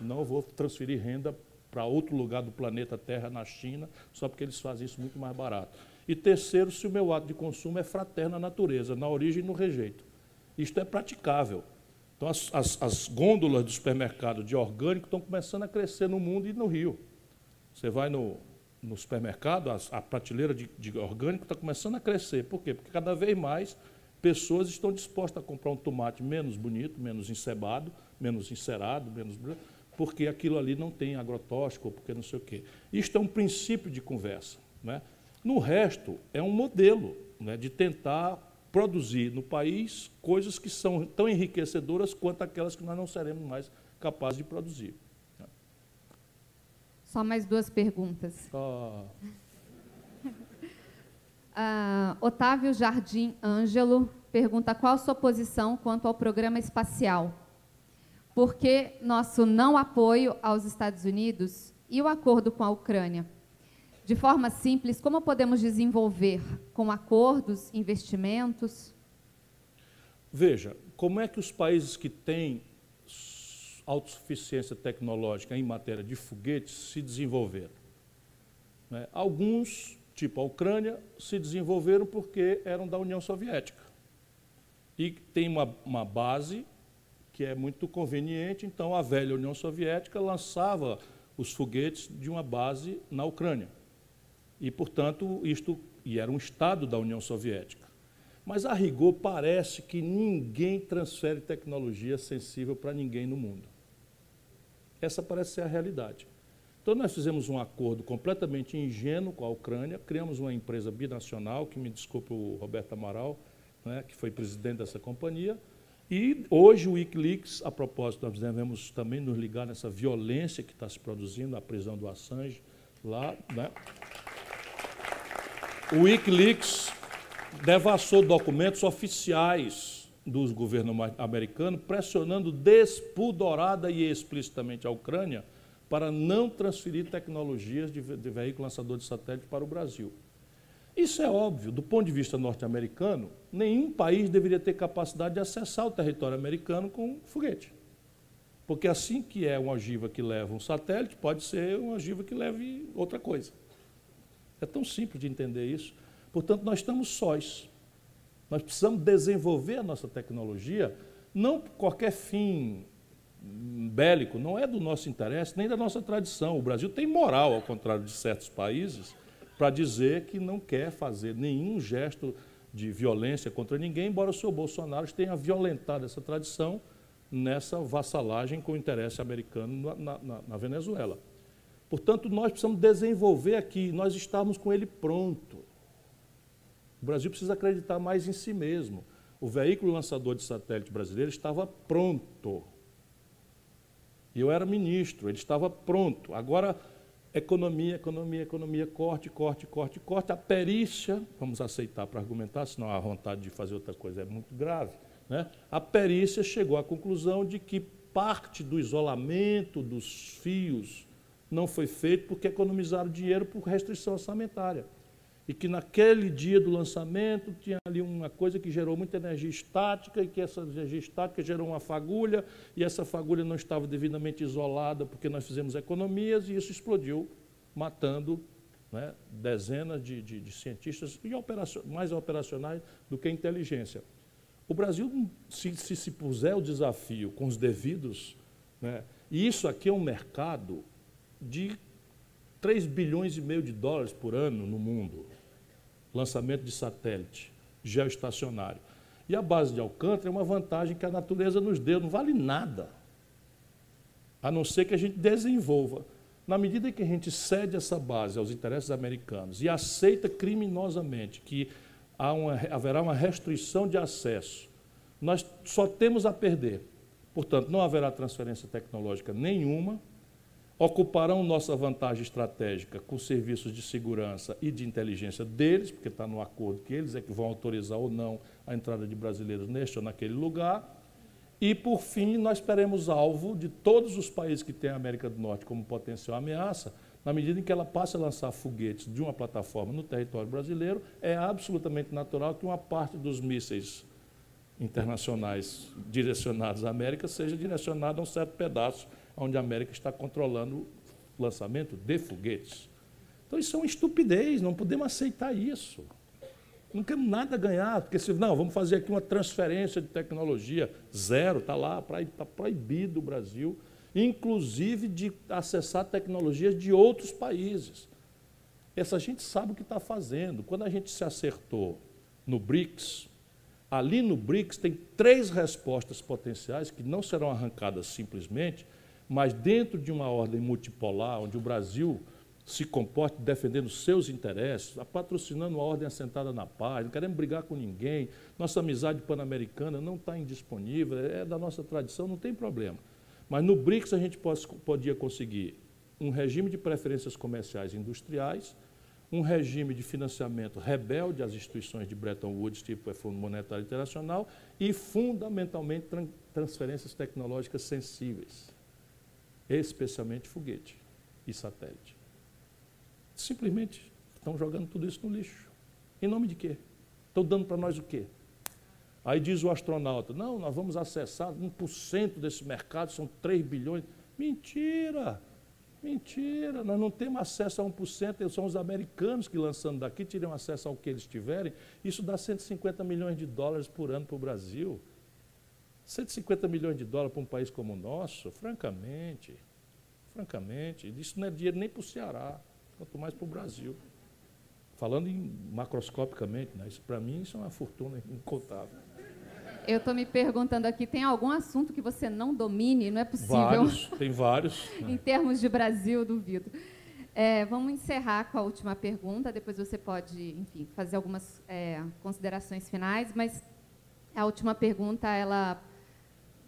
Não 0.00 0.24
vou 0.24 0.42
transferir 0.42 1.00
renda 1.02 1.34
para 1.76 1.84
outro 1.84 2.16
lugar 2.16 2.42
do 2.42 2.50
planeta 2.50 2.96
Terra, 2.96 3.28
na 3.28 3.44
China, 3.44 3.86
só 4.10 4.30
porque 4.30 4.42
eles 4.42 4.58
fazem 4.58 4.86
isso 4.86 4.98
muito 4.98 5.18
mais 5.18 5.36
barato. 5.36 5.78
E 6.08 6.16
terceiro, 6.16 6.70
se 6.70 6.86
o 6.86 6.90
meu 6.90 7.12
ato 7.12 7.26
de 7.26 7.34
consumo 7.34 7.78
é 7.78 7.82
fraterno 7.82 8.36
à 8.36 8.38
natureza, 8.38 8.96
na 8.96 9.06
origem 9.06 9.44
e 9.44 9.46
no 9.46 9.52
rejeito. 9.52 10.02
Isto 10.56 10.80
é 10.80 10.86
praticável. 10.86 11.62
Então, 12.16 12.28
as, 12.28 12.48
as, 12.54 12.80
as 12.80 13.08
gôndolas 13.08 13.62
do 13.62 13.70
supermercado 13.70 14.42
de 14.42 14.56
orgânico 14.56 15.04
estão 15.04 15.20
começando 15.20 15.64
a 15.64 15.68
crescer 15.68 16.08
no 16.08 16.18
mundo 16.18 16.48
e 16.48 16.52
no 16.54 16.66
Rio. 16.66 16.98
Você 17.74 17.90
vai 17.90 18.08
no, 18.08 18.38
no 18.82 18.96
supermercado, 18.96 19.68
a, 19.70 19.76
a 19.90 20.00
prateleira 20.00 20.54
de, 20.54 20.70
de 20.78 20.96
orgânico 20.96 21.44
está 21.44 21.54
começando 21.54 21.96
a 21.96 22.00
crescer. 22.00 22.44
Por 22.44 22.62
quê? 22.62 22.72
Porque 22.72 22.90
cada 22.90 23.14
vez 23.14 23.36
mais 23.36 23.76
pessoas 24.22 24.70
estão 24.70 24.90
dispostas 24.90 25.44
a 25.44 25.46
comprar 25.46 25.72
um 25.72 25.76
tomate 25.76 26.22
menos 26.22 26.56
bonito, 26.56 26.98
menos 26.98 27.28
encebado, 27.28 27.92
menos 28.18 28.50
encerado, 28.50 29.10
menos 29.10 29.36
porque 29.96 30.26
aquilo 30.26 30.58
ali 30.58 30.74
não 30.76 30.90
tem 30.90 31.16
agrotóxico, 31.16 31.90
porque 31.90 32.12
não 32.12 32.22
sei 32.22 32.38
o 32.38 32.42
quê. 32.42 32.64
Isto 32.92 33.18
é 33.18 33.20
um 33.20 33.26
princípio 33.26 33.90
de 33.90 34.00
conversa. 34.00 34.58
Né? 34.82 35.02
No 35.42 35.58
resto, 35.58 36.18
é 36.32 36.42
um 36.42 36.50
modelo 36.50 37.16
né, 37.40 37.56
de 37.56 37.70
tentar 37.70 38.36
produzir 38.70 39.32
no 39.32 39.42
país 39.42 40.10
coisas 40.20 40.58
que 40.58 40.68
são 40.68 41.06
tão 41.06 41.28
enriquecedoras 41.28 42.12
quanto 42.12 42.42
aquelas 42.42 42.76
que 42.76 42.84
nós 42.84 42.96
não 42.96 43.06
seremos 43.06 43.42
mais 43.42 43.70
capazes 43.98 44.38
de 44.38 44.44
produzir. 44.44 44.94
Só 47.06 47.24
mais 47.24 47.46
duas 47.46 47.70
perguntas. 47.70 48.50
Uh, 48.52 49.06
Otávio 52.20 52.74
Jardim 52.74 53.34
Ângelo 53.42 54.10
pergunta 54.30 54.74
qual 54.74 54.94
a 54.94 54.98
sua 54.98 55.14
posição 55.14 55.76
quanto 55.78 56.06
ao 56.06 56.12
programa 56.12 56.58
espacial. 56.58 57.45
Por 58.36 58.56
que 58.56 58.92
nosso 59.00 59.46
não 59.46 59.78
apoio 59.78 60.36
aos 60.42 60.66
Estados 60.66 61.06
Unidos 61.06 61.72
e 61.88 62.02
o 62.02 62.06
acordo 62.06 62.52
com 62.52 62.62
a 62.62 62.68
Ucrânia? 62.68 63.26
De 64.04 64.14
forma 64.14 64.50
simples, 64.50 65.00
como 65.00 65.22
podemos 65.22 65.58
desenvolver 65.58 66.42
com 66.74 66.92
acordos, 66.92 67.72
investimentos? 67.72 68.94
Veja, 70.30 70.76
como 70.98 71.18
é 71.18 71.26
que 71.26 71.40
os 71.40 71.50
países 71.50 71.96
que 71.96 72.10
têm 72.10 72.60
autossuficiência 73.86 74.76
tecnológica 74.76 75.56
em 75.56 75.62
matéria 75.62 76.04
de 76.04 76.14
foguetes 76.14 76.74
se 76.74 77.00
desenvolveram? 77.00 77.72
Né? 78.90 79.08
Alguns, 79.14 79.98
tipo 80.14 80.42
a 80.42 80.44
Ucrânia, 80.44 81.02
se 81.18 81.38
desenvolveram 81.38 82.04
porque 82.04 82.60
eram 82.66 82.86
da 82.86 82.98
União 82.98 83.18
Soviética. 83.18 83.82
E 84.98 85.12
tem 85.12 85.48
uma, 85.48 85.74
uma 85.86 86.04
base 86.04 86.66
que 87.36 87.44
é 87.44 87.54
muito 87.54 87.86
conveniente, 87.86 88.64
então 88.64 88.94
a 88.94 89.02
velha 89.02 89.34
União 89.34 89.54
Soviética 89.54 90.18
lançava 90.18 90.98
os 91.36 91.52
foguetes 91.52 92.08
de 92.18 92.30
uma 92.30 92.42
base 92.42 92.98
na 93.10 93.26
Ucrânia. 93.26 93.68
E, 94.58 94.70
portanto, 94.70 95.42
isto 95.44 95.78
e 96.02 96.18
era 96.18 96.32
um 96.32 96.38
Estado 96.38 96.86
da 96.86 96.98
União 96.98 97.20
Soviética. 97.20 97.86
Mas, 98.42 98.64
a 98.64 98.72
rigor, 98.72 99.12
parece 99.12 99.82
que 99.82 100.00
ninguém 100.00 100.80
transfere 100.80 101.42
tecnologia 101.42 102.16
sensível 102.16 102.74
para 102.74 102.94
ninguém 102.94 103.26
no 103.26 103.36
mundo. 103.36 103.68
Essa 104.98 105.22
parece 105.22 105.50
ser 105.50 105.60
a 105.60 105.66
realidade. 105.66 106.26
Então, 106.80 106.94
nós 106.94 107.14
fizemos 107.14 107.50
um 107.50 107.58
acordo 107.58 108.02
completamente 108.02 108.78
ingênuo 108.78 109.30
com 109.30 109.44
a 109.44 109.50
Ucrânia, 109.50 109.98
criamos 109.98 110.40
uma 110.40 110.54
empresa 110.54 110.90
binacional, 110.90 111.66
que 111.66 111.78
me 111.78 111.90
desculpe 111.90 112.32
o 112.32 112.56
Roberto 112.56 112.94
Amaral, 112.94 113.38
né, 113.84 114.02
que 114.08 114.14
foi 114.14 114.30
presidente 114.30 114.78
dessa 114.78 114.98
companhia, 114.98 115.58
e 116.10 116.46
hoje 116.48 116.88
o 116.88 116.92
Wikileaks, 116.92 117.62
a 117.64 117.70
propósito, 117.70 118.26
nós 118.26 118.38
devemos 118.38 118.90
também 118.90 119.20
nos 119.20 119.36
ligar 119.36 119.66
nessa 119.66 119.90
violência 119.90 120.62
que 120.62 120.72
está 120.72 120.88
se 120.88 121.00
produzindo, 121.00 121.56
a 121.56 121.60
prisão 121.60 121.96
do 121.96 122.08
Assange 122.08 122.62
lá, 123.04 123.36
né? 123.54 123.70
O 125.92 126.02
Wikileaks 126.02 126.92
devassou 127.64 128.22
documentos 128.22 128.82
oficiais 128.82 130.08
dos 130.24 130.52
governos 130.52 130.96
americanos, 131.18 131.80
pressionando 131.86 132.50
despudorada 132.50 133.90
e 133.90 134.10
explicitamente 134.10 134.86
a 134.86 134.90
Ucrânia 134.90 135.44
para 135.88 136.10
não 136.10 136.48
transferir 136.48 137.06
tecnologias 137.06 137.92
de, 137.92 138.00
de 138.00 138.30
veículo 138.30 138.64
lançador 138.64 138.98
de 138.98 139.04
satélite 139.04 139.46
para 139.46 139.62
o 139.62 139.66
Brasil. 139.66 140.12
Isso 140.96 141.20
é 141.20 141.30
óbvio, 141.30 141.70
do 141.70 141.82
ponto 141.82 142.06
de 142.06 142.12
vista 142.12 142.38
norte-americano, 142.38 143.30
nenhum 143.52 143.92
país 143.92 144.30
deveria 144.30 144.58
ter 144.58 144.72
capacidade 144.72 145.34
de 145.34 145.40
acessar 145.40 145.86
o 145.86 145.90
território 145.90 146.36
americano 146.36 146.88
com 146.88 147.20
foguete. 147.26 147.74
Porque 148.66 148.88
assim 148.88 149.22
que 149.22 149.46
é 149.46 149.58
uma 149.58 149.72
ogiva 149.72 150.08
que 150.08 150.22
leva 150.22 150.54
um 150.54 150.58
satélite, 150.58 151.14
pode 151.14 151.44
ser 151.44 151.78
uma 151.78 151.94
ogiva 151.94 152.24
que 152.24 152.34
leve 152.34 152.88
outra 152.94 153.18
coisa. 153.18 153.52
É 154.60 154.64
tão 154.64 154.82
simples 154.82 155.20
de 155.20 155.28
entender 155.28 155.66
isso. 155.66 155.94
Portanto, 156.32 156.62
nós 156.62 156.78
estamos 156.78 157.08
sós. 157.08 157.68
Nós 158.50 158.62
precisamos 158.62 159.00
desenvolver 159.02 159.76
a 159.76 159.82
nossa 159.82 160.08
tecnologia, 160.08 160.96
não 161.34 161.60
por 161.60 161.72
qualquer 161.72 162.10
fim 162.10 162.86
bélico, 163.38 164.38
não 164.38 164.58
é 164.58 164.66
do 164.66 164.80
nosso 164.80 165.08
interesse, 165.08 165.56
nem 165.56 165.68
da 165.68 165.76
nossa 165.76 166.00
tradição. 166.00 166.58
O 166.58 166.62
Brasil 166.62 166.88
tem 166.88 167.06
moral, 167.06 167.52
ao 167.52 167.62
contrário 167.62 168.02
de 168.02 168.10
certos 168.10 168.48
países, 168.48 169.14
para 169.56 169.70
dizer 169.70 170.26
que 170.26 170.38
não 170.38 170.60
quer 170.60 170.90
fazer 170.90 171.34
nenhum 171.34 171.80
gesto 171.80 172.34
de 172.72 172.90
violência 172.90 173.50
contra 173.50 173.78
ninguém, 173.78 174.08
embora 174.08 174.30
o 174.30 174.32
senhor 174.32 174.52
Bolsonaro 174.52 175.10
tenha 175.12 175.34
violentado 175.34 176.04
essa 176.04 176.20
tradição 176.20 176.80
nessa 177.30 177.80
vassalagem 177.80 178.60
com 178.60 178.72
o 178.72 178.76
interesse 178.76 179.20
americano 179.20 179.94
na, 179.96 180.18
na, 180.18 180.42
na 180.46 180.56
Venezuela. 180.56 181.18
Portanto, 181.88 182.28
nós 182.28 182.50
precisamos 182.50 182.78
desenvolver 182.78 183.56
aqui, 183.56 183.92
nós 183.92 184.14
estamos 184.14 184.58
com 184.58 184.72
ele 184.72 184.86
pronto. 184.86 185.58
O 187.00 187.06
Brasil 187.06 187.30
precisa 187.30 187.52
acreditar 187.52 187.98
mais 187.98 188.26
em 188.28 188.32
si 188.32 188.52
mesmo. 188.52 189.04
O 189.40 189.46
veículo 189.46 189.92
lançador 189.92 190.34
de 190.34 190.42
satélite 190.42 190.90
brasileiro 190.90 191.30
estava 191.30 191.66
pronto. 191.66 192.64
E 194.34 194.40
eu 194.40 194.50
era 194.50 194.66
ministro, 194.66 195.28
ele 195.28 195.38
estava 195.38 195.70
pronto. 195.70 196.34
Agora, 196.34 196.78
economia, 197.36 197.96
economia, 197.96 198.42
economia, 198.42 198.86
corte, 198.86 199.28
corte, 199.28 199.66
corte, 199.66 200.00
corte. 200.00 200.32
A 200.32 200.36
perícia, 200.36 201.22
vamos 201.38 201.60
aceitar 201.60 202.06
para 202.06 202.20
argumentar, 202.20 202.66
senão 202.66 202.90
a 202.90 202.98
vontade 202.98 203.42
de 203.42 203.50
fazer 203.50 203.74
outra 203.74 203.92
coisa 203.94 204.22
é 204.22 204.24
muito 204.24 204.54
grave. 204.54 204.92
Né? 205.28 205.48
A 205.70 205.80
perícia 205.80 206.42
chegou 206.42 206.76
à 206.76 206.84
conclusão 206.84 207.44
de 207.44 207.58
que 207.58 207.80
parte 207.80 208.64
do 208.64 208.80
isolamento 208.80 209.82
dos 209.82 210.38
fios 210.42 211.06
não 211.50 211.66
foi 211.66 211.86
feito 211.86 212.26
porque 212.26 212.48
economizaram 212.48 213.10
dinheiro 213.10 213.44
por 213.44 213.62
restrição 213.62 214.14
orçamentária. 214.14 214.86
E 215.48 215.54
que 215.54 215.68
naquele 215.68 216.28
dia 216.28 216.60
do 216.60 216.70
lançamento 216.70 217.52
tinha 217.52 217.78
ali 217.86 218.02
uma 218.02 218.28
coisa 218.28 218.58
que 218.58 218.70
gerou 218.70 218.96
muita 218.96 219.16
energia 219.16 219.48
estática 219.48 220.20
e 220.20 220.26
que 220.26 220.40
essa 220.40 220.60
energia 220.62 220.98
estática 220.98 221.42
gerou 221.42 221.68
uma 221.68 221.78
fagulha 221.78 222.44
e 222.76 222.82
essa 222.82 223.04
fagulha 223.04 223.44
não 223.44 223.54
estava 223.54 223.86
devidamente 223.86 224.42
isolada 224.42 225.06
porque 225.06 225.28
nós 225.28 225.46
fizemos 225.46 225.76
economias 225.76 226.48
e 226.48 226.56
isso 226.56 226.72
explodiu, 226.72 227.30
matando 227.74 228.42
né, 228.90 229.14
dezenas 229.30 230.02
de, 230.02 230.22
de, 230.22 230.40
de, 230.40 230.52
cientistas 230.52 231.20
e 231.22 231.30
mais 231.84 232.12
operacionais 232.12 232.82
do 233.08 233.18
que 233.18 233.28
inteligência. 233.28 234.02
O 234.68 234.74
Brasil, 234.74 235.30
se, 235.48 235.76
se 235.76 235.94
se 235.94 236.10
puser 236.10 236.56
o 236.56 236.60
desafio 236.60 237.30
com 237.30 237.46
os 237.46 237.56
devidos, 237.56 238.36
né, 238.80 239.04
e 239.30 239.46
isso 239.46 239.68
aqui 239.68 239.88
é 239.88 239.92
um 239.92 240.00
mercado 240.00 240.84
de 241.40 241.78
3 242.60 242.86
bilhões 242.86 243.36
e 243.36 243.40
meio 243.40 243.62
de 243.62 243.72
dólares 243.72 244.12
por 244.12 244.34
ano 244.34 244.66
no 244.66 244.78
mundo. 244.78 245.26
Lançamento 246.16 246.64
de 246.64 246.72
satélite 246.72 247.52
geoestacionário. 247.84 248.80
E 249.28 249.36
a 249.36 249.42
base 249.42 249.74
de 249.74 249.80
Alcântara 249.80 250.28
é 250.28 250.30
uma 250.30 250.44
vantagem 250.44 250.96
que 250.96 251.04
a 251.04 251.10
natureza 251.10 251.60
nos 251.60 251.78
deu, 251.78 252.00
não 252.00 252.08
vale 252.08 252.32
nada. 252.32 252.88
A 254.42 254.50
não 254.50 254.64
ser 254.64 254.84
que 254.84 254.94
a 254.94 254.96
gente 254.96 255.18
desenvolva. 255.18 256.04
Na 256.46 256.56
medida 256.56 256.92
que 256.92 257.02
a 257.02 257.06
gente 257.06 257.30
cede 257.30 257.76
essa 257.76 257.98
base 257.98 258.38
aos 258.38 258.50
interesses 258.50 258.90
americanos 258.90 259.62
e 259.62 259.68
aceita 259.68 260.28
criminosamente 260.28 261.40
que 261.40 261.68
uma, 262.18 262.54
haverá 262.70 263.02
uma 263.02 263.14
restrição 263.14 263.88
de 263.88 263.98
acesso, 263.98 264.68
nós 265.20 265.44
só 265.64 265.86
temos 265.86 266.24
a 266.24 266.32
perder. 266.32 266.82
Portanto, 267.34 267.68
não 267.68 267.80
haverá 267.80 268.10
transferência 268.10 268.68
tecnológica 268.68 269.32
nenhuma, 269.32 270.00
ocuparão 270.78 271.42
nossa 271.42 271.74
vantagem 271.74 272.22
estratégica 272.22 273.00
com 273.00 273.18
serviços 273.18 273.72
de 273.72 273.80
segurança 273.80 274.56
e 274.60 274.70
de 274.70 274.86
inteligência 274.86 275.44
deles, 275.44 275.90
porque 275.90 276.08
está 276.08 276.26
no 276.26 276.40
acordo 276.40 276.80
que 276.80 276.92
eles 276.92 277.14
é 277.14 277.20
que 277.20 277.32
vão 277.32 277.46
autorizar 277.46 277.98
ou 277.98 278.10
não 278.10 278.38
a 278.66 278.74
entrada 278.74 279.06
de 279.06 279.14
brasileiros 279.14 279.68
neste 279.68 279.98
ou 279.98 280.04
naquele 280.04 280.34
lugar. 280.34 280.94
E, 281.58 281.74
por 281.74 282.02
fim, 282.02 282.36
nós 282.36 282.60
teremos 282.60 283.08
alvo 283.08 283.56
de 283.56 283.70
todos 283.70 284.18
os 284.18 284.28
países 284.28 284.62
que 284.62 284.74
têm 284.74 284.90
a 284.90 284.96
América 284.96 285.30
do 285.30 285.40
Norte 285.40 285.64
como 285.64 285.82
potencial 285.82 286.36
ameaça, 286.36 286.94
na 287.24 287.32
medida 287.32 287.58
em 287.58 287.62
que 287.62 287.72
ela 287.72 287.84
passe 287.84 288.14
a 288.14 288.20
lançar 288.20 288.52
foguetes 288.52 289.12
de 289.12 289.22
uma 289.22 289.32
plataforma 289.32 289.92
no 289.92 290.02
território 290.02 290.48
brasileiro, 290.48 291.02
é 291.22 291.34
absolutamente 291.34 292.14
natural 292.14 292.54
que 292.54 292.66
uma 292.66 292.76
parte 292.76 293.16
dos 293.16 293.40
mísseis 293.40 294.04
internacionais 294.78 295.90
direcionados 296.08 296.84
à 296.84 296.90
América 296.90 297.26
seja 297.26 297.56
direcionada 297.56 298.20
a 298.20 298.22
um 298.22 298.26
certo 298.26 298.50
pedaço 298.52 299.08
onde 299.36 299.56
a 299.56 299.60
América 299.60 299.92
está 299.92 300.10
controlando 300.10 300.86
o 301.38 301.42
lançamento 301.42 301.96
de 301.96 302.18
foguetes. 302.18 302.88
Então 303.46 303.58
isso 303.58 303.76
é 303.76 303.78
uma 303.78 303.86
estupidez, 303.86 304.60
não 304.60 304.74
podemos 304.74 305.06
aceitar 305.06 305.54
isso. 305.54 306.04
Não 306.92 307.02
temos 307.02 307.28
nada 307.28 307.56
ganhar, 307.56 308.00
porque 308.00 308.18
se 308.18 308.32
não, 308.32 308.56
vamos 308.56 308.72
fazer 308.72 308.96
aqui 308.96 309.10
uma 309.10 309.20
transferência 309.20 310.00
de 310.00 310.08
tecnologia 310.08 310.90
zero, 311.14 311.58
está 311.58 311.74
lá, 311.74 312.02
está 312.20 312.46
proibido 312.46 313.20
o 313.20 313.22
Brasil, 313.22 313.78
inclusive 314.14 315.08
de 315.08 315.32
acessar 315.48 316.06
tecnologias 316.06 316.74
de 316.74 316.92
outros 316.92 317.30
países. 317.30 318.08
Essa 318.94 319.18
gente 319.18 319.42
sabe 319.42 319.72
o 319.72 319.74
que 319.74 319.82
está 319.82 320.00
fazendo. 320.00 320.62
Quando 320.62 320.84
a 320.84 320.88
gente 320.88 321.10
se 321.10 321.22
acertou 321.22 322.00
no 322.46 322.58
BRICS, 322.58 323.28
ali 323.90 324.22
no 324.22 324.36
BRICS 324.36 324.78
tem 324.78 324.98
três 325.16 325.50
respostas 325.50 326.22
potenciais 326.22 326.90
que 326.90 327.02
não 327.02 327.22
serão 327.22 327.50
arrancadas 327.50 328.06
simplesmente, 328.06 328.86
mas 329.28 329.52
dentro 329.52 329.98
de 329.98 330.12
uma 330.12 330.28
ordem 330.28 330.60
multipolar, 330.60 331.40
onde 331.40 331.56
o 331.56 331.60
Brasil 331.60 332.20
se 332.64 332.84
comporte 332.84 333.40
defendendo 333.40 333.88
seus 333.88 334.28
interesses, 334.28 334.96
patrocinando 335.12 335.76
uma 335.76 335.84
ordem 335.84 336.06
assentada 336.06 336.52
na 336.52 336.66
paz, 336.66 337.04
não 337.04 337.12
queremos 337.12 337.36
brigar 337.36 337.62
com 337.62 337.76
ninguém, 337.76 338.28
nossa 338.58 338.80
amizade 338.80 339.22
pan-americana 339.22 340.00
não 340.00 340.16
está 340.16 340.36
indisponível, 340.36 341.18
é 341.18 341.44
da 341.44 341.58
nossa 341.58 341.84
tradição, 341.84 342.26
não 342.26 342.36
tem 342.36 342.52
problema. 342.52 342.98
Mas 343.48 343.62
no 343.62 343.76
BRICS 343.76 344.12
a 344.12 344.18
gente 344.18 344.36
pode, 344.36 344.66
podia 344.84 345.14
conseguir 345.14 345.78
um 346.20 346.30
regime 346.30 346.68
de 346.68 346.76
preferências 346.76 347.36
comerciais 347.36 347.94
e 347.94 347.96
industriais, 347.96 348.76
um 349.30 349.40
regime 349.40 349.94
de 349.94 350.02
financiamento 350.02 350.78
rebelde 350.78 351.42
às 351.42 351.52
instituições 351.52 352.08
de 352.08 352.14
Bretton 352.14 352.52
Woods, 352.52 352.82
tipo 352.82 353.10
o 353.10 353.14
Fundo 353.14 353.36
Monetário 353.38 353.84
Internacional, 353.84 354.48
e, 354.78 354.92
fundamentalmente, 354.92 356.06
transferências 356.52 357.14
tecnológicas 357.14 357.82
sensíveis, 357.82 358.74
especialmente 359.68 360.48
foguete 360.48 360.98
e 361.46 361.52
satélite. 361.52 362.16
Simplesmente 363.34 364.12
estão 364.34 364.56
jogando 364.56 364.86
tudo 364.86 365.06
isso 365.06 365.20
no 365.26 365.34
lixo. 365.34 365.70
Em 366.20 366.28
nome 366.28 366.46
de 366.46 366.54
quê? 366.54 366.78
Estão 367.28 367.44
dando 367.44 367.64
para 367.64 367.76
nós 367.76 367.98
o 367.98 368.02
quê? 368.02 368.26
Aí 369.24 369.40
diz 369.40 369.64
o 369.64 369.70
astronauta, 369.70 370.32
não, 370.32 370.58
nós 370.58 370.74
vamos 370.74 370.96
acessar 370.96 371.52
1% 371.52 372.38
desse 372.38 372.64
mercado, 372.64 373.10
são 373.10 373.28
3 373.42 373.66
bilhões. 373.66 374.04
Mentira! 374.38 375.42
Mentira, 376.02 376.84
nós 376.84 377.00
não 377.00 377.10
temos 377.10 377.40
acesso 377.40 377.82
a 377.82 377.84
1%, 377.84 378.48
são 378.48 378.64
os 378.64 378.76
americanos 378.76 379.48
que 379.48 379.58
lançando 379.58 379.98
daqui 379.98 380.24
teriam 380.24 380.52
acesso 380.52 380.88
ao 380.88 380.94
que 380.94 381.10
eles 381.10 381.26
tiverem. 381.26 381.72
Isso 382.04 382.22
dá 382.22 382.36
150 382.36 383.02
milhões 383.02 383.36
de 383.36 383.44
dólares 383.44 383.88
por 383.88 384.12
ano 384.12 384.24
para 384.24 384.36
o 384.36 384.38
Brasil. 384.38 385.00
150 386.06 386.68
milhões 386.68 386.96
de 386.96 387.04
dólares 387.04 387.32
para 387.32 387.42
um 387.42 387.46
país 387.46 387.68
como 387.68 387.92
o 387.92 387.96
nosso, 387.96 388.52
francamente, 388.52 389.58
francamente, 390.32 391.12
isso 391.18 391.38
não 391.38 391.48
é 391.48 391.50
dinheiro 391.50 391.76
nem 391.76 391.88
para 391.88 391.98
o 391.98 392.02
Ceará, 392.02 392.60
quanto 392.96 393.18
mais 393.18 393.34
para 393.34 393.44
o 393.44 393.48
Brasil. 393.48 393.96
Falando 394.94 395.28
em, 395.28 395.52
macroscopicamente, 395.72 396.76
né, 396.76 396.88
para 397.06 397.18
mim 397.18 397.42
isso 397.42 397.56
é 397.56 397.60
uma 397.60 397.70
fortuna 397.70 398.22
incontável. 398.30 399.00
Eu 399.86 399.98
estou 399.98 400.14
me 400.14 400.24
perguntando 400.24 400.86
aqui, 400.86 401.06
tem 401.06 401.22
algum 401.24 401.50
assunto 401.50 401.92
que 401.92 402.00
você 402.00 402.30
não 402.30 402.54
domine? 402.54 403.10
Não 403.10 403.20
é 403.20 403.24
possível. 403.24 403.56
Vários, 403.56 404.06
tem 404.10 404.30
vários. 404.30 404.88
em 405.02 405.16
termos 405.16 405.60
de 405.60 405.68
Brasil, 405.68 406.24
duvido. 406.24 406.70
É, 407.34 407.64
vamos 407.66 407.92
encerrar 407.92 408.50
com 408.50 408.58
a 408.58 408.62
última 408.62 408.96
pergunta, 408.96 409.52
depois 409.52 409.76
você 409.76 409.98
pode, 409.98 410.56
enfim, 410.58 410.88
fazer 410.94 411.16
algumas 411.16 411.62
é, 411.68 412.02
considerações 412.22 412.88
finais, 412.88 413.32
mas 413.34 413.62
a 414.34 414.44
última 414.44 414.74
pergunta, 414.74 415.28
ela 415.28 415.82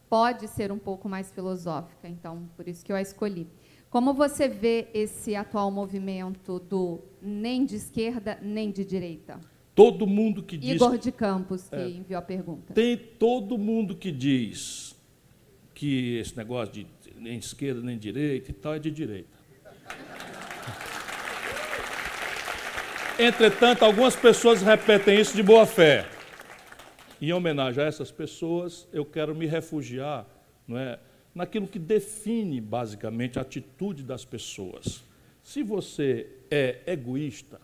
pode 0.08 0.48
ser 0.48 0.72
um 0.72 0.78
pouco 0.78 1.08
mais 1.08 1.30
filosófica, 1.30 2.08
então, 2.08 2.48
por 2.56 2.66
isso 2.66 2.84
que 2.84 2.92
eu 2.92 2.96
a 2.96 3.02
escolhi. 3.02 3.46
Como 3.90 4.12
você 4.12 4.48
vê 4.48 4.88
esse 4.92 5.34
atual 5.34 5.70
movimento 5.70 6.58
do 6.58 7.00
nem 7.22 7.64
de 7.64 7.76
esquerda, 7.76 8.38
nem 8.42 8.70
de 8.70 8.84
direita? 8.84 9.40
Todo 9.74 10.06
mundo 10.06 10.42
que 10.42 10.56
diz. 10.56 10.74
Igor 10.74 10.98
de 10.98 11.12
Campos, 11.12 11.68
que 11.68 11.76
é, 11.76 11.88
enviou 11.88 12.18
a 12.18 12.22
pergunta. 12.22 12.74
Tem 12.74 12.96
todo 12.96 13.56
mundo 13.56 13.96
que 13.96 14.10
diz 14.10 14.94
que 15.72 16.18
esse 16.18 16.36
negócio 16.36 16.74
de 16.74 16.86
nem 17.16 17.38
esquerda 17.38 17.80
nem 17.80 17.96
direita 17.96 18.50
e 18.50 18.54
tal 18.54 18.74
é 18.74 18.78
de 18.78 18.90
direita. 18.90 19.38
Entretanto, 23.18 23.84
algumas 23.84 24.14
pessoas 24.14 24.62
repetem 24.62 25.18
isso 25.18 25.34
de 25.34 25.42
boa 25.42 25.66
fé. 25.66 26.06
Em 27.20 27.32
homenagem 27.32 27.82
a 27.82 27.86
essas 27.86 28.10
pessoas, 28.10 28.86
eu 28.92 29.04
quero 29.04 29.34
me 29.34 29.46
refugiar 29.46 30.26
não 30.66 30.78
é, 30.78 30.98
naquilo 31.34 31.66
que 31.66 31.78
define 31.78 32.60
basicamente 32.60 33.38
a 33.38 33.42
atitude 33.42 34.02
das 34.02 34.24
pessoas. 34.24 35.02
Se 35.42 35.62
você 35.62 36.28
é 36.50 36.80
egoísta, 36.86 37.60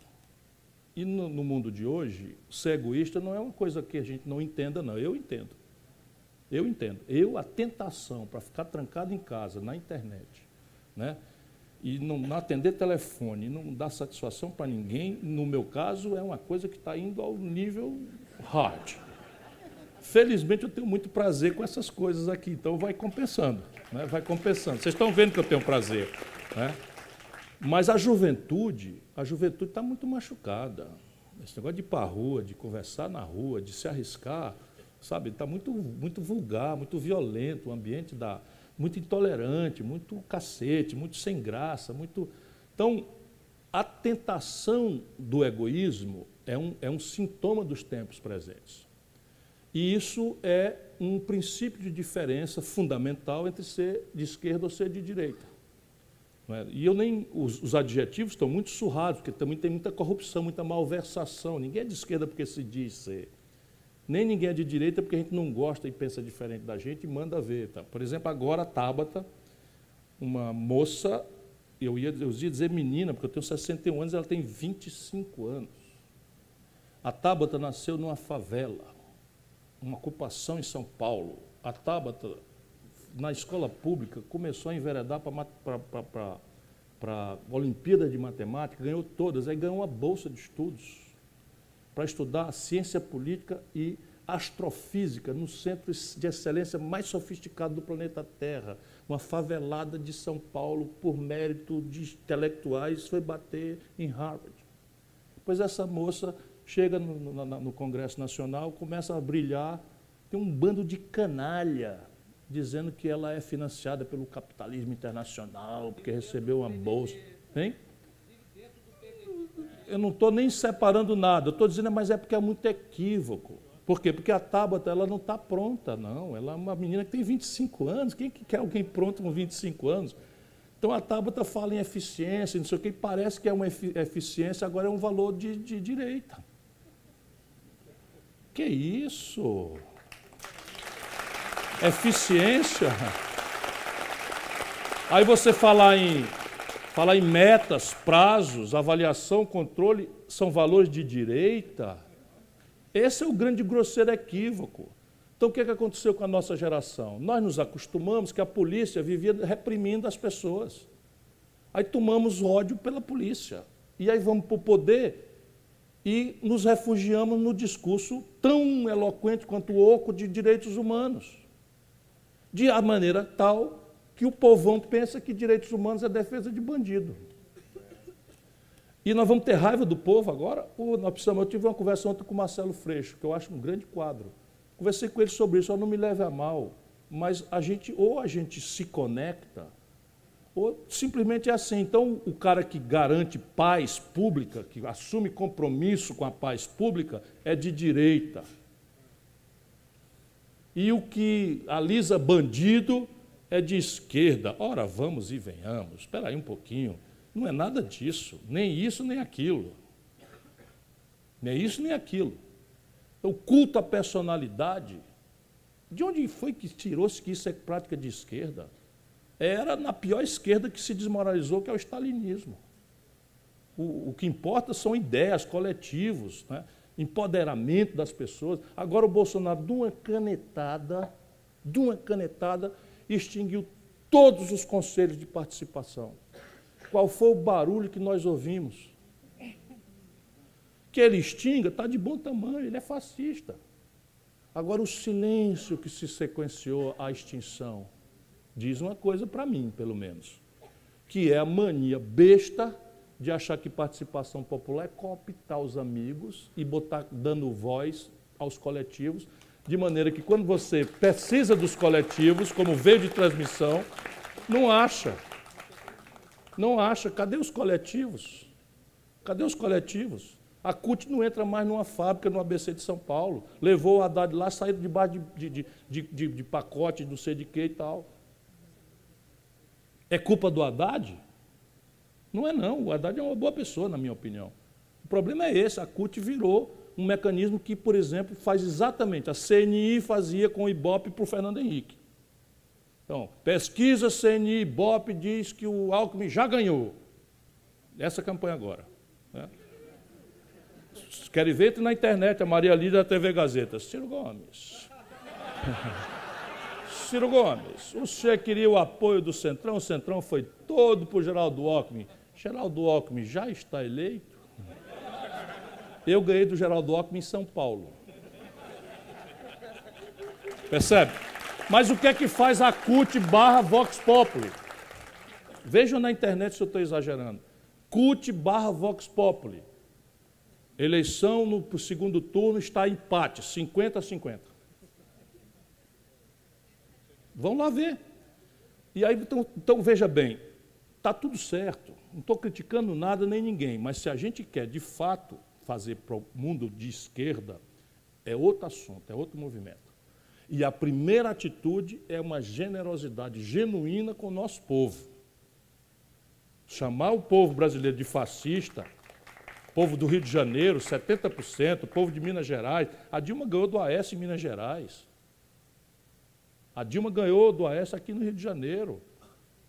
e 0.95 1.03
no, 1.03 1.27
no, 1.27 1.43
mundo 1.43 1.71
de 1.71 1.85
hoje, 1.85 2.37
ser 2.49 2.79
egoísta 2.79 3.19
não 3.19 3.35
é 3.35 3.39
uma 3.39 3.51
coisa 3.51 3.81
que 3.81 3.97
a 3.97 4.03
gente 4.03 4.27
não 4.27 4.41
entenda, 4.41 4.81
não. 4.81 4.97
Eu 4.97 5.15
entendo. 5.15 5.49
Eu 6.49 6.65
entendo. 6.65 6.99
Eu, 7.07 7.37
a 7.37 7.43
tentação 7.43 8.25
para 8.25 8.39
ficar 8.39 8.65
trancado 8.65 9.13
em 9.13 9.17
casa, 9.17 9.59
na 9.59 9.75
internet, 9.75 10.47
né? 10.95 11.17
e 11.85 11.99
não, 11.99 12.17
não 12.17 12.35
atender 12.35 12.71
telefone, 12.71 13.47
não 13.47 13.71
dar 13.71 13.91
satisfação 13.91 14.49
para 14.49 14.65
ninguém, 14.65 15.19
no 15.21 15.45
meu 15.45 15.63
caso, 15.63 16.15
é 16.15 16.21
uma 16.21 16.37
coisa 16.37 16.67
que 16.67 16.77
está 16.77 16.97
indo 16.97 17.21
ao 17.21 17.37
nível 17.37 17.99
hard. 18.43 19.04
Felizmente, 20.05 20.63
eu 20.63 20.69
tenho 20.69 20.85
muito 20.85 21.09
prazer 21.09 21.55
com 21.55 21.63
essas 21.63 21.89
coisas 21.89 22.29
aqui, 22.29 22.51
então 22.51 22.77
vai 22.77 22.93
compensando. 22.93 23.61
Né? 23.91 24.05
Vai 24.05 24.21
compensando. 24.21 24.77
Vocês 24.77 24.93
estão 24.93 25.11
vendo 25.11 25.33
que 25.33 25.39
eu 25.39 25.43
tenho 25.43 25.59
prazer. 25.61 26.09
Né? 26.55 26.73
Mas 27.59 27.89
a 27.89 27.97
juventude, 27.97 29.01
a 29.15 29.23
juventude 29.23 29.71
está 29.71 29.81
muito 29.81 30.05
machucada. 30.05 30.89
Esse 31.43 31.57
negócio 31.57 31.75
de 31.75 31.81
ir 31.81 31.85
para 31.85 32.05
a 32.05 32.07
rua, 32.07 32.43
de 32.43 32.53
conversar 32.53 33.09
na 33.09 33.19
rua, 33.19 33.61
de 33.61 33.73
se 33.73 33.87
arriscar, 33.87 34.55
sabe, 35.01 35.31
está 35.31 35.45
muito, 35.45 35.71
muito 35.71 36.21
vulgar, 36.21 36.77
muito 36.77 36.97
violento, 36.97 37.69
o 37.69 37.73
ambiente 37.73 38.15
da, 38.15 38.41
muito 38.77 38.99
intolerante, 38.99 39.83
muito 39.83 40.23
cacete, 40.29 40.95
muito 40.95 41.17
sem 41.17 41.41
graça, 41.41 41.93
muito. 41.93 42.29
Então, 42.73 43.07
a 43.73 43.83
tentação 43.83 45.01
do 45.17 45.43
egoísmo 45.43 46.27
é 46.45 46.57
um, 46.57 46.75
é 46.79 46.89
um 46.89 46.99
sintoma 46.99 47.65
dos 47.65 47.83
tempos 47.83 48.19
presentes. 48.19 48.84
E 49.75 49.93
isso 49.93 50.37
é 50.41 50.77
um 51.01 51.19
princípio 51.19 51.81
de 51.81 51.91
diferença 51.91 52.61
fundamental 52.61 53.45
entre 53.45 53.61
ser 53.61 54.09
de 54.15 54.23
esquerda 54.23 54.65
ou 54.65 54.69
ser 54.69 54.87
de 54.87 55.01
direita. 55.01 55.45
É? 56.47 56.65
E 56.71 56.85
eu 56.85 56.93
nem. 56.93 57.27
Os, 57.33 57.61
os, 57.61 57.75
adjetivos 57.75 58.31
estão 58.31 58.47
muito 58.47 58.69
surrados, 58.69 59.19
porque 59.19 59.33
também 59.33 59.57
tem 59.57 59.69
muita 59.69 59.91
corrupção, 59.91 60.43
muita 60.43 60.63
malversação. 60.63 61.59
Ninguém 61.59 61.81
é 61.81 61.85
de 61.85 61.93
esquerda 61.93 62.25
porque 62.25 62.45
se 62.45 62.63
diz 62.63 62.93
ser. 62.93 63.27
Nem 64.07 64.23
ninguém 64.23 64.47
é 64.47 64.53
de 64.53 64.63
direita 64.63 65.01
porque 65.01 65.17
a 65.17 65.19
gente 65.19 65.35
não 65.35 65.51
gosta 65.51 65.89
e 65.89 65.91
pensa 65.91 66.21
diferente 66.23 66.61
da 66.61 66.77
gente 66.77 67.03
e 67.03 67.07
manda 67.07 67.41
ver. 67.41 67.67
Tá? 67.67 67.83
Por 67.83 68.01
exemplo, 68.01 68.31
agora 68.31 68.61
a 68.61 68.65
Tabata, 68.65 69.25
uma 70.21 70.53
moça, 70.53 71.25
eu 71.81 71.99
ia, 71.99 72.15
eu 72.17 72.31
ia 72.31 72.49
dizer 72.49 72.69
menina, 72.69 73.13
porque 73.13 73.25
eu 73.25 73.29
tenho 73.29 73.43
61 73.43 74.01
anos, 74.01 74.13
ela 74.13 74.23
tem 74.23 74.41
25 74.41 75.47
anos. 75.47 75.69
A 77.03 77.11
Tabata 77.11 77.59
nasceu 77.59 77.97
numa 77.97 78.15
favela, 78.15 78.94
uma 79.81 79.97
ocupação 79.97 80.59
em 80.59 80.63
São 80.63 80.83
Paulo. 80.83 81.39
A 81.63 81.73
Tabata 81.73 82.37
na 83.15 83.31
escola 83.31 83.69
pública, 83.69 84.21
começou 84.27 84.71
a 84.71 84.75
enveredar 84.75 85.21
para 85.21 86.37
a 87.07 87.37
Olimpíada 87.49 88.09
de 88.09 88.17
Matemática, 88.17 88.83
ganhou 88.83 89.03
todas, 89.03 89.47
aí 89.47 89.55
ganhou 89.55 89.77
uma 89.77 89.87
bolsa 89.87 90.29
de 90.29 90.37
estudos 90.37 91.15
para 91.93 92.03
estudar 92.03 92.51
ciência 92.51 92.99
política 92.99 93.63
e 93.73 93.97
astrofísica 94.27 95.33
no 95.33 95.47
centro 95.47 95.93
de 95.93 96.27
excelência 96.27 96.77
mais 96.77 97.05
sofisticado 97.05 97.75
do 97.75 97.81
planeta 97.81 98.23
Terra, 98.23 98.77
uma 99.07 99.19
favelada 99.19 99.97
de 99.97 100.11
São 100.11 100.37
Paulo, 100.37 100.87
por 100.99 101.15
mérito 101.15 101.81
de 101.83 102.01
intelectuais, 102.01 103.07
foi 103.07 103.21
bater 103.21 103.79
em 103.97 104.07
Harvard. 104.07 104.51
Pois 105.45 105.59
essa 105.59 105.85
moça 105.85 106.35
chega 106.65 106.99
no, 106.99 107.33
no, 107.33 107.45
no 107.45 107.71
Congresso 107.71 108.19
Nacional, 108.19 108.71
começa 108.71 109.15
a 109.15 109.21
brilhar, 109.21 109.81
tem 110.29 110.39
um 110.39 110.51
bando 110.51 110.83
de 110.83 110.97
canalha 110.97 111.99
dizendo 112.49 112.91
que 112.91 113.07
ela 113.07 113.33
é 113.33 113.41
financiada 113.41 114.05
pelo 114.05 114.25
capitalismo 114.25 114.93
internacional, 114.93 115.91
porque 115.93 116.11
recebeu 116.11 116.59
uma 116.59 116.69
bolsa. 116.69 117.15
Hein? 117.55 117.75
Eu 119.87 119.99
não 119.99 120.09
estou 120.09 120.31
nem 120.31 120.49
separando 120.49 121.15
nada, 121.15 121.49
estou 121.49 121.67
dizendo, 121.67 121.91
mas 121.91 122.09
é 122.09 122.17
porque 122.17 122.35
é 122.35 122.39
muito 122.39 122.65
equívoco. 122.65 123.59
Por 123.85 124.01
quê? 124.01 124.11
Porque 124.11 124.31
a 124.31 124.39
Tabata 124.39 124.89
ela 124.89 125.05
não 125.05 125.17
está 125.17 125.37
pronta, 125.37 125.95
não. 125.95 126.35
Ela 126.35 126.53
é 126.53 126.55
uma 126.55 126.75
menina 126.75 127.05
que 127.05 127.11
tem 127.11 127.21
25 127.21 127.87
anos. 127.87 128.13
Quem 128.15 128.31
que 128.31 128.43
quer 128.43 128.57
alguém 128.57 128.83
pronto 128.83 129.21
com 129.21 129.31
25 129.31 129.87
anos? 129.89 130.15
Então 130.79 130.91
a 130.91 130.99
Tabata 130.99 131.43
fala 131.43 131.75
em 131.75 131.77
eficiência, 131.77 132.57
não 132.57 132.65
sei 132.65 132.77
o 132.77 132.81
que, 132.81 132.91
parece 132.91 133.39
que 133.39 133.47
é 133.47 133.53
uma 133.53 133.67
eficiência, 133.67 134.65
agora 134.65 134.87
é 134.87 134.89
um 134.89 134.97
valor 134.97 135.33
de, 135.33 135.55
de 135.55 135.79
direita. 135.79 136.43
Que 138.55 138.63
isso? 138.63 139.73
eficiência. 141.83 142.89
Aí 145.09 145.23
você 145.23 145.51
falar 145.51 145.97
em, 145.97 146.23
falar 146.93 147.15
em 147.15 147.21
metas, 147.21 147.93
prazos, 147.93 148.73
avaliação, 148.73 149.45
controle, 149.45 150.09
são 150.27 150.51
valores 150.51 150.89
de 150.89 151.03
direita. 151.03 151.97
Esse 152.93 153.23
é 153.23 153.27
o 153.27 153.33
grande 153.33 153.61
grosseiro 153.61 154.11
equívoco. 154.11 154.89
Então, 155.35 155.49
o 155.49 155.51
que, 155.51 155.59
é 155.59 155.65
que 155.65 155.71
aconteceu 155.71 156.13
com 156.13 156.23
a 156.23 156.27
nossa 156.27 156.55
geração? 156.55 157.19
Nós 157.19 157.43
nos 157.43 157.59
acostumamos 157.59 158.31
que 158.31 158.39
a 158.39 158.45
polícia 158.45 159.03
vivia 159.03 159.33
reprimindo 159.45 160.07
as 160.07 160.15
pessoas. 160.15 160.87
Aí 161.73 161.83
tomamos 161.83 162.41
ódio 162.41 162.77
pela 162.77 163.01
polícia. 163.01 163.65
E 163.99 164.09
aí 164.09 164.17
vamos 164.17 164.45
para 164.45 164.55
o 164.55 164.59
poder 164.59 165.24
e 166.05 166.37
nos 166.43 166.63
refugiamos 166.63 167.39
no 167.39 167.51
discurso 167.51 168.23
tão 168.39 168.87
eloquente 168.87 169.47
quanto 169.47 169.75
oco 169.75 170.13
de 170.13 170.27
direitos 170.27 170.77
humanos 170.77 171.43
de 172.53 172.71
maneira 172.81 173.25
tal 173.25 173.91
que 174.15 174.25
o 174.25 174.31
povão 174.31 174.79
pensa 174.79 175.19
que 175.19 175.33
direitos 175.33 175.73
humanos 175.73 176.03
é 176.03 176.07
defesa 176.07 176.49
de 176.49 176.61
bandido. 176.61 177.13
E 179.03 179.13
nós 179.13 179.27
vamos 179.27 179.43
ter 179.43 179.53
raiva 179.53 179.85
do 179.85 179.97
povo 179.97 180.31
agora? 180.31 180.65
Ou 180.77 180.97
nós 180.97 181.11
precisamos? 181.11 181.43
Eu 181.43 181.49
tive 181.49 181.67
uma 181.67 181.73
conversa 181.73 182.07
ontem 182.07 182.23
com 182.23 182.33
o 182.33 182.37
Marcelo 182.37 182.71
Freixo, 182.71 183.17
que 183.17 183.25
eu 183.25 183.33
acho 183.33 183.53
um 183.53 183.59
grande 183.59 183.85
quadro. 183.85 184.31
Conversei 184.77 185.09
com 185.09 185.21
ele 185.21 185.29
sobre 185.29 185.59
isso, 185.59 185.75
não 185.75 185.85
me 185.85 185.97
leve 185.97 186.23
a 186.23 186.29
mal, 186.29 186.71
mas 187.09 187.43
a 187.51 187.59
gente, 187.59 187.93
ou 187.97 188.19
a 188.19 188.25
gente 188.25 188.61
se 188.61 188.85
conecta, 188.85 189.67
ou 190.55 190.85
simplesmente 190.87 191.49
é 191.49 191.53
assim. 191.53 191.81
Então, 191.81 192.21
o 192.25 192.33
cara 192.33 192.63
que 192.63 192.79
garante 192.79 193.37
paz 193.37 193.99
pública, 193.99 194.63
que 194.63 194.83
assume 194.87 195.29
compromisso 195.29 196.15
com 196.15 196.23
a 196.23 196.31
paz 196.31 196.65
pública, 196.65 197.21
é 197.43 197.53
de 197.53 197.71
direita. 197.71 198.41
E 200.73 200.93
o 200.93 201.01
que 201.01 201.61
alisa 201.67 202.17
bandido 202.17 203.07
é 203.49 203.59
de 203.59 203.75
esquerda. 203.75 204.55
Ora, 204.57 204.85
vamos 204.85 205.31
e 205.31 205.37
venhamos. 205.37 206.01
Espera 206.01 206.29
aí 206.29 206.35
um 206.35 206.41
pouquinho. 206.41 206.97
Não 207.33 207.45
é 207.45 207.51
nada 207.51 207.83
disso, 207.83 208.39
nem 208.47 208.73
isso, 208.73 209.03
nem 209.03 209.19
aquilo. 209.19 209.73
Nem 211.41 211.61
isso, 211.61 211.81
nem 211.81 211.91
aquilo. 211.91 212.37
O 213.21 213.33
culto 213.33 213.77
à 213.77 213.83
personalidade, 213.83 215.01
de 215.91 216.03
onde 216.03 216.25
foi 216.29 216.53
que 216.53 216.69
tirou-se 216.69 217.21
que 217.21 217.31
isso 217.31 217.49
é 217.49 217.53
prática 217.53 217.97
de 217.97 218.07
esquerda? 218.07 218.69
Era 219.39 219.75
na 219.75 219.91
pior 219.91 220.23
esquerda 220.23 220.69
que 220.69 220.79
se 220.79 220.93
desmoralizou, 220.93 221.61
que 221.61 221.69
é 221.69 221.73
o 221.73 221.77
stalinismo. 221.77 222.57
O, 223.77 224.09
o 224.09 224.13
que 224.13 224.25
importa 224.25 224.73
são 224.73 224.95
ideias, 224.95 225.43
coletivos, 225.43 226.45
né? 226.49 226.63
empoderamento 226.97 227.95
das 227.95 228.11
pessoas. 228.11 228.59
Agora 228.75 229.05
o 229.05 229.09
Bolsonaro, 229.09 229.63
de 229.63 229.71
uma 229.71 229.91
canetada, 229.91 231.13
de 231.63 231.79
uma 231.79 231.97
canetada, 231.97 232.73
extinguiu 233.09 233.67
todos 234.09 234.51
os 234.51 234.63
conselhos 234.63 235.17
de 235.17 235.25
participação. 235.25 236.13
Qual 236.89 237.07
foi 237.07 237.31
o 237.31 237.35
barulho 237.35 237.89
que 237.89 237.99
nós 237.99 238.25
ouvimos? 238.25 238.89
Que 240.91 241.01
ele 241.01 241.17
extinga, 241.17 241.67
está 241.67 241.85
de 241.87 241.97
bom 241.97 242.17
tamanho, 242.17 242.61
ele 242.61 242.77
é 242.77 242.81
fascista. 242.81 243.57
Agora, 244.53 244.81
o 244.81 244.87
silêncio 244.87 245.77
que 245.77 245.89
se 245.89 246.07
sequenciou 246.07 246.95
à 246.97 247.11
extinção 247.11 247.87
diz 248.55 248.81
uma 248.81 248.95
coisa 248.95 249.27
para 249.27 249.45
mim, 249.45 249.71
pelo 249.75 249.95
menos, 249.95 250.41
que 251.07 251.31
é 251.31 251.37
a 251.37 251.45
mania 251.45 251.99
besta 251.99 252.75
de 253.19 253.31
achar 253.31 253.57
que 253.57 253.69
participação 253.69 254.43
popular 254.43 254.85
é 254.85 254.87
cooptar 254.87 255.59
os 255.59 255.77
amigos 255.77 256.51
e 256.55 256.63
botar 256.65 257.07
dando 257.11 257.51
voz 257.51 258.11
aos 258.37 258.57
coletivos, 258.57 259.27
de 259.67 259.77
maneira 259.77 260.11
que 260.11 260.21
quando 260.21 260.45
você 260.45 260.85
precisa 260.85 261.55
dos 261.55 261.75
coletivos 261.75 262.51
como 262.51 262.75
veio 262.75 262.99
de 262.99 263.09
transmissão, 263.09 263.83
não 264.47 264.71
acha 264.71 265.15
não 266.57 266.79
acha. 266.79 267.09
Cadê 267.09 267.37
os 267.37 267.49
coletivos? 267.49 268.49
Cadê 269.23 269.43
os 269.43 269.55
coletivos? 269.55 270.37
A 270.63 270.73
CUT 270.73 271.09
não 271.09 271.23
entra 271.23 271.45
mais 271.45 271.67
numa 271.67 271.83
fábrica 271.83 272.29
no 272.29 272.39
ABC 272.39 272.73
de 272.73 272.81
São 272.81 272.97
Paulo. 272.97 273.43
Levou 273.61 273.99
o 273.99 274.03
Haddad 274.03 274.33
lá, 274.33 274.49
saiu 274.49 274.73
debaixo 274.73 275.21
de, 275.35 275.49
de, 275.49 275.65
de, 275.89 276.01
de, 276.01 276.27
de 276.27 276.43
pacote, 276.43 277.05
não 277.05 277.17
sei 277.17 277.35
de 277.35 277.45
que 277.45 277.65
e 277.65 277.69
tal. 277.69 278.07
É 280.09 280.17
culpa 280.17 280.51
do 280.51 280.61
Haddad? 280.61 281.17
Não 282.31 282.47
é 282.47 282.53
não. 282.53 282.83
O 282.83 282.91
Haddad 282.91 283.19
é 283.19 283.23
uma 283.23 283.35
boa 283.35 283.51
pessoa, 283.51 283.89
na 283.89 283.97
minha 283.97 284.13
opinião. 284.13 284.51
O 285.03 285.07
problema 285.07 285.45
é 285.45 285.57
esse. 285.57 285.79
A 285.79 285.85
CUT 285.85 286.19
virou 286.19 286.75
um 286.97 287.05
mecanismo 287.05 287.59
que, 287.59 287.75
por 287.75 287.95
exemplo, 287.95 288.35
faz 288.35 288.63
exatamente. 288.63 289.29
A 289.29 289.33
CNI 289.33 290.01
fazia 290.01 290.49
com 290.49 290.63
o 290.63 290.69
Ibope 290.69 291.09
para 291.09 291.23
o 291.23 291.25
Fernando 291.25 291.59
Henrique. 291.59 291.97
Então, 293.03 293.29
pesquisa 293.43 294.09
CNI 294.09 294.61
Ibope 294.61 295.13
diz 295.13 295.53
que 295.53 295.67
o 295.67 295.93
Alckmin 295.93 296.29
já 296.29 296.47
ganhou. 296.47 296.93
Essa 297.97 298.21
campanha 298.21 298.55
agora. 298.55 298.85
Né? 299.31 299.47
Querem 301.31 301.53
ver? 301.53 301.77
Na 301.79 301.93
internet, 301.93 302.41
a 302.41 302.45
Maria 302.45 302.73
Lídia 302.73 303.03
da 303.03 303.05
TV 303.05 303.33
Gazeta. 303.33 303.79
Ciro 303.79 304.07
Gomes. 304.07 304.89
Ciro 307.05 307.29
Gomes, 307.29 307.93
você 307.93 308.35
queria 308.35 308.67
o 308.67 308.77
apoio 308.77 309.21
do 309.21 309.31
Centrão, 309.31 309.75
o 309.75 309.81
Centrão 309.81 310.21
foi 310.21 310.41
todo 310.41 311.05
para 311.05 311.19
o 311.19 311.23
Geraldo 311.23 311.67
Alckmin. 311.67 312.07
Geraldo 312.33 312.89
Alckmin 312.89 313.23
já 313.23 313.47
está 313.47 313.83
eleito? 313.83 314.39
Eu 316.05 316.21
ganhei 316.21 316.45
do 316.45 316.55
Geraldo 316.55 316.95
Alckmin 316.95 317.19
em 317.19 317.21
São 317.21 317.45
Paulo. 317.45 317.93
Percebe? 320.69 321.11
Mas 321.69 321.91
o 321.91 321.95
que 321.95 322.07
é 322.07 322.13
que 322.13 322.27
faz 322.27 322.59
a 322.59 322.73
CUT 322.73 323.19
barra 323.19 323.61
Vox 323.61 323.99
Populi? 323.99 324.51
Vejam 325.63 325.99
na 325.99 326.11
internet 326.11 326.55
se 326.55 326.61
eu 326.61 326.67
estou 326.67 326.81
exagerando. 326.81 327.39
CUT 327.89 328.31
barra 328.31 328.71
Vox 328.71 329.07
Populi. 329.07 329.63
Eleição 330.77 331.45
no 331.45 331.77
segundo 331.77 332.19
turno 332.19 332.57
está 332.57 332.87
empate, 332.87 333.43
50 333.43 333.99
a 333.99 334.01
50. 334.01 334.54
Vão 337.35 337.57
lá 337.57 337.69
ver. 337.69 337.99
E 338.93 339.03
aí, 339.03 339.15
então, 339.15 339.45
então 339.57 339.81
veja 339.81 340.07
bem, 340.07 340.39
está 340.95 341.13
tudo 341.13 341.37
certo. 341.37 341.91
Não 342.13 342.21
estou 342.21 342.37
criticando 342.37 342.95
nada 342.95 343.27
nem 343.27 343.41
ninguém, 343.41 343.77
mas 343.77 343.97
se 343.97 344.09
a 344.09 344.15
gente 344.15 344.43
quer 344.43 344.65
de 344.65 344.79
fato 344.79 345.37
fazer 345.65 345.95
para 345.97 346.15
o 346.15 346.25
mundo 346.33 346.69
de 346.69 346.87
esquerda, 346.87 347.59
é 348.25 348.35
outro 348.35 348.65
assunto, 348.65 349.11
é 349.11 349.13
outro 349.13 349.37
movimento. 349.37 349.93
E 350.49 350.63
a 350.63 350.71
primeira 350.71 351.29
atitude 351.29 351.99
é 352.07 352.21
uma 352.21 352.41
generosidade 352.41 353.43
genuína 353.43 354.13
com 354.13 354.27
o 354.27 354.31
nosso 354.31 354.61
povo. 354.61 355.13
Chamar 356.67 357.11
o 357.11 357.21
povo 357.21 357.53
brasileiro 357.53 357.97
de 357.97 358.03
fascista, 358.03 358.85
povo 359.73 359.97
do 359.97 360.05
Rio 360.05 360.21
de 360.21 360.31
Janeiro, 360.31 360.79
70%, 360.79 361.85
povo 361.87 362.11
de 362.11 362.19
Minas 362.19 362.47
Gerais. 362.47 362.87
A 363.11 363.19
Dilma 363.19 363.45
ganhou 363.45 363.67
do 363.67 363.77
AS 363.77 364.13
em 364.13 364.15
Minas 364.15 364.39
Gerais. 364.39 365.05
A 366.75 366.83
Dilma 366.83 367.09
ganhou 367.09 367.53
do 367.53 367.65
AS 367.65 367.93
aqui 367.93 368.13
no 368.13 368.21
Rio 368.21 368.33
de 368.33 368.41
Janeiro. 368.41 369.01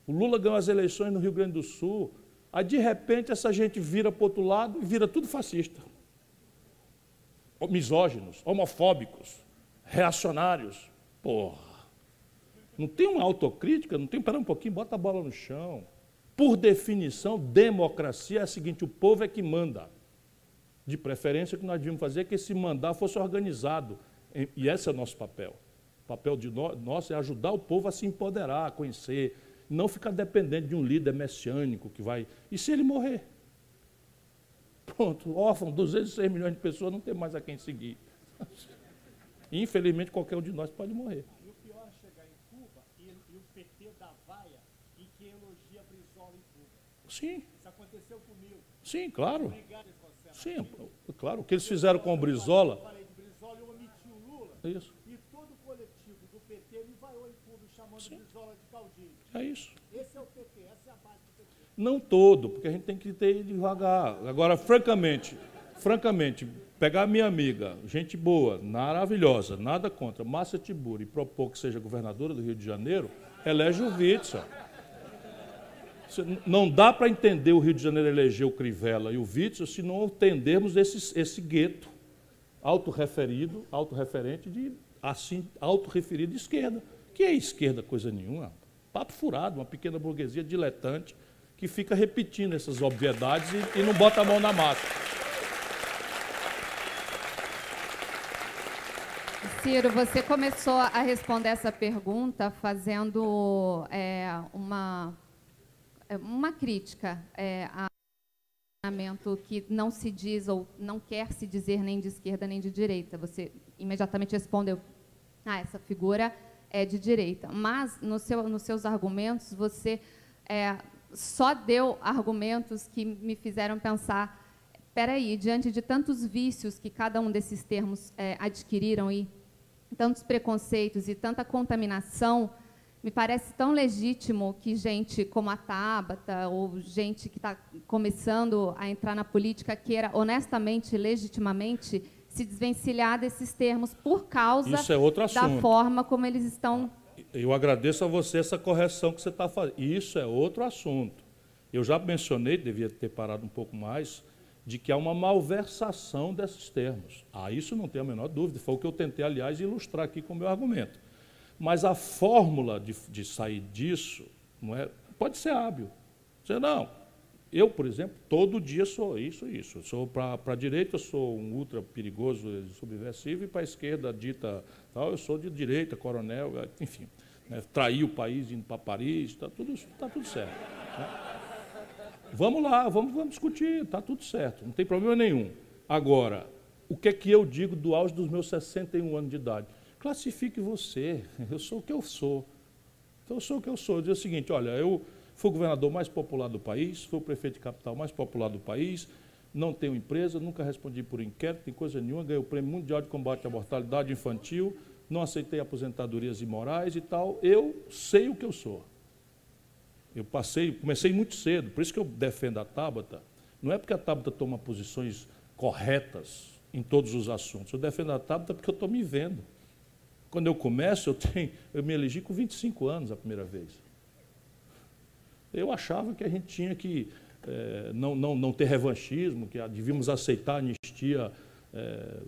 O 0.06 0.12
Lula 0.12 0.38
ganhou 0.38 0.56
as 0.56 0.68
eleições 0.68 1.12
no 1.12 1.20
Rio 1.20 1.32
Grande 1.32 1.52
do 1.52 1.62
Sul. 1.62 2.12
Aí, 2.52 2.64
de 2.64 2.78
repente, 2.78 3.30
essa 3.30 3.52
gente 3.52 3.78
vira 3.78 4.10
para 4.10 4.22
o 4.22 4.24
outro 4.24 4.42
lado 4.42 4.80
e 4.80 4.84
vira 4.84 5.06
tudo 5.06 5.26
fascista. 5.28 5.80
Misóginos, 7.70 8.42
homofóbicos 8.44 9.46
reacionários. 9.86 10.90
Porra. 11.22 11.64
Não 12.76 12.86
tem 12.86 13.06
uma 13.06 13.22
autocrítica, 13.22 13.96
não 13.96 14.06
tem, 14.06 14.20
pera 14.20 14.38
um 14.38 14.44
pouquinho, 14.44 14.74
bota 14.74 14.96
a 14.96 14.98
bola 14.98 15.22
no 15.22 15.32
chão. 15.32 15.86
Por 16.36 16.56
definição, 16.56 17.38
democracia 17.38 18.40
é 18.40 18.42
a 18.42 18.46
seguinte: 18.46 18.84
o 18.84 18.88
povo 18.88 19.24
é 19.24 19.28
que 19.28 19.42
manda. 19.42 19.88
De 20.84 20.96
preferência, 20.96 21.56
o 21.56 21.58
que 21.58 21.66
nós 21.66 21.78
devíamos 21.78 21.98
fazer 21.98 22.20
é 22.20 22.24
que 22.24 22.34
esse 22.34 22.54
mandar 22.54 22.94
fosse 22.94 23.18
organizado. 23.18 23.98
E 24.54 24.68
esse 24.68 24.88
é 24.88 24.92
o 24.92 24.94
nosso 24.94 25.16
papel. 25.16 25.56
O 26.06 26.08
papel 26.08 26.36
de 26.36 26.50
nós, 26.50 26.78
nosso 26.80 27.12
é 27.12 27.16
ajudar 27.16 27.50
o 27.50 27.58
povo 27.58 27.88
a 27.88 27.90
se 27.90 28.06
empoderar, 28.06 28.66
a 28.66 28.70
conhecer, 28.70 29.36
não 29.68 29.88
ficar 29.88 30.12
dependente 30.12 30.68
de 30.68 30.74
um 30.74 30.84
líder 30.84 31.12
messiânico 31.12 31.90
que 31.90 32.00
vai. 32.00 32.26
E 32.50 32.56
se 32.56 32.70
ele 32.70 32.84
morrer? 32.84 33.26
Pronto, 34.86 35.36
órfão, 35.36 35.72
206 35.72 36.30
milhões 36.30 36.54
de 36.54 36.60
pessoas, 36.60 36.92
não 36.92 37.00
tem 37.00 37.12
mais 37.12 37.34
a 37.34 37.40
quem 37.40 37.58
seguir. 37.58 37.98
Infelizmente, 39.50 40.12
qualquer 40.12 40.36
um 40.36 40.42
de 40.42 40.52
nós 40.52 40.70
pode 40.70 40.94
morrer. 40.94 41.24
E 41.44 41.48
o 41.48 41.52
pior 41.54 41.88
é 41.88 41.90
chegar 41.90 42.24
em 42.24 42.56
Cuba 42.56 42.84
e, 42.98 43.08
e 43.08 43.36
o 43.36 43.42
PT 43.52 43.90
da 43.98 44.12
vaia 44.28 44.60
e 44.96 45.06
que 45.18 45.24
elogia 45.24 45.82
Brizola 45.88 46.36
em 46.36 46.44
Cuba. 46.54 46.68
Sim. 47.08 47.42
Isso 47.58 47.68
aconteceu 47.68 48.20
comigo. 48.20 48.60
Sim, 48.84 49.10
claro. 49.10 49.46
Obrigado, 49.46 49.86
Sim, 50.36 50.66
claro. 51.16 51.40
O 51.40 51.44
que 51.44 51.54
eles 51.54 51.66
fizeram 51.66 51.98
com 51.98 52.12
o 52.12 52.16
Brizola. 52.16 52.74
Eu 52.74 52.82
falei 52.82 53.04
de 53.04 53.22
Brizola, 53.22 53.58
eu 53.58 53.70
omiti 53.70 54.08
o 54.08 54.30
Lula. 54.30 54.54
Isso. 54.64 54.94
E 55.06 55.16
todo 55.32 55.50
o 55.50 55.56
coletivo 55.64 56.26
do 56.30 56.38
PT 56.40 56.84
me 56.84 56.94
vaiou 57.00 57.26
em 57.26 57.32
Cuba 57.46 57.66
chamando 57.74 58.02
Sim. 58.02 58.16
Brizola 58.16 58.54
de 58.54 58.70
caudilho. 58.70 59.16
É 59.36 59.44
isso. 59.44 59.70
Esse 59.92 60.16
é 60.16 60.20
o 60.20 60.24
PT, 60.24 60.62
essa 60.72 60.88
é 60.88 60.92
a 60.92 60.96
base 60.96 61.20
do 61.26 61.32
PT. 61.36 61.50
Não 61.76 62.00
todo, 62.00 62.48
porque 62.48 62.68
a 62.68 62.70
gente 62.70 62.84
tem 62.84 62.96
que 62.96 63.12
ter 63.12 63.42
devagar. 63.44 64.18
Agora, 64.26 64.56
francamente, 64.56 65.36
francamente, 65.76 66.48
pegar 66.78 67.02
a 67.02 67.06
minha 67.06 67.26
amiga, 67.26 67.76
gente 67.86 68.16
boa, 68.16 68.58
maravilhosa, 68.58 69.56
nada 69.56 69.90
contra, 69.90 70.24
Márcia 70.24 70.58
Tiburi, 70.58 71.04
e 71.04 71.06
propor 71.06 71.50
que 71.50 71.58
seja 71.58 71.78
governadora 71.78 72.32
do 72.32 72.42
Rio 72.42 72.54
de 72.54 72.64
Janeiro, 72.64 73.10
elege 73.44 73.82
o 73.82 73.94
Witzel. 73.94 74.42
Não 76.46 76.70
dá 76.70 76.92
para 76.92 77.08
entender 77.08 77.52
o 77.52 77.58
Rio 77.58 77.74
de 77.74 77.82
Janeiro 77.82 78.08
eleger 78.08 78.46
o 78.46 78.50
Crivella 78.50 79.12
e 79.12 79.18
o 79.18 79.22
Witzel 79.22 79.66
se 79.66 79.82
não 79.82 80.04
entendermos 80.04 80.76
esse, 80.76 81.18
esse 81.18 81.40
gueto 81.40 81.90
autorreferido, 82.62 83.66
autorreferente 83.70 84.48
de 84.48 84.72
assim, 85.02 85.46
autorreferido 85.60 86.32
de 86.32 86.38
esquerda. 86.38 86.82
Que 87.12 87.22
é 87.22 87.32
esquerda 87.32 87.82
coisa 87.82 88.10
nenhuma. 88.10 88.52
Papo 88.96 89.12
furado, 89.12 89.56
uma 89.56 89.64
pequena 89.66 89.98
burguesia 89.98 90.42
diletante 90.42 91.14
que 91.54 91.68
fica 91.68 91.94
repetindo 91.94 92.56
essas 92.56 92.80
obviedades 92.80 93.46
e, 93.52 93.80
e 93.80 93.82
não 93.82 93.92
bota 93.92 94.22
a 94.22 94.24
mão 94.24 94.40
na 94.40 94.54
massa. 94.54 94.80
Ciro, 99.62 99.90
você 99.90 100.22
começou 100.22 100.78
a 100.78 101.02
responder 101.02 101.50
essa 101.50 101.70
pergunta 101.70 102.50
fazendo 102.50 103.86
é, 103.90 104.30
uma, 104.50 105.14
é, 106.08 106.16
uma 106.16 106.50
crítica 106.50 107.22
é, 107.36 107.68
a 107.74 107.86
que 109.46 109.62
não 109.68 109.90
se 109.90 110.10
diz 110.10 110.48
ou 110.48 110.66
não 110.78 110.98
quer 110.98 111.32
se 111.32 111.46
dizer 111.46 111.82
nem 111.82 112.00
de 112.00 112.08
esquerda 112.08 112.46
nem 112.46 112.60
de 112.60 112.70
direita. 112.70 113.18
Você 113.18 113.52
imediatamente 113.78 114.32
respondeu, 114.32 114.80
ah, 115.44 115.58
essa 115.60 115.78
figura 115.78 116.34
é 116.70 116.84
de 116.84 116.98
direita. 116.98 117.48
Mas, 117.52 117.98
no 118.00 118.18
seu, 118.18 118.48
nos 118.48 118.62
seus 118.62 118.84
argumentos, 118.84 119.52
você 119.52 120.00
é, 120.48 120.76
só 121.12 121.54
deu 121.54 121.98
argumentos 122.00 122.88
que 122.88 123.04
me 123.04 123.36
fizeram 123.36 123.78
pensar, 123.78 124.44
aí, 124.94 125.36
diante 125.36 125.70
de 125.70 125.82
tantos 125.82 126.24
vícios 126.24 126.78
que 126.78 126.88
cada 126.88 127.20
um 127.20 127.30
desses 127.30 127.62
termos 127.62 128.12
é, 128.16 128.36
adquiriram 128.40 129.12
e 129.12 129.28
tantos 129.96 130.22
preconceitos 130.22 131.08
e 131.08 131.14
tanta 131.14 131.44
contaminação, 131.44 132.50
me 133.02 133.10
parece 133.10 133.52
tão 133.54 133.72
legítimo 133.72 134.56
que 134.60 134.74
gente 134.74 135.24
como 135.24 135.50
a 135.50 135.56
Tabata 135.56 136.48
ou 136.48 136.80
gente 136.80 137.28
que 137.28 137.38
está 137.38 137.56
começando 137.86 138.74
a 138.76 138.88
entrar 138.88 139.14
na 139.14 139.22
política 139.22 139.76
queira 139.76 140.10
honestamente, 140.12 140.96
legitimamente, 140.96 142.02
se 142.36 142.44
desvencilhar 142.44 143.18
desses 143.18 143.52
termos 143.52 143.94
por 143.94 144.26
causa 144.26 144.68
é 144.68 145.34
da 145.34 145.48
forma 145.60 146.04
como 146.04 146.26
eles 146.26 146.44
estão. 146.44 146.90
Eu 147.32 147.52
agradeço 147.52 148.04
a 148.04 148.06
você 148.06 148.38
essa 148.38 148.58
correção 148.58 149.12
que 149.12 149.22
você 149.22 149.30
está 149.30 149.48
fazendo. 149.48 149.78
Isso 149.78 150.18
é 150.18 150.26
outro 150.26 150.62
assunto. 150.62 151.24
Eu 151.72 151.82
já 151.82 151.98
mencionei, 151.98 152.56
devia 152.56 152.90
ter 152.90 153.08
parado 153.08 153.44
um 153.44 153.48
pouco 153.48 153.74
mais, 153.74 154.22
de 154.66 154.78
que 154.78 154.92
há 154.92 154.96
uma 154.96 155.14
malversação 155.14 156.34
desses 156.34 156.68
termos. 156.68 157.24
Ah, 157.32 157.50
isso 157.50 157.74
não 157.74 157.88
tem 157.88 158.00
a 158.00 158.04
menor 158.04 158.28
dúvida. 158.28 158.58
Foi 158.58 158.74
o 158.74 158.78
que 158.78 158.86
eu 158.86 158.92
tentei, 158.92 159.24
aliás, 159.24 159.60
ilustrar 159.60 160.04
aqui 160.04 160.20
com 160.20 160.34
o 160.34 160.36
meu 160.36 160.48
argumento. 160.48 160.98
Mas 161.58 161.84
a 161.84 161.94
fórmula 161.94 162.78
de, 162.78 162.94
de 163.08 163.24
sair 163.24 163.60
disso 163.72 164.26
não 164.60 164.76
é, 164.76 164.90
pode 165.18 165.38
ser 165.38 165.50
hábil. 165.50 165.90
Você 166.44 166.58
não. 166.58 166.88
Eu, 167.56 167.70
por 167.70 167.86
exemplo, 167.86 168.14
todo 168.28 168.60
dia 168.60 168.84
sou 168.84 169.18
isso 169.18 169.48
isso. 169.48 169.82
Sou 169.82 170.06
para 170.06 170.38
a 170.44 170.54
direita, 170.54 170.98
sou 170.98 171.38
um 171.38 171.54
ultra 171.54 171.80
perigoso, 171.80 172.68
subversivo, 172.74 173.44
e 173.44 173.46
para 173.46 173.62
a 173.62 173.64
esquerda, 173.64 174.12
dita 174.12 174.62
tal, 174.92 175.12
eu 175.12 175.16
sou 175.16 175.38
de 175.38 175.48
direita, 175.48 175.96
coronel, 175.96 176.52
enfim. 176.78 177.08
Né, 177.48 177.62
trair 177.72 178.04
o 178.04 178.08
país 178.10 178.52
indo 178.52 178.62
para 178.62 178.76
Paris, 178.76 179.30
está 179.30 179.48
tudo, 179.48 179.72
tá 179.98 180.06
tudo 180.06 180.26
certo. 180.26 180.50
Né? 180.50 181.08
Vamos 182.34 182.62
lá, 182.62 182.90
vamos, 182.90 183.14
vamos 183.14 183.30
discutir, 183.30 183.84
está 183.84 184.02
tudo 184.02 184.22
certo, 184.22 184.62
não 184.62 184.72
tem 184.72 184.84
problema 184.84 185.16
nenhum. 185.16 185.50
Agora, 185.88 186.46
o 186.90 186.96
que 186.96 187.08
é 187.08 187.12
que 187.12 187.30
eu 187.30 187.46
digo 187.46 187.74
do 187.74 187.94
auge 187.94 188.12
dos 188.12 188.28
meus 188.28 188.50
61 188.50 189.16
anos 189.16 189.30
de 189.30 189.36
idade? 189.36 189.66
Classifique 189.98 190.60
você, 190.60 191.24
eu 191.50 191.58
sou 191.58 191.78
o 191.78 191.82
que 191.82 191.92
eu 191.92 192.02
sou. 192.02 192.46
Então, 193.24 193.38
eu 193.38 193.40
sou 193.40 193.58
o 193.58 193.62
que 193.62 193.68
eu 193.68 193.76
sou. 193.78 193.96
Eu 193.96 194.02
digo 194.02 194.12
o 194.12 194.16
seguinte: 194.16 194.52
olha, 194.52 194.70
eu 194.70 195.02
fui 195.36 195.50
o 195.50 195.52
governador 195.52 195.90
mais 195.92 196.08
popular 196.08 196.48
do 196.48 196.58
país, 196.58 197.04
fui 197.04 197.18
o 197.18 197.22
prefeito 197.22 197.54
de 197.54 197.60
capital 197.60 197.94
mais 197.94 198.10
popular 198.10 198.48
do 198.48 198.58
país, 198.58 199.06
não 199.54 199.72
tenho 199.72 199.94
empresa, 199.94 200.40
nunca 200.40 200.64
respondi 200.64 201.02
por 201.02 201.20
inquérito, 201.20 201.64
tem 201.64 201.72
coisa 201.72 202.00
nenhuma, 202.00 202.24
ganhei 202.24 202.40
o 202.40 202.44
Prêmio 202.44 202.70
Mundial 202.70 203.00
de 203.00 203.08
Combate 203.08 203.46
à 203.46 203.50
Mortalidade 203.50 204.12
Infantil, 204.12 204.76
não 205.08 205.22
aceitei 205.22 205.60
aposentadorias 205.60 206.40
imorais 206.40 206.96
e 206.96 207.00
tal. 207.00 207.38
Eu 207.42 207.84
sei 207.88 208.28
o 208.28 208.34
que 208.34 208.44
eu 208.44 208.52
sou. 208.52 208.84
Eu 210.14 210.24
passei, 210.24 210.72
comecei 210.72 211.12
muito 211.12 211.34
cedo, 211.34 211.70
por 211.70 211.82
isso 211.82 211.92
que 211.92 211.98
eu 211.98 212.04
defendo 212.04 212.58
a 212.58 212.64
Tabata. 212.64 213.22
Não 213.62 213.72
é 213.72 213.78
porque 213.78 213.92
a 213.92 213.98
Tabata 213.98 214.30
toma 214.30 214.58
posições 214.58 215.28
corretas 215.56 216.60
em 216.72 216.82
todos 216.82 217.14
os 217.14 217.28
assuntos. 217.28 217.72
Eu 217.72 217.78
defendo 217.78 218.12
a 218.12 218.18
Tabata 218.18 218.54
porque 218.54 218.68
eu 218.68 218.74
estou 218.74 218.88
me 218.88 219.02
vendo. 219.02 219.42
Quando 220.30 220.48
eu 220.48 220.54
começo, 220.54 221.10
eu, 221.10 221.14
tenho, 221.14 221.50
eu 221.72 221.82
me 221.82 221.94
elegi 221.94 222.20
com 222.20 222.34
25 222.34 222.88
anos 222.88 223.12
a 223.12 223.16
primeira 223.16 223.44
vez. 223.44 223.85
Eu 225.60 225.72
achava 225.72 226.14
que 226.14 226.22
a 226.22 226.28
gente 226.28 226.46
tinha 226.46 226.74
que 226.74 227.08
é, 227.46 227.92
não, 227.94 228.14
não, 228.14 228.34
não 228.34 228.52
ter 228.52 228.64
revanchismo, 228.64 229.46
que 229.46 229.58
devíamos 229.68 230.08
aceitar 230.08 230.54
a 230.54 230.58
anistia 230.58 231.30
é, 231.72 232.18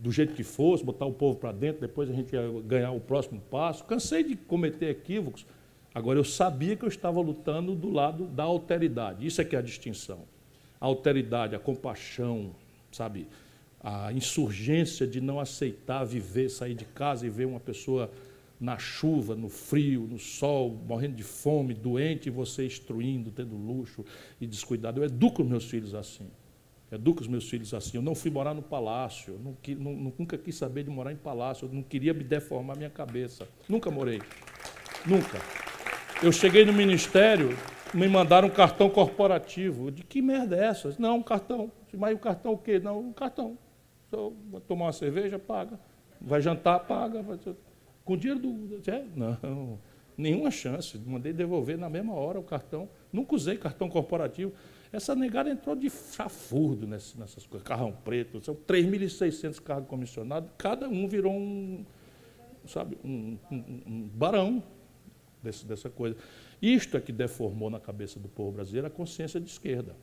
do 0.00 0.10
jeito 0.10 0.34
que 0.34 0.42
fosse, 0.42 0.84
botar 0.84 1.06
o 1.06 1.12
povo 1.12 1.38
para 1.38 1.52
dentro, 1.52 1.80
depois 1.80 2.10
a 2.10 2.12
gente 2.12 2.32
ia 2.32 2.42
ganhar 2.64 2.90
o 2.90 3.00
próximo 3.00 3.40
passo. 3.50 3.84
Cansei 3.84 4.24
de 4.24 4.36
cometer 4.36 4.90
equívocos. 4.90 5.46
Agora, 5.94 6.18
eu 6.18 6.24
sabia 6.24 6.76
que 6.76 6.84
eu 6.84 6.88
estava 6.88 7.20
lutando 7.20 7.74
do 7.74 7.90
lado 7.90 8.26
da 8.26 8.44
alteridade. 8.44 9.26
Isso 9.26 9.40
é 9.40 9.44
que 9.44 9.56
é 9.56 9.58
a 9.58 9.62
distinção. 9.62 10.20
A 10.80 10.86
alteridade, 10.86 11.54
a 11.54 11.58
compaixão, 11.58 12.54
sabe? 12.92 13.26
A 13.80 14.12
insurgência 14.12 15.06
de 15.06 15.20
não 15.20 15.40
aceitar 15.40 16.04
viver, 16.04 16.48
sair 16.48 16.74
de 16.74 16.84
casa 16.84 17.26
e 17.26 17.30
ver 17.30 17.46
uma 17.46 17.60
pessoa 17.60 18.10
na 18.60 18.76
chuva, 18.78 19.36
no 19.36 19.48
frio, 19.48 20.06
no 20.10 20.18
sol, 20.18 20.82
morrendo 20.86 21.14
de 21.14 21.22
fome, 21.22 21.74
doente, 21.74 22.26
e 22.26 22.30
você 22.30 22.66
instruindo, 22.66 23.30
tendo 23.30 23.56
luxo 23.56 24.04
e 24.40 24.46
descuidado. 24.46 25.00
Eu 25.00 25.04
educo 25.04 25.42
os 25.42 25.48
meus 25.48 25.64
filhos 25.64 25.94
assim. 25.94 26.28
educo 26.90 27.20
os 27.20 27.28
meus 27.28 27.48
filhos 27.48 27.72
assim. 27.72 27.98
Eu 27.98 28.02
não 28.02 28.14
fui 28.14 28.30
morar 28.30 28.54
no 28.54 28.62
palácio, 28.62 29.38
nunca 30.18 30.36
quis 30.36 30.56
saber 30.56 30.84
de 30.84 30.90
morar 30.90 31.12
em 31.12 31.16
palácio, 31.16 31.66
eu 31.66 31.72
não 31.72 31.82
queria 31.82 32.12
me 32.12 32.24
deformar 32.24 32.76
minha 32.76 32.90
cabeça. 32.90 33.46
Nunca 33.68 33.90
morei. 33.90 34.20
Nunca. 35.06 35.38
Eu 36.20 36.32
cheguei 36.32 36.64
no 36.64 36.72
ministério, 36.72 37.56
me 37.94 38.08
mandaram 38.08 38.48
um 38.48 38.50
cartão 38.50 38.90
corporativo. 38.90 39.90
De 39.90 40.02
que 40.02 40.20
merda 40.20 40.56
é 40.56 40.64
essa? 40.64 40.94
Não, 40.98 41.18
um 41.18 41.22
cartão. 41.22 41.70
Mas 41.96 42.14
o 42.14 42.18
cartão 42.18 42.52
o 42.54 42.58
quê? 42.58 42.80
Não, 42.80 42.98
um 42.98 43.12
cartão. 43.12 43.56
Só 44.10 44.32
vai 44.50 44.60
tomar 44.62 44.86
uma 44.86 44.92
cerveja, 44.92 45.38
paga. 45.38 45.78
Vai 46.20 46.40
jantar, 46.40 46.80
paga. 46.80 47.22
Vai... 47.22 47.38
Com 48.08 48.16
dinheiro 48.16 48.40
do. 48.40 48.90
É? 48.90 49.04
Não, 49.14 49.78
nenhuma 50.16 50.50
chance. 50.50 50.96
Mandei 50.96 51.30
devolver 51.30 51.76
na 51.76 51.90
mesma 51.90 52.14
hora 52.14 52.40
o 52.40 52.42
cartão. 52.42 52.88
Nunca 53.12 53.34
usei 53.34 53.58
cartão 53.58 53.86
corporativo. 53.86 54.50
Essa 54.90 55.14
negada 55.14 55.50
entrou 55.50 55.76
de 55.76 55.90
chafurdo 55.90 56.86
nessas, 56.86 57.46
coisas. 57.46 57.68
Carrão 57.68 57.92
preto, 57.92 58.42
são 58.42 58.54
3.600 58.54 59.60
cargos 59.60 59.90
comissionados. 59.90 60.50
Cada 60.56 60.88
um 60.88 61.06
virou 61.06 61.34
um, 61.34 61.84
sabe, 62.66 62.96
um, 63.04 63.36
um, 63.52 63.82
um 63.86 64.08
barão 64.14 64.62
desse, 65.42 65.66
dessa 65.66 65.90
coisa. 65.90 66.16
Isto 66.62 66.96
é 66.96 67.02
que 67.02 67.12
deformou 67.12 67.68
na 67.68 67.78
cabeça 67.78 68.18
do 68.18 68.26
povo 68.26 68.52
brasileiro 68.52 68.86
a 68.86 68.90
consciência 68.90 69.38
de 69.38 69.50
esquerda. 69.50 69.94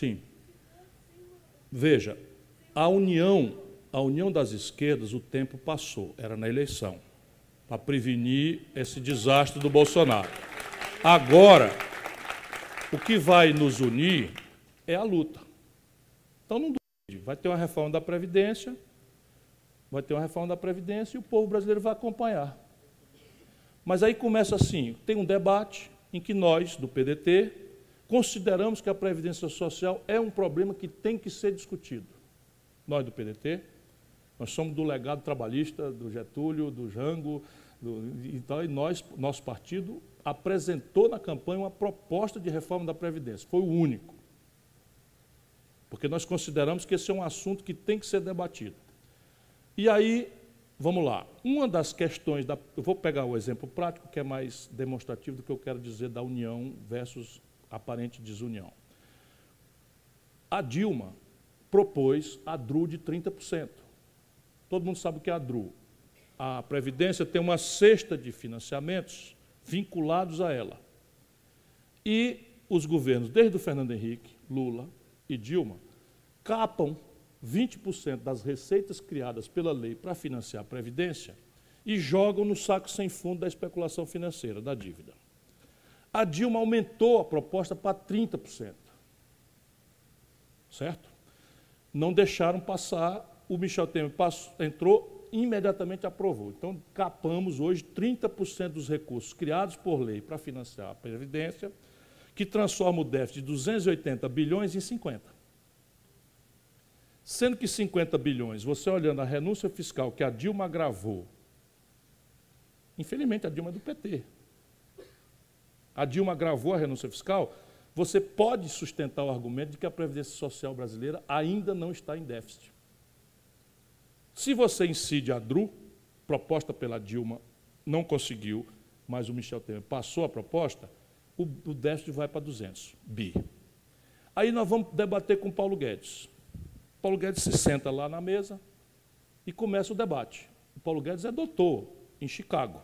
Sim. 0.00 0.18
Veja, 1.70 2.16
a 2.74 2.88
união, 2.88 3.52
a 3.92 4.00
união 4.00 4.32
das 4.32 4.50
esquerdas, 4.50 5.12
o 5.12 5.20
tempo 5.20 5.58
passou, 5.58 6.14
era 6.16 6.38
na 6.38 6.48
eleição, 6.48 6.98
para 7.68 7.76
prevenir 7.76 8.62
esse 8.74 8.98
desastre 8.98 9.60
do 9.60 9.68
Bolsonaro. 9.68 10.30
Agora, 11.04 11.70
o 12.90 12.98
que 12.98 13.18
vai 13.18 13.52
nos 13.52 13.80
unir 13.80 14.30
é 14.86 14.94
a 14.94 15.02
luta. 15.02 15.38
Então 16.46 16.58
não 16.58 16.72
duvide, 16.72 17.22
vai 17.22 17.36
ter 17.36 17.48
uma 17.48 17.58
reforma 17.58 17.90
da 17.90 18.00
Previdência, 18.00 18.74
vai 19.90 20.00
ter 20.00 20.14
uma 20.14 20.22
reforma 20.22 20.48
da 20.48 20.56
Previdência 20.56 21.18
e 21.18 21.20
o 21.20 21.22
povo 21.22 21.46
brasileiro 21.46 21.78
vai 21.78 21.92
acompanhar. 21.92 22.58
Mas 23.84 24.02
aí 24.02 24.14
começa 24.14 24.56
assim: 24.56 24.96
tem 25.04 25.14
um 25.14 25.26
debate 25.26 25.90
em 26.10 26.22
que 26.22 26.32
nós, 26.32 26.74
do 26.74 26.88
PDT, 26.88 27.68
consideramos 28.10 28.80
que 28.80 28.90
a 28.90 28.94
Previdência 28.94 29.48
Social 29.48 30.02
é 30.08 30.18
um 30.18 30.28
problema 30.28 30.74
que 30.74 30.88
tem 30.88 31.16
que 31.16 31.30
ser 31.30 31.54
discutido. 31.54 32.08
Nós, 32.84 33.04
do 33.04 33.12
PDT, 33.12 33.60
nós 34.36 34.50
somos 34.50 34.74
do 34.74 34.82
legado 34.82 35.22
trabalhista 35.22 35.92
do 35.92 36.10
Getúlio, 36.10 36.72
do 36.72 36.90
Jango, 36.90 37.40
do, 37.80 38.02
então, 38.34 38.64
e 38.64 38.66
nós, 38.66 39.04
nosso 39.16 39.44
partido, 39.44 40.02
apresentou 40.24 41.08
na 41.08 41.20
campanha 41.20 41.60
uma 41.60 41.70
proposta 41.70 42.40
de 42.40 42.50
reforma 42.50 42.84
da 42.84 42.92
Previdência. 42.92 43.46
Foi 43.48 43.60
o 43.60 43.68
único. 43.68 44.12
Porque 45.88 46.08
nós 46.08 46.24
consideramos 46.24 46.84
que 46.84 46.96
esse 46.96 47.12
é 47.12 47.14
um 47.14 47.22
assunto 47.22 47.62
que 47.62 47.72
tem 47.72 47.96
que 47.96 48.06
ser 48.06 48.20
debatido. 48.20 48.74
E 49.76 49.88
aí, 49.88 50.32
vamos 50.76 51.04
lá. 51.04 51.28
Uma 51.44 51.68
das 51.68 51.92
questões, 51.92 52.44
da, 52.44 52.58
eu 52.76 52.82
vou 52.82 52.96
pegar 52.96 53.24
o 53.24 53.36
exemplo 53.36 53.68
prático, 53.68 54.08
que 54.08 54.18
é 54.18 54.24
mais 54.24 54.68
demonstrativo 54.72 55.36
do 55.36 55.42
que 55.44 55.52
eu 55.52 55.58
quero 55.58 55.78
dizer 55.78 56.08
da 56.08 56.22
união 56.22 56.74
versus 56.88 57.40
aparente 57.70 58.20
desunião. 58.20 58.72
A 60.50 60.60
Dilma 60.60 61.14
propôs 61.70 62.40
a 62.44 62.56
DRU 62.56 62.88
de 62.88 62.98
30%. 62.98 63.68
Todo 64.68 64.84
mundo 64.84 64.98
sabe 64.98 65.18
o 65.18 65.20
que 65.20 65.30
é 65.30 65.32
a 65.32 65.38
DRU. 65.38 65.72
A 66.38 66.62
Previdência 66.62 67.24
tem 67.24 67.40
uma 67.40 67.58
cesta 67.58 68.16
de 68.16 68.32
financiamentos 68.32 69.36
vinculados 69.64 70.40
a 70.40 70.52
ela. 70.52 70.80
E 72.04 72.40
os 72.68 72.86
governos, 72.86 73.28
desde 73.28 73.56
o 73.56 73.60
Fernando 73.60 73.92
Henrique, 73.92 74.34
Lula 74.50 74.88
e 75.28 75.36
Dilma, 75.36 75.76
capam 76.42 76.96
20% 77.44 78.22
das 78.22 78.42
receitas 78.42 79.00
criadas 79.00 79.46
pela 79.48 79.72
lei 79.72 79.94
para 79.94 80.14
financiar 80.14 80.62
a 80.62 80.66
Previdência 80.66 81.36
e 81.84 81.98
jogam 81.98 82.44
no 82.44 82.56
saco 82.56 82.90
sem 82.90 83.08
fundo 83.08 83.40
da 83.40 83.48
especulação 83.48 84.06
financeira, 84.06 84.60
da 84.60 84.74
dívida. 84.74 85.12
A 86.12 86.24
Dilma 86.24 86.58
aumentou 86.58 87.20
a 87.20 87.24
proposta 87.24 87.74
para 87.76 87.96
30%. 87.96 88.74
Certo? 90.70 91.08
Não 91.92 92.12
deixaram 92.12 92.60
passar, 92.60 93.44
o 93.48 93.58
Michel 93.58 93.86
Temer 93.86 94.10
passou, 94.10 94.52
entrou, 94.60 95.28
imediatamente 95.32 96.06
aprovou. 96.06 96.50
Então, 96.50 96.82
capamos 96.94 97.60
hoje 97.60 97.84
30% 97.84 98.68
dos 98.68 98.88
recursos 98.88 99.32
criados 99.32 99.76
por 99.76 100.00
lei 100.00 100.20
para 100.20 100.38
financiar 100.38 100.90
a 100.90 100.94
Previdência, 100.94 101.72
que 102.34 102.46
transforma 102.46 103.00
o 103.00 103.04
déficit 103.04 103.40
de 103.40 103.46
280 103.46 104.28
bilhões 104.28 104.74
em 104.74 104.80
50. 104.80 105.40
Sendo 107.22 107.56
que 107.56 107.68
50 107.68 108.16
bilhões, 108.18 108.64
você 108.64 108.88
olhando 108.88 109.20
a 109.20 109.24
renúncia 109.24 109.68
fiscal 109.68 110.10
que 110.10 110.24
a 110.24 110.30
Dilma 110.30 110.64
agravou, 110.64 111.26
infelizmente 112.98 113.46
a 113.46 113.50
Dilma 113.50 113.70
é 113.70 113.72
do 113.72 113.80
PT. 113.80 114.24
A 116.00 116.06
Dilma 116.06 116.32
agravou 116.32 116.72
a 116.72 116.78
renúncia 116.78 117.10
fiscal, 117.10 117.54
você 117.94 118.18
pode 118.18 118.70
sustentar 118.70 119.22
o 119.22 119.28
argumento 119.28 119.72
de 119.72 119.76
que 119.76 119.84
a 119.84 119.90
Previdência 119.90 120.32
Social 120.32 120.74
brasileira 120.74 121.22
ainda 121.28 121.74
não 121.74 121.92
está 121.92 122.16
em 122.16 122.22
déficit. 122.22 122.72
Se 124.32 124.54
você 124.54 124.86
incide 124.86 125.30
a 125.30 125.38
DRU, 125.38 125.70
proposta 126.26 126.72
pela 126.72 126.98
Dilma, 126.98 127.38
não 127.84 128.02
conseguiu, 128.02 128.66
mas 129.06 129.28
o 129.28 129.34
Michel 129.34 129.60
Temer 129.60 129.82
passou 129.82 130.24
a 130.24 130.28
proposta, 130.30 130.90
o, 131.36 131.42
o 131.42 131.74
déficit 131.74 132.12
vai 132.12 132.26
para 132.26 132.40
200 132.40 132.96
bi. 133.04 133.34
Aí 134.34 134.50
nós 134.50 134.66
vamos 134.66 134.90
debater 134.94 135.38
com 135.38 135.52
Paulo 135.52 135.76
Guedes. 135.76 136.30
Paulo 137.02 137.18
Guedes 137.18 137.42
se 137.42 137.52
senta 137.58 137.90
lá 137.90 138.08
na 138.08 138.22
mesa 138.22 138.58
e 139.46 139.52
começa 139.52 139.92
o 139.92 139.96
debate. 139.96 140.48
O 140.74 140.80
Paulo 140.80 141.02
Guedes 141.02 141.26
é 141.26 141.30
doutor 141.30 141.88
em 142.18 142.26
Chicago. 142.26 142.80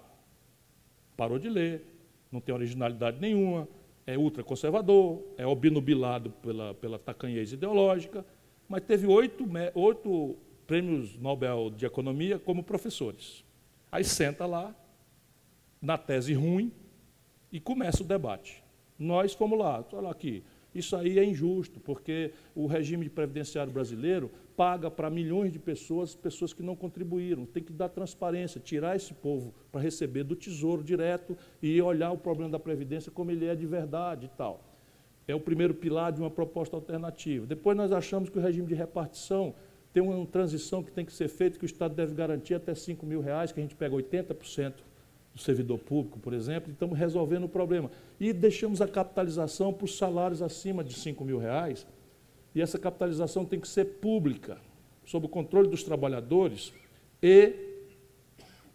Parou 1.17 1.39
de 1.39 1.49
ler, 1.49 1.96
não 2.31 2.41
tem 2.41 2.55
originalidade 2.55 3.21
nenhuma, 3.21 3.69
é 4.07 4.17
ultraconservador, 4.17 5.23
é 5.37 5.47
obnubilado 5.47 6.31
pela, 6.31 6.75
pela 6.75 6.99
tacanhez 6.99 7.53
ideológica, 7.53 8.25
mas 8.69 8.83
teve 8.85 9.07
oito, 9.07 9.45
oito 9.75 10.37
prêmios 10.67 11.17
Nobel 11.17 11.71
de 11.71 11.87
Economia 11.87 12.39
como 12.39 12.63
professores. 12.63 13.45
Aí 13.91 14.05
senta 14.05 14.47
lá, 14.47 14.75
na 15.81 15.97
tese 15.97 16.35
ruim, 16.35 16.73
e 17.51 17.61
começa 17.61 18.03
o 18.03 18.07
debate. 18.07 18.63
Nós 18.99 19.33
fomos 19.33 19.59
lá, 19.59 19.85
olha 19.93 20.11
aqui, 20.11 20.43
isso 20.79 20.95
aí 20.97 21.19
é 21.19 21.25
injusto, 21.25 21.81
porque 21.81 22.33
o 22.55 22.67
regime 22.67 23.09
previdenciário 23.09 23.73
brasileiro 23.73 24.31
paga 24.57 24.91
para 24.91 25.11
milhões 25.11 25.53
de 25.53 25.59
pessoas, 25.59 26.15
pessoas 26.15 26.53
que 26.53 26.63
não 26.63 26.75
contribuíram. 26.75 27.45
Tem 27.45 27.63
que 27.63 27.73
dar 27.73 27.89
transparência, 27.89 28.61
tirar 28.61 28.97
esse 28.97 29.13
povo 29.13 29.55
para 29.71 29.81
receber 29.81 30.25
do 30.25 30.35
tesouro 30.35 30.83
direto 30.83 31.37
e 31.63 31.81
olhar 31.81 32.11
o 32.11 32.19
problema 32.19 32.51
da 32.51 32.59
previdência 32.59 33.13
como 33.13 33.31
ele 33.31 33.47
é 33.47 33.55
de 33.55 33.67
verdade 33.67 34.27
e 34.27 34.29
tal. 34.37 34.65
É 35.29 35.35
o 35.35 35.41
primeiro 35.41 35.75
pilar 35.75 36.13
de 36.13 36.21
uma 36.21 36.31
proposta 36.31 36.77
alternativa. 36.77 37.47
Depois 37.47 37.77
nós 37.77 37.93
achamos 37.93 38.29
que 38.31 38.39
o 38.39 38.41
regime 38.41 38.67
de 38.67 38.75
repartição 38.75 39.55
tem 39.93 40.03
uma 40.03 40.27
transição 40.27 40.83
que 40.83 40.93
tem 40.93 41.05
que 41.05 41.13
ser 41.13 41.29
feita, 41.29 41.59
que 41.59 41.65
o 41.65 41.67
Estado 41.67 41.95
deve 41.95 42.15
garantir 42.15 42.55
até 42.55 42.75
5 42.75 43.05
mil 43.05 43.21
reais, 43.21 43.51
que 43.51 43.59
a 43.59 43.63
gente 43.63 43.75
pega 43.75 43.95
80% 43.95 44.75
do 45.37 45.43
servidor 45.43 45.79
público, 45.79 46.19
por 46.19 46.33
exemplo, 46.33 46.71
e 46.71 46.73
estamos 46.73 46.99
resolvendo 46.99 47.45
o 47.45 47.49
problema. 47.49 47.91
E 48.19 48.33
deixamos 48.33 48.81
a 48.81 48.89
capitalização 48.89 49.77
os 49.83 49.99
salários 49.99 50.41
acima 50.41 50.83
de 50.83 50.95
5 50.95 51.23
mil 51.27 51.39
reais, 51.39 51.87
e 52.55 52.63
essa 52.63 52.79
capitalização 52.79 53.45
tem 53.45 53.61
que 53.61 53.69
ser 53.69 53.85
pública, 53.85 54.59
sob 55.05 55.27
o 55.27 55.29
controle 55.29 55.69
dos 55.69 55.85
trabalhadores 55.85 56.73
e 57.23 57.53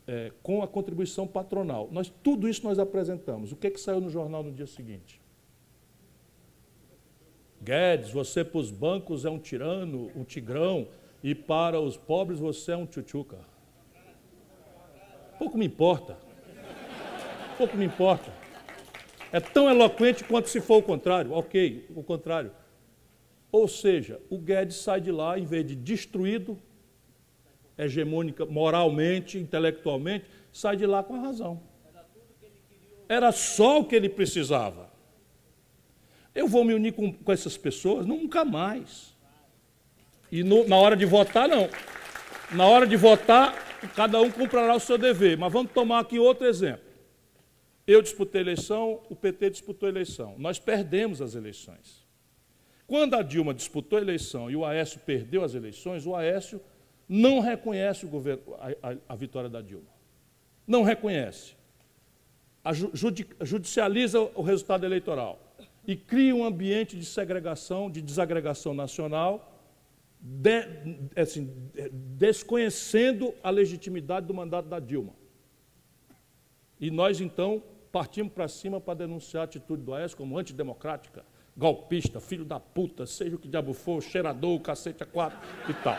é, 0.07 0.31
com 0.43 0.61
a 0.61 0.67
contribuição 0.67 1.25
patronal. 1.25 1.90
Nós, 1.91 2.14
tudo 2.22 2.48
isso 2.48 2.64
nós 2.64 2.77
apresentamos. 2.77 3.51
O 3.51 3.56
que, 3.56 3.65
é 3.65 3.72
que 3.72 3.81
saiu 3.81 3.99
no 3.99 4.11
jornal 4.11 4.43
no 4.43 4.51
dia 4.51 4.67
seguinte? 4.67 5.19
Guedes, 7.59 8.11
você 8.11 8.43
para 8.43 8.59
os 8.59 8.69
bancos 8.69 9.25
é 9.25 9.31
um 9.31 9.40
tirano, 9.40 10.11
um 10.15 10.23
tigrão, 10.23 10.88
e 11.23 11.33
para 11.33 11.81
os 11.81 11.98
pobres 11.98 12.40
você 12.40 12.73
é 12.73 12.77
um 12.77 12.85
tchutchuca. 12.85 13.40
Pouco 15.40 15.57
me 15.57 15.65
importa 15.65 16.31
pouco 17.61 17.77
me 17.77 17.85
importa. 17.85 18.33
É 19.31 19.40
tão 19.40 19.69
eloquente 19.69 20.23
quanto 20.23 20.49
se 20.49 20.59
for 20.59 20.77
o 20.77 20.81
contrário. 20.81 21.31
Ok, 21.31 21.85
o 21.95 22.01
contrário. 22.01 22.51
Ou 23.51 23.67
seja, 23.67 24.19
o 24.31 24.38
Guedes 24.40 24.77
sai 24.77 24.99
de 24.99 25.11
lá, 25.11 25.38
em 25.38 25.45
vez 25.45 25.64
de 25.67 25.75
destruído, 25.75 26.57
hegemônica, 27.77 28.48
moralmente, 28.48 29.38
intelectualmente, 29.38 30.25
sai 30.51 30.75
de 30.75 30.88
lá 30.88 31.03
com 31.03 31.14
a 31.15 31.19
razão. 31.19 31.61
Era 33.07 33.31
só 33.31 33.81
o 33.81 33.85
que 33.85 33.95
ele 33.95 34.09
precisava. 34.09 34.90
Eu 36.33 36.48
vou 36.48 36.64
me 36.64 36.73
unir 36.73 36.93
com, 36.93 37.14
com 37.14 37.31
essas 37.31 37.57
pessoas? 37.57 38.07
Nunca 38.07 38.43
mais. 38.43 39.15
E 40.31 40.43
no, 40.43 40.67
na 40.67 40.77
hora 40.77 40.95
de 40.95 41.06
votar, 41.06 41.48
não. 41.48 41.69
Na 42.53 42.65
hora 42.65 42.88
de 42.88 42.95
votar, 42.95 43.53
cada 43.95 44.19
um 44.19 44.31
comprará 44.31 44.73
o 44.73 44.80
seu 44.80 44.98
dever. 44.98 45.38
Mas 45.38 45.53
vamos 45.53 45.72
tomar 45.72 45.99
aqui 45.99 46.17
outro 46.17 46.48
exemplo. 46.48 46.91
Eu 47.92 48.02
disputei 48.02 48.40
a 48.40 48.44
eleição, 48.44 49.02
o 49.10 49.16
PT 49.18 49.50
disputou 49.50 49.86
a 49.86 49.90
eleição. 49.90 50.36
Nós 50.38 50.58
perdemos 50.58 51.22
as 51.22 51.36
eleições. 51.36 52.08
Quando 52.88 53.16
a 53.16 53.22
Dilma 53.22 53.53
disputou 53.53 54.00
a 54.00 54.02
eleição 54.02 54.50
e 54.50 54.56
o 54.56 54.64
Aécio 54.64 55.02
perdeu 55.02 55.44
as 55.44 55.53
eleições, 55.56 56.06
o 56.06 56.16
Aécio 56.16 56.61
não 57.08 57.42
reconhece 57.42 58.06
governo, 58.06 58.56
a, 58.56 58.92
a, 58.92 58.98
a, 59.10 59.16
vitória 59.18 59.50
da 59.50 59.61
Dilma. 59.61 59.90
Não 60.66 60.84
reconhece. 60.84 61.53
Judi, 62.94 63.28
judicializa 63.42 64.22
o 64.22 64.42
resultado 64.42 64.86
eleitoral 64.86 65.53
e 65.86 65.94
cria 65.94 66.34
um 66.34 66.45
ambiente 66.45 66.98
de 66.98 67.03
segregação, 67.03 67.92
de 67.92 68.02
desagregação 68.02 68.74
nacional, 68.74 69.60
de, 70.18 70.64
assim, 71.18 71.52
desconhecendo 72.18 73.34
a 73.44 73.50
legitimidade 73.50 74.28
do 74.28 74.34
mandato 74.34 74.70
da 74.70 74.80
Dilma. 74.80 75.14
E 76.80 76.90
nós, 76.90 77.20
então, 77.20 77.61
partimos 77.92 78.32
para 78.32 78.48
cima 78.48 78.80
para 78.80 78.94
denunciar 78.94 79.42
a 79.42 79.44
atitude 79.45 79.84
do 79.84 79.94
Aécio 79.94 80.18
como 80.18 80.38
antidemocrática, 80.38 81.26
golpista, 81.56 82.20
filho 82.20 82.45
da 82.45 82.60
puta, 82.60 83.06
seja 83.06 83.36
o 83.36 83.40
que 83.40 83.48
diabo 83.48 83.74
for, 83.74 84.02
cheirador, 84.02 84.60
cacete 84.61 85.03
a 85.03 85.06
quatro 85.06 85.38
e 85.70 85.74
tal. 85.74 85.98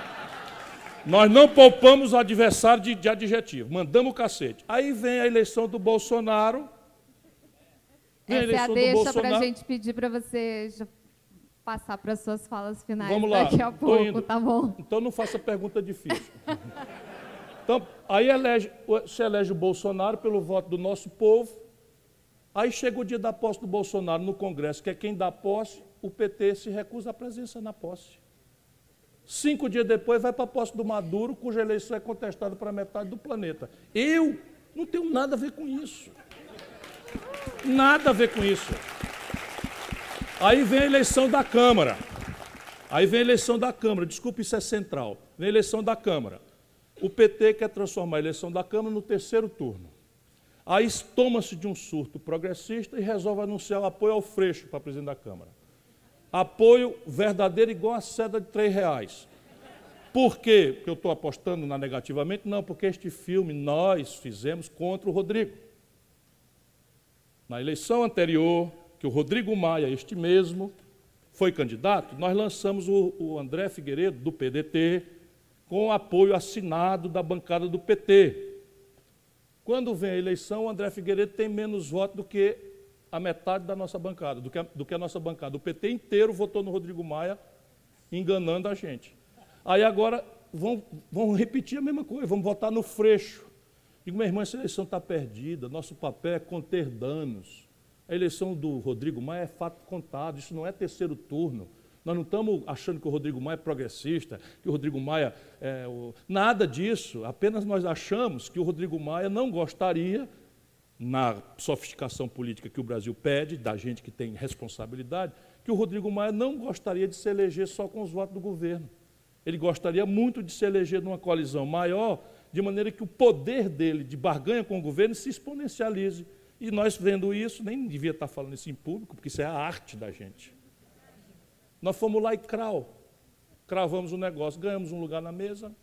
Nós 1.04 1.30
não 1.30 1.48
poupamos 1.48 2.12
o 2.12 2.16
adversário 2.16 2.82
de, 2.82 2.94
de 2.94 3.08
adjetivo, 3.08 3.72
mandamos 3.72 4.12
o 4.12 4.14
cacete. 4.14 4.64
Aí 4.68 4.92
vem 4.92 5.20
a 5.20 5.26
eleição 5.26 5.68
do 5.68 5.78
Bolsonaro. 5.78 6.68
Essa 8.26 8.52
é 8.52 8.58
a 8.58 8.66
deixa 8.68 9.12
para 9.12 9.36
a 9.36 9.40
gente 9.40 9.64
pedir 9.64 9.92
para 9.92 10.08
você 10.08 10.68
passar 11.64 11.98
para 11.98 12.12
as 12.12 12.20
suas 12.20 12.46
falas 12.46 12.82
finais 12.82 13.12
Vamos 13.12 13.30
lá, 13.30 13.44
daqui 13.44 13.60
a 13.60 13.70
pouco, 13.70 14.22
tá 14.22 14.38
bom? 14.38 14.74
Então 14.78 15.00
não 15.00 15.12
faça 15.12 15.38
pergunta 15.38 15.82
difícil. 15.82 16.32
Então, 17.62 17.86
aí 18.08 18.28
elege, 18.28 18.72
se 19.06 19.22
elege 19.22 19.52
o 19.52 19.54
Bolsonaro 19.54 20.18
pelo 20.18 20.40
voto 20.40 20.68
do 20.68 20.76
nosso 20.76 21.08
povo, 21.08 21.61
Aí 22.54 22.70
chega 22.70 23.00
o 23.00 23.04
dia 23.04 23.18
da 23.18 23.32
posse 23.32 23.60
do 23.60 23.66
Bolsonaro 23.66 24.22
no 24.22 24.34
Congresso, 24.34 24.82
que 24.82 24.90
é 24.90 24.94
quem 24.94 25.14
dá 25.14 25.32
posse, 25.32 25.82
o 26.02 26.10
PT 26.10 26.54
se 26.54 26.70
recusa 26.70 27.10
a 27.10 27.14
presença 27.14 27.60
na 27.60 27.72
posse. 27.72 28.20
Cinco 29.24 29.68
dias 29.68 29.86
depois 29.86 30.20
vai 30.20 30.32
para 30.32 30.44
a 30.44 30.48
posse 30.48 30.76
do 30.76 30.84
Maduro, 30.84 31.34
cuja 31.34 31.60
eleição 31.60 31.96
é 31.96 32.00
contestada 32.00 32.56
para 32.56 32.72
metade 32.72 33.08
do 33.08 33.16
planeta. 33.16 33.70
Eu 33.94 34.38
não 34.74 34.84
tenho 34.84 35.08
nada 35.08 35.34
a 35.34 35.38
ver 35.38 35.52
com 35.52 35.66
isso. 35.66 36.10
Nada 37.64 38.10
a 38.10 38.12
ver 38.12 38.32
com 38.32 38.44
isso. 38.44 38.72
Aí 40.40 40.62
vem 40.64 40.80
a 40.80 40.86
eleição 40.86 41.30
da 41.30 41.44
Câmara. 41.44 41.96
Aí 42.90 43.06
vem 43.06 43.20
a 43.20 43.22
eleição 43.22 43.58
da 43.58 43.72
Câmara. 43.72 44.06
Desculpe, 44.06 44.42
isso 44.42 44.56
é 44.56 44.60
central. 44.60 45.16
Vem 45.38 45.46
a 45.46 45.50
eleição 45.50 45.82
da 45.82 45.94
Câmara. 45.94 46.40
O 47.00 47.08
PT 47.08 47.54
quer 47.54 47.68
transformar 47.68 48.16
a 48.16 48.20
eleição 48.20 48.50
da 48.50 48.64
Câmara 48.64 48.92
no 48.92 49.00
terceiro 49.00 49.48
turno. 49.48 49.91
Aí 50.64 50.86
toma-se 51.16 51.56
de 51.56 51.66
um 51.66 51.74
surto 51.74 52.18
progressista 52.18 52.98
e 52.98 53.02
resolve 53.02 53.42
anunciar 53.42 53.80
o 53.80 53.84
apoio 53.84 54.14
ao 54.14 54.22
Freixo 54.22 54.68
para 54.68 54.80
presidente 54.80 55.06
da 55.06 55.14
Câmara. 55.14 55.50
Apoio 56.32 56.96
verdadeiro 57.06 57.70
igual 57.70 57.94
a 57.94 58.00
seda 58.00 58.40
de 58.40 58.46
três 58.46 58.72
reais. 58.72 59.28
Por 60.12 60.38
quê? 60.38 60.72
Porque 60.74 60.90
eu 60.90 60.94
estou 60.94 61.10
apostando 61.10 61.66
na 61.66 61.76
negativamente? 61.76 62.46
Não, 62.46 62.62
porque 62.62 62.86
este 62.86 63.10
filme 63.10 63.52
nós 63.52 64.14
fizemos 64.14 64.68
contra 64.68 65.08
o 65.08 65.12
Rodrigo. 65.12 65.56
Na 67.48 67.60
eleição 67.60 68.02
anterior, 68.04 68.70
que 68.98 69.06
o 69.06 69.10
Rodrigo 69.10 69.54
Maia, 69.56 69.88
este 69.88 70.14
mesmo, 70.14 70.72
foi 71.32 71.50
candidato, 71.50 72.14
nós 72.16 72.36
lançamos 72.36 72.88
o, 72.88 73.14
o 73.18 73.38
André 73.38 73.68
Figueiredo, 73.68 74.18
do 74.18 74.30
PDT, 74.30 75.02
com 75.66 75.90
apoio 75.90 76.36
assinado 76.36 77.08
da 77.08 77.22
bancada 77.22 77.66
do 77.66 77.78
PT. 77.78 78.51
Quando 79.64 79.94
vem 79.94 80.10
a 80.10 80.16
eleição, 80.16 80.64
o 80.64 80.68
André 80.68 80.90
Figueiredo 80.90 81.32
tem 81.34 81.48
menos 81.48 81.90
votos 81.90 82.16
do 82.16 82.24
que 82.24 82.58
a 83.10 83.20
metade 83.20 83.64
da 83.64 83.76
nossa 83.76 83.98
bancada, 83.98 84.40
do 84.40 84.50
que 84.50 84.58
a, 84.58 84.62
do 84.62 84.84
que 84.84 84.94
a 84.94 84.98
nossa 84.98 85.20
bancada. 85.20 85.56
O 85.56 85.60
PT 85.60 85.90
inteiro 85.90 86.32
votou 86.32 86.62
no 86.62 86.70
Rodrigo 86.70 87.04
Maia, 87.04 87.38
enganando 88.10 88.68
a 88.68 88.74
gente. 88.74 89.14
Aí 89.64 89.84
agora 89.84 90.24
vão, 90.52 90.82
vão 91.10 91.32
repetir 91.32 91.78
a 91.78 91.82
mesma 91.82 92.04
coisa, 92.04 92.26
vamos 92.26 92.44
votar 92.44 92.70
no 92.72 92.82
Freixo. 92.82 93.46
Digo, 94.04 94.16
meu 94.16 94.26
irmão, 94.26 94.42
essa 94.42 94.56
eleição 94.56 94.84
está 94.84 95.00
perdida, 95.00 95.68
nosso 95.68 95.94
papel 95.94 96.34
é 96.34 96.38
conter 96.40 96.88
danos. 96.88 97.68
A 98.08 98.14
eleição 98.14 98.54
do 98.54 98.78
Rodrigo 98.78 99.22
Maia 99.22 99.42
é 99.42 99.46
fato 99.46 99.80
contado, 99.86 100.38
isso 100.38 100.54
não 100.54 100.66
é 100.66 100.72
terceiro 100.72 101.14
turno. 101.14 101.68
Nós 102.04 102.14
não 102.14 102.22
estamos 102.22 102.62
achando 102.66 103.00
que 103.00 103.06
o 103.06 103.10
Rodrigo 103.10 103.40
Maia 103.40 103.54
é 103.54 103.56
progressista, 103.56 104.40
que 104.60 104.68
o 104.68 104.72
Rodrigo 104.72 105.00
Maia 105.00 105.34
é 105.60 105.86
o... 105.86 106.14
nada 106.28 106.66
disso. 106.66 107.24
Apenas 107.24 107.64
nós 107.64 107.84
achamos 107.84 108.48
que 108.48 108.58
o 108.58 108.62
Rodrigo 108.62 108.98
Maia 108.98 109.28
não 109.28 109.50
gostaria, 109.50 110.28
na 111.02 111.42
sofisticação 111.56 112.28
política 112.28 112.68
que 112.68 112.78
o 112.78 112.84
Brasil 112.84 113.12
pede, 113.12 113.56
da 113.56 113.76
gente 113.76 114.02
que 114.02 114.10
tem 114.10 114.34
responsabilidade, 114.34 115.32
que 115.64 115.70
o 115.70 115.74
Rodrigo 115.74 116.08
Maia 116.10 116.30
não 116.30 116.56
gostaria 116.56 117.08
de 117.08 117.16
se 117.16 117.28
eleger 117.28 117.66
só 117.66 117.88
com 117.88 118.02
os 118.02 118.10
votos 118.10 118.32
do 118.32 118.40
governo. 118.40 118.88
Ele 119.44 119.58
gostaria 119.58 120.06
muito 120.06 120.42
de 120.42 120.52
se 120.52 120.64
eleger 120.64 121.02
numa 121.02 121.18
coalizão 121.18 121.66
maior, 121.66 122.22
de 122.52 122.62
maneira 122.62 122.92
que 122.92 123.02
o 123.02 123.06
poder 123.06 123.68
dele 123.68 124.04
de 124.04 124.16
barganha 124.16 124.62
com 124.62 124.78
o 124.78 124.82
governo 124.82 125.14
se 125.14 125.28
exponencialize. 125.28 126.24
E 126.60 126.70
nós 126.70 126.96
vendo 126.96 127.34
isso, 127.34 127.64
nem 127.64 127.88
devia 127.88 128.12
estar 128.12 128.28
falando 128.28 128.54
isso 128.54 128.70
em 128.70 128.74
público, 128.74 129.16
porque 129.16 129.26
isso 129.26 129.42
é 129.42 129.44
a 129.44 129.52
arte 129.52 129.96
da 129.96 130.12
gente. 130.12 130.54
Nós 131.82 131.96
fomos 131.96 132.22
lá 132.22 132.32
e 132.32 132.38
crau, 132.38 132.96
cravamos 133.66 134.12
o 134.12 134.14
um 134.14 134.18
negócio, 134.18 134.60
ganhamos 134.60 134.92
um 134.92 135.00
lugar 135.00 135.20
na 135.20 135.32
mesa, 135.32 135.74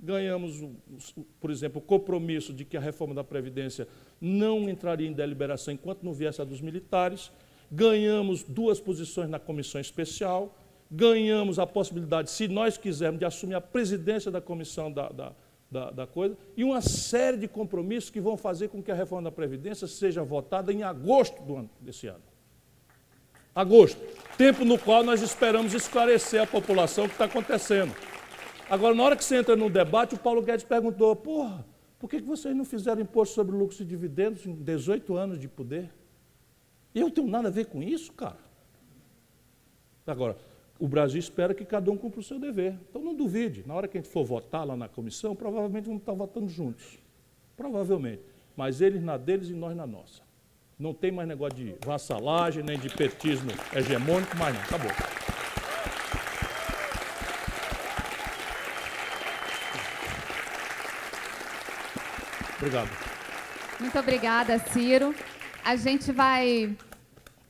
ganhamos, 0.00 0.64
por 1.40 1.50
exemplo, 1.50 1.78
o 1.78 1.82
compromisso 1.82 2.52
de 2.52 2.64
que 2.64 2.76
a 2.76 2.80
reforma 2.80 3.14
da 3.14 3.22
Previdência 3.22 3.86
não 4.20 4.68
entraria 4.68 5.08
em 5.08 5.12
deliberação 5.12 5.72
enquanto 5.72 6.02
não 6.02 6.12
viesse 6.12 6.42
a 6.42 6.44
dos 6.44 6.60
militares, 6.60 7.30
ganhamos 7.70 8.42
duas 8.42 8.80
posições 8.80 9.30
na 9.30 9.38
comissão 9.38 9.80
especial, 9.80 10.56
ganhamos 10.90 11.58
a 11.58 11.66
possibilidade, 11.66 12.30
se 12.30 12.48
nós 12.48 12.76
quisermos, 12.76 13.20
de 13.20 13.24
assumir 13.24 13.54
a 13.54 13.60
presidência 13.60 14.30
da 14.30 14.40
comissão 14.40 14.90
da, 14.90 15.08
da, 15.10 15.32
da, 15.70 15.90
da 15.90 16.06
coisa, 16.06 16.36
e 16.56 16.64
uma 16.64 16.80
série 16.80 17.36
de 17.36 17.46
compromissos 17.46 18.10
que 18.10 18.20
vão 18.20 18.36
fazer 18.36 18.68
com 18.68 18.82
que 18.82 18.90
a 18.90 18.94
reforma 18.94 19.30
da 19.30 19.32
Previdência 19.32 19.86
seja 19.86 20.24
votada 20.24 20.72
em 20.72 20.82
agosto 20.82 21.40
do 21.42 21.56
ano, 21.56 21.70
desse 21.80 22.08
ano. 22.08 22.27
Agosto, 23.58 24.00
tempo 24.36 24.64
no 24.64 24.78
qual 24.78 25.02
nós 25.02 25.20
esperamos 25.20 25.74
esclarecer 25.74 26.40
à 26.40 26.46
população 26.46 27.06
o 27.06 27.08
que 27.08 27.14
está 27.16 27.24
acontecendo. 27.24 27.92
Agora, 28.70 28.94
na 28.94 29.02
hora 29.02 29.16
que 29.16 29.24
você 29.24 29.34
entra 29.34 29.56
no 29.56 29.68
debate, 29.68 30.14
o 30.14 30.18
Paulo 30.18 30.40
Guedes 30.40 30.64
perguntou: 30.64 31.16
porra, 31.16 31.66
por 31.98 32.08
que 32.08 32.20
vocês 32.20 32.54
não 32.54 32.64
fizeram 32.64 33.02
imposto 33.02 33.34
sobre 33.34 33.56
lucros 33.56 33.80
e 33.80 33.84
dividendos 33.84 34.46
em 34.46 34.54
18 34.54 35.16
anos 35.16 35.40
de 35.40 35.48
poder? 35.48 35.90
Eu 36.94 37.10
tenho 37.10 37.26
nada 37.26 37.48
a 37.48 37.50
ver 37.50 37.66
com 37.66 37.82
isso, 37.82 38.12
cara. 38.12 38.38
Agora, 40.06 40.36
o 40.78 40.86
Brasil 40.86 41.18
espera 41.18 41.52
que 41.52 41.64
cada 41.64 41.90
um 41.90 41.96
cumpra 41.96 42.20
o 42.20 42.22
seu 42.22 42.38
dever. 42.38 42.78
Então 42.88 43.02
não 43.02 43.12
duvide, 43.12 43.64
na 43.66 43.74
hora 43.74 43.88
que 43.88 43.98
a 43.98 44.00
gente 44.00 44.12
for 44.12 44.24
votar 44.24 44.64
lá 44.64 44.76
na 44.76 44.86
comissão, 44.86 45.34
provavelmente 45.34 45.86
vamos 45.86 46.02
estar 46.02 46.12
votando 46.12 46.46
juntos. 46.46 46.96
Provavelmente. 47.56 48.22
Mas 48.56 48.80
eles 48.80 49.02
na 49.02 49.16
deles 49.16 49.48
e 49.48 49.52
nós 49.52 49.76
na 49.76 49.84
nossa. 49.84 50.27
Não 50.78 50.94
tem 50.94 51.10
mais 51.10 51.26
negócio 51.26 51.56
de 51.56 51.74
vassalagem, 51.84 52.62
nem 52.62 52.78
de 52.78 52.88
petismo 52.88 53.50
hegemônico, 53.72 54.36
mais 54.36 54.54
não. 54.54 54.62
Acabou. 54.62 54.92
Obrigado. 62.58 62.88
Muito 63.80 63.98
obrigada, 63.98 64.56
Ciro. 64.58 65.12
A 65.64 65.74
gente 65.74 66.12
vai 66.12 66.76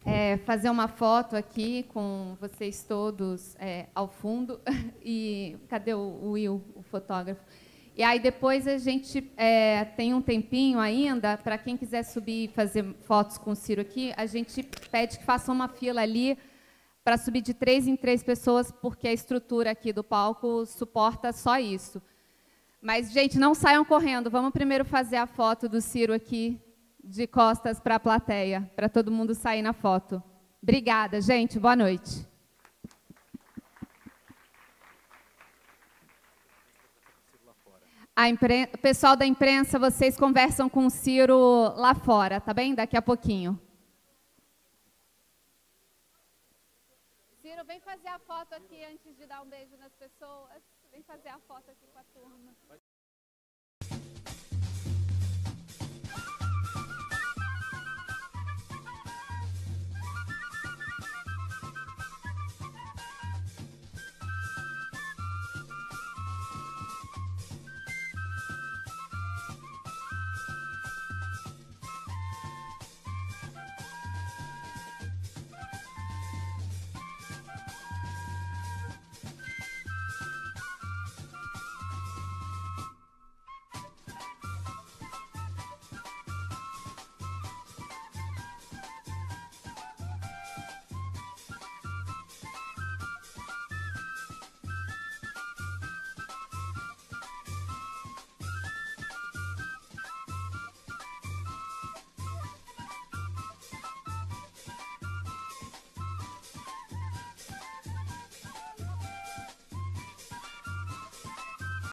é, 0.07 0.39
fazer 0.39 0.71
uma 0.71 0.89
foto 0.89 1.37
aqui 1.37 1.83
com 1.85 2.35
vocês 2.41 2.83
todos 2.83 3.55
é, 3.57 3.89
ao 3.95 4.09
fundo. 4.09 4.59
E 5.11 5.57
cadê 5.71 5.95
o 5.95 6.33
Will, 6.33 6.63
o 6.75 6.83
fotógrafo? 6.83 7.41
E 7.99 8.03
aí 8.05 8.21
depois 8.21 8.69
a 8.69 8.79
gente 8.79 9.29
é, 9.37 9.85
tem 9.85 10.15
um 10.15 10.23
tempinho 10.23 10.79
ainda 10.79 11.37
para 11.37 11.59
quem 11.59 11.77
quiser 11.77 12.05
subir 12.05 12.45
e 12.45 12.55
fazer 12.55 12.85
fotos 13.01 13.37
com 13.37 13.51
o 13.51 13.57
Ciro 13.57 13.81
aqui, 13.81 14.15
a 14.17 14.25
gente 14.25 14.63
pede 14.89 15.19
que 15.19 15.25
faça 15.25 15.51
uma 15.51 15.67
fila 15.67 16.01
ali 16.01 16.39
para 17.03 17.19
subir 17.19 17.41
de 17.41 17.53
três 17.53 17.89
em 17.89 17.97
três 17.97 18.23
pessoas, 18.23 18.71
porque 18.71 19.09
a 19.09 19.13
estrutura 19.13 19.73
aqui 19.73 19.93
do 19.93 20.05
palco 20.05 20.65
suporta 20.65 21.33
só 21.33 21.59
isso. 21.59 22.01
Mas, 22.81 23.11
gente, 23.11 23.37
não 23.37 23.53
saiam 23.53 23.85
correndo. 23.85 24.31
Vamos 24.31 24.53
primeiro 24.53 24.85
fazer 24.85 25.17
a 25.17 25.27
foto 25.27 25.69
do 25.69 25.81
Ciro 25.81 26.15
aqui, 26.15 26.57
de 27.03 27.27
costas 27.27 27.81
para 27.81 27.97
a 27.97 28.01
plateia, 28.01 28.71
para 28.77 28.89
todo 28.89 29.11
mundo 29.11 29.35
sair 29.35 29.61
na 29.63 29.73
foto. 29.73 30.23
Obrigada, 30.63 31.21
gente. 31.21 31.59
Boa 31.59 31.75
noite. 31.75 32.25
Pessoal 38.83 39.15
da 39.15 39.25
imprensa, 39.25 39.79
vocês 39.79 40.17
conversam 40.19 40.69
com 40.69 40.87
o 40.87 40.91
Ciro 40.91 41.73
lá 41.77 41.95
fora, 41.95 42.41
tá 42.41 42.53
bem? 42.53 42.75
Daqui 42.75 42.97
a 42.97 43.01
pouquinho. 43.01 43.57
Ciro, 47.41 47.65
vem 47.65 47.79
fazer 47.79 48.09
a 48.09 48.19
foto 48.19 48.55
aqui 48.55 48.85
antes 48.85 49.17
de 49.17 49.25
dar 49.25 49.41
um 49.41 49.47
beijo 49.47 49.77
nas 49.77 49.93
pessoas. 49.95 50.61
Vem 50.91 51.01
fazer 51.05 51.29
a 51.29 51.39
foto 51.47 51.71
aqui. 51.71 51.87